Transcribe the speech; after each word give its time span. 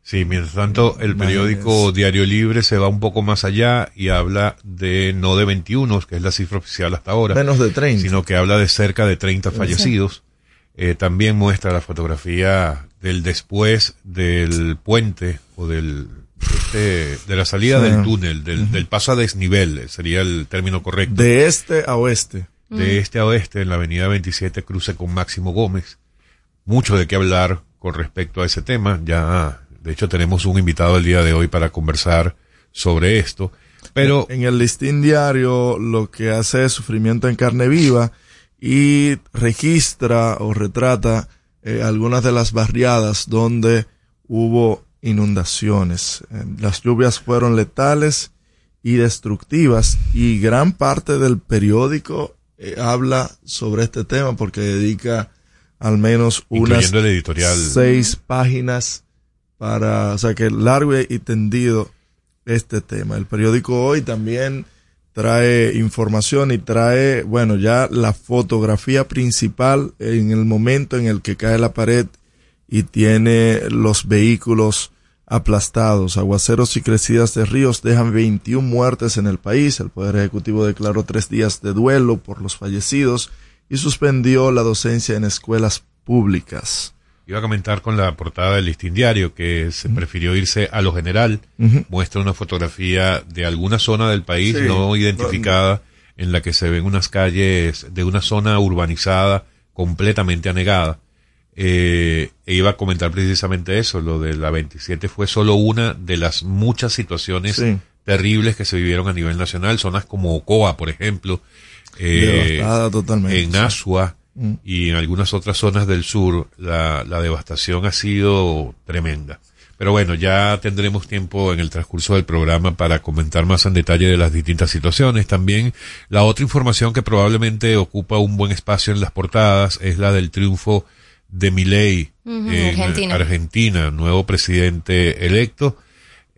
Sí, 0.03 0.25
mientras 0.25 0.55
tanto, 0.55 0.97
el 1.01 1.17
periódico 1.17 1.93
Diario 1.93 2.25
Libre 2.25 2.63
se 2.63 2.79
va 2.79 2.89
un 2.89 2.99
poco 2.99 3.21
más 3.21 3.45
allá 3.45 3.93
y 3.95 4.09
habla 4.09 4.57
de 4.65 5.13
no 5.15 5.37
de 5.37 5.45
21, 5.45 6.01
que 6.01 6.17
es 6.17 6.23
la 6.23 6.33
cifra 6.33 6.57
oficial 6.57 6.95
hasta 6.95 7.11
ahora, 7.11 7.35
Menos 7.35 7.59
de 7.59 7.69
30. 7.69 8.01
sino 8.05 8.23
que 8.23 8.35
habla 8.35 8.57
de 8.57 8.69
cerca 8.69 9.05
de 9.05 9.19
30 9.19 9.51
fallecidos. 9.51 10.23
Eh, 10.79 10.95
también 10.95 11.37
muestra 11.37 11.73
la 11.73 11.83
fotografía 11.83 12.88
del 13.01 13.23
después 13.23 13.95
del 14.05 14.77
puente 14.77 15.41
o 15.57 15.67
del 15.67 16.09
este, 16.41 17.19
de 17.27 17.37
la 17.37 17.45
salida 17.45 17.83
Sí. 17.85 17.91
del 17.91 18.03
túnel, 18.05 18.45
del, 18.45 18.71
del 18.71 18.87
paso 18.87 19.13
a 19.13 19.17
desnivel, 19.17 19.89
sería 19.89 20.21
el 20.21 20.47
término 20.49 20.83
correcto. 20.83 21.23
De 21.23 21.47
este 21.47 21.85
a 21.87 21.97
oeste. 21.97 22.47
de 22.69 22.99
este 22.99 23.19
a 23.19 23.25
oeste 23.25 23.63
en 23.63 23.69
la 23.71 23.77
avenida 23.77 24.09
27 24.09 24.63
cruce 24.63 24.95
con 24.95 25.13
Máximo 25.13 25.53
Gómez. 25.53 25.99
Mucho 26.65 26.97
de 26.97 27.07
qué 27.07 27.17
hablar 27.17 27.63
con 27.79 27.95
respecto 27.95 28.43
a 28.43 28.47
ese 28.47 28.61
tema. 28.63 29.01
Ya, 29.05 29.63
de 29.83 29.93
hecho, 29.93 30.09
tenemos 30.09 30.45
un 30.45 30.59
invitado 30.59 30.99
el 30.99 31.05
día 31.05 31.23
de 31.23 31.33
hoy 31.33 31.49
para 31.49 31.71
conversar 31.71 32.37
sobre 32.73 33.19
esto. 33.19 33.51
Pero 33.95 34.27
En 34.29 34.43
el 34.43 34.59
listín 34.59 35.01
diario 35.01 35.79
lo 35.79 36.11
que 36.11 36.31
hace 36.31 36.65
es 36.67 36.73
sufrimiento 36.73 37.29
en 37.29 37.37
carne 37.37 37.69
viva 37.69 38.13
y 38.61 39.17
registra 39.33 40.37
o 40.41 40.53
retrata 40.53 41.29
eh, 41.69 41.83
algunas 41.83 42.25
de 42.25 42.33
las 42.33 42.53
barriadas 42.53 43.29
donde 43.29 43.85
hubo 44.27 44.87
inundaciones. 45.03 46.25
Eh, 46.31 46.43
las 46.61 46.81
lluvias 46.81 47.21
fueron 47.21 47.57
letales 47.57 48.31
y 48.83 48.95
destructivas 48.95 49.99
y 50.15 50.41
gran 50.41 50.73
parte 50.73 51.19
del 51.19 51.37
periódico 51.37 52.35
eh, 52.57 52.77
habla 52.81 53.31
sobre 53.45 53.83
este 53.83 54.05
tema 54.05 54.35
porque 54.35 54.63
dedica 54.63 55.31
al 55.79 55.99
menos 55.99 56.47
unas 56.49 56.91
seis 57.55 58.17
páginas 58.17 59.05
para, 59.59 60.15
o 60.15 60.19
sea 60.19 60.35
que 60.35 60.49
largo 60.51 60.99
y 60.99 61.19
tendido 61.19 61.91
este 62.47 62.81
tema. 62.81 63.19
El 63.19 63.27
periódico 63.27 63.85
hoy 63.85 64.01
también 64.01 64.65
trae 65.13 65.75
información 65.75 66.53
y 66.53 66.59
trae, 66.59 67.23
bueno, 67.23 67.57
ya 67.57 67.89
la 67.91 68.13
fotografía 68.13 69.09
principal 69.09 69.95
en 69.99 70.31
el 70.31 70.45
momento 70.45 70.97
en 70.97 71.07
el 71.07 71.23
que 71.23 71.37
cae 71.37 71.59
la 71.59 71.75
pared 71.75 72.07
y 72.69 72.85
tiene 72.85 73.63
los 73.71 74.07
vehículos 74.07 74.93
aplastados. 75.27 76.17
Aguaceros 76.17 76.77
y 76.77 76.83
crecidas 76.83 77.35
de 77.35 77.45
ríos 77.45 77.83
dejan 77.83 78.13
21 78.13 78.67
muertes 78.67 79.17
en 79.17 79.27
el 79.27 79.39
país. 79.39 79.81
El 79.81 79.91
Poder 79.91 80.17
Ejecutivo 80.17 80.65
declaró 80.65 81.03
tres 81.05 81.29
días 81.29 81.61
de 81.63 81.73
duelo 81.73 82.19
por 82.19 82.41
los 82.41 82.57
fallecidos 82.57 83.31
y 83.69 83.77
suspendió 83.77 84.51
la 84.51 84.63
docencia 84.63 85.17
en 85.17 85.25
escuelas 85.25 85.85
públicas. 86.05 86.95
Iba 87.29 87.41
a 87.41 87.43
comentar 87.43 87.83
con 87.83 87.99
la 87.99 88.17
portada 88.17 88.57
del 88.57 88.65
listín 88.65 88.95
diario 88.95 89.35
que 89.35 89.71
se 89.71 89.91
prefirió 89.91 90.35
irse 90.35 90.71
a 90.73 90.81
lo 90.81 90.95
general. 90.95 91.41
Muestra 91.91 92.23
una 92.23 92.33
fotografía 92.33 93.23
de 93.29 93.45
alguna 93.45 93.79
zona 93.79 94.11
del 94.11 94.23
país 94.23 94.59
no 94.59 94.97
identificada 94.97 95.83
en 96.17 96.33
la 96.33 96.41
que 96.41 96.55
se 96.55 96.71
ven 96.71 96.87
unas 96.87 97.11
calles 97.11 97.89
de 97.91 98.03
una 98.03 98.23
zona 98.23 98.59
urbanizada 98.59 99.45
completamente 99.75 100.49
anegada. 100.49 101.01
Eh, 101.55 102.31
e 102.47 102.55
iba 102.55 102.71
a 102.71 102.77
comentar 102.79 103.11
precisamente 103.11 103.79
eso, 103.79 104.01
lo 104.01 104.19
de 104.19 104.35
la 104.35 104.51
27 104.51 105.09
fue 105.09 105.27
solo 105.27 105.55
una 105.55 105.93
de 105.93 106.17
las 106.17 106.45
muchas 106.45 106.95
situaciones 106.95 107.63
terribles 108.05 108.57
que 108.57 108.65
se 108.65 108.79
vivieron 108.79 109.07
a 109.07 109.13
nivel 109.13 109.37
nacional, 109.37 109.79
zonas 109.79 110.07
como 110.07 110.35
Ocoa, 110.35 110.79
por 110.79 110.89
ejemplo, 110.89 111.43
eh, 111.99 112.65
totalmente, 112.91 113.43
en 113.43 113.55
Asua 113.55 114.17
mm. 114.39 114.55
y 114.65 114.91
en 114.91 114.97
algunas 114.97 115.35
otras 115.35 115.59
zonas 115.59 115.87
del 115.87 116.05
sur, 116.05 116.49
la, 116.57 117.05
la 117.05 117.21
devastación 117.21 117.85
ha 117.87 117.93
sido 117.93 118.75
tremenda. 118.87 119.41
Pero 119.79 119.93
bueno, 119.93 120.15
ya 120.15 120.59
tendremos 120.61 121.07
tiempo 121.07 121.53
en 121.53 121.61
el 121.61 121.71
transcurso 121.71 122.15
del 122.17 122.25
programa 122.25 122.77
para 122.77 123.01
comentar 123.01 123.47
más 123.47 123.65
en 123.65 123.75
detalle 123.75 124.09
de 124.09 124.17
las 124.17 124.33
distintas 124.33 124.71
situaciones. 124.71 125.29
También 125.29 125.73
la 126.09 126.25
otra 126.25 126.43
información 126.43 126.93
que 126.93 127.03
probablemente 127.03 127.77
ocupa 127.77 128.19
un 128.19 128.37
buen 128.37 128.51
espacio 128.51 128.93
en 128.93 129.01
las 129.01 129.13
portadas 129.13 129.79
es 129.81 129.99
la 129.99 130.13
del 130.13 130.33
triunfo 130.33 130.85
de 131.29 131.53
Milei 131.53 132.11
en 132.25 133.13
Argentina. 133.13 133.93
nuevo 133.93 134.27
presidente 134.27 135.27
electo, 135.27 135.77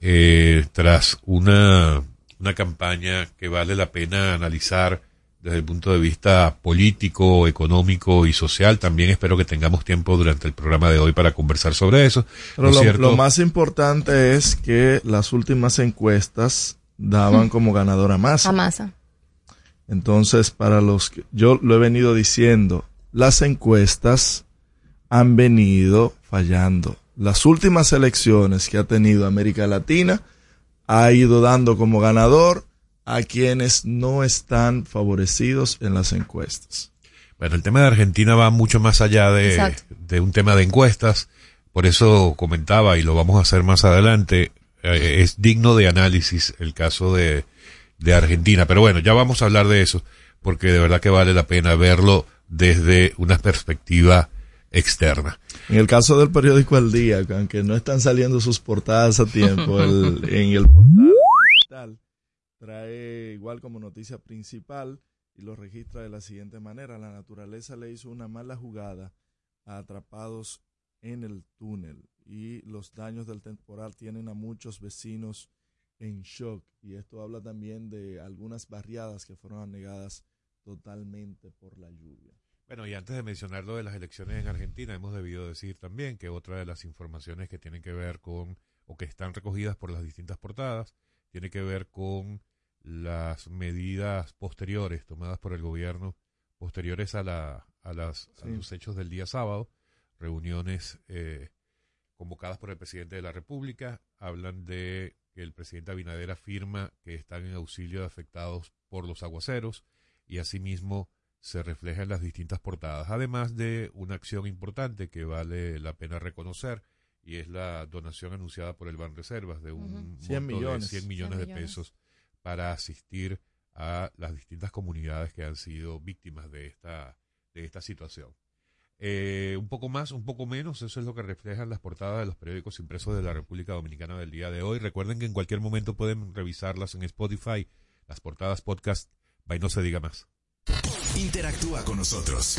eh, 0.02 0.66
tras 0.72 1.18
una, 1.24 2.02
una 2.38 2.54
campaña 2.54 3.26
que 3.38 3.48
vale 3.48 3.74
la 3.74 3.90
pena 3.90 4.34
analizar 4.34 5.00
desde 5.42 5.58
el 5.58 5.64
punto 5.64 5.92
de 5.92 5.98
vista 5.98 6.56
político, 6.60 7.46
económico 7.46 8.26
y 8.26 8.32
social. 8.32 8.78
También 8.78 9.10
espero 9.10 9.36
que 9.36 9.44
tengamos 9.44 9.84
tiempo 9.84 10.16
durante 10.16 10.46
el 10.46 10.52
programa 10.52 10.90
de 10.90 10.98
hoy 10.98 11.12
para 11.12 11.32
conversar 11.32 11.74
sobre 11.74 12.04
eso. 12.04 12.26
Pero 12.56 12.70
lo, 12.98 13.16
más 13.16 13.38
importante 13.38 14.34
es 14.34 14.56
que 14.56 15.00
las 15.04 15.32
últimas 15.32 15.78
encuestas 15.78 16.78
daban 16.98 17.48
como 17.50 17.72
ganadora 17.72 18.18
Massa. 18.18 18.50
A 18.50 18.52
Massa. 18.52 18.92
Entonces, 19.88 20.50
para 20.50 20.80
los 20.80 21.10
que 21.10 21.24
yo 21.32 21.58
lo 21.62 21.74
he 21.74 21.78
venido 21.78 22.14
diciendo, 22.14 22.84
las 23.12 23.42
encuestas 23.42 24.44
han 25.08 25.36
venido 25.36 26.14
fallando. 26.22 26.96
Las 27.16 27.44
últimas 27.44 27.92
elecciones 27.92 28.68
que 28.68 28.78
ha 28.78 28.84
tenido 28.84 29.26
América 29.26 29.66
Latina 29.66 30.22
ha 30.86 31.10
ido 31.12 31.40
dando 31.40 31.76
como 31.76 31.98
ganador 31.98 32.64
a 33.14 33.22
quienes 33.22 33.84
no 33.84 34.22
están 34.24 34.86
favorecidos 34.86 35.78
en 35.80 35.94
las 35.94 36.12
encuestas. 36.12 36.92
Bueno, 37.38 37.56
el 37.56 37.62
tema 37.62 37.80
de 37.80 37.88
Argentina 37.88 38.34
va 38.34 38.50
mucho 38.50 38.80
más 38.80 39.00
allá 39.00 39.30
de, 39.32 39.74
de 40.06 40.20
un 40.20 40.30
tema 40.32 40.54
de 40.54 40.62
encuestas. 40.62 41.28
Por 41.72 41.86
eso 41.86 42.34
comentaba, 42.36 42.98
y 42.98 43.02
lo 43.02 43.14
vamos 43.14 43.36
a 43.38 43.42
hacer 43.42 43.62
más 43.62 43.84
adelante, 43.84 44.52
eh, 44.82 45.16
es 45.20 45.40
digno 45.40 45.74
de 45.74 45.88
análisis 45.88 46.54
el 46.58 46.74
caso 46.74 47.14
de, 47.14 47.44
de 47.98 48.14
Argentina. 48.14 48.66
Pero 48.66 48.80
bueno, 48.80 48.98
ya 48.98 49.12
vamos 49.12 49.40
a 49.40 49.46
hablar 49.46 49.68
de 49.68 49.80
eso, 49.82 50.02
porque 50.42 50.68
de 50.68 50.78
verdad 50.78 51.00
que 51.00 51.10
vale 51.10 51.32
la 51.32 51.46
pena 51.46 51.74
verlo 51.74 52.26
desde 52.48 53.14
una 53.16 53.38
perspectiva 53.38 54.28
externa. 54.70 55.40
En 55.68 55.78
el 55.78 55.86
caso 55.86 56.18
del 56.18 56.30
periódico 56.30 56.76
El 56.76 56.92
Día, 56.92 57.24
aunque 57.30 57.62
no 57.62 57.74
están 57.74 58.00
saliendo 58.00 58.40
sus 58.40 58.60
portadas 58.60 59.18
a 59.18 59.26
tiempo, 59.26 59.82
en 59.82 60.24
el 60.28 60.64
portal 60.68 61.14
digital 61.54 61.98
trae 62.60 63.32
igual 63.32 63.60
como 63.60 63.80
noticia 63.80 64.18
principal 64.18 65.00
y 65.34 65.42
lo 65.42 65.56
registra 65.56 66.02
de 66.02 66.10
la 66.10 66.20
siguiente 66.20 66.60
manera. 66.60 66.98
La 66.98 67.10
naturaleza 67.10 67.74
le 67.74 67.90
hizo 67.90 68.10
una 68.10 68.28
mala 68.28 68.54
jugada 68.54 69.14
a 69.64 69.78
atrapados 69.78 70.62
en 71.00 71.24
el 71.24 71.42
túnel 71.56 72.10
y 72.26 72.60
los 72.62 72.92
daños 72.92 73.26
del 73.26 73.40
temporal 73.40 73.96
tienen 73.96 74.28
a 74.28 74.34
muchos 74.34 74.78
vecinos 74.78 75.50
en 75.98 76.20
shock 76.20 76.62
y 76.82 76.94
esto 76.94 77.22
habla 77.22 77.40
también 77.40 77.88
de 77.88 78.20
algunas 78.20 78.68
barriadas 78.68 79.24
que 79.24 79.36
fueron 79.36 79.60
anegadas 79.60 80.22
totalmente 80.62 81.50
por 81.52 81.78
la 81.78 81.90
lluvia. 81.90 82.34
Bueno, 82.66 82.86
y 82.86 82.92
antes 82.92 83.16
de 83.16 83.22
mencionar 83.22 83.64
lo 83.64 83.76
de 83.76 83.82
las 83.82 83.94
elecciones 83.94 84.36
en 84.36 84.48
Argentina, 84.48 84.94
hemos 84.94 85.14
debido 85.14 85.48
decir 85.48 85.78
también 85.78 86.18
que 86.18 86.28
otra 86.28 86.58
de 86.58 86.66
las 86.66 86.84
informaciones 86.84 87.48
que 87.48 87.58
tienen 87.58 87.80
que 87.80 87.92
ver 87.92 88.20
con, 88.20 88.58
o 88.84 88.98
que 88.98 89.06
están 89.06 89.32
recogidas 89.32 89.76
por 89.76 89.90
las 89.90 90.04
distintas 90.04 90.36
portadas, 90.38 90.94
tiene 91.30 91.50
que 91.50 91.62
ver 91.62 91.88
con 91.88 92.42
las 92.82 93.48
medidas 93.48 94.32
posteriores 94.34 95.04
tomadas 95.06 95.38
por 95.38 95.52
el 95.52 95.62
gobierno, 95.62 96.16
posteriores 96.58 97.14
a, 97.14 97.22
la, 97.22 97.66
a, 97.82 97.92
las, 97.92 98.30
los 98.44 98.72
hechos 98.72 98.96
del 98.96 99.10
día 99.10 99.26
sábado, 99.26 99.70
reuniones 100.18 100.98
eh, 101.08 101.50
convocadas 102.16 102.58
por 102.58 102.70
el 102.70 102.76
presidente 102.78 103.16
de 103.16 103.22
la 103.22 103.32
República, 103.32 104.02
hablan 104.18 104.64
de 104.64 105.16
que 105.32 105.42
el 105.42 105.52
presidente 105.52 105.92
Abinader 105.92 106.30
afirma 106.30 106.92
que 107.02 107.14
están 107.14 107.46
en 107.46 107.54
auxilio 107.54 108.00
de 108.00 108.06
afectados 108.06 108.72
por 108.88 109.06
los 109.06 109.22
aguaceros 109.22 109.84
y 110.26 110.38
asimismo 110.38 111.08
se 111.40 111.62
refleja 111.62 112.02
en 112.02 112.10
las 112.10 112.20
distintas 112.20 112.60
portadas, 112.60 113.08
además 113.10 113.56
de 113.56 113.90
una 113.94 114.14
acción 114.14 114.46
importante 114.46 115.08
que 115.08 115.24
vale 115.24 115.78
la 115.80 115.94
pena 115.94 116.18
reconocer 116.18 116.82
y 117.22 117.36
es 117.36 117.48
la 117.48 117.86
donación 117.86 118.32
anunciada 118.32 118.76
por 118.76 118.88
el 118.88 118.96
Ban 118.96 119.14
Reservas 119.14 119.62
de 119.62 119.72
un 119.72 120.18
100 120.20 120.46
millones. 120.46 120.90
de 120.90 120.98
100 120.98 121.08
millones 121.08 121.38
de 121.38 121.46
pesos 121.46 121.94
para 122.42 122.72
asistir 122.72 123.40
a 123.74 124.10
las 124.16 124.34
distintas 124.34 124.70
comunidades 124.70 125.32
que 125.32 125.44
han 125.44 125.56
sido 125.56 126.00
víctimas 126.00 126.50
de 126.50 126.66
esta 126.66 127.16
de 127.54 127.64
esta 127.64 127.80
situación. 127.80 128.34
Eh, 129.02 129.56
un 129.58 129.68
poco 129.68 129.88
más, 129.88 130.12
un 130.12 130.24
poco 130.24 130.44
menos, 130.44 130.82
eso 130.82 131.00
es 131.00 131.06
lo 131.06 131.14
que 131.14 131.22
reflejan 131.22 131.70
las 131.70 131.80
portadas 131.80 132.20
de 132.20 132.26
los 132.26 132.36
periódicos 132.36 132.78
impresos 132.80 133.16
de 133.16 133.22
la 133.22 133.32
República 133.32 133.72
Dominicana 133.72 134.18
del 134.18 134.30
día 134.30 134.50
de 134.50 134.62
hoy. 134.62 134.78
Recuerden 134.78 135.18
que 135.18 135.24
en 135.24 135.32
cualquier 135.32 135.60
momento 135.60 135.96
pueden 135.96 136.34
revisarlas 136.34 136.94
en 136.94 137.02
Spotify, 137.04 137.66
las 138.06 138.20
portadas 138.20 138.60
podcast, 138.60 139.10
by 139.46 139.58
no 139.58 139.70
se 139.70 139.80
diga 139.80 140.00
más. 140.00 140.28
Interactúa 141.16 141.82
con 141.84 141.96
nosotros 141.96 142.58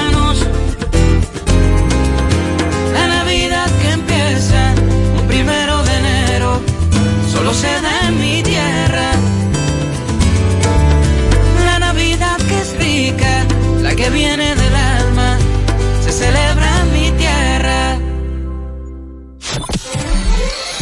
Mi 8.17 8.41
tierra. 8.43 9.11
La 11.65 11.79
Navidad 11.79 12.37
que 12.37 12.57
es 12.61 12.77
rica, 12.77 13.45
la 13.81 13.93
que 13.93 14.09
viene 14.09 14.55
del 14.55 14.75
alma, 14.75 15.37
se 16.01 16.11
celebra 16.13 16.60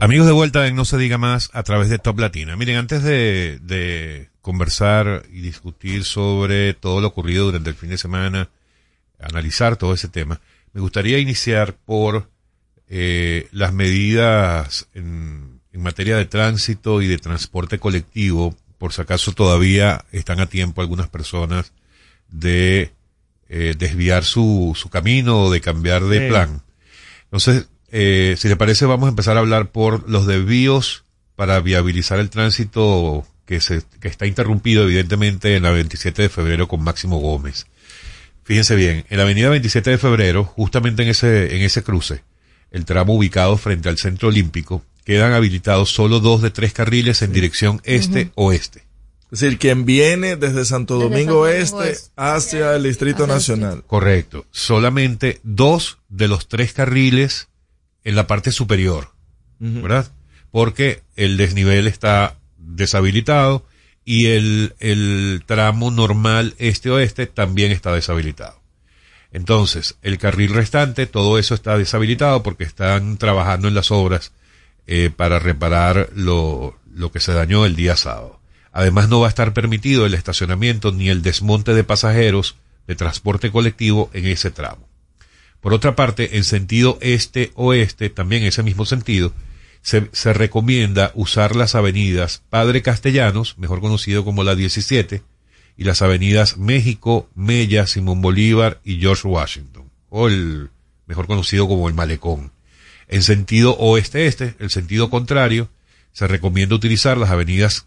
Amigos 0.00 0.26
de 0.26 0.32
vuelta 0.32 0.66
en 0.66 0.74
No 0.74 0.84
se 0.84 0.98
diga 0.98 1.18
más 1.18 1.50
a 1.52 1.62
través 1.62 1.90
de 1.90 1.98
Top 1.98 2.18
Latina. 2.18 2.56
Miren, 2.56 2.76
antes 2.76 3.02
de, 3.02 3.58
de 3.62 4.30
conversar 4.40 5.26
y 5.32 5.42
discutir 5.42 6.04
sobre 6.04 6.74
todo 6.74 7.00
lo 7.00 7.08
ocurrido 7.08 7.46
durante 7.46 7.70
el 7.70 7.76
fin 7.76 7.90
de 7.90 7.98
semana, 7.98 8.50
analizar 9.20 9.76
todo 9.76 9.94
ese 9.94 10.08
tema, 10.08 10.40
me 10.72 10.80
gustaría 10.80 11.18
iniciar 11.18 11.74
por 11.74 12.28
eh, 12.88 13.48
las 13.52 13.72
medidas 13.72 14.88
en, 14.94 15.60
en 15.72 15.82
materia 15.82 16.16
de 16.16 16.24
tránsito 16.26 17.02
y 17.02 17.06
de 17.06 17.18
transporte 17.18 17.78
colectivo, 17.78 18.54
por 18.78 18.92
si 18.92 19.00
acaso 19.02 19.32
todavía 19.32 20.04
están 20.12 20.40
a 20.40 20.46
tiempo 20.46 20.80
algunas 20.80 21.08
personas 21.08 21.72
de 22.28 22.92
eh, 23.48 23.74
desviar 23.78 24.24
su, 24.24 24.72
su 24.76 24.88
camino 24.90 25.44
o 25.44 25.50
de 25.50 25.60
cambiar 25.60 26.04
de 26.04 26.20
Sí. 26.20 26.28
plan. 26.28 26.62
Entonces, 27.24 27.68
eh, 27.90 28.34
si 28.38 28.48
le 28.48 28.56
parece, 28.56 28.86
vamos 28.86 29.06
a 29.06 29.10
empezar 29.10 29.36
a 29.36 29.40
hablar 29.40 29.70
por 29.70 30.08
los 30.08 30.26
desvíos 30.26 31.04
para 31.36 31.60
viabilizar 31.60 32.18
el 32.18 32.30
tránsito 32.30 33.26
que, 33.46 33.60
se, 33.60 33.82
que 34.00 34.08
está 34.08 34.26
interrumpido 34.26 34.84
evidentemente 34.84 35.54
en 35.56 35.62
la 35.62 35.70
27 35.70 36.22
de 36.22 36.28
febrero 36.28 36.66
con 36.66 36.82
Máximo 36.82 37.18
Gómez. 37.18 37.66
Fíjense 38.44 38.74
bien, 38.76 39.04
en 39.08 39.16
la 39.18 39.24
avenida 39.24 39.48
27 39.50 39.90
de 39.90 39.98
febrero, 39.98 40.44
justamente 40.44 41.02
en 41.02 41.08
ese, 41.10 41.54
en 41.56 41.62
ese 41.62 41.82
cruce, 41.82 42.22
el 42.76 42.84
tramo 42.84 43.14
ubicado 43.14 43.56
frente 43.56 43.88
al 43.88 43.96
Centro 43.96 44.28
Olímpico, 44.28 44.84
quedan 45.04 45.32
habilitados 45.32 45.90
solo 45.90 46.20
dos 46.20 46.42
de 46.42 46.50
tres 46.50 46.74
carriles 46.74 47.22
en 47.22 47.32
dirección 47.32 47.80
este-oeste. 47.84 48.84
Es 49.32 49.40
decir, 49.40 49.58
quien 49.58 49.86
viene 49.86 50.36
desde 50.36 50.66
Santo 50.66 50.98
Desde 50.98 51.08
Domingo 51.08 51.46
Santo 51.46 51.48
Este 51.48 51.76
Domingo 51.76 51.98
hacia 52.16 52.76
el 52.76 52.82
Distrito 52.82 53.24
Hacia 53.24 53.32
el 53.32 53.38
Nacional. 53.38 53.84
Correcto. 53.86 54.44
Solamente 54.50 55.40
dos 55.42 55.98
de 56.10 56.28
los 56.28 56.48
tres 56.48 56.74
carriles 56.74 57.48
en 58.04 58.14
la 58.14 58.26
parte 58.26 58.52
superior, 58.52 59.08
¿verdad? 59.58 60.12
Porque 60.50 61.02
el 61.16 61.38
desnivel 61.38 61.86
está 61.86 62.36
deshabilitado 62.58 63.64
y 64.04 64.26
el, 64.26 64.74
el 64.80 65.42
tramo 65.46 65.90
normal 65.90 66.54
este-oeste 66.58 67.26
también 67.26 67.72
está 67.72 67.92
deshabilitado. 67.92 68.60
Entonces, 69.32 69.96
el 70.02 70.18
carril 70.18 70.54
restante, 70.54 71.06
todo 71.06 71.38
eso 71.38 71.54
está 71.54 71.76
deshabilitado 71.76 72.42
porque 72.42 72.64
están 72.64 73.18
trabajando 73.18 73.68
en 73.68 73.74
las 73.74 73.90
obras 73.90 74.32
eh, 74.86 75.10
para 75.14 75.38
reparar 75.38 76.10
lo, 76.14 76.78
que 77.12 77.20
se 77.20 77.32
dañó 77.32 77.66
el 77.66 77.76
día 77.76 77.96
sábado. 77.96 78.40
Además, 78.72 79.08
no 79.08 79.20
va 79.20 79.26
a 79.26 79.30
estar 79.30 79.52
permitido 79.52 80.06
el 80.06 80.14
estacionamiento 80.14 80.92
ni 80.92 81.08
el 81.08 81.22
desmonte 81.22 81.74
de 81.74 81.84
pasajeros 81.84 82.56
de 82.86 82.94
transporte 82.94 83.50
colectivo 83.50 84.10
en 84.12 84.26
ese 84.26 84.50
tramo. 84.50 84.88
Por 85.60 85.74
otra 85.74 85.96
parte, 85.96 86.36
en 86.36 86.44
sentido 86.44 86.98
este-oeste, 87.00 88.10
también 88.10 88.42
en 88.42 88.48
ese 88.48 88.62
mismo 88.62 88.84
sentido, 88.84 89.32
se, 89.82 90.08
se 90.12 90.32
recomienda 90.32 91.10
usar 91.14 91.56
las 91.56 91.74
avenidas 91.74 92.42
Padre 92.48 92.82
Castellanos, 92.82 93.58
mejor 93.58 93.80
conocido 93.80 94.24
como 94.24 94.44
la 94.44 94.54
17, 94.54 95.22
y 95.76 95.84
las 95.84 96.02
avenidas 96.02 96.56
México, 96.56 97.28
Mella, 97.34 97.86
Simón 97.86 98.22
Bolívar 98.22 98.80
y 98.84 98.98
George 98.98 99.28
Washington, 99.28 99.90
o 100.08 100.28
el 100.28 100.70
mejor 101.06 101.26
conocido 101.26 101.68
como 101.68 101.88
el 101.88 101.94
Malecón. 101.94 102.52
En 103.08 103.22
sentido 103.22 103.76
oeste-este, 103.78 104.54
el 104.58 104.70
sentido 104.70 105.10
contrario, 105.10 105.68
se 106.12 106.26
recomienda 106.26 106.74
utilizar 106.74 107.18
las 107.18 107.30
avenidas 107.30 107.86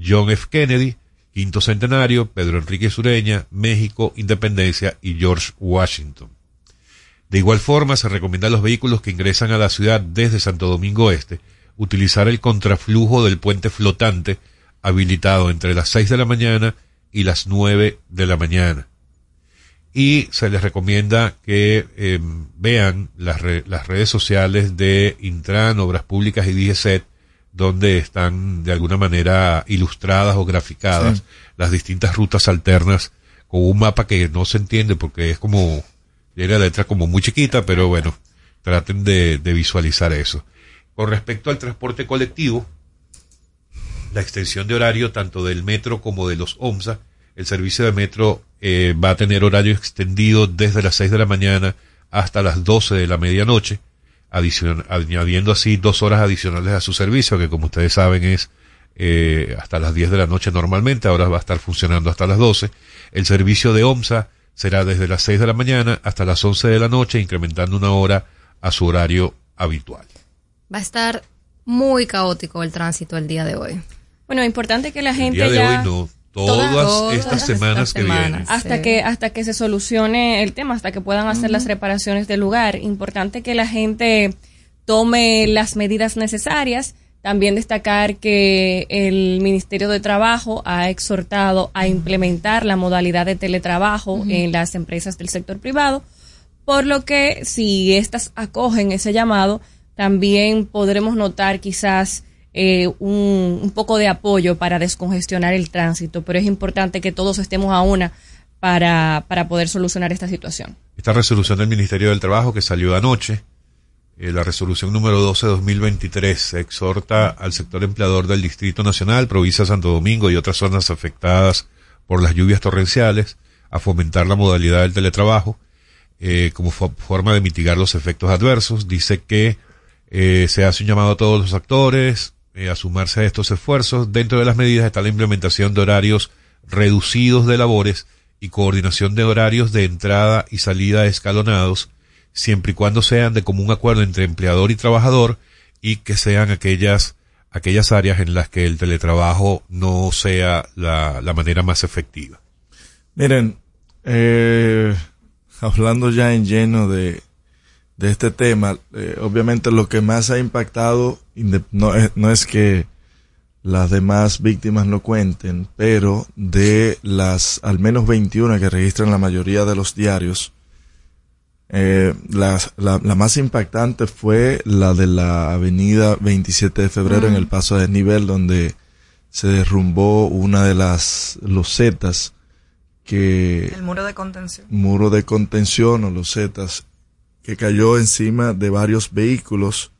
John 0.00 0.30
F. 0.30 0.46
Kennedy, 0.50 0.96
Quinto 1.32 1.60
Centenario, 1.60 2.26
Pedro 2.26 2.58
Enrique 2.58 2.90
Sureña, 2.90 3.46
México, 3.50 4.12
Independencia 4.16 4.96
y 5.00 5.14
George 5.14 5.52
Washington. 5.58 6.28
De 7.30 7.38
igual 7.38 7.60
forma, 7.60 7.96
se 7.96 8.08
recomienda 8.08 8.48
a 8.48 8.50
los 8.50 8.62
vehículos 8.62 9.00
que 9.00 9.12
ingresan 9.12 9.52
a 9.52 9.58
la 9.58 9.70
ciudad 9.70 10.00
desde 10.00 10.40
Santo 10.40 10.66
Domingo 10.66 11.10
Este 11.10 11.40
utilizar 11.76 12.28
el 12.28 12.40
contraflujo 12.40 13.24
del 13.24 13.38
puente 13.38 13.70
flotante 13.70 14.38
habilitado 14.82 15.48
entre 15.48 15.74
las 15.74 15.88
6 15.88 16.10
de 16.10 16.16
la 16.18 16.26
mañana 16.26 16.74
y 17.12 17.24
las 17.24 17.46
9 17.46 17.98
de 18.08 18.26
la 18.26 18.36
mañana. 18.36 18.86
Y 19.92 20.28
se 20.30 20.48
les 20.50 20.62
recomienda 20.62 21.34
que 21.44 21.86
eh, 21.96 22.20
vean 22.56 23.10
las, 23.16 23.40
re- 23.40 23.64
las 23.66 23.88
redes 23.88 24.08
sociales 24.08 24.76
de 24.76 25.16
Intran, 25.20 25.80
Obras 25.80 26.04
Públicas 26.04 26.46
y 26.46 26.52
DGCET, 26.52 27.04
donde 27.52 27.98
están 27.98 28.62
de 28.62 28.72
alguna 28.72 28.96
manera 28.96 29.64
ilustradas 29.66 30.36
o 30.36 30.44
graficadas 30.44 31.18
Sí. 31.18 31.24
las 31.56 31.72
distintas 31.72 32.14
rutas 32.14 32.46
alternas 32.46 33.10
con 33.48 33.64
un 33.64 33.78
mapa 33.80 34.06
que 34.06 34.28
no 34.28 34.44
se 34.44 34.58
entiende 34.58 34.94
porque 34.94 35.30
es 35.30 35.40
como, 35.40 35.82
tiene 36.36 36.52
la 36.52 36.60
letra 36.60 36.84
como 36.84 37.08
muy 37.08 37.20
chiquita, 37.20 37.66
pero 37.66 37.88
bueno, 37.88 38.16
traten 38.62 39.02
de, 39.02 39.38
de 39.38 39.52
visualizar 39.52 40.12
eso. 40.12 40.44
Con 40.94 41.10
respecto 41.10 41.50
al 41.50 41.58
transporte 41.58 42.06
colectivo, 42.06 42.64
la 44.12 44.20
extensión 44.20 44.66
de 44.66 44.74
horario 44.74 45.12
tanto 45.12 45.44
del 45.44 45.62
metro 45.62 46.00
como 46.00 46.28
de 46.28 46.36
los 46.36 46.56
OMSA, 46.58 46.98
el 47.36 47.46
servicio 47.46 47.84
de 47.84 47.92
metro 47.92 48.42
eh, 48.60 48.94
va 49.02 49.10
a 49.10 49.16
tener 49.16 49.44
horario 49.44 49.72
extendido 49.72 50.46
desde 50.46 50.82
las 50.82 50.96
6 50.96 51.10
de 51.10 51.18
la 51.18 51.26
mañana 51.26 51.74
hasta 52.10 52.42
las 52.42 52.64
12 52.64 52.96
de 52.96 53.06
la 53.06 53.16
medianoche. 53.16 53.80
añadiendo 54.30 55.52
así 55.52 55.76
dos 55.76 56.02
horas 56.02 56.20
adicionales 56.20 56.72
a 56.72 56.80
su 56.80 56.92
servicio, 56.92 57.38
que 57.38 57.48
como 57.48 57.66
ustedes 57.66 57.94
saben 57.94 58.24
es 58.24 58.50
eh, 58.96 59.56
hasta 59.58 59.78
las 59.78 59.94
10 59.94 60.10
de 60.10 60.18
la 60.18 60.26
noche 60.26 60.50
normalmente, 60.50 61.08
ahora 61.08 61.28
va 61.28 61.36
a 61.36 61.40
estar 61.40 61.58
funcionando 61.58 62.10
hasta 62.10 62.26
las 62.26 62.38
12. 62.38 62.70
El 63.12 63.26
servicio 63.26 63.72
de 63.72 63.84
OMSA 63.84 64.28
será 64.54 64.84
desde 64.84 65.08
las 65.08 65.22
6 65.22 65.40
de 65.40 65.46
la 65.46 65.54
mañana 65.54 66.00
hasta 66.02 66.24
las 66.24 66.44
11 66.44 66.68
de 66.68 66.78
la 66.78 66.88
noche, 66.88 67.20
incrementando 67.20 67.76
una 67.76 67.92
hora 67.92 68.26
a 68.60 68.70
su 68.70 68.86
horario 68.86 69.34
habitual. 69.56 70.06
Va 70.72 70.78
a 70.78 70.82
estar 70.82 71.22
muy 71.64 72.06
caótico 72.06 72.62
el 72.62 72.72
tránsito 72.72 73.16
el 73.16 73.26
día 73.26 73.44
de 73.44 73.56
hoy. 73.56 73.80
Bueno, 74.30 74.44
importante 74.44 74.92
que 74.92 75.02
la 75.02 75.12
gente 75.12 75.42
el 75.42 75.50
día 75.50 75.60
de 75.60 75.68
hoy 75.68 75.84
no, 75.84 76.08
todas, 76.30 77.14
estas 77.14 77.44
semanas 77.44 77.92
que 77.92 78.04
vienen. 78.04 78.44
Hasta 78.46 78.80
que 78.80 79.02
hasta 79.02 79.30
que 79.30 79.42
se 79.42 79.52
solucione 79.52 80.44
el 80.44 80.52
tema, 80.52 80.76
hasta 80.76 80.92
que 80.92 81.00
puedan 81.00 81.26
hacer 81.26 81.50
las 81.50 81.64
reparaciones 81.64 82.28
del 82.28 82.38
lugar. 82.38 82.76
Importante 82.76 83.42
que 83.42 83.56
la 83.56 83.66
gente 83.66 84.32
tome 84.84 85.48
las 85.48 85.74
medidas 85.74 86.16
necesarias. 86.16 86.94
También 87.22 87.56
destacar 87.56 88.18
que 88.18 88.86
el 88.88 89.40
Ministerio 89.40 89.88
de 89.88 89.98
Trabajo 89.98 90.62
ha 90.64 90.90
exhortado 90.90 91.72
a 91.74 91.88
implementar 91.88 92.64
la 92.64 92.76
modalidad 92.76 93.26
de 93.26 93.34
teletrabajo 93.34 94.24
en 94.28 94.52
las 94.52 94.76
empresas 94.76 95.18
del 95.18 95.28
sector 95.28 95.58
privado, 95.58 96.04
por 96.64 96.86
lo 96.86 97.04
que 97.04 97.44
si 97.44 97.96
éstas 97.96 98.30
acogen 98.36 98.92
ese 98.92 99.12
llamado, 99.12 99.60
también 99.96 100.66
podremos 100.66 101.16
notar 101.16 101.58
quizás 101.58 102.22
eh, 102.52 102.88
un, 102.98 103.70
poco 103.74 103.98
de 103.98 104.08
apoyo 104.08 104.56
para 104.56 104.78
descongestionar 104.78 105.54
el 105.54 105.70
tránsito, 105.70 106.22
pero 106.22 106.38
es 106.38 106.44
importante 106.44 107.00
que 107.00 107.12
todos 107.12 107.38
estemos 107.38 107.72
a 107.72 107.82
una 107.82 108.12
para, 108.58 109.24
para 109.28 109.48
poder 109.48 109.68
solucionar 109.68 110.12
esta 110.12 110.28
situación. 110.28 110.76
Esta 110.96 111.12
resolución 111.12 111.58
del 111.58 111.68
Ministerio 111.68 112.10
del 112.10 112.20
Trabajo 112.20 112.52
que 112.52 112.60
salió 112.60 112.96
anoche, 112.96 113.42
eh, 114.18 114.32
la 114.32 114.42
resolución 114.42 114.92
número 114.92 115.32
12-2023, 115.32 116.58
exhorta 116.58 117.28
al 117.28 117.52
sector 117.52 117.84
empleador 117.84 118.26
del 118.26 118.42
Distrito 118.42 118.82
Nacional, 118.82 119.28
provincia 119.28 119.64
Santo 119.64 119.88
Domingo 119.88 120.30
y 120.30 120.36
otras 120.36 120.58
zonas 120.58 120.90
afectadas 120.90 121.68
por 122.06 122.22
las 122.22 122.34
lluvias 122.34 122.60
torrenciales 122.60 123.38
a 123.70 123.78
fomentar 123.78 124.26
la 124.26 124.34
modalidad 124.34 124.82
del 124.82 124.92
teletrabajo 124.92 125.56
eh, 126.18 126.50
como 126.52 126.70
forma 126.70 127.32
de 127.32 127.40
mitigar 127.40 127.78
los 127.78 127.94
efectos 127.94 128.28
adversos. 128.28 128.88
Dice 128.88 129.22
que 129.22 129.56
eh, 130.10 130.46
se 130.48 130.64
hace 130.64 130.82
un 130.82 130.88
llamado 130.88 131.12
a 131.12 131.16
todos 131.16 131.40
los 131.40 131.54
actores 131.54 132.34
eh, 132.54 132.68
a 132.68 132.76
sumarse 132.76 133.20
a 133.20 133.24
estos 133.24 133.50
esfuerzos. 133.50 134.12
Dentro 134.12 134.38
de 134.38 134.44
las 134.44 134.56
medidas 134.56 134.86
está 134.86 135.02
la 135.02 135.08
implementación 135.08 135.74
de 135.74 135.80
horarios 135.82 136.30
reducidos 136.68 137.46
de 137.46 137.58
labores 137.58 138.06
y 138.40 138.48
coordinación 138.48 139.14
de 139.14 139.24
horarios 139.24 139.72
de 139.72 139.84
entrada 139.84 140.44
y 140.50 140.58
salida 140.58 141.06
escalonados, 141.06 141.90
siempre 142.32 142.72
y 142.72 142.74
cuando 142.74 143.02
sean 143.02 143.34
de 143.34 143.42
común 143.42 143.70
acuerdo 143.70 144.02
entre 144.02 144.24
empleador 144.24 144.70
y 144.70 144.76
trabajador 144.76 145.38
y 145.80 145.96
que 145.96 146.16
sean 146.16 146.50
aquellas 146.50 147.16
aquellas 147.52 147.90
áreas 147.90 148.20
en 148.20 148.34
las 148.34 148.48
que 148.48 148.64
el 148.64 148.78
teletrabajo 148.78 149.64
no 149.68 150.12
sea 150.12 150.68
la, 150.76 151.20
la 151.20 151.34
manera 151.34 151.62
más 151.64 151.82
efectiva. 151.82 152.40
Miren, 153.16 153.58
eh, 154.04 154.94
hablando 155.60 156.10
ya 156.10 156.32
en 156.32 156.46
lleno 156.46 156.88
de, 156.88 157.22
de 158.00 158.10
este 158.10 158.30
tema, 158.30 158.78
eh, 158.94 159.18
obviamente 159.20 159.70
lo 159.70 159.86
que 159.90 160.00
más 160.00 160.30
ha 160.30 160.38
impactado 160.38 161.18
no 161.70 161.94
es, 161.94 162.10
no 162.16 162.30
es 162.30 162.46
que 162.46 162.86
las 163.62 163.90
demás 163.90 164.40
víctimas 164.40 164.86
no 164.86 165.00
cuenten, 165.00 165.68
pero 165.76 166.26
de 166.34 166.98
las 167.02 167.60
al 167.62 167.78
menos 167.78 168.06
21 168.06 168.58
que 168.58 168.70
registran 168.70 169.10
la 169.10 169.18
mayoría 169.18 169.66
de 169.66 169.76
los 169.76 169.94
diarios, 169.94 170.54
eh, 171.68 172.14
la, 172.30 172.58
la, 172.78 172.98
más 173.14 173.36
impactante 173.36 174.06
fue 174.06 174.62
la 174.64 174.94
de 174.94 175.06
la 175.06 175.52
avenida 175.52 176.16
27 176.18 176.80
de 176.80 176.88
febrero 176.88 177.28
en 177.28 177.34
el 177.34 177.48
paso 177.48 177.76
de 177.76 177.86
nivel 177.86 178.26
donde 178.26 178.74
se 179.28 179.46
derrumbó 179.46 180.26
una 180.26 180.64
de 180.64 180.74
las 180.74 181.38
losetas 181.42 182.32
que... 183.04 183.66
El 183.66 183.82
muro 183.82 184.04
de 184.04 184.14
contención. 184.14 184.66
Muro 184.70 185.10
de 185.10 185.24
contención 185.24 186.02
o 186.04 186.10
losetas 186.10 186.86
que 187.42 187.56
cayó 187.56 187.98
encima 187.98 188.52
de 188.52 188.70
varios 188.70 189.12
vehículos 189.12 189.92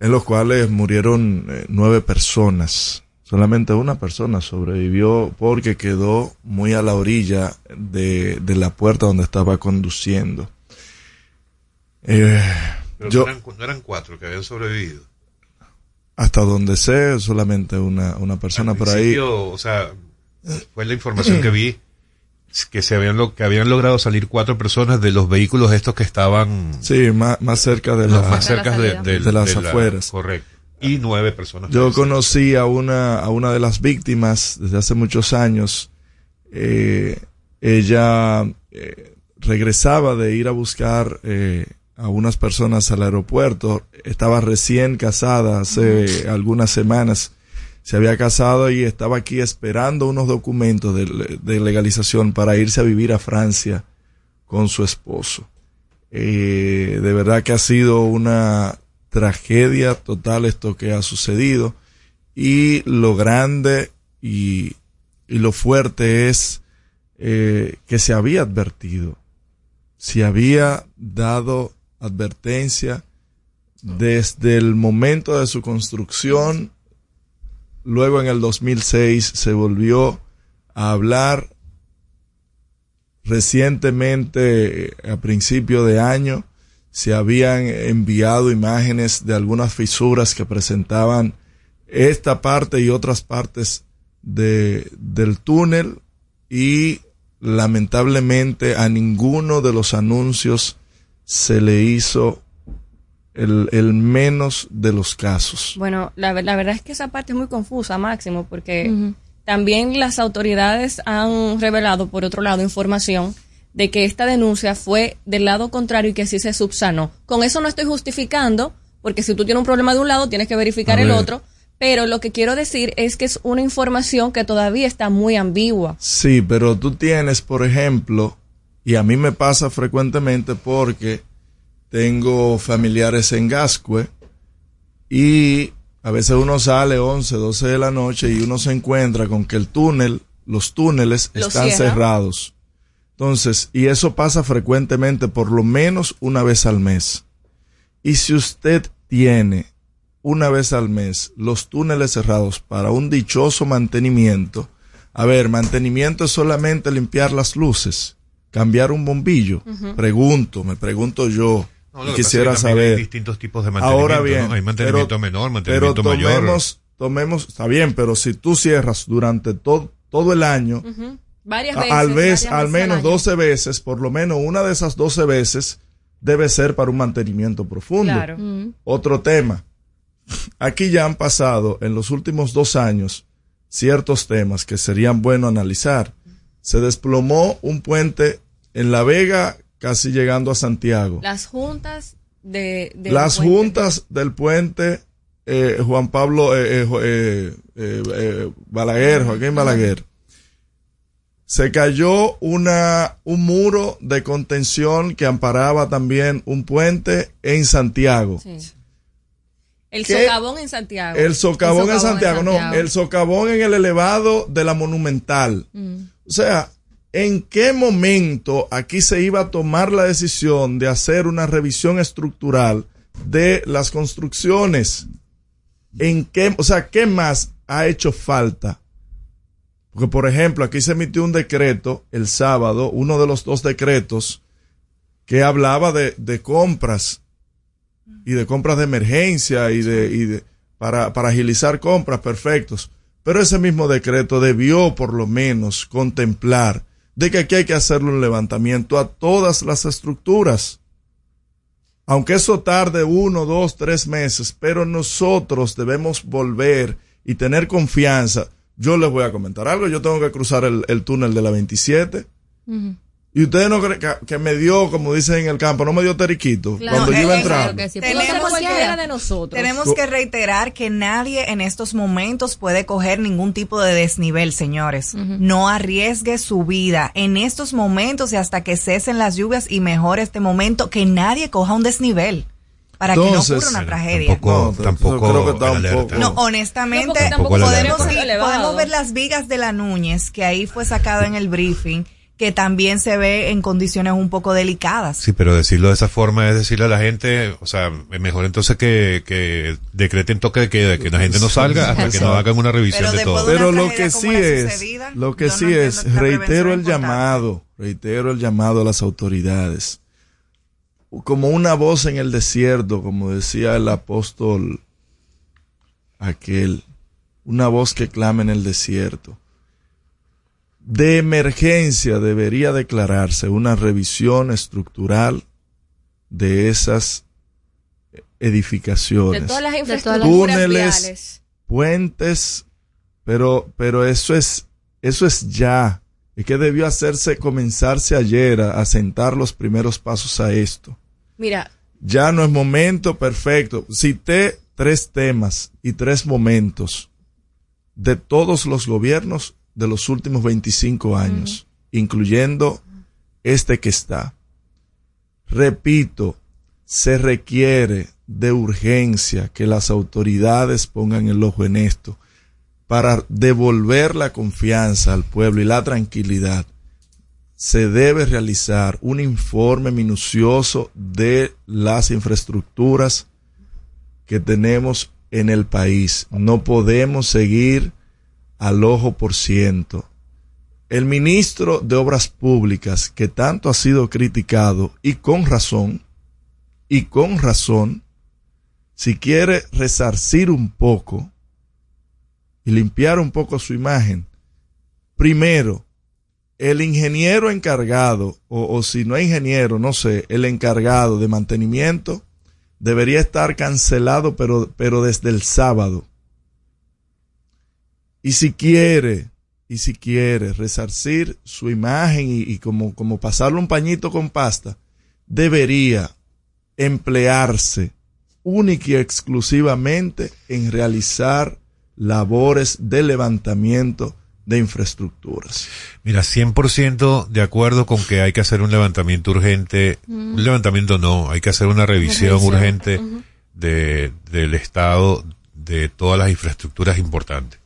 en 0.00 0.10
los 0.10 0.24
cuales 0.24 0.68
murieron 0.68 1.46
eh, 1.48 1.66
nueve 1.68 2.00
personas. 2.00 3.04
Solamente 3.22 3.72
una 3.72 3.98
persona 3.98 4.40
sobrevivió 4.40 5.34
porque 5.38 5.76
quedó 5.76 6.34
muy 6.42 6.74
a 6.74 6.82
la 6.82 6.94
orilla 6.94 7.54
de, 7.76 8.38
de 8.40 8.54
la 8.56 8.70
puerta 8.70 9.06
donde 9.06 9.22
estaba 9.22 9.58
conduciendo. 9.58 10.50
Eh, 12.02 12.42
Pero 12.98 13.10
yo, 13.10 13.26
no, 13.26 13.64
eran, 13.64 13.80
cuatro 13.80 14.18
que 14.18 14.26
habían 14.26 14.42
sobrevivido. 14.42 15.02
Hasta 16.16 16.42
donde 16.42 16.76
sé, 16.76 17.18
solamente 17.20 17.78
una, 17.78 18.16
una 18.16 18.38
persona 18.38 18.74
por 18.74 18.88
ahí. 18.88 19.16
O 19.18 19.56
sea, 19.56 19.92
fue 20.74 20.84
la 20.84 20.94
información 20.94 21.40
que 21.40 21.50
vi 21.50 21.78
que 22.70 22.82
se 22.82 22.94
habían 22.94 23.16
lo, 23.16 23.34
que 23.34 23.44
habían 23.44 23.68
logrado 23.70 23.98
salir 23.98 24.28
cuatro 24.28 24.58
personas 24.58 25.00
de 25.00 25.10
los 25.10 25.28
vehículos 25.28 25.72
estos 25.72 25.94
que 25.94 26.02
estaban 26.02 26.72
sí 26.80 27.10
más, 27.10 27.40
más 27.40 27.60
cerca 27.60 27.96
de, 27.96 28.08
más 28.08 28.44
cerca 28.44 28.76
de, 28.76 29.20
las 29.20 29.56
afueras. 29.56 30.10
correcto. 30.10 30.48
Y 30.80 30.98
nueve 30.98 31.32
personas 31.32 31.70
yo 31.70 31.92
conocí 31.92 32.56
a 32.56 32.64
una 32.64 33.20
a 33.20 33.28
una 33.30 33.52
de 33.52 33.60
las 33.60 33.80
víctimas 33.80 34.58
desde 34.60 34.78
hace 34.78 34.94
muchos 34.94 35.32
años. 35.32 35.90
Eh, 36.50 37.18
ella 37.60 38.42
eh, 38.70 39.14
regresaba 39.36 40.16
de 40.16 40.36
ir 40.36 40.48
a 40.48 40.50
buscar 40.50 41.20
eh, 41.22 41.66
a 41.96 42.08
unas 42.08 42.36
personas 42.36 42.90
al 42.90 43.02
aeropuerto. 43.02 43.86
Estaba 44.04 44.40
recién 44.40 44.96
casada 44.96 45.60
hace 45.60 46.28
algunas 46.28 46.70
semanas 46.70 47.32
se 47.82 47.96
había 47.96 48.16
casado 48.16 48.70
y 48.70 48.84
estaba 48.84 49.16
aquí 49.16 49.40
esperando 49.40 50.08
unos 50.08 50.28
documentos 50.28 50.94
de, 50.94 51.60
legalización 51.60 52.32
para 52.32 52.56
irse 52.56 52.80
a 52.80 52.84
vivir 52.84 53.12
a 53.12 53.18
Francia 53.18 53.84
con 54.46 54.68
su 54.68 54.84
esposo. 54.84 55.48
Eh, 56.10 57.00
de 57.02 57.12
verdad 57.12 57.42
que 57.42 57.52
ha 57.52 57.58
sido 57.58 58.02
una 58.02 58.78
tragedia 59.08 59.94
total 59.94 60.44
esto 60.44 60.76
que 60.76 60.92
ha 60.92 61.02
sucedido 61.02 61.74
y 62.34 62.82
lo 62.88 63.16
grande 63.16 63.90
y, 64.20 64.76
lo 65.26 65.52
fuerte 65.52 66.28
es 66.28 66.60
eh, 67.16 67.76
que 67.86 67.98
se 67.98 68.12
había 68.12 68.42
advertido, 68.42 69.16
se 69.96 70.24
había 70.24 70.84
dado 70.96 71.72
advertencia 72.00 73.02
desde 73.80 74.58
el 74.58 74.74
momento 74.74 75.40
de 75.40 75.46
su 75.46 75.62
construcción 75.62 76.70
Luego 77.84 78.20
en 78.20 78.28
el 78.28 78.40
2006 78.40 79.32
se 79.34 79.52
volvió 79.52 80.20
a 80.74 80.92
hablar 80.92 81.48
recientemente, 83.24 84.94
a 85.08 85.16
principio 85.16 85.84
de 85.84 86.00
año, 86.00 86.44
se 86.90 87.14
habían 87.14 87.66
enviado 87.66 88.50
imágenes 88.50 89.24
de 89.24 89.34
algunas 89.34 89.72
fisuras 89.72 90.34
que 90.34 90.44
presentaban 90.44 91.34
esta 91.86 92.40
parte 92.42 92.80
y 92.80 92.90
otras 92.90 93.22
partes 93.22 93.84
de, 94.22 94.88
del 94.98 95.38
túnel 95.38 96.00
y 96.48 97.00
lamentablemente 97.40 98.76
a 98.76 98.88
ninguno 98.88 99.62
de 99.62 99.72
los 99.72 99.94
anuncios 99.94 100.76
se 101.24 101.60
le 101.60 101.82
hizo 101.82 102.42
el, 103.34 103.92
menos 103.94 104.68
de 104.70 104.92
los 104.92 105.14
casos. 105.14 105.74
Bueno, 105.76 106.12
la, 106.16 106.32
la, 106.42 106.56
verdad 106.56 106.74
es 106.74 106.82
que 106.82 106.92
esa 106.92 107.08
parte 107.08 107.32
es 107.32 107.38
muy 107.38 107.48
confusa, 107.48 107.98
Máximo, 107.98 108.46
porque 108.48 109.14
también 109.44 109.98
las 109.98 110.18
autoridades 110.18 111.00
han 111.06 111.60
revelado, 111.60 112.08
por 112.08 112.24
otro 112.24 112.42
lado, 112.42 112.62
información 112.62 113.34
de 113.74 113.90
que 113.90 114.04
esta 114.04 114.26
denuncia 114.26 114.74
fue 114.74 115.16
del 115.24 115.44
lado 115.44 115.70
contrario 115.70 116.10
y 116.10 116.14
que 116.14 116.22
así 116.22 116.38
se 116.38 116.52
subsanó. 116.52 117.10
Con 117.26 117.42
eso 117.42 117.60
no 117.60 117.68
estoy 117.68 117.84
justificando, 117.84 118.74
porque 119.00 119.22
si 119.22 119.34
tú 119.34 119.44
tienes 119.44 119.60
un 119.60 119.64
problema 119.64 119.94
de 119.94 120.00
un 120.00 120.08
lado, 120.08 120.28
tienes 120.28 120.48
que 120.48 120.56
verificar 120.56 120.98
el 120.98 121.10
otro. 121.10 121.42
Pero 121.78 122.06
lo 122.06 122.20
que 122.20 122.30
quiero 122.30 122.54
decir 122.54 122.92
es 122.96 123.16
que 123.16 123.24
es 123.24 123.40
una 123.42 123.60
información 123.60 124.30
que 124.30 124.44
todavía 124.44 124.86
está 124.86 125.10
muy 125.10 125.34
ambigua. 125.34 125.96
Sí, 125.98 126.40
pero 126.40 126.78
tú 126.78 126.92
tienes, 126.92 127.42
por 127.42 127.66
ejemplo, 127.66 128.36
y 128.84 128.94
a 128.94 129.02
mí 129.02 129.16
me 129.16 129.32
pasa 129.32 129.68
frecuentemente 129.68 130.54
porque 130.54 131.22
tengo 131.92 132.56
familiares 132.56 133.32
en 133.32 133.48
Gascue 133.48 134.08
y 135.10 135.74
a 136.02 136.10
veces 136.10 136.36
uno 136.36 136.58
sale 136.58 136.98
11, 136.98 137.36
12 137.36 137.68
de 137.68 137.78
la 137.78 137.90
noche 137.90 138.32
y 138.32 138.40
uno 138.40 138.56
se 138.56 138.72
encuentra 138.72 139.28
con 139.28 139.44
que 139.44 139.56
el 139.56 139.68
túnel, 139.68 140.22
los 140.46 140.72
túneles 140.72 141.30
están 141.34 141.70
cerrados. 141.70 142.54
Entonces, 143.10 143.68
y 143.74 143.88
eso 143.88 144.14
pasa 144.14 144.42
frecuentemente 144.42 145.28
por 145.28 145.52
lo 145.52 145.64
menos 145.64 146.16
una 146.20 146.42
vez 146.42 146.64
al 146.64 146.80
mes. 146.80 147.26
Y 148.02 148.14
si 148.14 148.32
usted 148.32 148.90
tiene 149.06 149.66
una 150.22 150.48
vez 150.48 150.72
al 150.72 150.88
mes 150.88 151.34
los 151.36 151.68
túneles 151.68 152.12
cerrados 152.12 152.58
para 152.58 152.90
un 152.90 153.10
dichoso 153.10 153.66
mantenimiento, 153.66 154.70
a 155.12 155.26
ver, 155.26 155.50
mantenimiento 155.50 156.24
es 156.24 156.30
solamente 156.30 156.90
limpiar 156.90 157.32
las 157.32 157.54
luces, 157.54 158.16
cambiar 158.50 158.92
un 158.92 159.04
bombillo. 159.04 159.62
Pregunto, 159.94 160.64
me 160.64 160.76
pregunto 160.76 161.28
yo, 161.28 161.68
No, 161.92 162.04
y 162.04 162.06
lo 162.06 162.14
que 162.14 162.22
pasa 162.22 162.28
quisiera 162.28 162.50
que 162.52 162.56
saber. 162.58 162.90
Hay 162.94 163.00
distintos 163.00 163.38
tipos 163.38 163.64
de 163.64 163.70
mantenimiento. 163.70 164.02
Ahora 164.14 164.20
bien, 164.22 164.48
¿no? 164.48 164.54
Hay 164.54 164.62
mantenimiento 164.62 165.08
pero- 165.08 165.18
menor, 165.18 165.50
mantenimiento 165.50 166.02
pero 166.02 166.14
mayor. 166.14 166.60
tomemos, 166.96 167.48
está 167.48 167.66
bien, 167.66 167.94
pero 167.94 168.16
si 168.16 168.34
tú 168.34 168.56
cierras 168.56 169.04
durante 169.06 169.54
todo, 169.54 169.92
todo 170.08 170.32
el 170.32 170.42
año. 170.42 170.82
Varias 171.44 171.76
veces. 171.76 171.92
al 171.92 172.08
vez, 172.12 172.44
varias 172.44 172.52
al 172.52 172.66
veces 172.66 172.72
menos 172.72 172.98
año. 172.98 173.08
12 173.10 173.34
veces, 173.34 173.80
por 173.80 174.00
lo 174.00 174.10
menos 174.10 174.38
una 174.40 174.62
de 174.62 174.72
esas 174.72 174.96
12 174.96 175.24
veces 175.24 175.80
debe 176.20 176.48
ser 176.48 176.76
para 176.76 176.90
un 176.90 176.96
mantenimiento 176.98 177.64
profundo. 177.64 178.12
Claro. 178.12 178.36
Otro 178.84 179.20
tema. 179.22 179.64
Aquí 180.58 180.90
ya 180.90 181.04
han 181.04 181.16
pasado 181.16 181.78
en 181.82 181.94
los 181.94 182.10
últimos 182.10 182.52
dos 182.52 182.76
años 182.76 183.26
ciertos 183.68 184.26
temas 184.28 184.64
que 184.64 184.78
serían 184.78 185.20
bueno 185.22 185.48
analizar. 185.48 186.14
Se 186.60 186.80
desplomó 186.80 187.58
un 187.62 187.80
puente 187.82 188.40
en 188.74 188.92
La 188.92 189.02
Vega, 189.02 189.56
casi 189.82 190.12
llegando 190.12 190.52
a 190.52 190.54
Santiago. 190.54 191.18
Las 191.22 191.46
juntas 191.46 192.14
de. 192.44 192.92
del 192.94 193.12
Las 193.12 193.38
puente. 193.38 193.52
juntas 193.52 194.04
del 194.08 194.32
puente 194.32 195.00
eh, 195.44 195.78
Juan 195.84 196.06
Pablo 196.08 196.56
eh, 196.56 196.86
eh, 197.02 197.52
eh, 197.74 198.52
Balaguer, 198.66 199.24
Joaquín 199.24 199.56
Balaguer. 199.56 200.04
Se 201.44 201.72
cayó 201.72 202.38
una, 202.38 203.18
un 203.24 203.44
muro 203.44 203.98
de 204.00 204.22
contención 204.22 205.16
que 205.16 205.26
amparaba 205.26 205.88
también 205.88 206.42
un 206.46 206.62
puente 206.64 207.32
en 207.42 207.64
Santiago. 207.64 208.40
Sí. 208.40 208.56
El 209.90 210.06
socavón 210.06 210.58
en 210.58 210.68
Santiago. 210.68 211.18
El 211.18 211.34
socavón, 211.34 211.90
en 211.90 212.00
Santiago, 212.00 212.42
no, 212.42 212.52
Santiago. 212.52 212.74
el 212.76 212.88
socavón 212.88 213.48
en 213.50 213.60
el 213.60 213.74
elevado 213.74 214.46
de 214.48 214.64
la 214.64 214.72
Monumental. 214.72 215.66
O 215.74 216.30
sea, 216.30 216.70
¿en 217.12 217.42
qué 217.42 217.72
momento 217.72 218.68
aquí 218.70 219.02
se 219.02 219.22
iba 219.22 219.40
a 219.40 219.50
tomar 219.50 219.92
la 219.92 220.04
decisión 220.04 220.78
de 220.78 220.88
hacer 220.88 221.26
una 221.26 221.46
revisión 221.46 221.98
estructural 221.98 222.86
de 223.26 223.62
las 223.66 223.90
construcciones? 223.90 225.06
¿En 225.98 226.24
qué, 226.24 226.54
o 226.56 226.62
sea, 226.64 226.88
qué 226.88 227.06
más 227.06 227.52
ha 227.66 227.86
hecho 227.86 228.12
falta? 228.12 228.80
Porque, 229.92 230.08
por 230.08 230.26
ejemplo, 230.26 230.64
aquí 230.64 230.80
se 230.80 230.92
emitió 230.92 231.22
un 231.22 231.32
decreto 231.32 232.04
el 232.12 232.26
sábado, 232.26 232.90
uno 232.90 233.20
de 233.20 233.26
los 233.26 233.44
dos 233.44 233.62
decretos, 233.62 234.42
que 235.26 235.42
hablaba 235.42 235.92
de, 235.92 236.40
compras 236.40 237.20
y 238.24 238.32
de 238.32 238.46
compras 238.46 238.78
de 238.78 238.84
emergencia 238.84 239.70
y 239.70 239.82
de, 239.82 240.06
y 240.06 240.24
de 240.24 240.44
para, 240.78 241.12
para 241.12 241.28
agilizar 241.28 241.78
compras 241.78 242.20
perfectos. 242.20 242.90
Pero 243.22 243.40
ese 243.40 243.58
mismo 243.58 243.86
decreto 243.86 244.40
debió 244.40 244.94
por 244.94 245.12
lo 245.12 245.26
menos 245.26 245.86
contemplar 245.86 246.84
de 247.14 247.30
que 247.30 247.38
aquí 247.38 247.54
hay 247.56 247.64
que 247.64 247.74
hacerle 247.74 248.10
un 248.10 248.20
levantamiento 248.20 248.98
a 248.98 249.08
todas 249.08 249.62
las 249.62 249.84
estructuras. 249.84 250.80
Aunque 252.06 252.34
eso 252.34 252.60
tarde 252.60 253.04
uno, 253.04 253.46
dos, 253.46 253.76
tres 253.76 254.06
meses, 254.06 254.56
pero 254.58 254.84
nosotros 254.84 255.76
debemos 255.76 256.24
volver 256.24 256.98
y 257.24 257.36
tener 257.36 257.68
confianza. 257.68 258.48
Yo 258.76 258.96
les 258.96 259.10
voy 259.10 259.24
a 259.24 259.32
comentar 259.32 259.68
algo. 259.68 259.86
Yo 259.88 260.02
tengo 260.02 260.18
que 260.20 260.32
cruzar 260.32 260.64
el, 260.64 260.84
el 260.88 261.04
túnel 261.04 261.34
de 261.34 261.42
la 261.42 261.50
27. 261.50 262.26
Y 263.34 263.44
ustedes 263.44 263.70
no 263.70 263.80
creen 263.80 263.98
que, 263.98 264.08
que 264.26 264.36
me 264.36 264.54
dio, 264.56 264.90
como 264.90 265.14
dicen 265.14 265.36
en 265.38 265.48
el 265.48 265.56
campo, 265.56 265.86
no 265.86 265.94
me 265.94 266.02
dio 266.02 266.14
teriquito 266.18 266.76
Claro, 266.76 266.98
cuando 266.98 267.12
yo 267.16 267.22
iba 267.22 267.32
a 267.32 267.36
entrar. 267.38 267.60
claro 267.62 267.76
que 267.76 267.88
sí. 267.88 267.98
Tenemos 268.00 268.52
que- 268.58 268.96
de 268.96 269.06
nosotros. 269.06 269.58
Tenemos 269.62 269.94
que 269.94 270.04
reiterar 270.06 270.74
que 270.74 270.90
nadie 270.90 271.50
en 271.50 271.62
estos 271.62 271.94
momentos 271.94 272.56
puede 272.56 272.84
coger 272.84 273.18
ningún 273.20 273.54
tipo 273.54 273.80
de 273.80 273.94
desnivel, 273.94 274.52
señores. 274.52 275.14
No 275.14 275.68
arriesgue 275.70 276.36
su 276.36 276.64
vida 276.64 277.10
en 277.14 277.38
estos 277.38 277.72
momentos 277.72 278.34
y 278.34 278.36
hasta 278.36 278.62
que 278.62 278.76
cesen 278.76 279.16
las 279.18 279.36
lluvias 279.36 279.64
y 279.70 279.80
mejore 279.80 280.20
este 280.20 280.40
momento, 280.40 280.90
que 280.90 281.06
nadie 281.06 281.48
coja 281.48 281.72
un 281.72 281.82
desnivel 281.82 282.44
para 282.98 283.14
que 283.14 283.20
no 283.20 283.40
ocurra 283.40 283.68
una 283.70 283.86
tragedia. 283.86 284.28
Tampoco, 284.28 284.74
No, 284.76 284.84
tampoco 284.84 285.30
creo 285.30 285.44
que 285.46 285.50
está 285.52 285.64
el 285.66 285.70
un 285.72 285.76
alerta. 285.78 286.02
poco- 286.02 286.14
No, 286.16 286.28
honestamente, 286.36 287.18
tampoco 287.30 287.48
podemos, 287.58 287.98
ir- 288.12 288.38
podemos 288.38 288.76
ver 288.76 288.88
las 288.90 289.12
vigas 289.14 289.48
de 289.48 289.56
la 289.56 289.72
Núñez, 289.72 290.30
que 290.30 290.44
ahí 290.44 290.66
fue 290.66 290.84
sacado 290.84 291.22
en 291.24 291.34
el 291.34 291.48
briefing, 291.48 292.04
que 292.42 292.50
también 292.50 292.98
se 292.98 293.16
ve 293.18 293.50
en 293.50 293.62
condiciones 293.62 294.14
un 294.14 294.28
poco 294.28 294.52
delicadas. 294.52 295.16
Sí, 295.16 295.32
pero 295.32 295.54
decirlo 295.54 295.86
de 295.86 295.94
esa 295.94 296.08
forma 296.08 296.48
es 296.48 296.56
decirle 296.56 296.86
a 296.86 296.88
la 296.88 296.98
gente, 296.98 297.54
o 297.60 297.66
sea, 297.66 297.92
es 298.10 298.20
mejor 298.20 298.44
entonces 298.44 298.76
que, 298.76 299.22
que 299.24 299.76
decreten 299.92 300.40
toque 300.40 300.58
de 300.58 300.68
queda, 300.68 300.98
que 300.98 301.08
la 301.08 301.20
gente 301.20 301.38
no 301.38 301.48
salga 301.48 301.92
hasta 301.92 302.10
que 302.10 302.18
no 302.18 302.32
hagan 302.32 302.58
una 302.58 302.72
revisión 302.72 303.04
Pero 303.04 303.16
de 303.16 303.24
todo. 303.24 303.46
de 303.46 303.52
Pero 303.52 303.70
lo 303.70 303.88
que 303.90 304.10
sí 304.10 304.28
es, 304.28 304.72
sucedida, 304.72 305.12
lo 305.14 305.36
que 305.36 305.46
no 305.46 305.52
sí 305.52 305.72
es, 305.72 306.12
reitero 306.14 306.72
el 306.72 306.80
importante. 306.80 306.90
llamado, 306.90 307.64
reitero 307.78 308.32
el 308.32 308.40
llamado 308.40 308.80
a 308.80 308.84
las 308.84 309.02
autoridades. 309.02 310.00
Como 311.22 311.46
una 311.46 311.74
voz 311.74 312.06
en 312.06 312.16
el 312.16 312.32
desierto, 312.32 313.04
como 313.04 313.30
decía 313.30 313.76
el 313.76 313.86
apóstol 313.86 314.80
aquel, 316.18 316.82
una 317.44 317.68
voz 317.68 317.94
que 317.94 318.08
clama 318.08 318.42
en 318.42 318.50
el 318.50 318.64
desierto. 318.64 319.38
De 320.84 321.18
emergencia 321.18 322.18
debería 322.18 322.72
declararse 322.72 323.48
una 323.48 323.76
revisión 323.76 324.50
estructural 324.50 325.44
de 326.28 326.68
esas 326.68 327.24
De 328.10 328.24
edificaciones 328.40 329.42
las 329.42 329.48
todas 329.48 329.62
las- 329.62 329.74
infraestructuras 329.78 330.28
Túneles. 330.28 330.68
viales. 331.02 331.42
puentes, 331.66 332.66
pero, 333.24 333.70
pero 333.76 334.04
eso 334.06 334.34
es, 334.34 334.66
eso 335.02 335.26
es 335.26 335.48
ya. 335.50 336.02
Es 336.34 336.44
que 336.44 336.58
debió 336.58 336.86
hacerse, 336.86 337.36
comenzarse 337.36 338.16
ayer 338.16 338.60
a, 338.60 338.80
a 338.80 338.84
sentar 338.84 339.36
los 339.36 339.52
primeros 339.52 339.98
pasos 339.98 340.40
a 340.40 340.52
esto. 340.52 340.98
Mira, 341.38 341.70
Ya 342.00 342.32
no 342.32 342.42
es 342.42 342.50
momento 342.50 343.16
perfecto. 343.18 343.86
Cité 343.92 344.58
tres 344.74 345.10
temas 345.12 345.70
y 345.82 345.92
tres 345.92 346.26
momentos 346.26 347.10
de 347.94 348.16
todos 348.16 348.66
los 348.66 348.86
gobiernos 348.88 349.54
de 349.74 349.88
los 349.88 350.08
últimos 350.08 350.42
25 350.42 351.16
años, 351.16 351.66
incluyendo 351.90 352.82
este 353.42 353.80
que 353.80 353.88
está. 353.88 354.34
Repito, 355.46 356.36
se 356.84 357.18
requiere 357.18 358.08
de 358.26 358.52
urgencia 358.52 359.48
que 359.48 359.66
las 359.66 359.90
autoridades 359.90 360.86
pongan 360.86 361.28
el 361.28 361.42
ojo 361.42 361.64
en 361.64 361.76
esto 361.76 362.18
para 362.86 363.24
devolver 363.28 364.14
la 364.14 364.32
confianza 364.32 365.14
al 365.14 365.24
pueblo 365.24 365.62
y 365.62 365.64
la 365.64 365.82
tranquilidad. 365.82 366.66
Se 367.54 367.88
debe 367.88 368.26
realizar 368.26 368.98
un 369.00 369.20
informe 369.20 369.90
minucioso 369.90 370.90
de 370.94 371.54
las 371.66 372.10
infraestructuras 372.10 373.28
que 374.26 374.40
tenemos 374.40 375.10
en 375.30 375.48
el 375.48 375.64
país. 375.64 376.26
No 376.30 376.64
podemos 376.64 377.26
seguir 377.26 377.92
al 378.62 378.84
ojo 378.84 379.18
por 379.18 379.34
ciento. 379.34 380.08
El 380.88 381.04
ministro 381.04 381.80
de 381.80 381.96
Obras 381.96 382.28
Públicas, 382.28 383.10
que 383.10 383.26
tanto 383.26 383.68
ha 383.68 383.74
sido 383.74 384.08
criticado 384.08 384.94
y 385.02 385.14
con 385.14 385.46
razón, 385.46 386.04
y 386.88 387.06
con 387.06 387.38
razón, 387.38 388.04
si 388.94 389.16
quiere 389.16 389.64
resarcir 389.72 390.48
un 390.48 390.70
poco 390.70 391.28
y 392.64 392.70
limpiar 392.70 393.18
un 393.18 393.32
poco 393.32 393.58
su 393.58 393.74
imagen, 393.74 394.28
primero, 395.16 395.84
el 396.56 396.82
ingeniero 396.82 397.50
encargado, 397.50 398.36
o, 398.46 398.76
o 398.76 398.84
si 398.84 399.04
no 399.04 399.16
es 399.16 399.24
ingeniero, 399.24 399.80
no 399.80 399.92
sé, 399.92 400.24
el 400.28 400.44
encargado 400.44 401.18
de 401.18 401.26
mantenimiento, 401.26 402.22
debería 402.78 403.18
estar 403.18 403.56
cancelado, 403.56 404.36
pero, 404.36 404.72
pero 404.76 405.02
desde 405.02 405.30
el 405.30 405.42
sábado. 405.42 406.04
Y 408.22 408.32
si 408.32 408.52
quiere, 408.52 409.30
y 409.68 409.78
si 409.78 409.94
quiere 409.94 410.52
resarcir 410.52 411.38
su 411.44 411.70
imagen 411.70 412.28
y, 412.28 412.42
y 412.42 412.58
como, 412.58 412.94
como 412.94 413.18
pasarle 413.18 413.58
un 413.58 413.68
pañito 413.68 414.10
con 414.10 414.30
pasta, 414.30 414.78
debería 415.26 416.10
emplearse 416.76 417.92
única 418.42 418.90
y 418.90 418.96
exclusivamente 418.96 420.30
en 420.48 420.72
realizar 420.72 421.58
labores 421.96 422.76
de 422.80 423.02
levantamiento 423.02 424.16
de 424.46 424.58
infraestructuras. 424.58 425.68
Mira, 426.02 426.20
100% 426.22 427.28
de 427.28 427.42
acuerdo 427.42 427.86
con 427.86 428.02
que 428.04 428.20
hay 428.20 428.32
que 428.32 428.40
hacer 428.40 428.60
un 428.60 428.70
levantamiento 428.70 429.30
urgente. 429.30 429.98
Un 430.08 430.42
levantamiento 430.42 430.98
no, 430.98 431.30
hay 431.30 431.40
que 431.40 431.50
hacer 431.50 431.68
una 431.68 431.86
revisión 431.86 432.30
revisión, 432.30 432.54
urgente 432.54 433.00
de, 433.54 434.12
del 434.30 434.54
estado 434.54 435.24
de 435.54 435.88
todas 435.88 436.18
las 436.18 436.30
infraestructuras 436.30 436.98
importantes. 436.98 437.60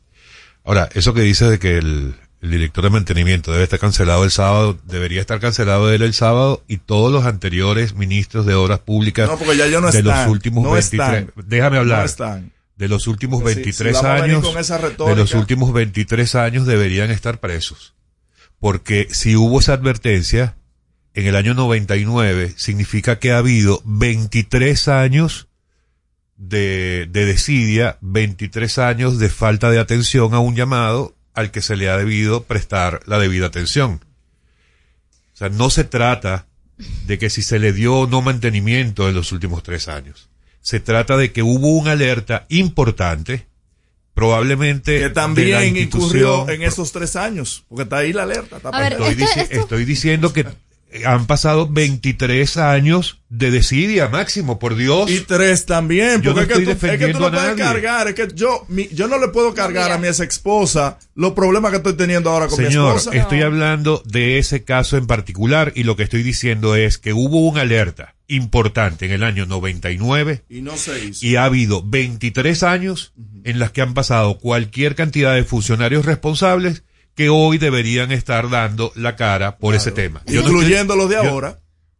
Ahora, 0.66 0.88
eso 0.94 1.14
que 1.14 1.20
dice 1.22 1.46
de 1.46 1.59
que 1.59 1.79
el, 1.79 2.14
el 2.42 2.50
director 2.50 2.85
de 2.85 2.90
mantenimiento 2.90 3.52
debe 3.52 3.64
estar 3.64 3.79
cancelado 3.79 4.24
el 4.24 4.31
sábado, 4.31 4.76
debería 4.85 5.20
estar 5.20 5.38
cancelado 5.40 5.90
él 5.92 6.02
el 6.02 6.12
sábado 6.12 6.62
y 6.68 6.79
todos 6.79 7.12
los 7.12 7.24
anteriores 7.24 7.94
ministros 7.94 8.44
de 8.46 8.55
obras 8.55 8.81
públicas 8.81 9.29
No, 9.29 9.38
porque 9.38 9.57
ya 9.57 9.81
no 9.81 9.90
de 9.90 9.98
están, 10.00 10.24
los 10.24 10.33
últimos 10.33 10.64
no 10.64 10.72
23. 10.72 11.09
están. 11.09 11.33
déjame 11.46 11.79
hablar. 11.79 12.00
No 12.00 12.05
están. 12.05 12.52
de 12.76 12.88
los 12.88 13.07
últimos 13.07 13.40
Porque 13.40 13.55
si- 13.55 13.61
23 13.61 13.96
si 13.96 14.05
venir 14.05 14.22
años, 14.22 14.42
de 14.98 15.16
los 15.16 15.35
últimos 15.35 15.72
23 15.72 16.35
años 16.35 16.66
deberían 16.66 17.11
estar 17.11 17.38
presos. 17.40 17.94
Porque 18.59 19.09
si 19.11 19.37
hubo 19.37 19.61
esa 19.61 19.72
advertencia, 19.74 20.57
en 21.14 21.26
el 21.26 21.37
año 21.37 21.55
99 21.55 22.52
significa 22.57 23.18
que 23.18 23.33
ha 23.33 23.38
habido 23.38 23.81
23 23.85 24.88
años 24.88 25.48
de, 26.37 27.07
de 27.11 27.25
desidia, 27.25 27.99
23 28.01 28.79
años 28.79 29.18
de 29.18 29.29
falta 29.29 29.70
de 29.70 29.79
atención 29.79 30.35
a 30.35 30.40
un 30.40 30.55
llamado 30.55 31.14
al 31.35 31.51
que 31.51 31.62
se 31.62 31.77
le 31.77 31.88
ha 31.88 31.96
debido 31.96 32.44
prestar 32.44 33.01
la 33.07 33.18
debida 33.18 33.46
atención. 33.46 34.05
O 35.35 35.37
sea, 35.37 35.49
no 35.51 35.68
se 35.70 35.85
trata 35.85 36.46
de 37.07 37.18
que 37.18 37.31
si 37.31 37.42
se 37.42 37.59
le 37.59 37.72
dio 37.72 37.94
o 37.94 38.07
no 38.07 38.22
mantenimiento 38.22 39.09
en 39.09 39.14
los 39.14 39.33
últimos 39.33 39.62
tres 39.62 39.88
años. 39.88 40.29
Se 40.61 40.81
trata 40.81 41.16
de 41.16 41.33
que 41.33 41.42
hubo 41.42 41.68
una 41.68 41.92
alerta 41.92 42.46
importante, 42.49 43.46
probablemente 44.14 44.99
que 44.99 45.11
también 45.11 45.77
incurrió 45.77 46.49
en 46.49 46.62
esos 46.62 46.90
tres 46.92 47.16
años, 47.16 47.64
porque 47.68 47.85
está 47.85 47.99
ahí 47.99 48.12
la 48.12 48.25
alerta. 48.25 48.57
Está 48.57 48.70
ver, 48.70 48.94
estoy, 48.94 49.14
dici 49.14 49.40
estoy 49.51 49.85
diciendo 49.85 50.33
que 50.33 50.46
han 51.05 51.27
pasado 51.27 51.68
23 51.68 52.57
años 52.57 53.20
de 53.29 53.51
desidia 53.51 54.09
máximo, 54.09 54.59
por 54.59 54.77
Dios. 54.77 55.11
Y 55.11 55.20
tres 55.20 55.66
también, 55.66 56.22
porque 56.22 56.40
es, 56.40 56.46
que 56.46 56.55
tú, 56.64 56.70
es, 56.70 56.99
que 56.99 57.09
tú, 57.09 57.20
no 57.20 57.31
puedes 57.31 57.57
cargar, 57.57 58.09
es 58.09 58.14
que 58.14 58.29
yo, 58.35 58.64
mi, 58.68 58.88
yo 58.88 59.09
no 59.09 59.18
le 59.18 59.29
puedo 59.29 59.53
cargar 59.53 59.90
a 59.92 59.99
mi 59.99 60.07
ex 60.07 60.20
esposa 60.20 60.99
los 61.14 61.33
problemas 61.33 61.72
que 61.72 61.79
estoy 61.79 61.94
teniendo 61.94 62.31
ahora 62.31 62.46
con 62.46 62.57
Señor, 62.57 62.92
mi 62.92 62.99
esposa. 62.99 63.16
estoy 63.16 63.42
hablando 63.42 64.03
de 64.07 64.38
ese 64.38 64.64
caso 64.64 64.96
en 64.96 65.07
particular 65.07 65.72
y 65.75 65.83
lo 65.83 65.96
que 65.96 66.05
estoy 66.05 66.22
diciendo 66.22 66.77
es 66.77 66.99
que 66.99 67.12
hubo 67.12 67.40
una 67.40 67.62
alerta 67.62 68.14
importante 68.29 69.07
en 69.07 69.12
el 69.12 69.22
año 69.22 69.46
99 69.46 70.44
y 70.49 70.61
no 70.62 70.77
se 70.77 71.05
hizo. 71.05 71.27
Y 71.27 71.37
ha 71.37 71.44
habido 71.44 71.83
23 71.85 72.62
años 72.62 73.12
uh 73.16 73.20
-huh. 73.20 73.40
en 73.44 73.59
las 73.59 73.70
que 73.72 73.83
han 73.83 73.94
pasado 73.94 74.38
cualquier 74.38 74.94
cantidad 74.94 75.35
de 75.35 75.44
funcionarios 75.44 76.07
responsables 76.07 76.83
que 77.16 77.31
hoy 77.31 77.59
deberían 77.59 78.12
estar 78.12 78.50
dando 78.50 78.92
la 78.94 79.16
cara 79.16 79.57
por 79.57 79.72
claro. 79.72 79.83
ese 79.83 79.90
tema. 79.90 80.22
Incluyendo 80.26 80.94
no 80.94 81.02
los 81.02 81.11
de 81.11 81.16
ahora. 81.16 81.59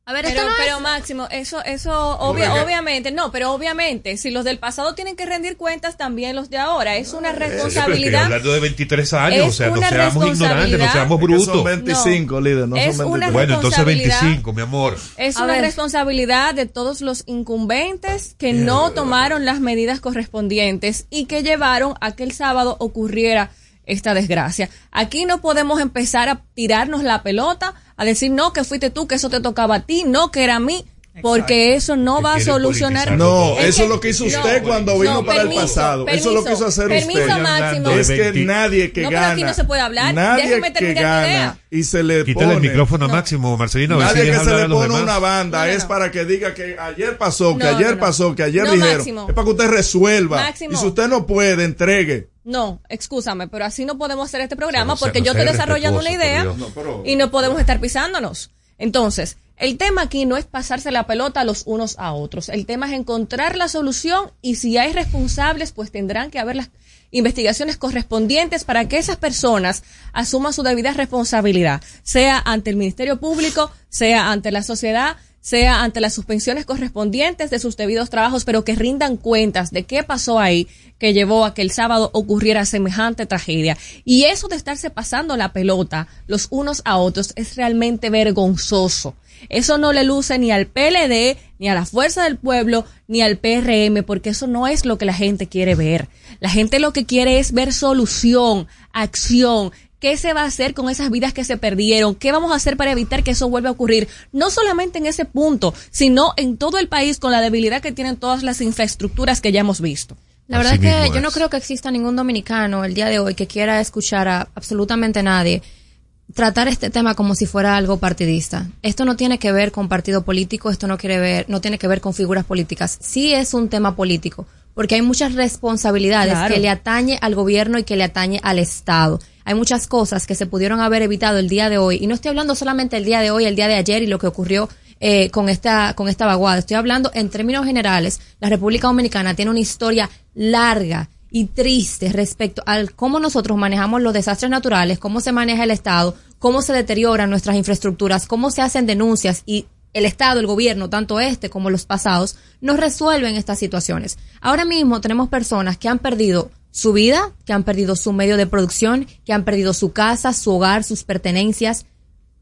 A 0.09 0.13
ver, 0.13 0.25
pero, 0.25 0.45
no 0.45 0.51
pero 0.57 0.79
Máximo, 0.79 1.27
eso, 1.33 1.65
eso 1.65 2.17
obvia, 2.21 2.63
obviamente, 2.63 3.11
no, 3.11 3.33
pero 3.33 3.51
obviamente, 3.51 4.17
si 4.19 4.31
los 4.31 4.45
del 4.45 4.61
pasado 4.61 4.95
tienen 4.95 5.17
que 5.17 5.27
rendir 5.27 5.57
cuentas, 5.57 5.97
también 5.97 6.37
los 6.37 6.49
de 6.49 6.59
ahora. 6.59 6.97
Es 6.97 7.13
una 7.13 7.33
responsabilidad. 7.33 8.21
Eh, 8.21 8.25
hablando 8.27 8.53
de 8.53 8.61
23 8.61 9.13
años, 9.15 9.49
o 9.49 9.53
sea, 9.53 9.71
no 9.71 9.81
seamos 9.81 10.27
ignorantes, 10.29 10.79
no 10.79 10.93
seamos 10.93 11.21
brutos. 11.21 11.47
Son 11.47 11.65
25, 11.65 12.35
no, 12.35 12.41
líder, 12.41 12.69
no 12.69 12.77
es 12.77 12.97
son 12.97 13.11
25. 13.11 13.33
Bueno, 13.33 13.55
entonces 13.55 13.85
25, 13.85 14.53
mi 14.53 14.63
amor. 14.63 14.97
Es 15.17 15.39
A 15.39 15.43
una 15.43 15.55
ver. 15.55 15.63
responsabilidad 15.63 16.55
de 16.55 16.67
todos 16.67 17.01
los 17.01 17.25
incumbentes 17.27 18.37
que 18.39 18.53
no 18.53 18.93
tomaron 18.93 19.45
las 19.45 19.59
medidas 19.59 19.99
correspondientes 19.99 21.07
y 21.11 21.25
que 21.25 21.43
llevaron 21.43 21.95
a 22.01 22.13
que 22.15 22.23
el 22.23 22.31
sábado 22.31 22.77
ocurriera 22.79 23.51
esta 23.87 24.15
desgracia. 24.15 24.69
Aquí 24.93 25.25
no 25.25 25.41
podemos 25.41 25.81
empezar 25.81 26.29
a 26.29 26.43
tirarnos 26.55 27.03
la 27.03 27.23
pelota, 27.23 27.75
a 27.97 28.05
decir 28.05 28.31
no, 28.31 28.53
que 28.53 28.65
fuiste 28.65 28.91
tú, 28.91 29.07
que 29.09 29.15
eso 29.15 29.31
te 29.31 29.41
tocaba 29.41 29.77
a 29.77 29.81
ti, 29.81 30.05
no, 30.07 30.31
que 30.31 30.45
era 30.45 30.57
a 30.57 30.61
mí. 30.61 30.85
Porque 31.23 31.75
eso 31.75 31.97
no 31.97 32.21
va 32.21 32.35
a 32.35 32.41
solucionar. 32.41 33.13
No, 33.13 33.59
eso 33.59 33.85
es 33.85 33.89
lo 33.89 34.01
que 34.01 34.11
hizo 34.11 34.25
usted 34.27 34.61
no, 34.61 34.69
cuando 34.69 34.99
vino 34.99 35.15
no, 35.15 35.25
para 35.25 35.41
permiso, 35.41 35.61
el 35.63 35.67
pasado. 35.69 36.05
Permiso, 36.05 36.29
eso 36.29 36.29
es 36.29 36.35
lo 36.35 36.45
que 36.45 36.53
hizo 36.53 36.67
hacer 36.67 36.89
permiso 36.89 37.21
usted. 37.21 37.39
Máximo. 37.39 37.91
Es 37.91 38.09
que 38.09 38.33
nadie 38.45 38.93
que 38.93 39.03
no, 39.03 39.11
gana. 39.11 39.21
Pero 39.29 39.33
aquí 39.33 39.45
no 39.45 39.55
se 39.55 39.65
puede 39.65 39.81
hablar. 39.81 40.15
Nadie 40.15 40.47
Déjeme 40.47 40.73
que 40.75 40.93
gana 40.93 41.59
y 41.71 41.85
se 41.85 42.03
le 42.03 42.23
Quítale 42.23 42.47
pone. 42.47 42.57
el 42.57 42.61
micrófono 42.61 43.07
a 43.07 43.09
Máximo, 43.09 43.57
Marcelino. 43.57 43.99
Nadie 43.99 44.31
que 44.31 44.39
se 44.39 44.55
le 44.57 44.69
pone 44.69 44.95
una 44.95 45.19
banda 45.19 45.71
es 45.71 45.87
para 45.87 46.11
que 46.11 46.27
diga 46.27 46.53
que 46.53 46.77
ayer 46.79 47.17
pasó, 47.17 47.57
que 47.57 47.65
No, 47.65 47.71
ayer 47.71 47.89
no, 47.89 47.95
no. 47.95 48.01
pasó, 48.01 48.35
que 48.35 48.43
ayer 48.43 48.65
No, 48.65 48.73
dijeron. 48.73 48.97
Máximo. 48.99 49.27
Es 49.27 49.35
para 49.35 49.45
que 49.47 49.51
usted 49.53 49.69
resuelva. 49.69 50.37
Máximo. 50.43 50.75
Y 50.75 50.77
si 50.77 50.87
usted 50.87 51.09
no 51.09 51.27
puede, 51.27 51.65
entregue. 51.65 52.29
No, 52.47 52.81
excúsame, 52.89 53.49
pero 53.49 53.65
así 53.65 53.85
no 53.85 53.99
podemos 53.99 54.27
hacer 54.29 54.41
este 54.41 54.55
programa 54.55 54.95
porque 54.95 55.19
no 55.19 55.27
yo 55.27 55.33
estoy 55.33 55.47
desarrollando 55.47 55.99
una 56.01 56.11
idea 56.13 56.45
por 56.45 56.57
No, 56.59 56.67
pero- 56.69 57.03
y 57.05 57.17
no 57.17 57.31
podemos 57.33 57.59
estar 57.59 57.81
pisándonos. 57.81 58.51
Entonces, 58.79 59.37
el 59.57 59.77
tema 59.79 60.03
aquí 60.03 60.27
no 60.27 60.37
es 60.37 60.45
pasarse 60.45 60.93
la 60.93 61.09
pelota 61.09 61.43
los 61.43 61.65
unos 61.67 61.99
a 61.99 62.13
otros. 62.13 62.49
El 62.49 62.65
tema 62.65 62.87
es 62.87 62.93
encontrar 62.93 63.57
la 63.57 63.67
solución 63.69 64.31
y 64.43 64.55
si 64.57 64.79
hay 64.79 64.93
responsables, 64.93 65.73
pues 65.73 65.91
tendrán 65.91 66.31
que 66.31 66.39
haber 66.39 66.55
las 66.55 66.71
investigaciones 67.11 67.77
correspondientes 67.79 68.63
para 68.65 68.87
que 68.87 68.99
esas 68.99 69.17
personas 69.17 69.83
asuman 70.13 70.53
su 70.53 70.63
debida 70.63 70.93
responsabilidad, 70.93 71.83
sea 72.05 72.41
ante 72.45 72.71
el 72.71 72.77
Ministerio 72.77 73.19
Público, 73.19 73.73
sea 73.89 74.31
ante 74.31 74.53
la 74.53 74.63
sociedad, 74.63 75.17
sea 75.47 75.85
ante 75.85 76.01
las 76.01 76.13
suspensiones 76.13 76.67
correspondientes 76.67 77.51
de 77.51 77.61
sus 77.61 77.77
debidos 77.77 78.11
trabajos, 78.11 78.45
pero 78.45 78.65
que 78.65 78.75
rindan 78.75 79.17
cuentas 79.17 79.71
de 79.71 79.85
qué 79.85 80.03
pasó 80.03 80.41
ahí 80.41 80.67
que 80.99 81.13
llevó 81.13 81.45
a 81.45 81.55
que 81.55 81.63
el 81.63 81.71
sábado 81.71 82.11
ocurriera 82.15 82.65
semejante 82.65 83.27
tragedia. 83.27 83.79
Y 84.05 84.25
eso 84.25 84.49
de 84.49 84.57
estarse 84.57 84.91
pasando 84.91 85.37
la 85.37 85.53
pelota 85.53 86.09
los 86.27 86.49
unos 86.51 86.83
a 86.85 86.97
otros 86.97 87.33
es 87.37 87.55
realmente 87.55 88.11
vergonzoso. 88.11 89.15
Eso 89.49 89.79
no 89.79 89.93
le 89.93 90.03
luce 90.03 90.37
ni 90.41 90.51
al 90.51 90.67
PLD, 90.67 91.37
ni 91.61 91.69
a 91.69 91.75
la 91.75 91.87
Fuerza 91.87 92.25
del 92.25 92.39
Pueblo, 92.39 92.85
ni 93.07 93.23
al 93.23 93.39
PRM, 93.39 94.03
porque 94.05 94.31
eso 94.31 94.49
no 94.49 94.67
es 94.67 94.85
lo 94.85 94.99
que 94.99 95.05
la 95.05 95.15
gente 95.15 95.47
quiere 95.47 95.77
ver. 95.77 96.09
La 96.41 96.51
gente 96.51 96.81
lo 96.81 96.93
que 96.93 97.07
quiere 97.07 97.39
es 97.39 97.53
ver 97.53 97.73
solución, 97.73 98.67
acción, 98.93 99.71
¿Qué 99.99 100.17
se 100.17 100.33
va 100.33 100.43
a 100.43 100.47
hacer 100.47 100.75
con 100.75 100.91
esas 100.91 101.11
vidas 101.11 101.33
que 101.33 101.45
se 101.45 101.57
perdieron? 101.57 102.15
¿Qué 102.15 102.33
vamos 102.33 102.53
a 102.53 102.57
hacer 102.57 102.77
para 102.77 102.93
evitar 102.93 103.23
que 103.23 103.31
eso 103.31 103.49
vuelva 103.49 103.71
a 103.71 103.73
ocurrir? 103.73 104.09
No 104.33 104.51
solamente 104.51 104.99
en 104.99 105.07
ese 105.07 105.25
punto, 105.25 105.73
sino 105.91 106.35
en 106.37 106.59
todo 106.59 106.79
el 106.79 106.89
país 106.89 107.19
con 107.19 107.33
la 107.33 107.41
debilidad 107.41 107.81
que 107.81 107.93
tienen 107.93 108.17
todas 108.17 108.43
las 108.43 108.61
infraestructuras 108.61 109.41
que 109.41 109.53
ya 109.53 109.61
hemos 109.61 109.81
visto. 109.81 110.17
La 110.49 110.59
verdad 110.59 110.75
es 110.75 110.81
que 110.81 111.11
yo 111.15 111.21
no 111.21 111.31
creo 111.31 111.51
que 111.51 111.57
exista 111.57 111.91
ningún 111.91 112.15
dominicano 112.15 112.85
el 112.85 112.95
día 112.95 113.07
de 113.07 113.19
hoy 113.19 113.35
que 113.35 113.47
quiera 113.47 113.81
escuchar 113.81 114.29
a 114.29 114.49
absolutamente 114.55 115.23
nadie 115.23 115.63
tratar 116.35 116.69
este 116.69 116.91
tema 116.91 117.15
como 117.15 117.35
si 117.35 117.47
fuera 117.47 117.77
algo 117.77 117.99
partidista. 117.99 118.67
Esto 118.83 119.05
no 119.05 119.17
tiene 119.17 119.39
que 119.39 119.53
ver 119.53 119.73
con 119.73 119.89
partido 119.89 120.23
político, 120.23 120.71
esto 120.71 120.87
no 120.87 120.99
quiere 120.99 121.19
ver, 121.19 121.47
no 121.49 121.61
tiene 121.61 121.79
que 121.79 121.89
ver 121.89 122.01
con 122.01 122.15
figuras 122.15 122.45
políticas. 122.45 122.99
Sí 123.01 123.33
es 123.33 123.55
un 123.55 123.69
tema 123.69 123.97
político, 123.97 124.47
porque 124.77 124.97
hay 124.97 125.03
muchas 125.03 125.33
responsabilidades 125.35 126.35
Claro. 126.35 126.55
que 126.55 126.61
le 126.61 126.69
atañe 126.69 127.19
al 127.23 127.35
gobierno 127.35 127.79
y 127.79 127.85
que 127.85 127.97
le 127.97 128.05
atañe 128.05 128.41
al 128.43 128.59
Estado. 128.59 129.19
Hay 129.47 129.55
muchas 129.55 129.87
cosas 129.87 130.27
que 130.27 130.35
se 130.35 130.45
pudieron 130.45 130.81
haber 130.81 131.01
evitado 131.01 131.39
el 131.39 131.49
día 131.49 131.71
de 131.71 131.79
hoy, 131.79 131.97
y 131.99 132.07
no 132.07 132.15
estoy 132.15 132.29
hablando 132.29 132.55
solamente 132.55 132.99
el 132.99 133.07
día 133.07 133.21
de 133.21 133.31
hoy, 133.31 133.47
el 133.47 133.57
día 133.57 133.69
de 133.69 133.75
ayer 133.77 134.03
y 134.03 134.07
lo 134.07 134.19
que 134.19 134.27
ocurrió 134.27 134.69
eh, 135.01 135.31
con 135.31 135.49
esta 135.49 135.95
con 135.95 136.09
esta 136.09 136.27
vaguada. 136.27 136.59
Estoy 136.59 136.77
hablando 136.77 137.11
en 137.15 137.31
términos 137.31 137.65
generales. 137.65 138.21
La 138.39 138.51
República 138.51 138.89
Dominicana 138.89 139.33
tiene 139.35 139.51
una 139.51 139.61
historia 139.61 140.11
larga 140.35 141.09
y 141.31 141.47
triste 141.47 142.11
respecto 142.13 142.63
al 142.67 142.93
cómo 142.93 143.19
nosotros 143.19 143.57
manejamos 143.57 144.03
los 144.03 144.13
desastres 144.13 144.51
naturales, 144.51 144.99
cómo 144.99 145.21
se 145.21 145.33
maneja 145.33 145.65
el 145.65 145.71
Estado, 145.71 146.15
cómo 146.39 146.61
se 146.61 146.75
deterioran 146.75 147.31
nuestras 147.31 147.57
infraestructuras, 147.57 148.27
cómo 148.27 148.51
se 148.51 148.61
hacen 148.61 148.85
denuncias 148.85 149.43
y 149.47 149.67
el 149.97 150.05
Estado, 150.05 150.41
el 150.41 150.47
gobierno, 150.47 150.91
tanto 150.91 151.21
este 151.21 151.49
como 151.49 151.71
los 151.71 151.87
pasados, 151.87 152.37
no 152.61 152.77
resuelven 152.77 153.35
estas 153.35 153.59
situaciones. 153.59 154.19
Ahora 154.43 154.67
mismo 154.67 155.01
tenemos 155.01 155.31
personas 155.31 155.79
que 155.79 155.89
han 155.89 155.99
perdido 155.99 156.51
su 156.71 156.93
vida, 156.93 157.33
que 157.47 157.55
han 157.55 157.63
perdido 157.63 157.97
su 157.97 158.13
medio 158.13 158.37
de 158.37 158.47
producción, 158.47 159.07
que 159.25 159.33
han 159.33 159.45
perdido 159.45 159.73
su 159.73 159.93
casa, 159.93 160.35
su 160.35 160.53
hogar, 160.53 160.85
sus 160.85 161.05
pertenencias. 161.05 161.87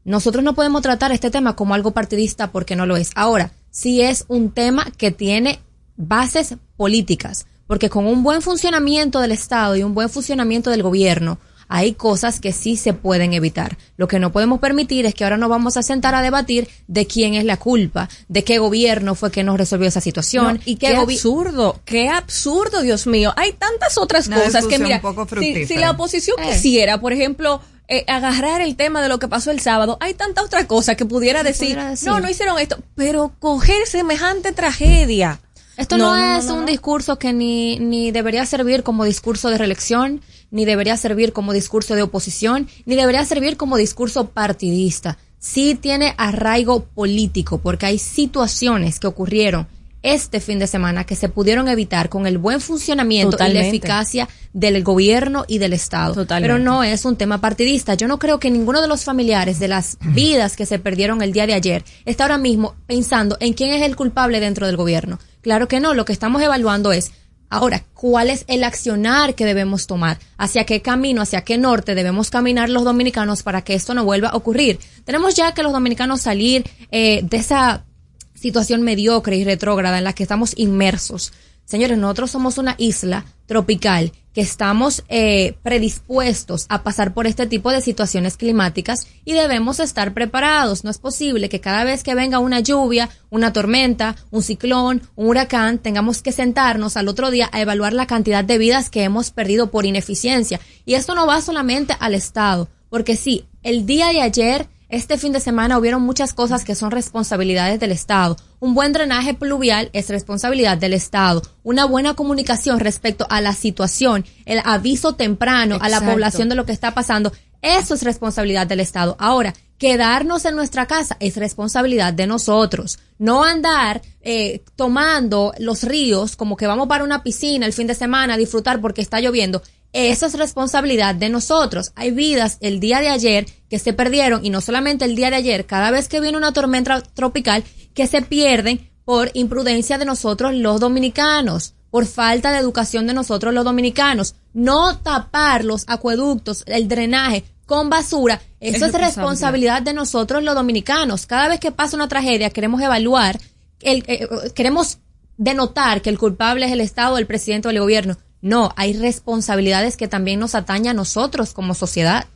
Nosotros 0.03 0.43
no 0.43 0.53
podemos 0.53 0.81
tratar 0.81 1.13
este 1.13 1.31
tema 1.31 1.55
como 1.55 1.73
algo 1.73 1.91
partidista 1.91 2.51
porque 2.51 2.75
no 2.75 2.85
lo 2.85 2.97
es. 2.97 3.11
Ahora, 3.15 3.53
sí 3.71 4.01
es 4.01 4.25
un 4.27 4.51
tema 4.51 4.91
que 4.97 5.11
tiene 5.11 5.61
bases 5.95 6.57
políticas, 6.75 7.45
porque 7.67 7.89
con 7.89 8.05
un 8.05 8.21
buen 8.21 8.41
funcionamiento 8.41 9.21
del 9.21 9.31
Estado 9.31 9.77
y 9.77 9.83
un 9.83 9.93
buen 9.93 10.09
funcionamiento 10.09 10.71
del 10.71 10.83
gobierno, 10.83 11.39
hay 11.67 11.93
cosas 11.93 12.39
que 12.39 12.51
sí 12.53 12.77
se 12.77 12.93
pueden 12.93 13.33
evitar. 13.33 13.77
Lo 13.97 14.07
que 14.07 14.19
no 14.19 14.31
podemos 14.31 14.59
permitir 14.59 15.05
es 15.05 15.13
que 15.13 15.23
ahora 15.23 15.37
nos 15.37 15.49
vamos 15.49 15.77
a 15.77 15.83
sentar 15.83 16.15
a 16.15 16.21
debatir 16.21 16.67
de 16.87 17.07
quién 17.07 17.33
es 17.33 17.43
la 17.45 17.57
culpa, 17.57 18.09
de 18.27 18.43
qué 18.43 18.57
gobierno 18.59 19.15
fue 19.15 19.31
que 19.31 19.43
nos 19.43 19.57
resolvió 19.57 19.87
esa 19.87 20.01
situación 20.01 20.55
No, 20.55 20.59
y 20.65 20.75
qué, 20.75 20.95
absurdo, 20.95 21.79
qué 21.85 22.09
absurdo, 22.09 22.81
Dios 22.81 23.07
mío. 23.07 23.33
Hay 23.37 23.53
tantas 23.53 23.97
otras 23.97 24.27
Una 24.27 24.43
cosas 24.43 24.65
que 24.65 24.79
mira, 24.79 24.97
un 24.97 25.01
poco 25.01 25.23
si, 25.23 25.29
fructífera. 25.29 25.67
si 25.67 25.75
la 25.77 25.91
oposición 25.91 26.37
Eh. 26.39 26.51
quisiera, 26.53 26.99
por 26.99 27.13
ejemplo, 27.13 27.61
eh, 27.87 28.03
agarrar 28.07 28.61
el 28.61 28.75
tema 28.75 29.01
de 29.01 29.09
lo 29.09 29.19
que 29.19 29.27
pasó 29.27 29.51
el 29.51 29.59
sábado, 29.59 29.97
hay 30.01 30.13
tanta 30.15 30.41
otra 30.41 30.65
cosa 30.67 30.95
que 30.95 31.05
pudiera 31.05 31.43
decir, 31.43 31.69
pudiera 31.75 31.89
decir. 31.91 32.07
no, 32.09 32.19
no 32.19 32.29
hicieron 32.29 32.57
esto, 32.59 32.77
pero 32.95 33.33
coger 33.39 33.85
semejante 33.87 34.51
tragedia. 34.53 35.39
Esto 35.77 35.97
no, 35.97 36.15
es 36.15 36.45
un 36.45 36.65
discurso 36.65 37.17
que 37.19 37.33
ni, 37.33 37.79
ni 37.79 38.11
debería 38.11 38.45
servir 38.45 38.83
como 38.83 39.03
discurso 39.03 39.49
de 39.49 39.57
reelección, 39.57 40.21
ni 40.51 40.65
debería 40.65 40.97
servir 40.97 41.33
como 41.33 41.53
discurso 41.53 41.95
de 41.95 42.01
oposición, 42.01 42.67
ni 42.85 42.95
debería 42.95 43.25
servir 43.25 43.57
como 43.57 43.77
discurso 43.77 44.29
partidista. 44.29 45.17
Sí 45.37 45.75
tiene 45.75 46.15
arraigo 46.17 46.85
político, 46.85 47.59
porque 47.59 47.85
hay 47.85 47.99
situaciones 47.99 48.99
que 48.99 49.07
ocurrieron 49.07 49.67
este 50.05 50.39
fin 50.39 50.59
de 50.59 50.67
semana 50.67 51.03
que 51.03 51.15
se 51.15 51.29
pudieron 51.29 51.67
evitar 51.67 52.09
con 52.09 52.27
el 52.27 52.37
buen 52.37 52.61
funcionamiento 52.61 53.37
y 53.39 53.53
la 53.53 53.65
eficacia 53.65 54.29
del 54.53 54.83
gobierno 54.83 55.45
y 55.47 55.57
del 55.57 55.73
Estado. 55.73 56.13
Totalmente. 56.13 56.53
Pero 56.53 56.63
no 56.63 56.83
es 56.83 57.05
un 57.05 57.15
tema 57.15 57.41
partidista. 57.41 57.95
Yo 57.95 58.07
no 58.07 58.19
creo 58.19 58.39
que 58.39 58.51
ninguno 58.51 58.81
de 58.81 58.87
los 58.87 59.03
familiares 59.03 59.57
de 59.57 59.67
las 59.67 59.97
vidas 60.13 60.55
que 60.55 60.67
se 60.67 60.77
perdieron 60.77 61.23
el 61.23 61.33
día 61.33 61.47
de 61.47 61.55
ayer 61.55 61.83
está 62.05 62.25
ahora 62.25 62.37
mismo 62.37 62.75
pensando 62.85 63.35
en 63.39 63.53
quién 63.53 63.71
es 63.71 63.81
el 63.81 63.95
culpable 63.95 64.39
dentro 64.39 64.67
del 64.67 64.77
gobierno. 64.77 65.17
Claro 65.45 65.67
que 65.67 65.79
no. 65.79 65.93
Lo 65.93 66.05
que 66.05 66.11
estamos 66.11 66.41
evaluando 66.41 66.91
es 66.91 67.11
Ahora, 67.51 67.85
¿cuál 67.93 68.31
es 68.31 68.45
el 68.47 68.63
accionar 68.63 69.35
que 69.35 69.45
debemos 69.45 69.85
tomar? 69.85 70.17
¿Hacia 70.39 70.65
qué 70.65 70.81
camino, 70.81 71.21
hacia 71.21 71.43
qué 71.43 71.59
norte 71.59 71.93
debemos 71.93 72.31
caminar 72.31 72.71
los 72.71 72.83
dominicanos 72.83 73.43
para 73.43 73.61
que 73.61 73.75
esto 73.75 73.93
no 73.93 74.03
vuelva 74.03 74.29
a 74.29 74.35
ocurrir? 74.35 74.79
Tenemos 75.03 75.35
ya 75.35 75.53
que 75.53 75.61
los 75.61 75.71
dominicanos 75.71 76.21
salir 76.21 76.65
eh, 76.89 77.21
de 77.21 77.37
esa 77.37 77.85
situación 78.33 78.81
mediocre 78.81 79.37
y 79.37 79.43
retrógrada 79.43 79.99
en 79.99 80.05
la 80.05 80.13
que 80.13 80.23
estamos 80.23 80.53
inmersos. 80.57 81.31
Señores, 81.65 81.99
nosotros 81.99 82.31
somos 82.31 82.57
una 82.57 82.73
isla 82.79 83.23
tropical 83.45 84.13
que 84.35 84.41
estamos 84.41 85.05
eh, 85.07 85.55
predispuestos 85.63 86.65
a 86.67 86.83
pasar 86.83 87.13
por 87.13 87.25
este 87.25 87.47
tipo 87.47 87.71
de 87.71 87.79
situaciones 87.79 88.35
climáticas 88.35 89.07
y 89.23 89.31
debemos 89.31 89.79
estar 89.79 90.13
preparados. 90.13 90.83
No 90.83 90.91
es 90.91 90.97
posible 90.97 91.47
que 91.47 91.61
cada 91.61 91.85
vez 91.85 92.03
que 92.03 92.15
venga 92.15 92.39
una 92.39 92.59
lluvia, 92.59 93.09
una 93.29 93.53
tormenta, 93.53 94.17
un 94.31 94.43
ciclón, 94.43 95.01
un 95.15 95.29
huracán, 95.29 95.77
tengamos 95.77 96.21
que 96.21 96.33
sentarnos 96.33 96.97
al 96.97 97.07
otro 97.07 97.31
día 97.31 97.49
a 97.53 97.61
evaluar 97.61 97.93
la 97.93 98.07
cantidad 98.07 98.43
de 98.43 98.57
vidas 98.57 98.89
que 98.89 99.03
hemos 99.03 99.31
perdido 99.31 99.71
por 99.71 99.85
ineficiencia. 99.85 100.59
Y 100.83 100.95
esto 100.95 101.15
no 101.15 101.25
va 101.25 101.41
solamente 101.41 101.95
al 102.01 102.13
Estado, 102.13 102.67
porque 102.89 103.15
sí, 103.15 103.45
el 103.63 103.85
día 103.85 104.09
de 104.09 104.21
ayer 104.21 104.67
este 104.89 105.17
fin 105.17 105.31
de 105.31 105.39
semana 105.39 105.77
hubieron 105.77 106.01
muchas 106.01 106.33
cosas 106.33 106.63
que 106.63 106.75
son 106.75 106.91
responsabilidades 106.91 107.79
del 107.79 107.91
Estado. 107.91 108.37
Un 108.59 108.73
buen 108.73 108.93
drenaje 108.93 109.33
pluvial 109.33 109.89
es 109.93 110.09
responsabilidad 110.09 110.77
del 110.77 110.93
Estado. 110.93 111.41
Una 111.63 111.85
buena 111.85 112.13
comunicación 112.13 112.79
respecto 112.79 113.25
a 113.29 113.41
la 113.41 113.53
situación, 113.53 114.25
el 114.45 114.61
aviso 114.63 115.13
temprano 115.13 115.77
a 115.81 115.89
la 115.89 116.01
población 116.01 116.49
de 116.49 116.55
lo 116.55 116.65
que 116.65 116.71
está 116.71 116.93
pasando, 116.93 117.31
eso 117.61 117.95
es 117.95 118.03
responsabilidad 118.03 118.67
del 118.67 118.79
Estado. 118.79 119.15
Ahora, 119.19 119.55
quedarnos 119.79 120.45
en 120.45 120.55
nuestra 120.55 120.85
casa 120.85 121.17
es 121.19 121.35
responsabilidad 121.35 122.13
de 122.13 122.27
nosotros. 122.27 122.99
No 123.17 123.43
andar 123.43 124.03
eh, 124.21 124.63
tomando 124.75 125.51
los 125.57 125.81
ríos 125.81 126.35
como 126.35 126.57
que 126.57 126.67
vamos 126.67 126.87
para 126.87 127.03
una 127.03 127.23
piscina 127.23 127.65
el 127.65 127.73
fin 127.73 127.87
de 127.87 127.95
semana 127.95 128.35
a 128.35 128.37
disfrutar 128.37 128.81
porque 128.81 129.01
está 129.01 129.19
lloviendo. 129.19 129.63
Eso 129.95 130.25
es 130.25 130.33
responsabilidad 130.33 131.15
de 131.15 131.29
nosotros. 131.29 131.93
Hay 131.95 132.11
vidas 132.11 132.57
el 132.59 132.81
día 132.81 132.99
de 132.99 133.07
ayer 133.07 133.45
que 133.69 133.79
se 133.79 133.93
perdieron 133.93 134.45
y 134.45 134.49
no 134.49 134.59
solamente 134.59 135.05
el 135.05 135.15
día 135.15 135.29
de 135.29 135.37
ayer, 135.37 135.65
cada 135.65 135.89
vez 135.89 136.09
que 136.09 136.19
viene 136.19 136.37
una 136.37 136.51
tormenta 136.51 137.01
tropical 137.01 137.63
que 137.93 138.05
se 138.05 138.21
pierden 138.21 138.91
por 139.05 139.31
imprudencia 139.33 139.97
de 139.97 140.03
nosotros 140.03 140.53
los 140.53 140.81
dominicanos, 140.81 141.75
por 141.91 142.05
falta 142.07 142.51
de 142.51 142.57
educación 142.57 143.07
de 143.07 143.13
nosotros 143.13 143.53
los 143.53 143.63
dominicanos. 143.63 144.35
No 144.53 144.97
tapar 144.97 145.63
los 145.63 145.85
acueductos, 145.87 146.65
el 146.67 146.89
drenaje 146.89 147.45
con 147.65 147.89
basura, 147.89 148.41
eso 148.59 148.87
es, 148.87 148.91
responsabilidad 148.91 149.81
de 149.81 149.93
nosotros 149.93 150.43
los 150.43 150.55
dominicanos. 150.55 151.25
Cada 151.25 151.47
vez 151.47 151.61
que 151.61 151.71
pasa 151.71 151.95
una 151.95 152.09
tragedia 152.09 152.49
queremos 152.49 152.81
evaluar, 152.81 153.39
el, 153.79 154.03
eh, 154.07 154.27
queremos 154.53 154.97
denotar 155.37 156.01
que 156.01 156.09
el 156.09 156.19
culpable 156.19 156.65
es 156.65 156.73
el 156.73 156.81
Estado, 156.81 157.17
el 157.17 157.27
presidente 157.27 157.69
o 157.69 157.71
el 157.71 157.79
gobierno. 157.79 158.17
No, 158.45 158.71
hay 158.77 158.93
responsabilidades 158.93 159.97
que 159.97 160.07
también 160.07 160.39
nos 160.39 160.53
atañen 160.53 160.89
a 160.89 160.93
nosotros 160.93 161.51
como 161.51 161.73
sociedad. 161.73 162.27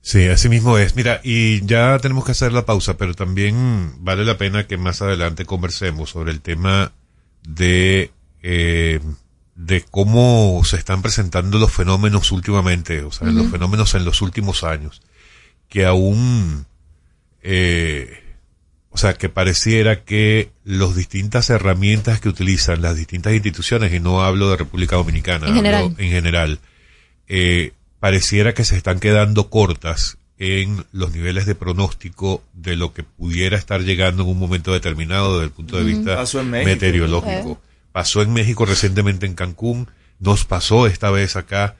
Sí, 0.00 0.28
así 0.28 0.48
mismo 0.48 0.78
es. 0.78 0.94
Mira, 0.94 1.20
y 1.24 1.66
ya 1.66 1.98
tenemos 1.98 2.24
que 2.24 2.30
hacer 2.30 2.52
la 2.52 2.64
pausa, 2.64 2.96
pero 2.96 3.14
también 3.14 3.94
vale 3.98 4.24
la 4.24 4.38
pena 4.38 4.68
que 4.68 4.76
más 4.76 5.02
adelante 5.02 5.44
conversemos 5.46 6.10
sobre 6.10 6.30
el 6.30 6.40
tema 6.40 6.92
de, 7.42 8.12
eh, 8.44 9.00
de 9.56 9.82
cómo 9.90 10.62
se 10.64 10.76
están 10.76 11.02
presentando 11.02 11.58
los 11.58 11.72
fenómenos 11.72 12.30
últimamente, 12.30 13.02
o 13.02 13.10
sea, 13.10 13.26
los 13.26 13.50
fenómenos 13.50 13.96
en 13.96 14.04
los 14.04 14.22
últimos 14.22 14.62
años, 14.62 15.02
que 15.68 15.84
aún 15.84 16.64
eh, 17.42 18.19
o 18.90 18.98
sea, 18.98 19.14
que 19.14 19.28
pareciera 19.28 20.04
que 20.04 20.50
las 20.64 20.96
distintas 20.96 21.48
herramientas 21.48 22.20
que 22.20 22.28
utilizan 22.28 22.82
las 22.82 22.96
distintas 22.96 23.32
instituciones, 23.32 23.94
y 23.94 24.00
no 24.00 24.22
hablo 24.22 24.50
de 24.50 24.56
República 24.56 24.96
Dominicana, 24.96 25.46
en 25.46 25.54
general, 25.54 25.94
en 25.96 26.10
general 26.10 26.58
eh, 27.28 27.72
pareciera 28.00 28.52
que 28.52 28.64
se 28.64 28.76
están 28.76 28.98
quedando 28.98 29.48
cortas 29.48 30.18
en 30.38 30.84
los 30.90 31.12
niveles 31.12 31.46
de 31.46 31.54
pronóstico 31.54 32.42
de 32.54 32.74
lo 32.74 32.92
que 32.92 33.04
pudiera 33.04 33.56
estar 33.56 33.82
llegando 33.82 34.22
en 34.24 34.30
un 34.30 34.38
momento 34.38 34.72
determinado 34.72 35.34
desde 35.34 35.44
el 35.44 35.52
punto 35.52 35.76
de 35.76 35.84
vista 35.84 36.24
meteorológico. 36.42 37.60
Pasó 37.92 38.22
en 38.22 38.32
México 38.32 38.64
recientemente 38.64 39.26
en 39.26 39.34
Cancún, 39.34 39.88
nos 40.18 40.44
pasó 40.44 40.86
esta 40.86 41.10
vez 41.10 41.36
acá 41.36 41.76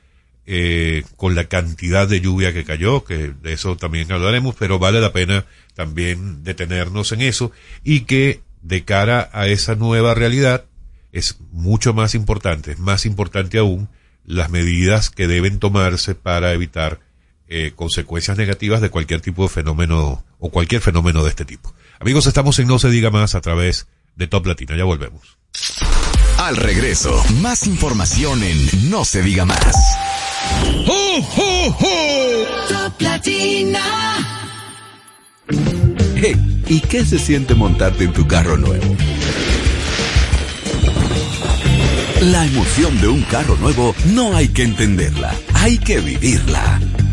eh, 0.53 1.05
con 1.17 1.37
la 1.37 1.45
cantidad 1.45 2.09
de 2.09 2.21
lluvia 2.21 2.53
que 2.53 2.65
cayó, 2.65 3.05
que 3.05 3.33
de 3.41 3.53
eso 3.53 3.77
también 3.77 4.11
hablaremos, 4.11 4.57
pero 4.59 4.81
vale 4.81 5.01
la 5.01 5.13
pena 5.13 5.45
también 5.77 6.43
detenernos 6.43 7.13
en 7.13 7.21
eso 7.21 7.53
y 7.85 8.01
que 8.01 8.41
de 8.61 8.85
cara 8.85 9.31
a 9.33 9.47
esa 9.47 9.77
nueva 9.77 10.13
realidad 10.13 10.65
es 11.13 11.39
mucho 11.53 11.95
más 11.95 12.17
importante, 12.17 12.73
es 12.73 12.81
más 12.81 13.07
importante 13.07 13.59
aún 13.59 13.89
las 14.25 14.51
medidas 14.51 15.11
que 15.11 15.29
deben 15.29 15.61
tomarse 15.61 16.17
para 16.17 16.53
evitar 16.53 16.99
eh, 17.47 17.71
consecuencias 17.77 18.37
negativas 18.37 18.81
de 18.81 18.91
cualquier 18.91 19.21
tipo 19.21 19.45
de 19.45 19.51
fenómeno 19.51 20.25
o 20.41 20.51
cualquier 20.51 20.81
fenómeno 20.81 21.23
de 21.23 21.31
este 21.31 21.45
tipo. 21.45 21.73
Amigos, 22.01 22.27
estamos 22.27 22.59
en 22.59 22.67
No 22.67 22.81
se 22.81 22.91
diga 22.91 23.11
más 23.11 23.37
a 23.37 23.41
través 23.41 23.87
de 24.17 24.27
Top 24.27 24.47
Latina. 24.47 24.77
Ya 24.77 24.83
volvemos. 24.83 25.39
Al 26.41 26.57
regreso, 26.57 27.23
más 27.43 27.67
información 27.67 28.43
en 28.43 28.91
No 28.91 29.05
se 29.05 29.21
diga 29.21 29.45
más. 29.45 29.77
Top 32.67 32.99
Latina. 32.99 33.83
Hey, 36.17 36.63
¿y 36.67 36.81
qué 36.81 37.05
se 37.05 37.19
siente 37.19 37.55
montarte 37.55 38.05
en 38.05 38.15
tu 38.15 38.27
carro 38.27 38.57
nuevo? 38.57 38.97
La 42.23 42.47
emoción 42.47 42.99
de 43.03 43.09
un 43.09 43.21
carro 43.25 43.57
nuevo 43.57 43.95
no 44.07 44.35
hay 44.35 44.49
que 44.49 44.63
entenderla, 44.63 45.35
hay 45.53 45.77
que 45.77 46.01
vivirla. 46.01 46.81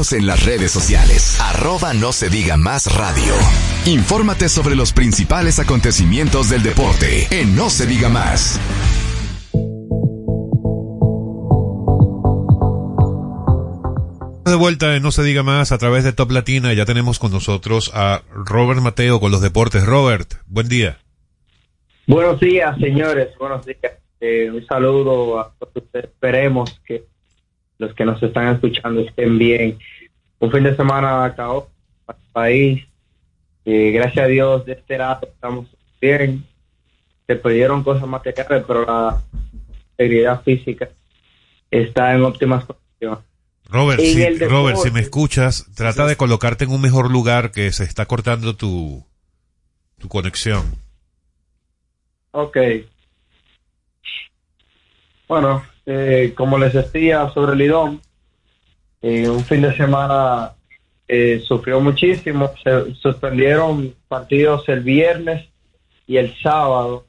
Síguenos 0.00 0.12
en 0.14 0.26
las 0.26 0.46
redes 0.46 0.70
sociales, 0.70 1.38
arroba 1.40 1.92
no 1.92 2.12
se 2.12 2.30
diga 2.30 2.56
más 2.56 2.96
radio. 2.96 3.34
Infórmate 3.84 4.48
sobre 4.48 4.74
los 4.74 4.94
principales 4.94 5.58
acontecimientos 5.58 6.48
del 6.48 6.62
deporte 6.62 7.26
en 7.30 7.54
No 7.54 7.68
se 7.68 7.86
diga 7.86 8.08
más. 8.08 8.58
De 14.46 14.54
vuelta 14.54 14.96
en 14.96 15.02
No 15.02 15.10
se 15.10 15.22
diga 15.22 15.42
más 15.42 15.70
a 15.70 15.76
través 15.76 16.04
de 16.04 16.14
Top 16.14 16.30
Latina. 16.30 16.72
Ya 16.72 16.86
tenemos 16.86 17.18
con 17.18 17.30
nosotros 17.30 17.90
a 17.92 18.22
Robert 18.32 18.80
Mateo 18.80 19.20
con 19.20 19.30
los 19.30 19.42
deportes. 19.42 19.84
Robert, 19.84 20.32
buen 20.46 20.68
día. 20.68 20.98
Buenos 22.06 22.40
días, 22.40 22.74
señores. 22.78 23.36
Buenos 23.38 23.66
días. 23.66 23.98
Eh, 24.18 24.50
un 24.50 24.64
saludo 24.66 25.40
a 25.40 25.52
todos 25.58 25.84
ustedes. 25.84 26.06
Esperemos 26.06 26.80
que 26.86 27.04
los 27.80 27.94
que 27.94 28.04
nos 28.04 28.22
están 28.22 28.54
escuchando 28.54 29.00
estén 29.00 29.38
bien. 29.38 29.78
Un 30.38 30.52
fin 30.52 30.62
de 30.62 30.76
semana 30.76 31.24
acabó 31.24 31.70
para 32.04 32.18
el 32.18 32.32
país. 32.32 32.86
Eh, 33.64 33.90
gracias 33.90 34.24
a 34.24 34.28
Dios, 34.28 34.66
de 34.66 34.72
este 34.72 34.98
lado 34.98 35.26
estamos 35.26 35.66
bien. 36.00 36.44
Se 37.26 37.36
perdieron 37.36 37.82
cosas 37.82 38.06
materiales, 38.06 38.64
pero 38.66 38.84
la 38.84 39.22
integridad 39.92 40.42
física 40.42 40.90
está 41.70 42.14
en 42.14 42.22
óptimas 42.22 42.64
condiciones. 42.64 43.24
Si, 43.98 44.38
Robert, 44.46 44.78
si 44.78 44.90
me 44.90 45.00
escuchas, 45.00 45.66
trata 45.74 46.06
de 46.06 46.16
colocarte 46.16 46.64
en 46.64 46.72
un 46.72 46.80
mejor 46.80 47.10
lugar 47.10 47.50
que 47.50 47.70
se 47.72 47.84
está 47.84 48.04
cortando 48.04 48.56
tu, 48.56 49.06
tu 49.98 50.08
conexión. 50.08 50.74
Ok. 52.32 52.56
Bueno, 55.28 55.62
eh, 55.86 56.32
como 56.36 56.58
les 56.58 56.72
decía 56.72 57.30
sobre 57.30 57.56
Lidón, 57.56 58.00
eh, 59.02 59.28
un 59.28 59.44
fin 59.44 59.62
de 59.62 59.74
semana 59.76 60.52
eh, 61.08 61.42
sufrió 61.46 61.80
muchísimo. 61.80 62.52
Se 62.62 62.94
suspendieron 62.94 63.94
partidos 64.08 64.68
el 64.68 64.80
viernes 64.80 65.48
y 66.06 66.16
el 66.18 66.34
sábado 66.42 67.06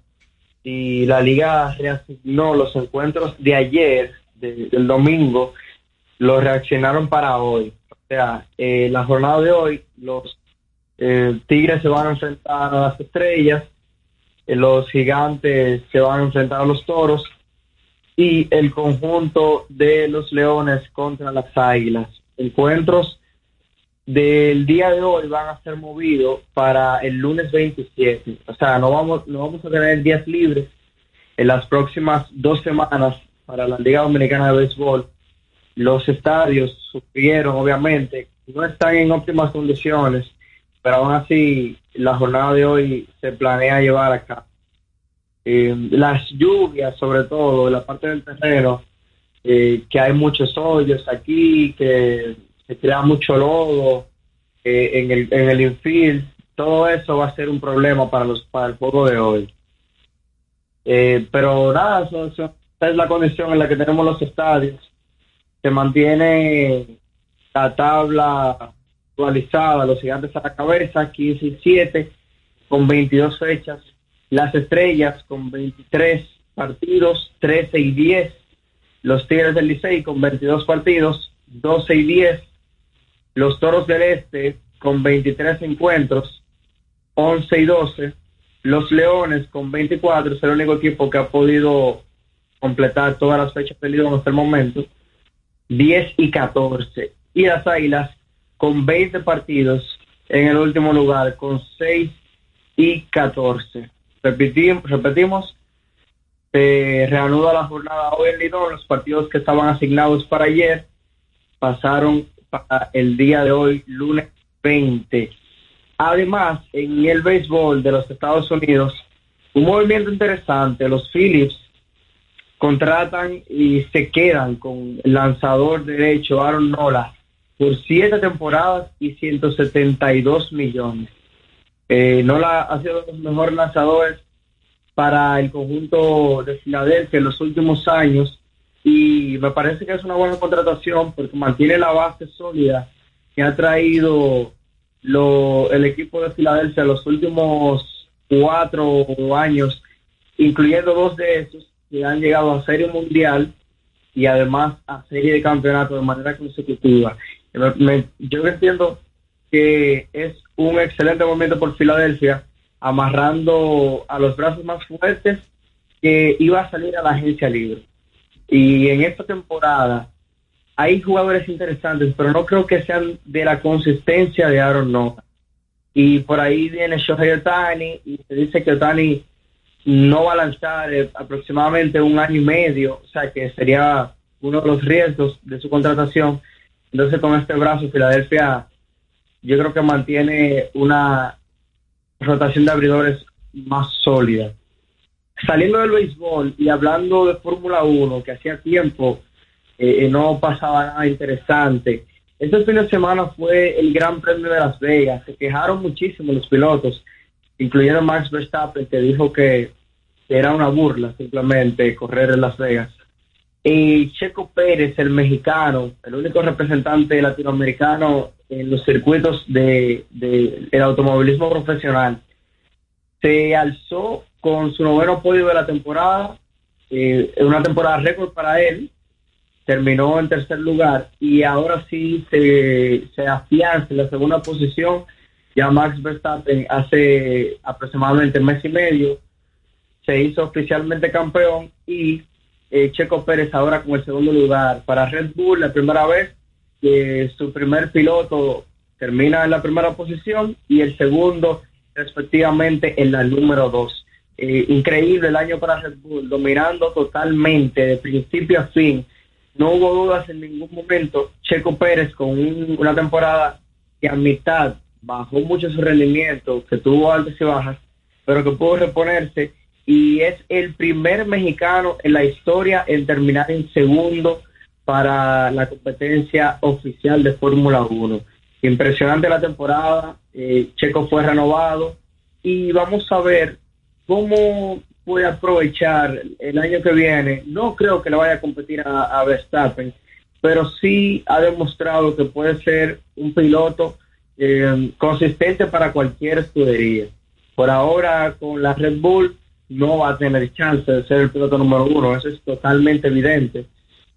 y 0.63 1.05
la 1.05 1.21
liga 1.21 1.75
reasignó 1.75 2.53
los 2.55 2.75
encuentros 2.75 3.35
de 3.39 3.55
ayer, 3.55 4.11
de- 4.35 4.67
del 4.69 4.87
domingo, 4.87 5.53
los 6.19 6.43
reaccionaron 6.43 7.07
para 7.09 7.37
hoy. 7.37 7.73
O 7.89 7.95
sea, 8.07 8.45
eh, 8.57 8.87
la 8.91 9.03
jornada 9.05 9.41
de 9.41 9.51
hoy, 9.51 9.83
los 9.97 10.37
eh, 10.97 11.39
Tigres 11.47 11.81
se 11.81 11.87
van 11.87 12.07
a 12.07 12.09
enfrentar 12.11 12.73
a 12.75 12.79
las 12.81 12.99
estrellas, 12.99 13.63
los 14.45 14.89
gigantes 14.91 15.81
se 15.91 15.99
van 15.99 16.19
a 16.19 16.23
enfrentar 16.23 16.61
a 16.61 16.65
los 16.65 16.85
toros 16.85 17.23
y 18.15 18.47
el 18.51 18.71
conjunto 18.71 19.65
de 19.69 20.07
los 20.07 20.31
leones 20.31 20.89
contra 20.91 21.31
las 21.31 21.55
águilas. 21.57 22.07
Encuentros 22.37 23.19
del 24.05 24.65
día 24.65 24.89
de 24.89 25.01
hoy 25.01 25.27
van 25.27 25.47
a 25.47 25.61
ser 25.61 25.75
movidos 25.75 26.41
para 26.53 26.99
el 26.99 27.17
lunes 27.17 27.51
27. 27.51 28.37
O 28.47 28.53
sea, 28.55 28.79
no 28.79 28.91
vamos, 28.91 29.27
no 29.27 29.39
vamos 29.39 29.63
a 29.63 29.69
tener 29.69 30.01
días 30.03 30.27
libres 30.27 30.67
en 31.37 31.47
las 31.47 31.65
próximas 31.67 32.27
dos 32.31 32.61
semanas 32.61 33.15
para 33.45 33.67
la 33.67 33.77
Liga 33.77 34.01
Dominicana 34.01 34.51
de 34.51 34.57
Béisbol. 34.57 35.07
Los 35.75 36.07
estadios 36.09 36.77
sufrieron, 36.91 37.55
obviamente, 37.55 38.27
no 38.47 38.65
están 38.65 38.95
en 38.95 39.11
óptimas 39.11 39.51
condiciones, 39.51 40.29
pero 40.81 40.97
aún 40.97 41.13
así 41.13 41.77
la 41.93 42.15
jornada 42.15 42.53
de 42.53 42.65
hoy 42.65 43.09
se 43.21 43.31
planea 43.31 43.79
llevar 43.79 44.11
a 44.11 44.25
cabo. 44.25 44.50
Eh, 45.43 45.75
las 45.91 46.29
lluvias, 46.29 46.95
sobre 46.97 47.23
todo, 47.23 47.69
la 47.69 47.83
parte 47.85 48.07
del 48.07 48.23
terreno, 48.23 48.83
eh, 49.43 49.83
que 49.89 49.99
hay 49.99 50.13
muchos 50.13 50.55
hoyos 50.57 51.07
aquí, 51.07 51.73
que 51.73 52.35
se 52.67 52.77
crea 52.77 53.01
mucho 53.01 53.35
lodo 53.37 54.07
eh, 54.63 54.91
en, 54.93 55.11
el, 55.11 55.27
en 55.31 55.49
el 55.49 55.61
infield, 55.61 56.25
todo 56.55 56.87
eso 56.87 57.17
va 57.17 57.27
a 57.27 57.35
ser 57.35 57.49
un 57.49 57.59
problema 57.59 58.09
para, 58.11 58.25
los, 58.25 58.43
para 58.51 58.67
el 58.67 58.75
juego 58.77 59.07
de 59.09 59.17
hoy. 59.17 59.53
Eh, 60.85 61.27
pero 61.31 61.73
nada, 61.73 62.05
eso- 62.05 62.25
esa 62.27 62.53
es 62.89 62.95
la 62.95 63.07
condición 63.07 63.51
en 63.51 63.59
la 63.59 63.67
que 63.67 63.75
tenemos 63.75 64.05
los 64.05 64.21
estadios. 64.21 64.79
Se 65.61 65.69
mantiene 65.69 66.87
la 67.53 67.75
tabla 67.75 68.73
actualizada, 69.11 69.85
los 69.85 69.99
gigantes 70.01 70.35
a 70.35 70.41
la 70.41 70.55
cabeza, 70.55 71.11
15 71.11 71.45
y 71.45 71.59
7, 71.61 72.11
con 72.67 72.87
22 72.87 73.37
fechas. 73.37 73.79
Las 74.31 74.55
estrellas 74.55 75.25
con 75.27 75.51
23 75.51 76.25
partidos, 76.55 77.33
13 77.39 77.79
y 77.79 77.91
10. 77.91 78.33
Los 79.03 79.27
Tigres 79.27 79.53
del 79.53 79.67
Licey 79.67 80.03
con 80.03 80.21
22 80.21 80.63
partidos, 80.63 81.33
12 81.47 81.95
y 81.95 82.03
10. 82.03 82.41
Los 83.35 83.59
Toros 83.59 83.85
del 83.87 84.01
Este 84.01 84.57
con 84.79 85.03
23 85.03 85.61
encuentros, 85.63 86.43
11 87.15 87.59
y 87.59 87.65
12. 87.65 88.13
Los 88.63 88.89
Leones 88.89 89.47
con 89.47 89.69
24, 89.69 90.35
es 90.35 90.43
el 90.43 90.51
único 90.51 90.75
equipo 90.75 91.09
que 91.09 91.17
ha 91.17 91.27
podido 91.27 92.03
completar 92.61 93.17
todas 93.17 93.37
las 93.37 93.53
fechas 93.53 93.77
del 93.81 93.91
Lidón 93.91 94.13
hasta 94.13 94.29
el 94.29 94.35
momento. 94.37 94.85
10 95.67 96.13
y 96.15 96.31
14. 96.31 97.11
Y 97.33 97.47
las 97.47 97.67
Águilas 97.67 98.11
con 98.55 98.85
20 98.85 99.19
partidos 99.19 99.99
en 100.29 100.47
el 100.47 100.55
último 100.55 100.93
lugar, 100.93 101.35
con 101.35 101.61
6 101.77 102.11
y 102.77 103.01
14. 103.01 103.89
Repetimos, 104.23 104.83
repetimos 104.89 105.57
se 106.51 107.07
reanuda 107.09 107.53
la 107.53 107.63
jornada 107.63 108.11
hoy 108.11 108.29
en 108.33 108.39
Lidón. 108.39 108.73
Los 108.73 108.85
partidos 108.85 109.29
que 109.29 109.37
estaban 109.37 109.69
asignados 109.69 110.25
para 110.25 110.45
ayer 110.45 110.85
pasaron 111.59 112.27
para 112.49 112.89
el 112.93 113.15
día 113.15 113.43
de 113.43 113.51
hoy, 113.51 113.83
lunes 113.87 114.27
20. 114.61 115.31
Además, 115.97 116.59
en 116.73 117.05
el 117.05 117.21
béisbol 117.21 117.81
de 117.81 117.91
los 117.91 118.09
Estados 118.09 118.51
Unidos, 118.51 118.93
un 119.53 119.63
movimiento 119.63 120.11
interesante. 120.11 120.89
Los 120.89 121.09
Phillips 121.11 121.57
contratan 122.57 123.43
y 123.49 123.83
se 123.93 124.09
quedan 124.09 124.55
con 124.55 124.99
el 125.03 125.13
lanzador 125.13 125.85
derecho 125.85 126.43
Aaron 126.43 126.71
Nola 126.71 127.13
por 127.57 127.75
siete 127.83 128.17
temporadas 128.19 128.91
y 128.99 129.11
172 129.13 130.51
millones. 130.51 131.09
Eh, 131.93 132.23
Nola 132.23 132.61
ha 132.61 132.81
sido 132.81 133.01
de 133.01 133.11
los 133.11 133.19
mejores 133.19 133.53
lanzadores 133.53 134.19
para 134.95 135.37
el 135.41 135.51
conjunto 135.51 136.41
de 136.41 136.55
Filadelfia 136.59 137.17
en 137.17 137.25
los 137.25 137.41
últimos 137.41 137.85
años 137.89 138.39
y 138.81 139.37
me 139.41 139.51
parece 139.51 139.85
que 139.85 139.91
es 139.91 140.03
una 140.05 140.13
buena 140.15 140.37
contratación 140.39 141.11
porque 141.11 141.35
mantiene 141.35 141.77
la 141.77 141.91
base 141.91 142.27
sólida 142.27 142.89
que 143.35 143.43
ha 143.43 143.53
traído 143.57 144.53
lo, 145.01 145.69
el 145.71 145.83
equipo 145.83 146.21
de 146.21 146.31
Filadelfia 146.31 146.85
los 146.85 147.05
últimos 147.05 148.09
cuatro 148.29 149.05
años, 149.35 149.83
incluyendo 150.37 150.93
dos 150.93 151.17
de 151.17 151.39
esos 151.39 151.67
que 151.89 152.05
han 152.05 152.21
llegado 152.21 152.51
a 152.53 152.63
Serie 152.65 152.87
Mundial 152.87 153.53
y 154.15 154.27
además 154.27 154.75
a 154.87 155.03
Serie 155.09 155.33
de 155.33 155.41
Campeonato 155.41 155.95
de 155.95 156.01
manera 156.03 156.37
consecutiva. 156.37 157.17
Me- 157.75 158.05
yo 158.17 158.47
entiendo 158.47 158.97
que 159.51 160.07
es 160.13 160.35
un 160.55 160.79
excelente 160.79 161.25
momento 161.25 161.59
por 161.59 161.75
Filadelfia, 161.75 162.43
amarrando 162.79 164.05
a 164.07 164.17
los 164.17 164.35
brazos 164.35 164.63
más 164.63 164.83
fuertes 164.85 165.39
que 166.01 166.35
iba 166.39 166.61
a 166.61 166.71
salir 166.71 166.97
a 166.97 167.03
la 167.03 167.11
agencia 167.11 167.49
libre. 167.49 167.83
Y 168.47 168.89
en 168.89 169.03
esta 169.03 169.23
temporada 169.23 170.09
hay 170.75 171.01
jugadores 171.01 171.47
interesantes, 171.47 172.13
pero 172.17 172.31
no 172.31 172.45
creo 172.45 172.65
que 172.65 172.81
sean 172.83 173.19
de 173.25 173.45
la 173.45 173.59
consistencia 173.61 174.49
de 174.49 174.59
Aaron 174.59 174.91
Nola. 174.91 175.23
Y 175.93 176.19
por 176.19 176.39
ahí 176.39 176.69
viene 176.69 176.97
Shohei 176.97 177.31
Otani 177.31 177.99
y 178.05 178.19
se 178.27 178.33
dice 178.33 178.63
que 178.63 178.71
Otani 178.71 179.23
no 179.85 180.25
va 180.25 180.33
a 180.33 180.37
lanzar 180.37 180.93
eh, 180.93 181.09
aproximadamente 181.13 182.01
un 182.01 182.17
año 182.17 182.39
y 182.39 182.43
medio, 182.43 183.01
o 183.03 183.07
sea 183.07 183.31
que 183.31 183.49
sería 183.51 184.13
uno 184.39 184.61
de 184.61 184.67
los 184.67 184.83
riesgos 184.83 185.39
de 185.43 185.59
su 185.59 185.69
contratación. 185.69 186.41
Entonces 186.91 187.19
con 187.19 187.39
este 187.39 187.53
brazo 187.53 187.89
Filadelfia 187.89 188.67
yo 189.41 189.57
creo 189.57 189.73
que 189.73 189.81
mantiene 189.81 190.69
una 190.73 191.37
rotación 192.19 192.65
de 192.65 192.71
abridores 192.71 193.25
más 193.53 193.91
sólida. 194.03 194.53
Saliendo 195.45 195.79
del 195.79 195.91
béisbol 195.91 196.53
y 196.57 196.69
hablando 196.69 197.25
de 197.25 197.35
Fórmula 197.35 197.83
1, 197.83 198.23
que 198.23 198.31
hacía 198.31 198.61
tiempo 198.61 199.19
eh, 199.77 200.07
no 200.09 200.39
pasaba 200.39 200.85
nada 200.85 201.07
interesante. 201.07 202.05
Este 202.37 202.63
fin 202.63 202.75
de 202.75 202.89
semana 202.89 203.27
fue 203.27 203.79
el 203.79 203.91
Gran 203.93 204.21
Premio 204.21 204.51
de 204.51 204.59
Las 204.59 204.79
Vegas. 204.79 205.23
Se 205.25 205.35
quejaron 205.35 205.81
muchísimo 205.81 206.33
los 206.33 206.47
pilotos, 206.47 207.03
incluyendo 207.57 208.01
Max 208.01 208.29
Verstappen, 208.29 208.85
que 208.85 208.99
dijo 208.99 209.33
que 209.33 209.71
era 210.29 210.53
una 210.53 210.67
burla 210.69 211.13
simplemente 211.17 211.95
correr 211.95 212.31
en 212.31 212.41
Las 212.41 212.57
Vegas. 212.57 212.91
Y 213.63 214.11
Checo 214.13 214.49
Pérez, 214.49 214.97
el 214.97 215.11
mexicano, 215.11 215.91
el 216.03 216.15
único 216.15 216.41
representante 216.41 217.21
latinoamericano 217.21 218.31
en 218.49 218.69
los 218.69 218.83
circuitos 218.83 219.43
de, 219.47 220.05
de 220.09 220.67
el 220.71 220.81
automovilismo 220.81 221.49
profesional, 221.49 222.21
se 223.21 223.55
alzó 223.55 224.25
con 224.39 224.73
su 224.73 224.83
noveno 224.83 225.21
podio 225.21 225.47
de 225.47 225.53
la 225.53 225.65
temporada, 225.65 226.37
eh, 226.89 227.33
una 227.37 227.61
temporada 227.61 227.97
récord 227.97 228.33
para 228.33 228.59
él, 228.59 228.89
terminó 229.65 230.19
en 230.19 230.27
tercer 230.27 230.59
lugar 230.59 231.11
y 231.19 231.43
ahora 231.43 231.85
sí 231.89 232.25
se, 232.29 233.07
se 233.15 233.27
afianza 233.27 233.87
en 233.91 233.97
la 233.97 234.09
segunda 234.09 234.41
posición. 234.41 235.05
Ya 235.55 235.69
Max 235.69 236.01
Verstappen 236.01 236.65
hace 236.69 237.59
aproximadamente 237.63 238.39
un 238.39 238.45
mes 238.45 238.65
y 238.65 238.69
medio 238.69 239.19
se 240.05 240.19
hizo 240.19 240.43
oficialmente 240.43 241.11
campeón 241.11 241.71
y 241.85 242.23
eh, 242.71 242.91
Checo 242.93 243.25
Pérez 243.25 243.53
ahora 243.53 243.83
con 243.83 243.95
el 243.95 244.05
segundo 244.05 244.31
lugar. 244.31 244.83
Para 244.85 245.05
Red 245.05 245.31
Bull, 245.35 245.59
la 245.59 245.73
primera 245.73 246.07
vez 246.07 246.33
que 246.81 247.29
su 247.37 247.51
primer 247.51 247.91
piloto 247.91 248.65
termina 248.97 249.43
en 249.43 249.51
la 249.51 249.61
primera 249.61 249.91
posición 249.93 250.55
y 250.67 250.81
el 250.81 250.97
segundo 250.97 251.61
respectivamente 251.93 252.99
en 253.01 253.11
la 253.11 253.23
número 253.23 253.69
dos. 253.69 254.05
Eh, 254.37 254.65
increíble 254.69 255.27
el 255.27 255.35
año 255.35 255.59
para 255.59 255.81
Red 255.81 255.97
Bull, 255.97 256.29
dominando 256.29 256.91
totalmente 256.93 257.85
de 257.85 257.97
principio 257.97 258.61
a 258.61 258.67
fin. 258.67 259.05
No 259.53 259.71
hubo 259.71 259.93
dudas 259.93 260.29
en 260.29 260.39
ningún 260.39 260.69
momento. 260.71 261.31
Checo 261.41 261.75
Pérez 261.77 262.15
con 262.15 262.39
una 262.79 262.95
temporada 262.95 263.59
que 263.99 264.07
a 264.07 264.15
mitad 264.15 264.75
bajó 265.01 265.41
mucho 265.41 265.69
su 265.69 265.81
rendimiento, 265.81 266.63
que 266.67 266.77
tuvo 266.77 267.11
altas 267.11 267.35
y 267.39 267.43
bajas, 267.43 267.77
pero 268.25 268.43
que 268.43 268.51
pudo 268.51 268.77
reponerse 268.77 269.53
y 269.85 270.21
es 270.21 270.35
el 270.49 270.73
primer 270.73 271.25
mexicano 271.25 271.97
en 272.03 272.13
la 272.13 272.23
historia 272.23 272.83
en 272.87 273.05
terminar 273.05 273.49
en 273.49 273.69
segundo 273.73 274.41
para 274.85 275.51
la 275.51 275.69
competencia 275.69 276.57
oficial 276.61 277.23
de 277.23 277.33
Fórmula 277.33 277.81
1. 277.83 278.21
Impresionante 278.63 279.29
la 279.29 279.41
temporada, 279.41 280.17
eh, 280.33 280.69
Checo 280.75 281.07
fue 281.07 281.23
renovado 281.23 281.95
y 282.43 282.71
vamos 282.71 283.11
a 283.11 283.19
ver 283.21 283.57
cómo 284.05 284.81
puede 285.03 285.25
aprovechar 285.25 286.21
el 286.39 286.57
año 286.57 286.81
que 286.81 286.91
viene. 286.91 287.43
No 287.47 287.75
creo 287.75 288.01
que 288.01 288.09
le 288.09 288.17
vaya 288.17 288.33
a 288.33 288.41
competir 288.41 288.81
a, 288.81 289.23
Verstappen, 289.23 289.93
pero 290.41 290.69
sí 290.69 291.23
ha 291.25 291.39
demostrado 291.39 292.15
que 292.15 292.25
puede 292.25 292.61
ser 292.63 292.99
un 293.15 293.33
piloto 293.33 293.97
eh, 294.37 294.91
consistente 294.97 295.65
para 295.65 295.91
cualquier 295.91 296.39
escudería. 296.39 297.07
Por 297.55 297.69
ahora 297.69 298.35
con 298.39 298.61
la 298.61 298.73
Red 298.73 298.99
Bull 298.99 299.37
no 299.71 299.99
va 299.99 300.09
a 300.09 300.17
tener 300.17 300.51
chance 300.53 300.91
de 300.91 301.03
ser 301.05 301.21
el 301.21 301.29
piloto 301.29 301.57
número 301.57 301.85
uno, 301.85 302.15
eso 302.15 302.27
es 302.27 302.41
totalmente 302.41 303.07
evidente. 303.07 303.65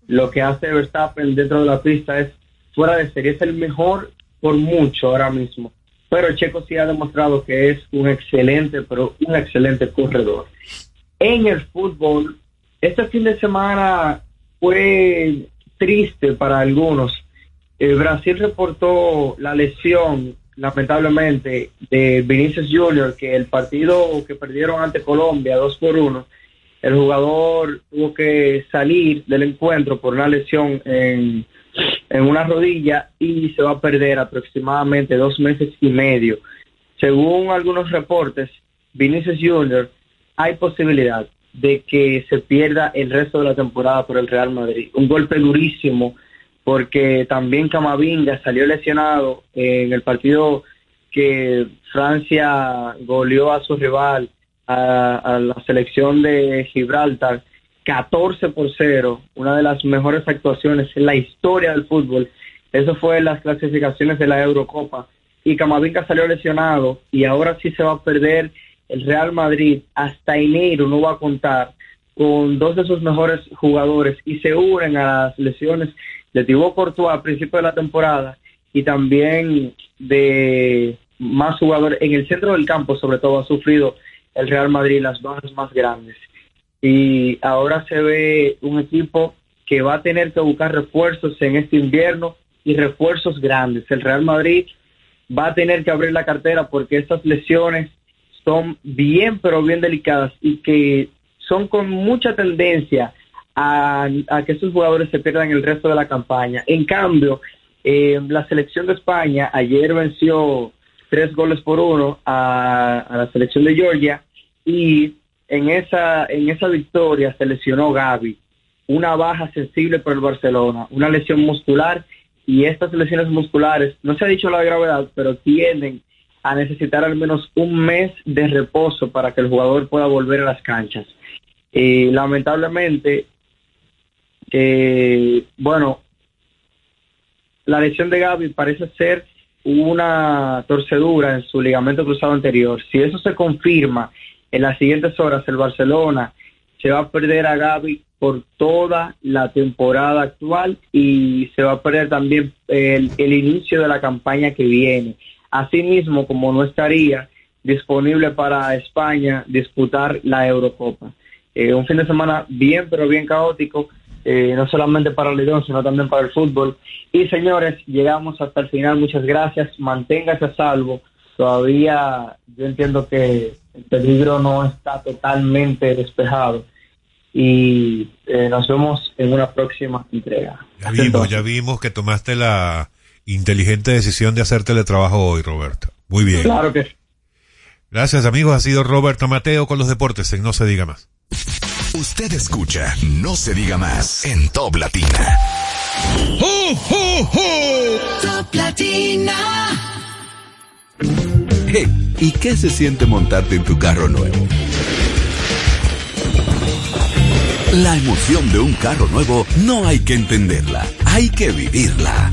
Lo 0.08 0.28
que 0.28 0.42
hace 0.42 0.72
Verstappen 0.72 1.34
dentro 1.36 1.60
de 1.60 1.66
la 1.66 1.80
pista 1.80 2.18
es 2.18 2.32
fuera 2.74 2.96
de 2.96 3.10
serie, 3.12 3.32
es 3.32 3.40
el 3.40 3.54
mejor 3.54 4.10
por 4.40 4.56
mucho 4.56 5.08
ahora 5.08 5.30
mismo. 5.30 5.72
Pero 6.08 6.34
Checo 6.34 6.64
sí 6.66 6.76
ha 6.76 6.86
demostrado 6.86 7.44
que 7.44 7.70
es 7.70 7.78
un 7.92 8.08
excelente, 8.08 8.82
pero 8.82 9.14
un 9.24 9.36
excelente 9.36 9.88
corredor. 9.90 10.46
En 11.20 11.46
el 11.46 11.60
fútbol, 11.66 12.36
este 12.80 13.04
fin 13.06 13.22
de 13.22 13.38
semana 13.38 14.22
fue 14.58 15.46
triste 15.78 16.32
para 16.32 16.58
algunos. 16.58 17.12
El 17.78 17.94
Brasil 17.94 18.38
reportó 18.40 19.36
la 19.38 19.54
lesión 19.54 20.36
lamentablemente, 20.56 21.70
de 21.90 22.22
Vinicius 22.22 22.68
Junior, 22.70 23.16
que 23.16 23.34
el 23.34 23.46
partido 23.46 24.24
que 24.26 24.34
perdieron 24.34 24.80
ante 24.82 25.02
Colombia, 25.02 25.56
dos 25.56 25.76
por 25.76 25.96
uno, 25.96 26.26
el 26.82 26.94
jugador 26.94 27.80
tuvo 27.90 28.12
que 28.12 28.66
salir 28.70 29.24
del 29.26 29.42
encuentro 29.42 30.00
por 30.00 30.14
una 30.14 30.28
lesión 30.28 30.82
en, 30.84 31.46
en 32.10 32.22
una 32.22 32.44
rodilla 32.44 33.10
y 33.18 33.50
se 33.50 33.62
va 33.62 33.72
a 33.72 33.80
perder 33.80 34.18
aproximadamente 34.18 35.16
dos 35.16 35.40
meses 35.40 35.70
y 35.80 35.88
medio. 35.88 36.38
Según 37.00 37.50
algunos 37.50 37.90
reportes, 37.90 38.50
Vinicius 38.92 39.38
Junior, 39.40 39.90
hay 40.36 40.56
posibilidad 40.56 41.26
de 41.52 41.82
que 41.86 42.26
se 42.28 42.38
pierda 42.38 42.90
el 42.94 43.10
resto 43.10 43.38
de 43.38 43.44
la 43.44 43.54
temporada 43.54 44.06
por 44.06 44.18
el 44.18 44.26
Real 44.26 44.50
Madrid. 44.50 44.90
Un 44.94 45.08
golpe 45.08 45.38
durísimo 45.38 46.16
porque 46.64 47.26
también 47.28 47.68
Camavinga 47.68 48.42
salió 48.42 48.66
lesionado 48.66 49.44
en 49.54 49.92
el 49.92 50.02
partido 50.02 50.64
que 51.12 51.68
Francia 51.92 52.96
goleó 53.00 53.52
a 53.52 53.62
su 53.62 53.76
rival, 53.76 54.30
a, 54.66 55.38
la 55.40 55.62
selección 55.66 56.22
de 56.22 56.64
Gibraltar, 56.72 57.44
14 57.84 58.48
por 58.48 58.70
0, 58.76 59.20
una 59.34 59.56
de 59.56 59.62
las 59.62 59.84
mejores 59.84 60.26
actuaciones 60.26 60.88
en 60.96 61.04
la 61.04 61.14
historia 61.14 61.72
del 61.72 61.84
fútbol. 61.84 62.30
Eso 62.72 62.94
fue 62.96 63.18
en 63.18 63.26
las 63.26 63.42
clasificaciones 63.42 64.18
de 64.18 64.26
la 64.26 64.42
Eurocopa. 64.42 65.06
Y 65.44 65.56
Camavinga 65.56 66.06
salió 66.06 66.26
lesionado 66.26 67.02
y 67.12 67.24
ahora 67.24 67.58
sí 67.60 67.70
se 67.72 67.82
va 67.82 67.92
a 67.92 68.02
perder 68.02 68.50
el 68.88 69.04
Real 69.04 69.32
Madrid 69.32 69.82
hasta 69.94 70.38
enero, 70.38 70.88
no 70.88 71.02
va 71.02 71.12
a 71.12 71.18
contar 71.18 71.74
con 72.16 72.58
dos 72.58 72.74
de 72.76 72.84
sus 72.84 73.02
mejores 73.02 73.40
jugadores 73.56 74.16
y 74.24 74.38
se 74.38 74.54
unen 74.54 74.96
a 74.96 75.26
las 75.26 75.38
lesiones 75.38 75.90
de 76.34 76.44
Thibaut 76.44 76.74
Courtois 76.74 77.14
a 77.14 77.22
principio 77.22 77.56
de 77.56 77.62
la 77.62 77.74
temporada 77.74 78.36
y 78.72 78.82
también 78.82 79.72
de 79.98 80.98
más 81.18 81.58
jugadores 81.58 81.98
en 82.02 82.12
el 82.12 82.28
centro 82.28 82.52
del 82.52 82.66
campo, 82.66 82.96
sobre 82.96 83.18
todo 83.18 83.38
ha 83.38 83.44
sufrido 83.46 83.96
el 84.34 84.48
Real 84.48 84.68
Madrid 84.68 85.00
las 85.00 85.22
bajas 85.22 85.52
más 85.52 85.72
grandes. 85.72 86.16
Y 86.82 87.38
ahora 87.40 87.86
se 87.88 88.02
ve 88.02 88.58
un 88.60 88.80
equipo 88.80 89.34
que 89.64 89.80
va 89.80 89.94
a 89.94 90.02
tener 90.02 90.32
que 90.32 90.40
buscar 90.40 90.74
refuerzos 90.74 91.40
en 91.40 91.56
este 91.56 91.76
invierno 91.76 92.36
y 92.64 92.76
refuerzos 92.76 93.40
grandes. 93.40 93.88
El 93.90 94.00
Real 94.00 94.22
Madrid 94.22 94.66
va 95.36 95.46
a 95.46 95.54
tener 95.54 95.84
que 95.84 95.92
abrir 95.92 96.12
la 96.12 96.24
cartera 96.24 96.68
porque 96.68 96.98
estas 96.98 97.24
lesiones 97.24 97.90
son 98.44 98.76
bien, 98.82 99.38
pero 99.38 99.62
bien 99.62 99.80
delicadas 99.80 100.32
y 100.40 100.56
que 100.56 101.08
son 101.38 101.68
con 101.68 101.88
mucha 101.88 102.34
tendencia 102.34 103.14
a, 103.54 104.08
que 104.44 104.52
esos 104.52 104.72
jugadores 104.72 105.10
se 105.10 105.18
pierdan 105.18 105.50
el 105.50 105.62
resto 105.62 105.88
de 105.88 105.94
la 105.94 106.08
campaña. 106.08 106.64
En 106.66 106.84
cambio, 106.84 107.40
eh, 107.82 108.20
la 108.28 108.46
selección 108.48 108.86
de 108.86 108.94
España 108.94 109.50
ayer 109.52 109.92
venció 109.94 110.72
tres 111.08 111.34
goles 111.34 111.60
por 111.60 111.78
uno 111.78 112.18
a, 112.24 113.06
la 113.10 113.30
selección 113.32 113.64
de 113.64 113.74
Georgia 113.74 114.22
y 114.64 115.14
en 115.48 115.68
esa, 115.68 116.26
en 116.26 116.48
esa 116.48 116.68
victoria 116.68 117.34
se 117.38 117.46
lesionó 117.46 117.92
Gaby, 117.92 118.38
una 118.86 119.14
baja 119.14 119.50
sensible 119.52 119.98
por 119.98 120.14
el 120.14 120.20
Barcelona, 120.20 120.86
una 120.90 121.08
lesión 121.08 121.40
muscular 121.40 122.04
y 122.46 122.64
estas 122.64 122.92
lesiones 122.92 123.28
musculares, 123.28 123.96
no 124.02 124.16
se 124.16 124.24
ha 124.24 124.28
dicho 124.28 124.50
la 124.50 124.62
gravedad, 124.62 125.08
pero 125.14 125.36
tienden 125.36 126.02
a 126.42 126.54
necesitar 126.54 127.04
al 127.04 127.16
menos 127.16 127.50
un 127.54 127.74
mes 127.74 128.12
de 128.24 128.46
reposo 128.48 129.10
para 129.10 129.32
que 129.32 129.40
el 129.40 129.48
jugador 129.48 129.88
pueda 129.88 130.06
volver 130.06 130.40
a 130.40 130.44
las 130.44 130.62
canchas. 130.62 131.06
Y 131.72 132.10
lamentablemente 132.10 133.26
eh, 134.56 135.46
bueno, 135.56 135.98
la 137.64 137.80
lesión 137.80 138.08
de 138.08 138.20
Gaby 138.20 138.50
parece 138.50 138.86
ser 138.96 139.24
una 139.64 140.64
torcedura 140.68 141.34
en 141.34 141.42
su 141.42 141.60
ligamento 141.60 142.04
cruzado 142.04 142.34
anterior. 142.34 142.80
Si 142.92 142.98
eso 142.98 143.18
se 143.18 143.34
confirma 143.34 144.12
en 144.52 144.62
las 144.62 144.78
siguientes 144.78 145.18
horas, 145.18 145.42
el 145.48 145.56
Barcelona 145.56 146.32
se 146.80 146.92
va 146.92 147.00
a 147.00 147.10
perder 147.10 147.48
a 147.48 147.56
Gaby 147.56 148.04
por 148.20 148.44
toda 148.56 149.16
la 149.22 149.52
temporada 149.52 150.22
actual 150.22 150.78
y 150.92 151.50
se 151.56 151.64
va 151.64 151.72
a 151.72 151.82
perder 151.82 152.08
también 152.08 152.52
el, 152.68 153.10
inicio 153.18 153.82
de 153.82 153.88
la 153.88 154.00
campaña 154.00 154.52
que 154.52 154.62
viene. 154.62 155.16
Asimismo, 155.50 156.28
como 156.28 156.52
no 156.52 156.62
estaría 156.62 157.28
disponible 157.64 158.30
para 158.30 158.76
España 158.76 159.42
disputar 159.48 160.20
la 160.22 160.46
Eurocopa. 160.46 161.12
Eh, 161.56 161.74
un 161.74 161.86
fin 161.86 161.96
de 161.96 162.06
semana 162.06 162.46
bien, 162.48 162.86
pero 162.88 163.08
bien 163.08 163.26
caótico, 163.26 163.88
eh, 164.24 164.54
no 164.56 164.66
solamente 164.68 165.10
para 165.10 165.30
el 165.30 165.36
Lidón, 165.36 165.64
sino 165.66 165.82
también 165.82 166.08
para 166.08 166.26
el 166.26 166.32
fútbol. 166.32 166.78
Y 167.12 167.28
señores, 167.28 167.78
llegamos 167.86 168.40
hasta 168.40 168.60
el 168.62 168.68
final. 168.70 168.98
Muchas 168.98 169.24
gracias. 169.24 169.78
Manténgase 169.78 170.46
a 170.46 170.54
salvo. 170.54 171.02
Todavía 171.36 172.36
yo 172.56 172.66
entiendo 172.66 173.08
que 173.08 173.54
el 173.74 173.84
peligro 173.84 174.38
no 174.38 174.64
está 174.64 175.02
totalmente 175.02 175.94
despejado. 175.94 176.64
Y 177.32 178.08
eh, 178.26 178.48
nos 178.48 178.68
vemos 178.68 179.12
en 179.18 179.32
una 179.32 179.50
próxima 179.50 180.06
entrega. 180.12 180.64
Ya 180.80 180.90
vimos, 180.90 181.28
ya 181.28 181.42
vimos 181.42 181.80
que 181.80 181.90
tomaste 181.90 182.36
la 182.36 182.90
inteligente 183.26 183.90
decisión 183.90 184.34
de 184.34 184.42
hacer 184.42 184.62
teletrabajo 184.62 185.30
hoy, 185.30 185.42
Roberto. 185.42 185.88
Muy 186.08 186.24
bien. 186.24 186.42
Claro 186.42 186.72
que 186.72 186.84
sí. 186.84 186.90
Gracias, 187.90 188.24
amigos. 188.26 188.54
Ha 188.54 188.60
sido 188.60 188.84
Roberto 188.84 189.28
Mateo 189.28 189.66
con 189.66 189.78
los 189.78 189.88
deportes 189.88 190.32
en 190.32 190.42
No 190.42 190.52
se 190.52 190.64
diga 190.64 190.86
más. 190.86 191.08
Usted 191.94 192.32
escucha 192.32 192.92
No 193.02 193.36
se 193.36 193.54
diga 193.54 193.78
más 193.78 194.24
en 194.24 194.48
Top 194.48 194.74
Latina. 194.74 195.38
Top 198.20 198.52
Latina. 198.52 199.32
Hey, 201.68 202.14
¿y 202.18 202.32
qué 202.32 202.56
se 202.56 202.68
siente 202.68 203.06
montarte 203.06 203.54
en 203.54 203.62
tu 203.62 203.78
carro 203.78 204.08
nuevo? 204.08 204.34
La 207.74 207.96
emoción 207.96 208.50
de 208.50 208.58
un 208.58 208.72
carro 208.74 209.06
nuevo 209.08 209.46
no 209.58 209.86
hay 209.86 210.00
que 210.00 210.14
entenderla, 210.14 210.84
hay 211.04 211.28
que 211.30 211.52
vivirla. 211.52 212.32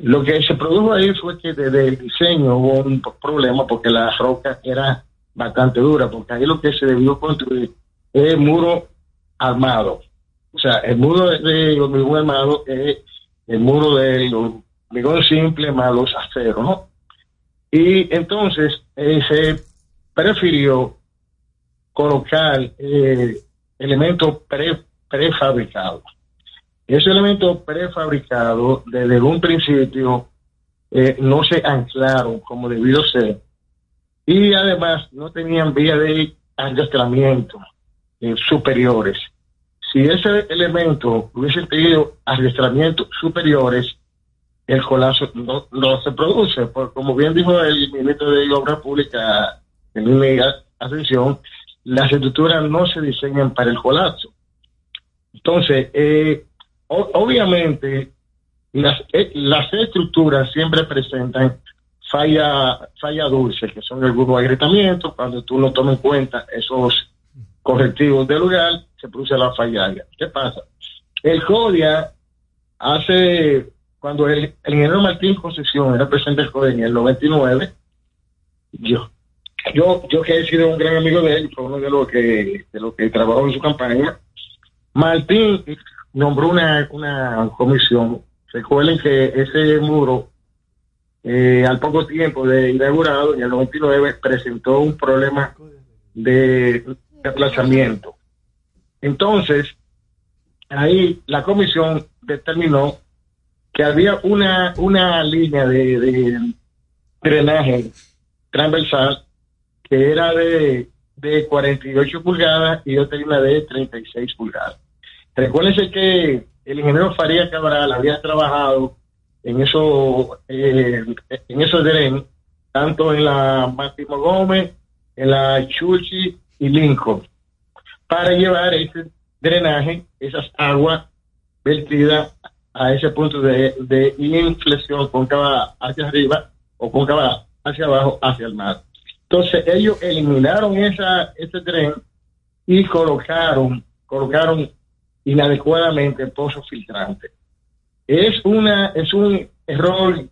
Lo 0.00 0.22
que 0.22 0.42
se 0.42 0.54
produjo 0.54 0.92
ahí 0.92 1.14
fue 1.14 1.38
que 1.38 1.54
desde 1.54 1.88
el 1.88 1.98
diseño 1.98 2.56
hubo 2.56 2.80
un 2.80 3.00
problema 3.20 3.66
porque 3.66 3.88
la 3.88 4.14
roca 4.18 4.60
era 4.62 5.02
bastante 5.34 5.80
dura, 5.80 6.10
porque 6.10 6.34
ahí 6.34 6.44
lo 6.44 6.60
que 6.60 6.74
se 6.74 6.84
debió 6.84 7.18
construir 7.18 7.70
es 8.12 8.36
muro 8.36 8.88
armado. 9.38 10.02
O 10.52 10.58
sea, 10.58 10.78
el 10.78 10.98
muro 10.98 11.30
de 11.30 11.80
hormigón 11.80 12.18
armado 12.18 12.64
es 12.66 12.98
el 13.46 13.60
muro 13.60 13.96
del 13.96 14.32
hormigón 14.34 15.22
simple 15.24 15.72
más 15.72 15.92
los 15.92 16.14
aceros, 16.14 16.62
¿no? 16.64 16.88
Y 17.70 18.14
entonces 18.14 18.82
eh, 18.96 19.20
se 19.28 19.62
prefirió 20.14 20.98
colocar 21.92 22.60
eh, 22.78 23.36
elementos 23.78 24.38
pre- 24.48 24.82
prefabricados. 25.08 26.02
Esos 26.86 27.06
elementos 27.12 27.58
prefabricados, 27.58 28.82
desde 28.86 29.20
un 29.20 29.40
principio, 29.40 30.28
eh, 30.90 31.16
no 31.20 31.42
se 31.44 31.62
anclaron 31.64 32.40
como 32.40 32.68
debió 32.68 33.02
ser. 33.04 33.40
Y 34.26 34.52
además 34.52 35.08
no 35.12 35.32
tenían 35.32 35.72
vía 35.72 35.96
de 35.96 36.36
adiestramiento 36.56 37.58
eh, 38.20 38.34
superiores. 38.48 39.18
Si 39.92 40.00
ese 40.00 40.46
elemento 40.48 41.30
hubiese 41.34 41.66
tenido 41.66 42.14
adiestramientos 42.24 43.08
superiores, 43.20 43.94
el 44.66 44.82
colapso 44.82 45.30
no, 45.34 46.02
se 46.02 46.12
produce. 46.12 46.66
Porque 46.66 46.94
como 46.94 47.14
bien 47.14 47.34
dijo 47.34 47.60
el 47.60 47.92
ministro 47.92 48.30
de 48.30 48.50
Obras 48.52 48.80
Públicas, 48.80 49.60
en 49.94 50.18
mi 50.18 50.38
atención, 50.78 51.38
las 51.84 52.10
estructuras 52.10 52.62
no 52.64 52.86
se 52.86 53.02
diseñan 53.02 53.52
para 53.52 53.70
el 53.70 53.76
colapso. 53.76 54.32
Entonces, 55.34 55.90
eh, 55.92 56.46
obviamente, 56.86 58.12
las, 58.72 59.02
eh, 59.12 59.30
las 59.34 59.70
estructuras 59.74 60.50
siempre 60.52 60.84
presentan 60.84 61.58
falla, 62.10 62.88
falla 62.98 63.24
dulce, 63.24 63.68
que 63.68 63.82
son 63.82 64.02
algunos 64.04 64.38
agrietamientos. 64.38 65.14
Cuando 65.14 65.42
tú 65.42 65.58
no 65.58 65.72
tomas 65.72 65.96
en 65.96 66.02
cuenta 66.02 66.46
esos 66.54 67.10
correctivos 67.62 68.26
del 68.26 68.38
lugar, 68.38 68.84
se 69.02 69.08
produce 69.08 69.36
la 69.36 69.52
falla. 69.52 69.92
¿Qué 70.16 70.28
pasa? 70.28 70.62
El 71.24 71.44
CODIA 71.44 72.12
hace, 72.78 73.66
cuando 73.98 74.28
el, 74.28 74.54
el 74.62 74.74
ingeniero 74.74 75.00
Martín 75.00 75.34
Concesión 75.34 75.94
era 75.94 76.08
presidente 76.08 76.42
del 76.42 76.52
CODIA 76.52 76.74
en 76.74 76.84
el 76.84 76.92
99, 76.94 77.72
yo, 78.72 79.10
yo, 79.74 80.04
yo 80.08 80.22
que 80.22 80.38
he 80.38 80.46
sido 80.46 80.68
un 80.68 80.78
gran 80.78 80.96
amigo 80.96 81.20
de 81.20 81.34
él, 81.34 81.50
fue 81.52 81.64
uno 81.64 81.80
de 81.80 81.90
los 81.90 82.06
que, 82.06 82.64
de 82.72 82.80
los 82.80 82.94
que 82.94 83.10
trabajó 83.10 83.44
en 83.46 83.54
su 83.54 83.60
campaña, 83.60 84.16
Martín 84.94 85.64
nombró 86.12 86.48
una, 86.48 86.88
una 86.92 87.50
comisión. 87.56 88.22
Recuerden 88.52 88.98
que 88.98 89.32
ese 89.34 89.80
muro, 89.80 90.28
eh, 91.24 91.64
al 91.68 91.80
poco 91.80 92.06
tiempo 92.06 92.46
de 92.46 92.70
inaugurado, 92.70 93.34
en 93.34 93.42
el 93.42 93.48
99, 93.48 94.14
presentó 94.22 94.78
un 94.78 94.96
problema 94.96 95.54
de 96.14 96.84
desplazamiento. 97.24 98.14
Entonces, 99.02 99.76
ahí 100.70 101.20
la 101.26 101.42
comisión 101.42 102.06
determinó 102.22 102.96
que 103.74 103.84
había 103.84 104.18
una, 104.22 104.72
una 104.78 105.22
línea 105.24 105.66
de, 105.66 106.54
drenaje 107.22 107.90
transversal 108.50 109.24
que 109.82 110.10
era 110.10 110.32
de, 110.32 110.88
de 111.16 111.46
48 111.46 112.22
pulgadas 112.22 112.82
y 112.84 112.96
otra 112.98 113.18
línea 113.18 113.40
de 113.40 113.60
36 113.62 114.34
pulgadas. 114.34 114.78
Recuérdense 115.34 115.90
que 115.90 116.46
el 116.64 116.78
ingeniero 116.78 117.14
Faría 117.14 117.50
Cabral 117.50 117.92
había 117.92 118.20
trabajado 118.20 118.96
en 119.42 119.60
eso, 119.60 120.40
eh, 120.48 121.04
en 121.48 121.62
esos 121.62 121.84
dren, 121.84 122.24
tanto 122.70 123.12
en 123.12 123.24
la 123.24 123.72
Máximo 123.74 124.18
Gómez, 124.18 124.72
en 125.16 125.30
la 125.30 125.66
Chuchi 125.66 126.38
y 126.58 126.68
Lincoln, 126.68 127.22
para 128.12 128.32
llevar 128.32 128.74
ese 128.74 129.06
drenaje, 129.40 130.04
esas 130.20 130.44
aguas 130.58 131.06
vertidas 131.64 132.36
a 132.74 132.92
ese 132.92 133.08
punto 133.08 133.40
de, 133.40 133.74
de 133.80 134.14
inflexión 134.18 135.08
cóncava 135.08 135.74
hacia 135.80 136.08
arriba 136.08 136.50
o 136.76 136.92
cóncava 136.92 137.46
hacia 137.64 137.86
abajo 137.86 138.18
hacia 138.20 138.48
el 138.48 138.54
mar. 138.54 138.82
Entonces 139.22 139.64
ellos 139.66 139.96
eliminaron 140.02 140.76
esa, 140.76 141.32
ese 141.36 141.62
tren 141.62 141.94
y 142.66 142.84
colocaron, 142.84 143.82
colocaron 144.04 144.70
inadecuadamente 145.24 146.26
pozos 146.26 146.68
filtrantes. 146.68 147.32
Es 148.06 148.44
una, 148.44 148.88
es 148.88 149.14
un 149.14 149.48
error 149.66 150.22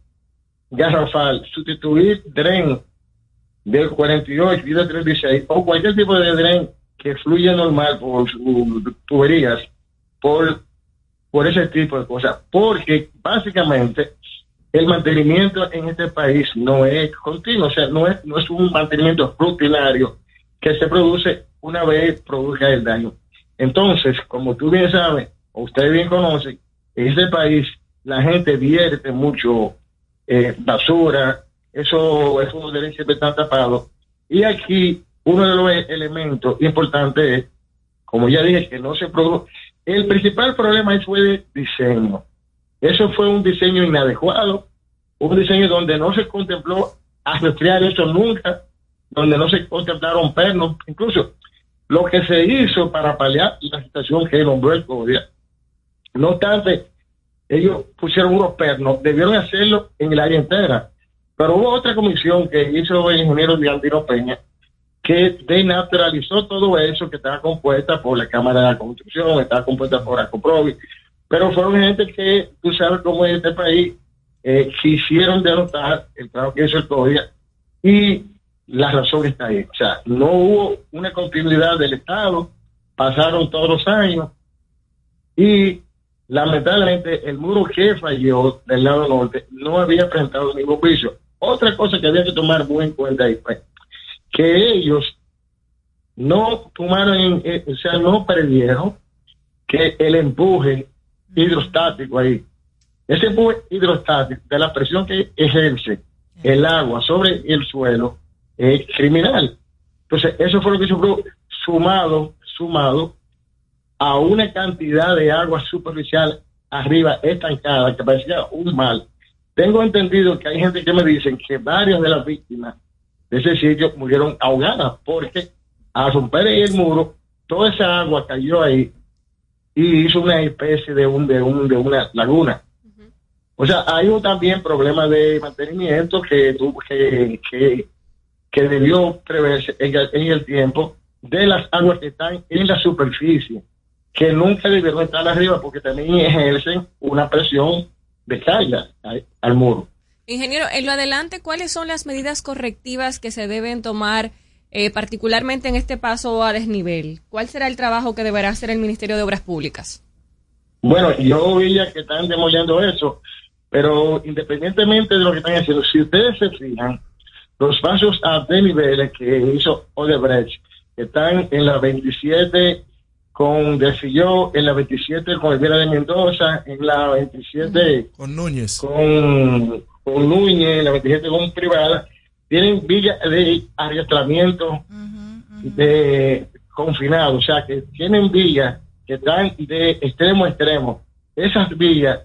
garrafal 0.71 1.47
sustituir 1.51 2.25
dren 2.27 2.79
del 3.65 3.89
48 3.89 4.67
y 4.67 4.75
del 4.75 4.87
36 4.87 5.45
o 5.49 5.65
cualquier 5.65 5.97
tipo 5.97 6.15
de 6.19 6.33
dren 6.33 6.71
que 7.01 7.17
fluye 7.17 7.53
normal 7.53 7.99
por 7.99 8.31
sus 8.31 8.95
tuberías 9.07 9.61
por, 10.21 10.63
por 11.31 11.47
ese 11.47 11.67
tipo 11.69 11.99
de 11.99 12.07
cosas. 12.07 12.39
Porque 12.51 13.09
básicamente 13.23 14.13
el 14.73 14.87
mantenimiento 14.87 15.73
en 15.73 15.89
este 15.89 16.09
país 16.09 16.49
no 16.55 16.85
es 16.85 17.11
continuo, 17.17 17.67
o 17.67 17.71
sea, 17.71 17.89
no 17.89 18.07
es, 18.07 18.25
no 18.25 18.39
es 18.39 18.49
un 18.51 18.71
mantenimiento 18.71 19.35
rutinario 19.39 20.19
que 20.61 20.79
se 20.79 20.87
produce 20.87 21.47
una 21.61 21.85
vez 21.85 22.21
produzca 22.21 22.69
el 22.69 22.85
daño. 22.85 23.15
Entonces, 23.57 24.17
como 24.29 24.57
tú 24.57 24.71
bien 24.71 24.91
sabes, 24.91 25.29
o 25.53 25.63
usted 25.63 25.91
bien 25.91 26.09
conoce, 26.09 26.59
en 26.95 27.09
este 27.09 27.27
país 27.29 27.67
la 28.05 28.23
gente 28.23 28.57
vierte 28.57 29.11
mucho 29.11 29.75
eh, 30.27 30.55
basura, 30.59 31.45
eso, 31.73 32.39
derechos 32.73 32.97
siempre 32.97 33.15
están 33.15 33.35
tapados. 33.35 33.91
Y 34.29 34.45
aquí 34.45 35.03
uno 35.25 35.49
de 35.49 35.57
los 35.57 35.71
e- 35.71 35.93
elementos 35.93 36.61
importantes 36.61 37.39
es, 37.39 37.51
como 38.05 38.29
ya 38.29 38.43
dije, 38.43 38.69
que 38.69 38.79
no 38.79 38.95
se 38.95 39.09
produjo. 39.09 39.47
El 39.85 40.07
principal 40.07 40.55
problema 40.55 41.01
fue 41.01 41.21
de 41.21 41.47
diseño. 41.55 42.25
Eso 42.81 43.11
fue 43.11 43.29
un 43.29 43.43
diseño 43.43 43.83
inadecuado, 43.85 44.69
un 45.19 45.39
diseño 45.39 45.69
donde 45.69 45.99
no 45.99 46.15
se 46.15 46.27
contempló 46.27 46.93
arrastrar 47.25 47.83
eso 47.83 48.07
nunca, 48.07 48.63
donde 49.11 49.37
no 49.37 49.49
se 49.49 49.69
contemplaron 49.69 50.33
pernos, 50.33 50.77
incluso 50.87 51.35
lo 51.89 52.05
que 52.05 52.25
se 52.25 52.45
hizo 52.45 52.91
para 52.91 53.19
paliar 53.19 53.59
la 53.61 53.83
situación 53.83 54.27
que 54.29 54.45
nombró 54.45 54.73
el 54.73 54.87
CODIA. 54.87 55.29
No 56.15 56.31
obstante, 56.31 56.87
ellos 57.49 57.85
pusieron 57.97 58.37
unos 58.37 58.53
pernos, 58.53 59.03
debieron 59.03 59.35
hacerlo 59.35 59.91
en 59.99 60.13
el 60.13 60.21
área 60.21 60.39
entera. 60.39 60.91
Pero 61.37 61.57
hubo 61.57 61.71
otra 61.71 61.95
comisión 61.95 62.49
que 62.49 62.63
hizo 62.79 63.11
el 63.11 63.21
ingeniero 63.21 63.57
Leandino 63.57 64.07
Peña, 64.07 64.39
que 65.11 65.39
denaturalizó 65.45 66.47
todo 66.47 66.79
eso, 66.79 67.11
que 67.11 67.17
estaba 67.17 67.41
compuesta 67.41 68.01
por 68.01 68.17
la 68.17 68.29
Cámara 68.29 68.61
de 68.61 68.67
la 68.67 68.79
Construcción, 68.79 69.41
estaba 69.41 69.65
compuesta 69.65 70.05
por 70.05 70.21
Acoprovi, 70.21 70.77
pero 71.27 71.51
fueron 71.51 71.81
gente 71.81 72.07
que, 72.13 72.51
tú 72.63 72.73
sabes 72.75 73.01
cómo 73.01 73.27
es 73.27 73.39
este 73.39 73.51
país, 73.51 73.95
eh, 74.45 74.71
quisieron 74.81 75.43
derrotar 75.43 76.07
el 76.15 76.31
trabajo 76.31 76.55
que 76.55 76.65
hizo 76.65 76.79
el 76.79 76.87
CODIA 76.87 77.29
y 77.83 78.23
la 78.69 78.93
razón 78.93 79.27
está 79.27 79.47
ahí. 79.47 79.67
O 79.69 79.75
sea, 79.75 80.01
no 80.05 80.31
hubo 80.31 80.77
una 80.93 81.13
continuidad 81.13 81.77
del 81.77 81.95
Estado, 81.95 82.49
pasaron 82.95 83.51
todos 83.51 83.69
los 83.69 83.89
años 83.89 84.29
y 85.35 85.83
lamentablemente 86.29 87.29
el 87.29 87.37
muro 87.37 87.65
que 87.65 87.97
falló 87.97 88.63
del 88.65 88.85
lado 88.85 89.09
norte 89.09 89.49
no 89.51 89.79
había 89.79 90.09
presentado 90.09 90.55
ningún 90.55 90.77
juicio. 90.77 91.15
Otra 91.41 91.77
cosa 91.77 91.99
que 92.01 92.07
había 92.07 92.23
que 92.23 92.31
tomar 92.31 92.65
muy 92.69 92.85
en 92.85 92.93
cuenta 92.93 93.25
ahí 93.25 93.35
fue 93.43 93.61
que 94.31 94.73
ellos 94.73 95.17
no 96.17 96.71
tomaron, 96.75 97.17
en- 97.17 97.43
eh, 97.45 97.65
o 97.67 97.75
sea, 97.77 97.95
no 97.99 98.27
previeron 98.27 98.97
que 99.67 99.97
el 99.99 100.15
empuje 100.17 100.87
hidrostático 101.35 102.19
ahí, 102.19 102.45
ese 103.07 103.27
empuje 103.27 103.59
hidrostático 103.71 104.43
de 104.49 104.59
la 104.59 104.73
presión 104.73 105.07
que 105.07 105.31
ejerce 105.37 106.01
el 106.43 106.65
agua 106.65 107.01
sobre 107.03 107.43
el 107.53 107.65
suelo 107.67 108.19
es 108.57 108.87
criminal. 108.97 109.57
Entonces, 110.03 110.35
eso 110.39 110.61
fue 110.61 110.73
lo 110.73 110.79
que 110.79 110.87
sufrió 110.87 111.23
sumado, 111.49 112.35
sumado 112.57 113.15
a 113.99 114.19
una 114.19 114.53
cantidad 114.53 115.15
de 115.17 115.31
agua 115.31 115.61
superficial 115.61 116.41
arriba 116.71 117.19
estancada 117.23 117.97
que 117.97 118.05
parecía 118.05 118.45
un 118.51 118.75
mal. 118.75 119.07
Tengo 119.55 119.83
entendido 119.83 120.39
que 120.39 120.49
hay 120.49 120.59
gente 120.61 120.85
que 120.85 120.93
me 120.93 121.05
dicen 121.05 121.37
que 121.37 121.59
varias 121.59 122.01
de 122.01 122.09
las 122.09 122.25
víctimas 122.25 122.77
ese 123.31 123.57
sitio 123.57 123.93
murieron 123.97 124.37
ahogadas 124.41 124.95
porque 125.05 125.49
al 125.93 126.13
romper 126.13 126.47
el 126.47 126.73
muro, 126.75 127.15
toda 127.47 127.71
esa 127.71 128.01
agua 128.01 128.27
cayó 128.27 128.63
ahí 128.63 128.93
y 129.75 130.07
hizo 130.07 130.21
una 130.21 130.41
especie 130.41 130.95
de, 130.95 131.07
un, 131.07 131.27
de, 131.27 131.41
un, 131.41 131.69
de 131.69 131.77
una 131.77 132.11
laguna. 132.13 132.63
O 133.57 133.67
sea, 133.67 133.85
hay 133.87 134.09
un 134.09 134.23
también 134.23 134.63
problema 134.63 135.07
de 135.07 135.39
mantenimiento 135.41 136.23
que, 136.23 136.57
que, 136.89 137.41
que, 137.51 137.89
que 138.51 138.69
debió 138.69 139.21
preverse 139.21 139.77
en 139.79 139.95
en 140.13 140.33
el 140.33 140.45
tiempo 140.45 140.97
de 141.23 141.47
las 141.47 141.69
aguas 141.71 141.99
que 141.99 142.09
están 142.09 142.45
en 142.49 142.67
la 142.67 142.79
superficie, 142.79 143.63
que 144.13 144.33
nunca 144.33 144.69
debieron 144.69 145.03
estar 145.03 145.27
arriba 145.29 145.61
porque 145.61 145.81
también 145.81 146.15
ejercen 146.21 146.87
una 147.01 147.29
presión 147.29 147.87
de 148.27 148.41
carga 148.41 148.89
al, 149.03 149.25
al 149.41 149.55
muro. 149.55 149.89
Ingeniero, 150.31 150.67
en 150.73 150.87
lo 150.87 150.93
adelante, 150.93 151.41
¿cuáles 151.43 151.73
son 151.73 151.89
las 151.89 152.07
medidas 152.07 152.41
correctivas 152.41 153.19
que 153.19 153.33
se 153.33 153.49
deben 153.49 153.83
tomar, 153.83 154.31
eh, 154.71 154.91
particularmente 154.91 155.69
en 155.69 155.75
este 155.75 155.97
paso 155.97 156.45
a 156.45 156.53
desnivel? 156.53 157.21
¿Cuál 157.29 157.49
será 157.49 157.67
el 157.67 157.75
trabajo 157.75 158.15
que 158.15 158.23
deberá 158.23 158.51
hacer 158.51 158.71
el 158.71 158.79
Ministerio 158.79 159.17
de 159.17 159.23
Obras 159.23 159.41
Públicas? 159.41 160.05
Bueno, 160.83 161.19
yo 161.19 161.57
veía 161.57 161.93
que 161.93 162.01
están 162.01 162.29
demoliendo 162.29 162.81
eso, 162.81 163.21
pero 163.71 164.23
independientemente 164.25 165.15
de 165.15 165.21
lo 165.21 165.33
que 165.33 165.39
están 165.39 165.57
haciendo, 165.57 165.83
si 165.83 166.01
ustedes 166.01 166.39
se 166.39 166.51
fijan, 166.51 167.01
los 167.59 167.81
pasos 167.81 168.21
a 168.23 168.47
desniveles 168.49 169.11
que 169.19 169.37
hizo 169.55 169.89
Odebrecht 169.95 170.63
están 170.97 171.49
en 171.51 171.67
la 171.67 171.79
27 171.79 172.85
con 173.33 173.79
Desfilló, 173.79 174.55
en 174.55 174.67
la 174.67 174.75
27 174.75 175.39
con 175.41 175.55
Elvira 175.55 175.77
de 175.77 175.87
Mendoza, 175.87 176.63
en 176.67 176.87
la 176.87 177.09
27 177.09 178.11
Con 178.17 178.37
Núñez. 178.37 178.79
con, 178.79 179.83
con 180.05 180.29
Núñez, 180.29 180.79
en 180.79 180.85
la 180.85 180.91
27 180.93 181.29
con 181.29 181.51
Privada, 181.53 182.07
tienen 182.49 182.87
villas 182.87 183.19
de 183.21 183.63
arrastramiento 183.77 184.85
de 185.63 186.47
confinados, 186.75 187.39
o 187.39 187.43
sea 187.43 187.65
que 187.67 187.83
tienen 187.93 188.31
villas 188.31 188.79
que 189.07 189.15
están 189.15 189.55
de 189.59 189.91
extremo 190.01 190.45
a 190.45 190.49
extremo. 190.49 191.03
Esas 191.37 191.77
villas 191.77 192.21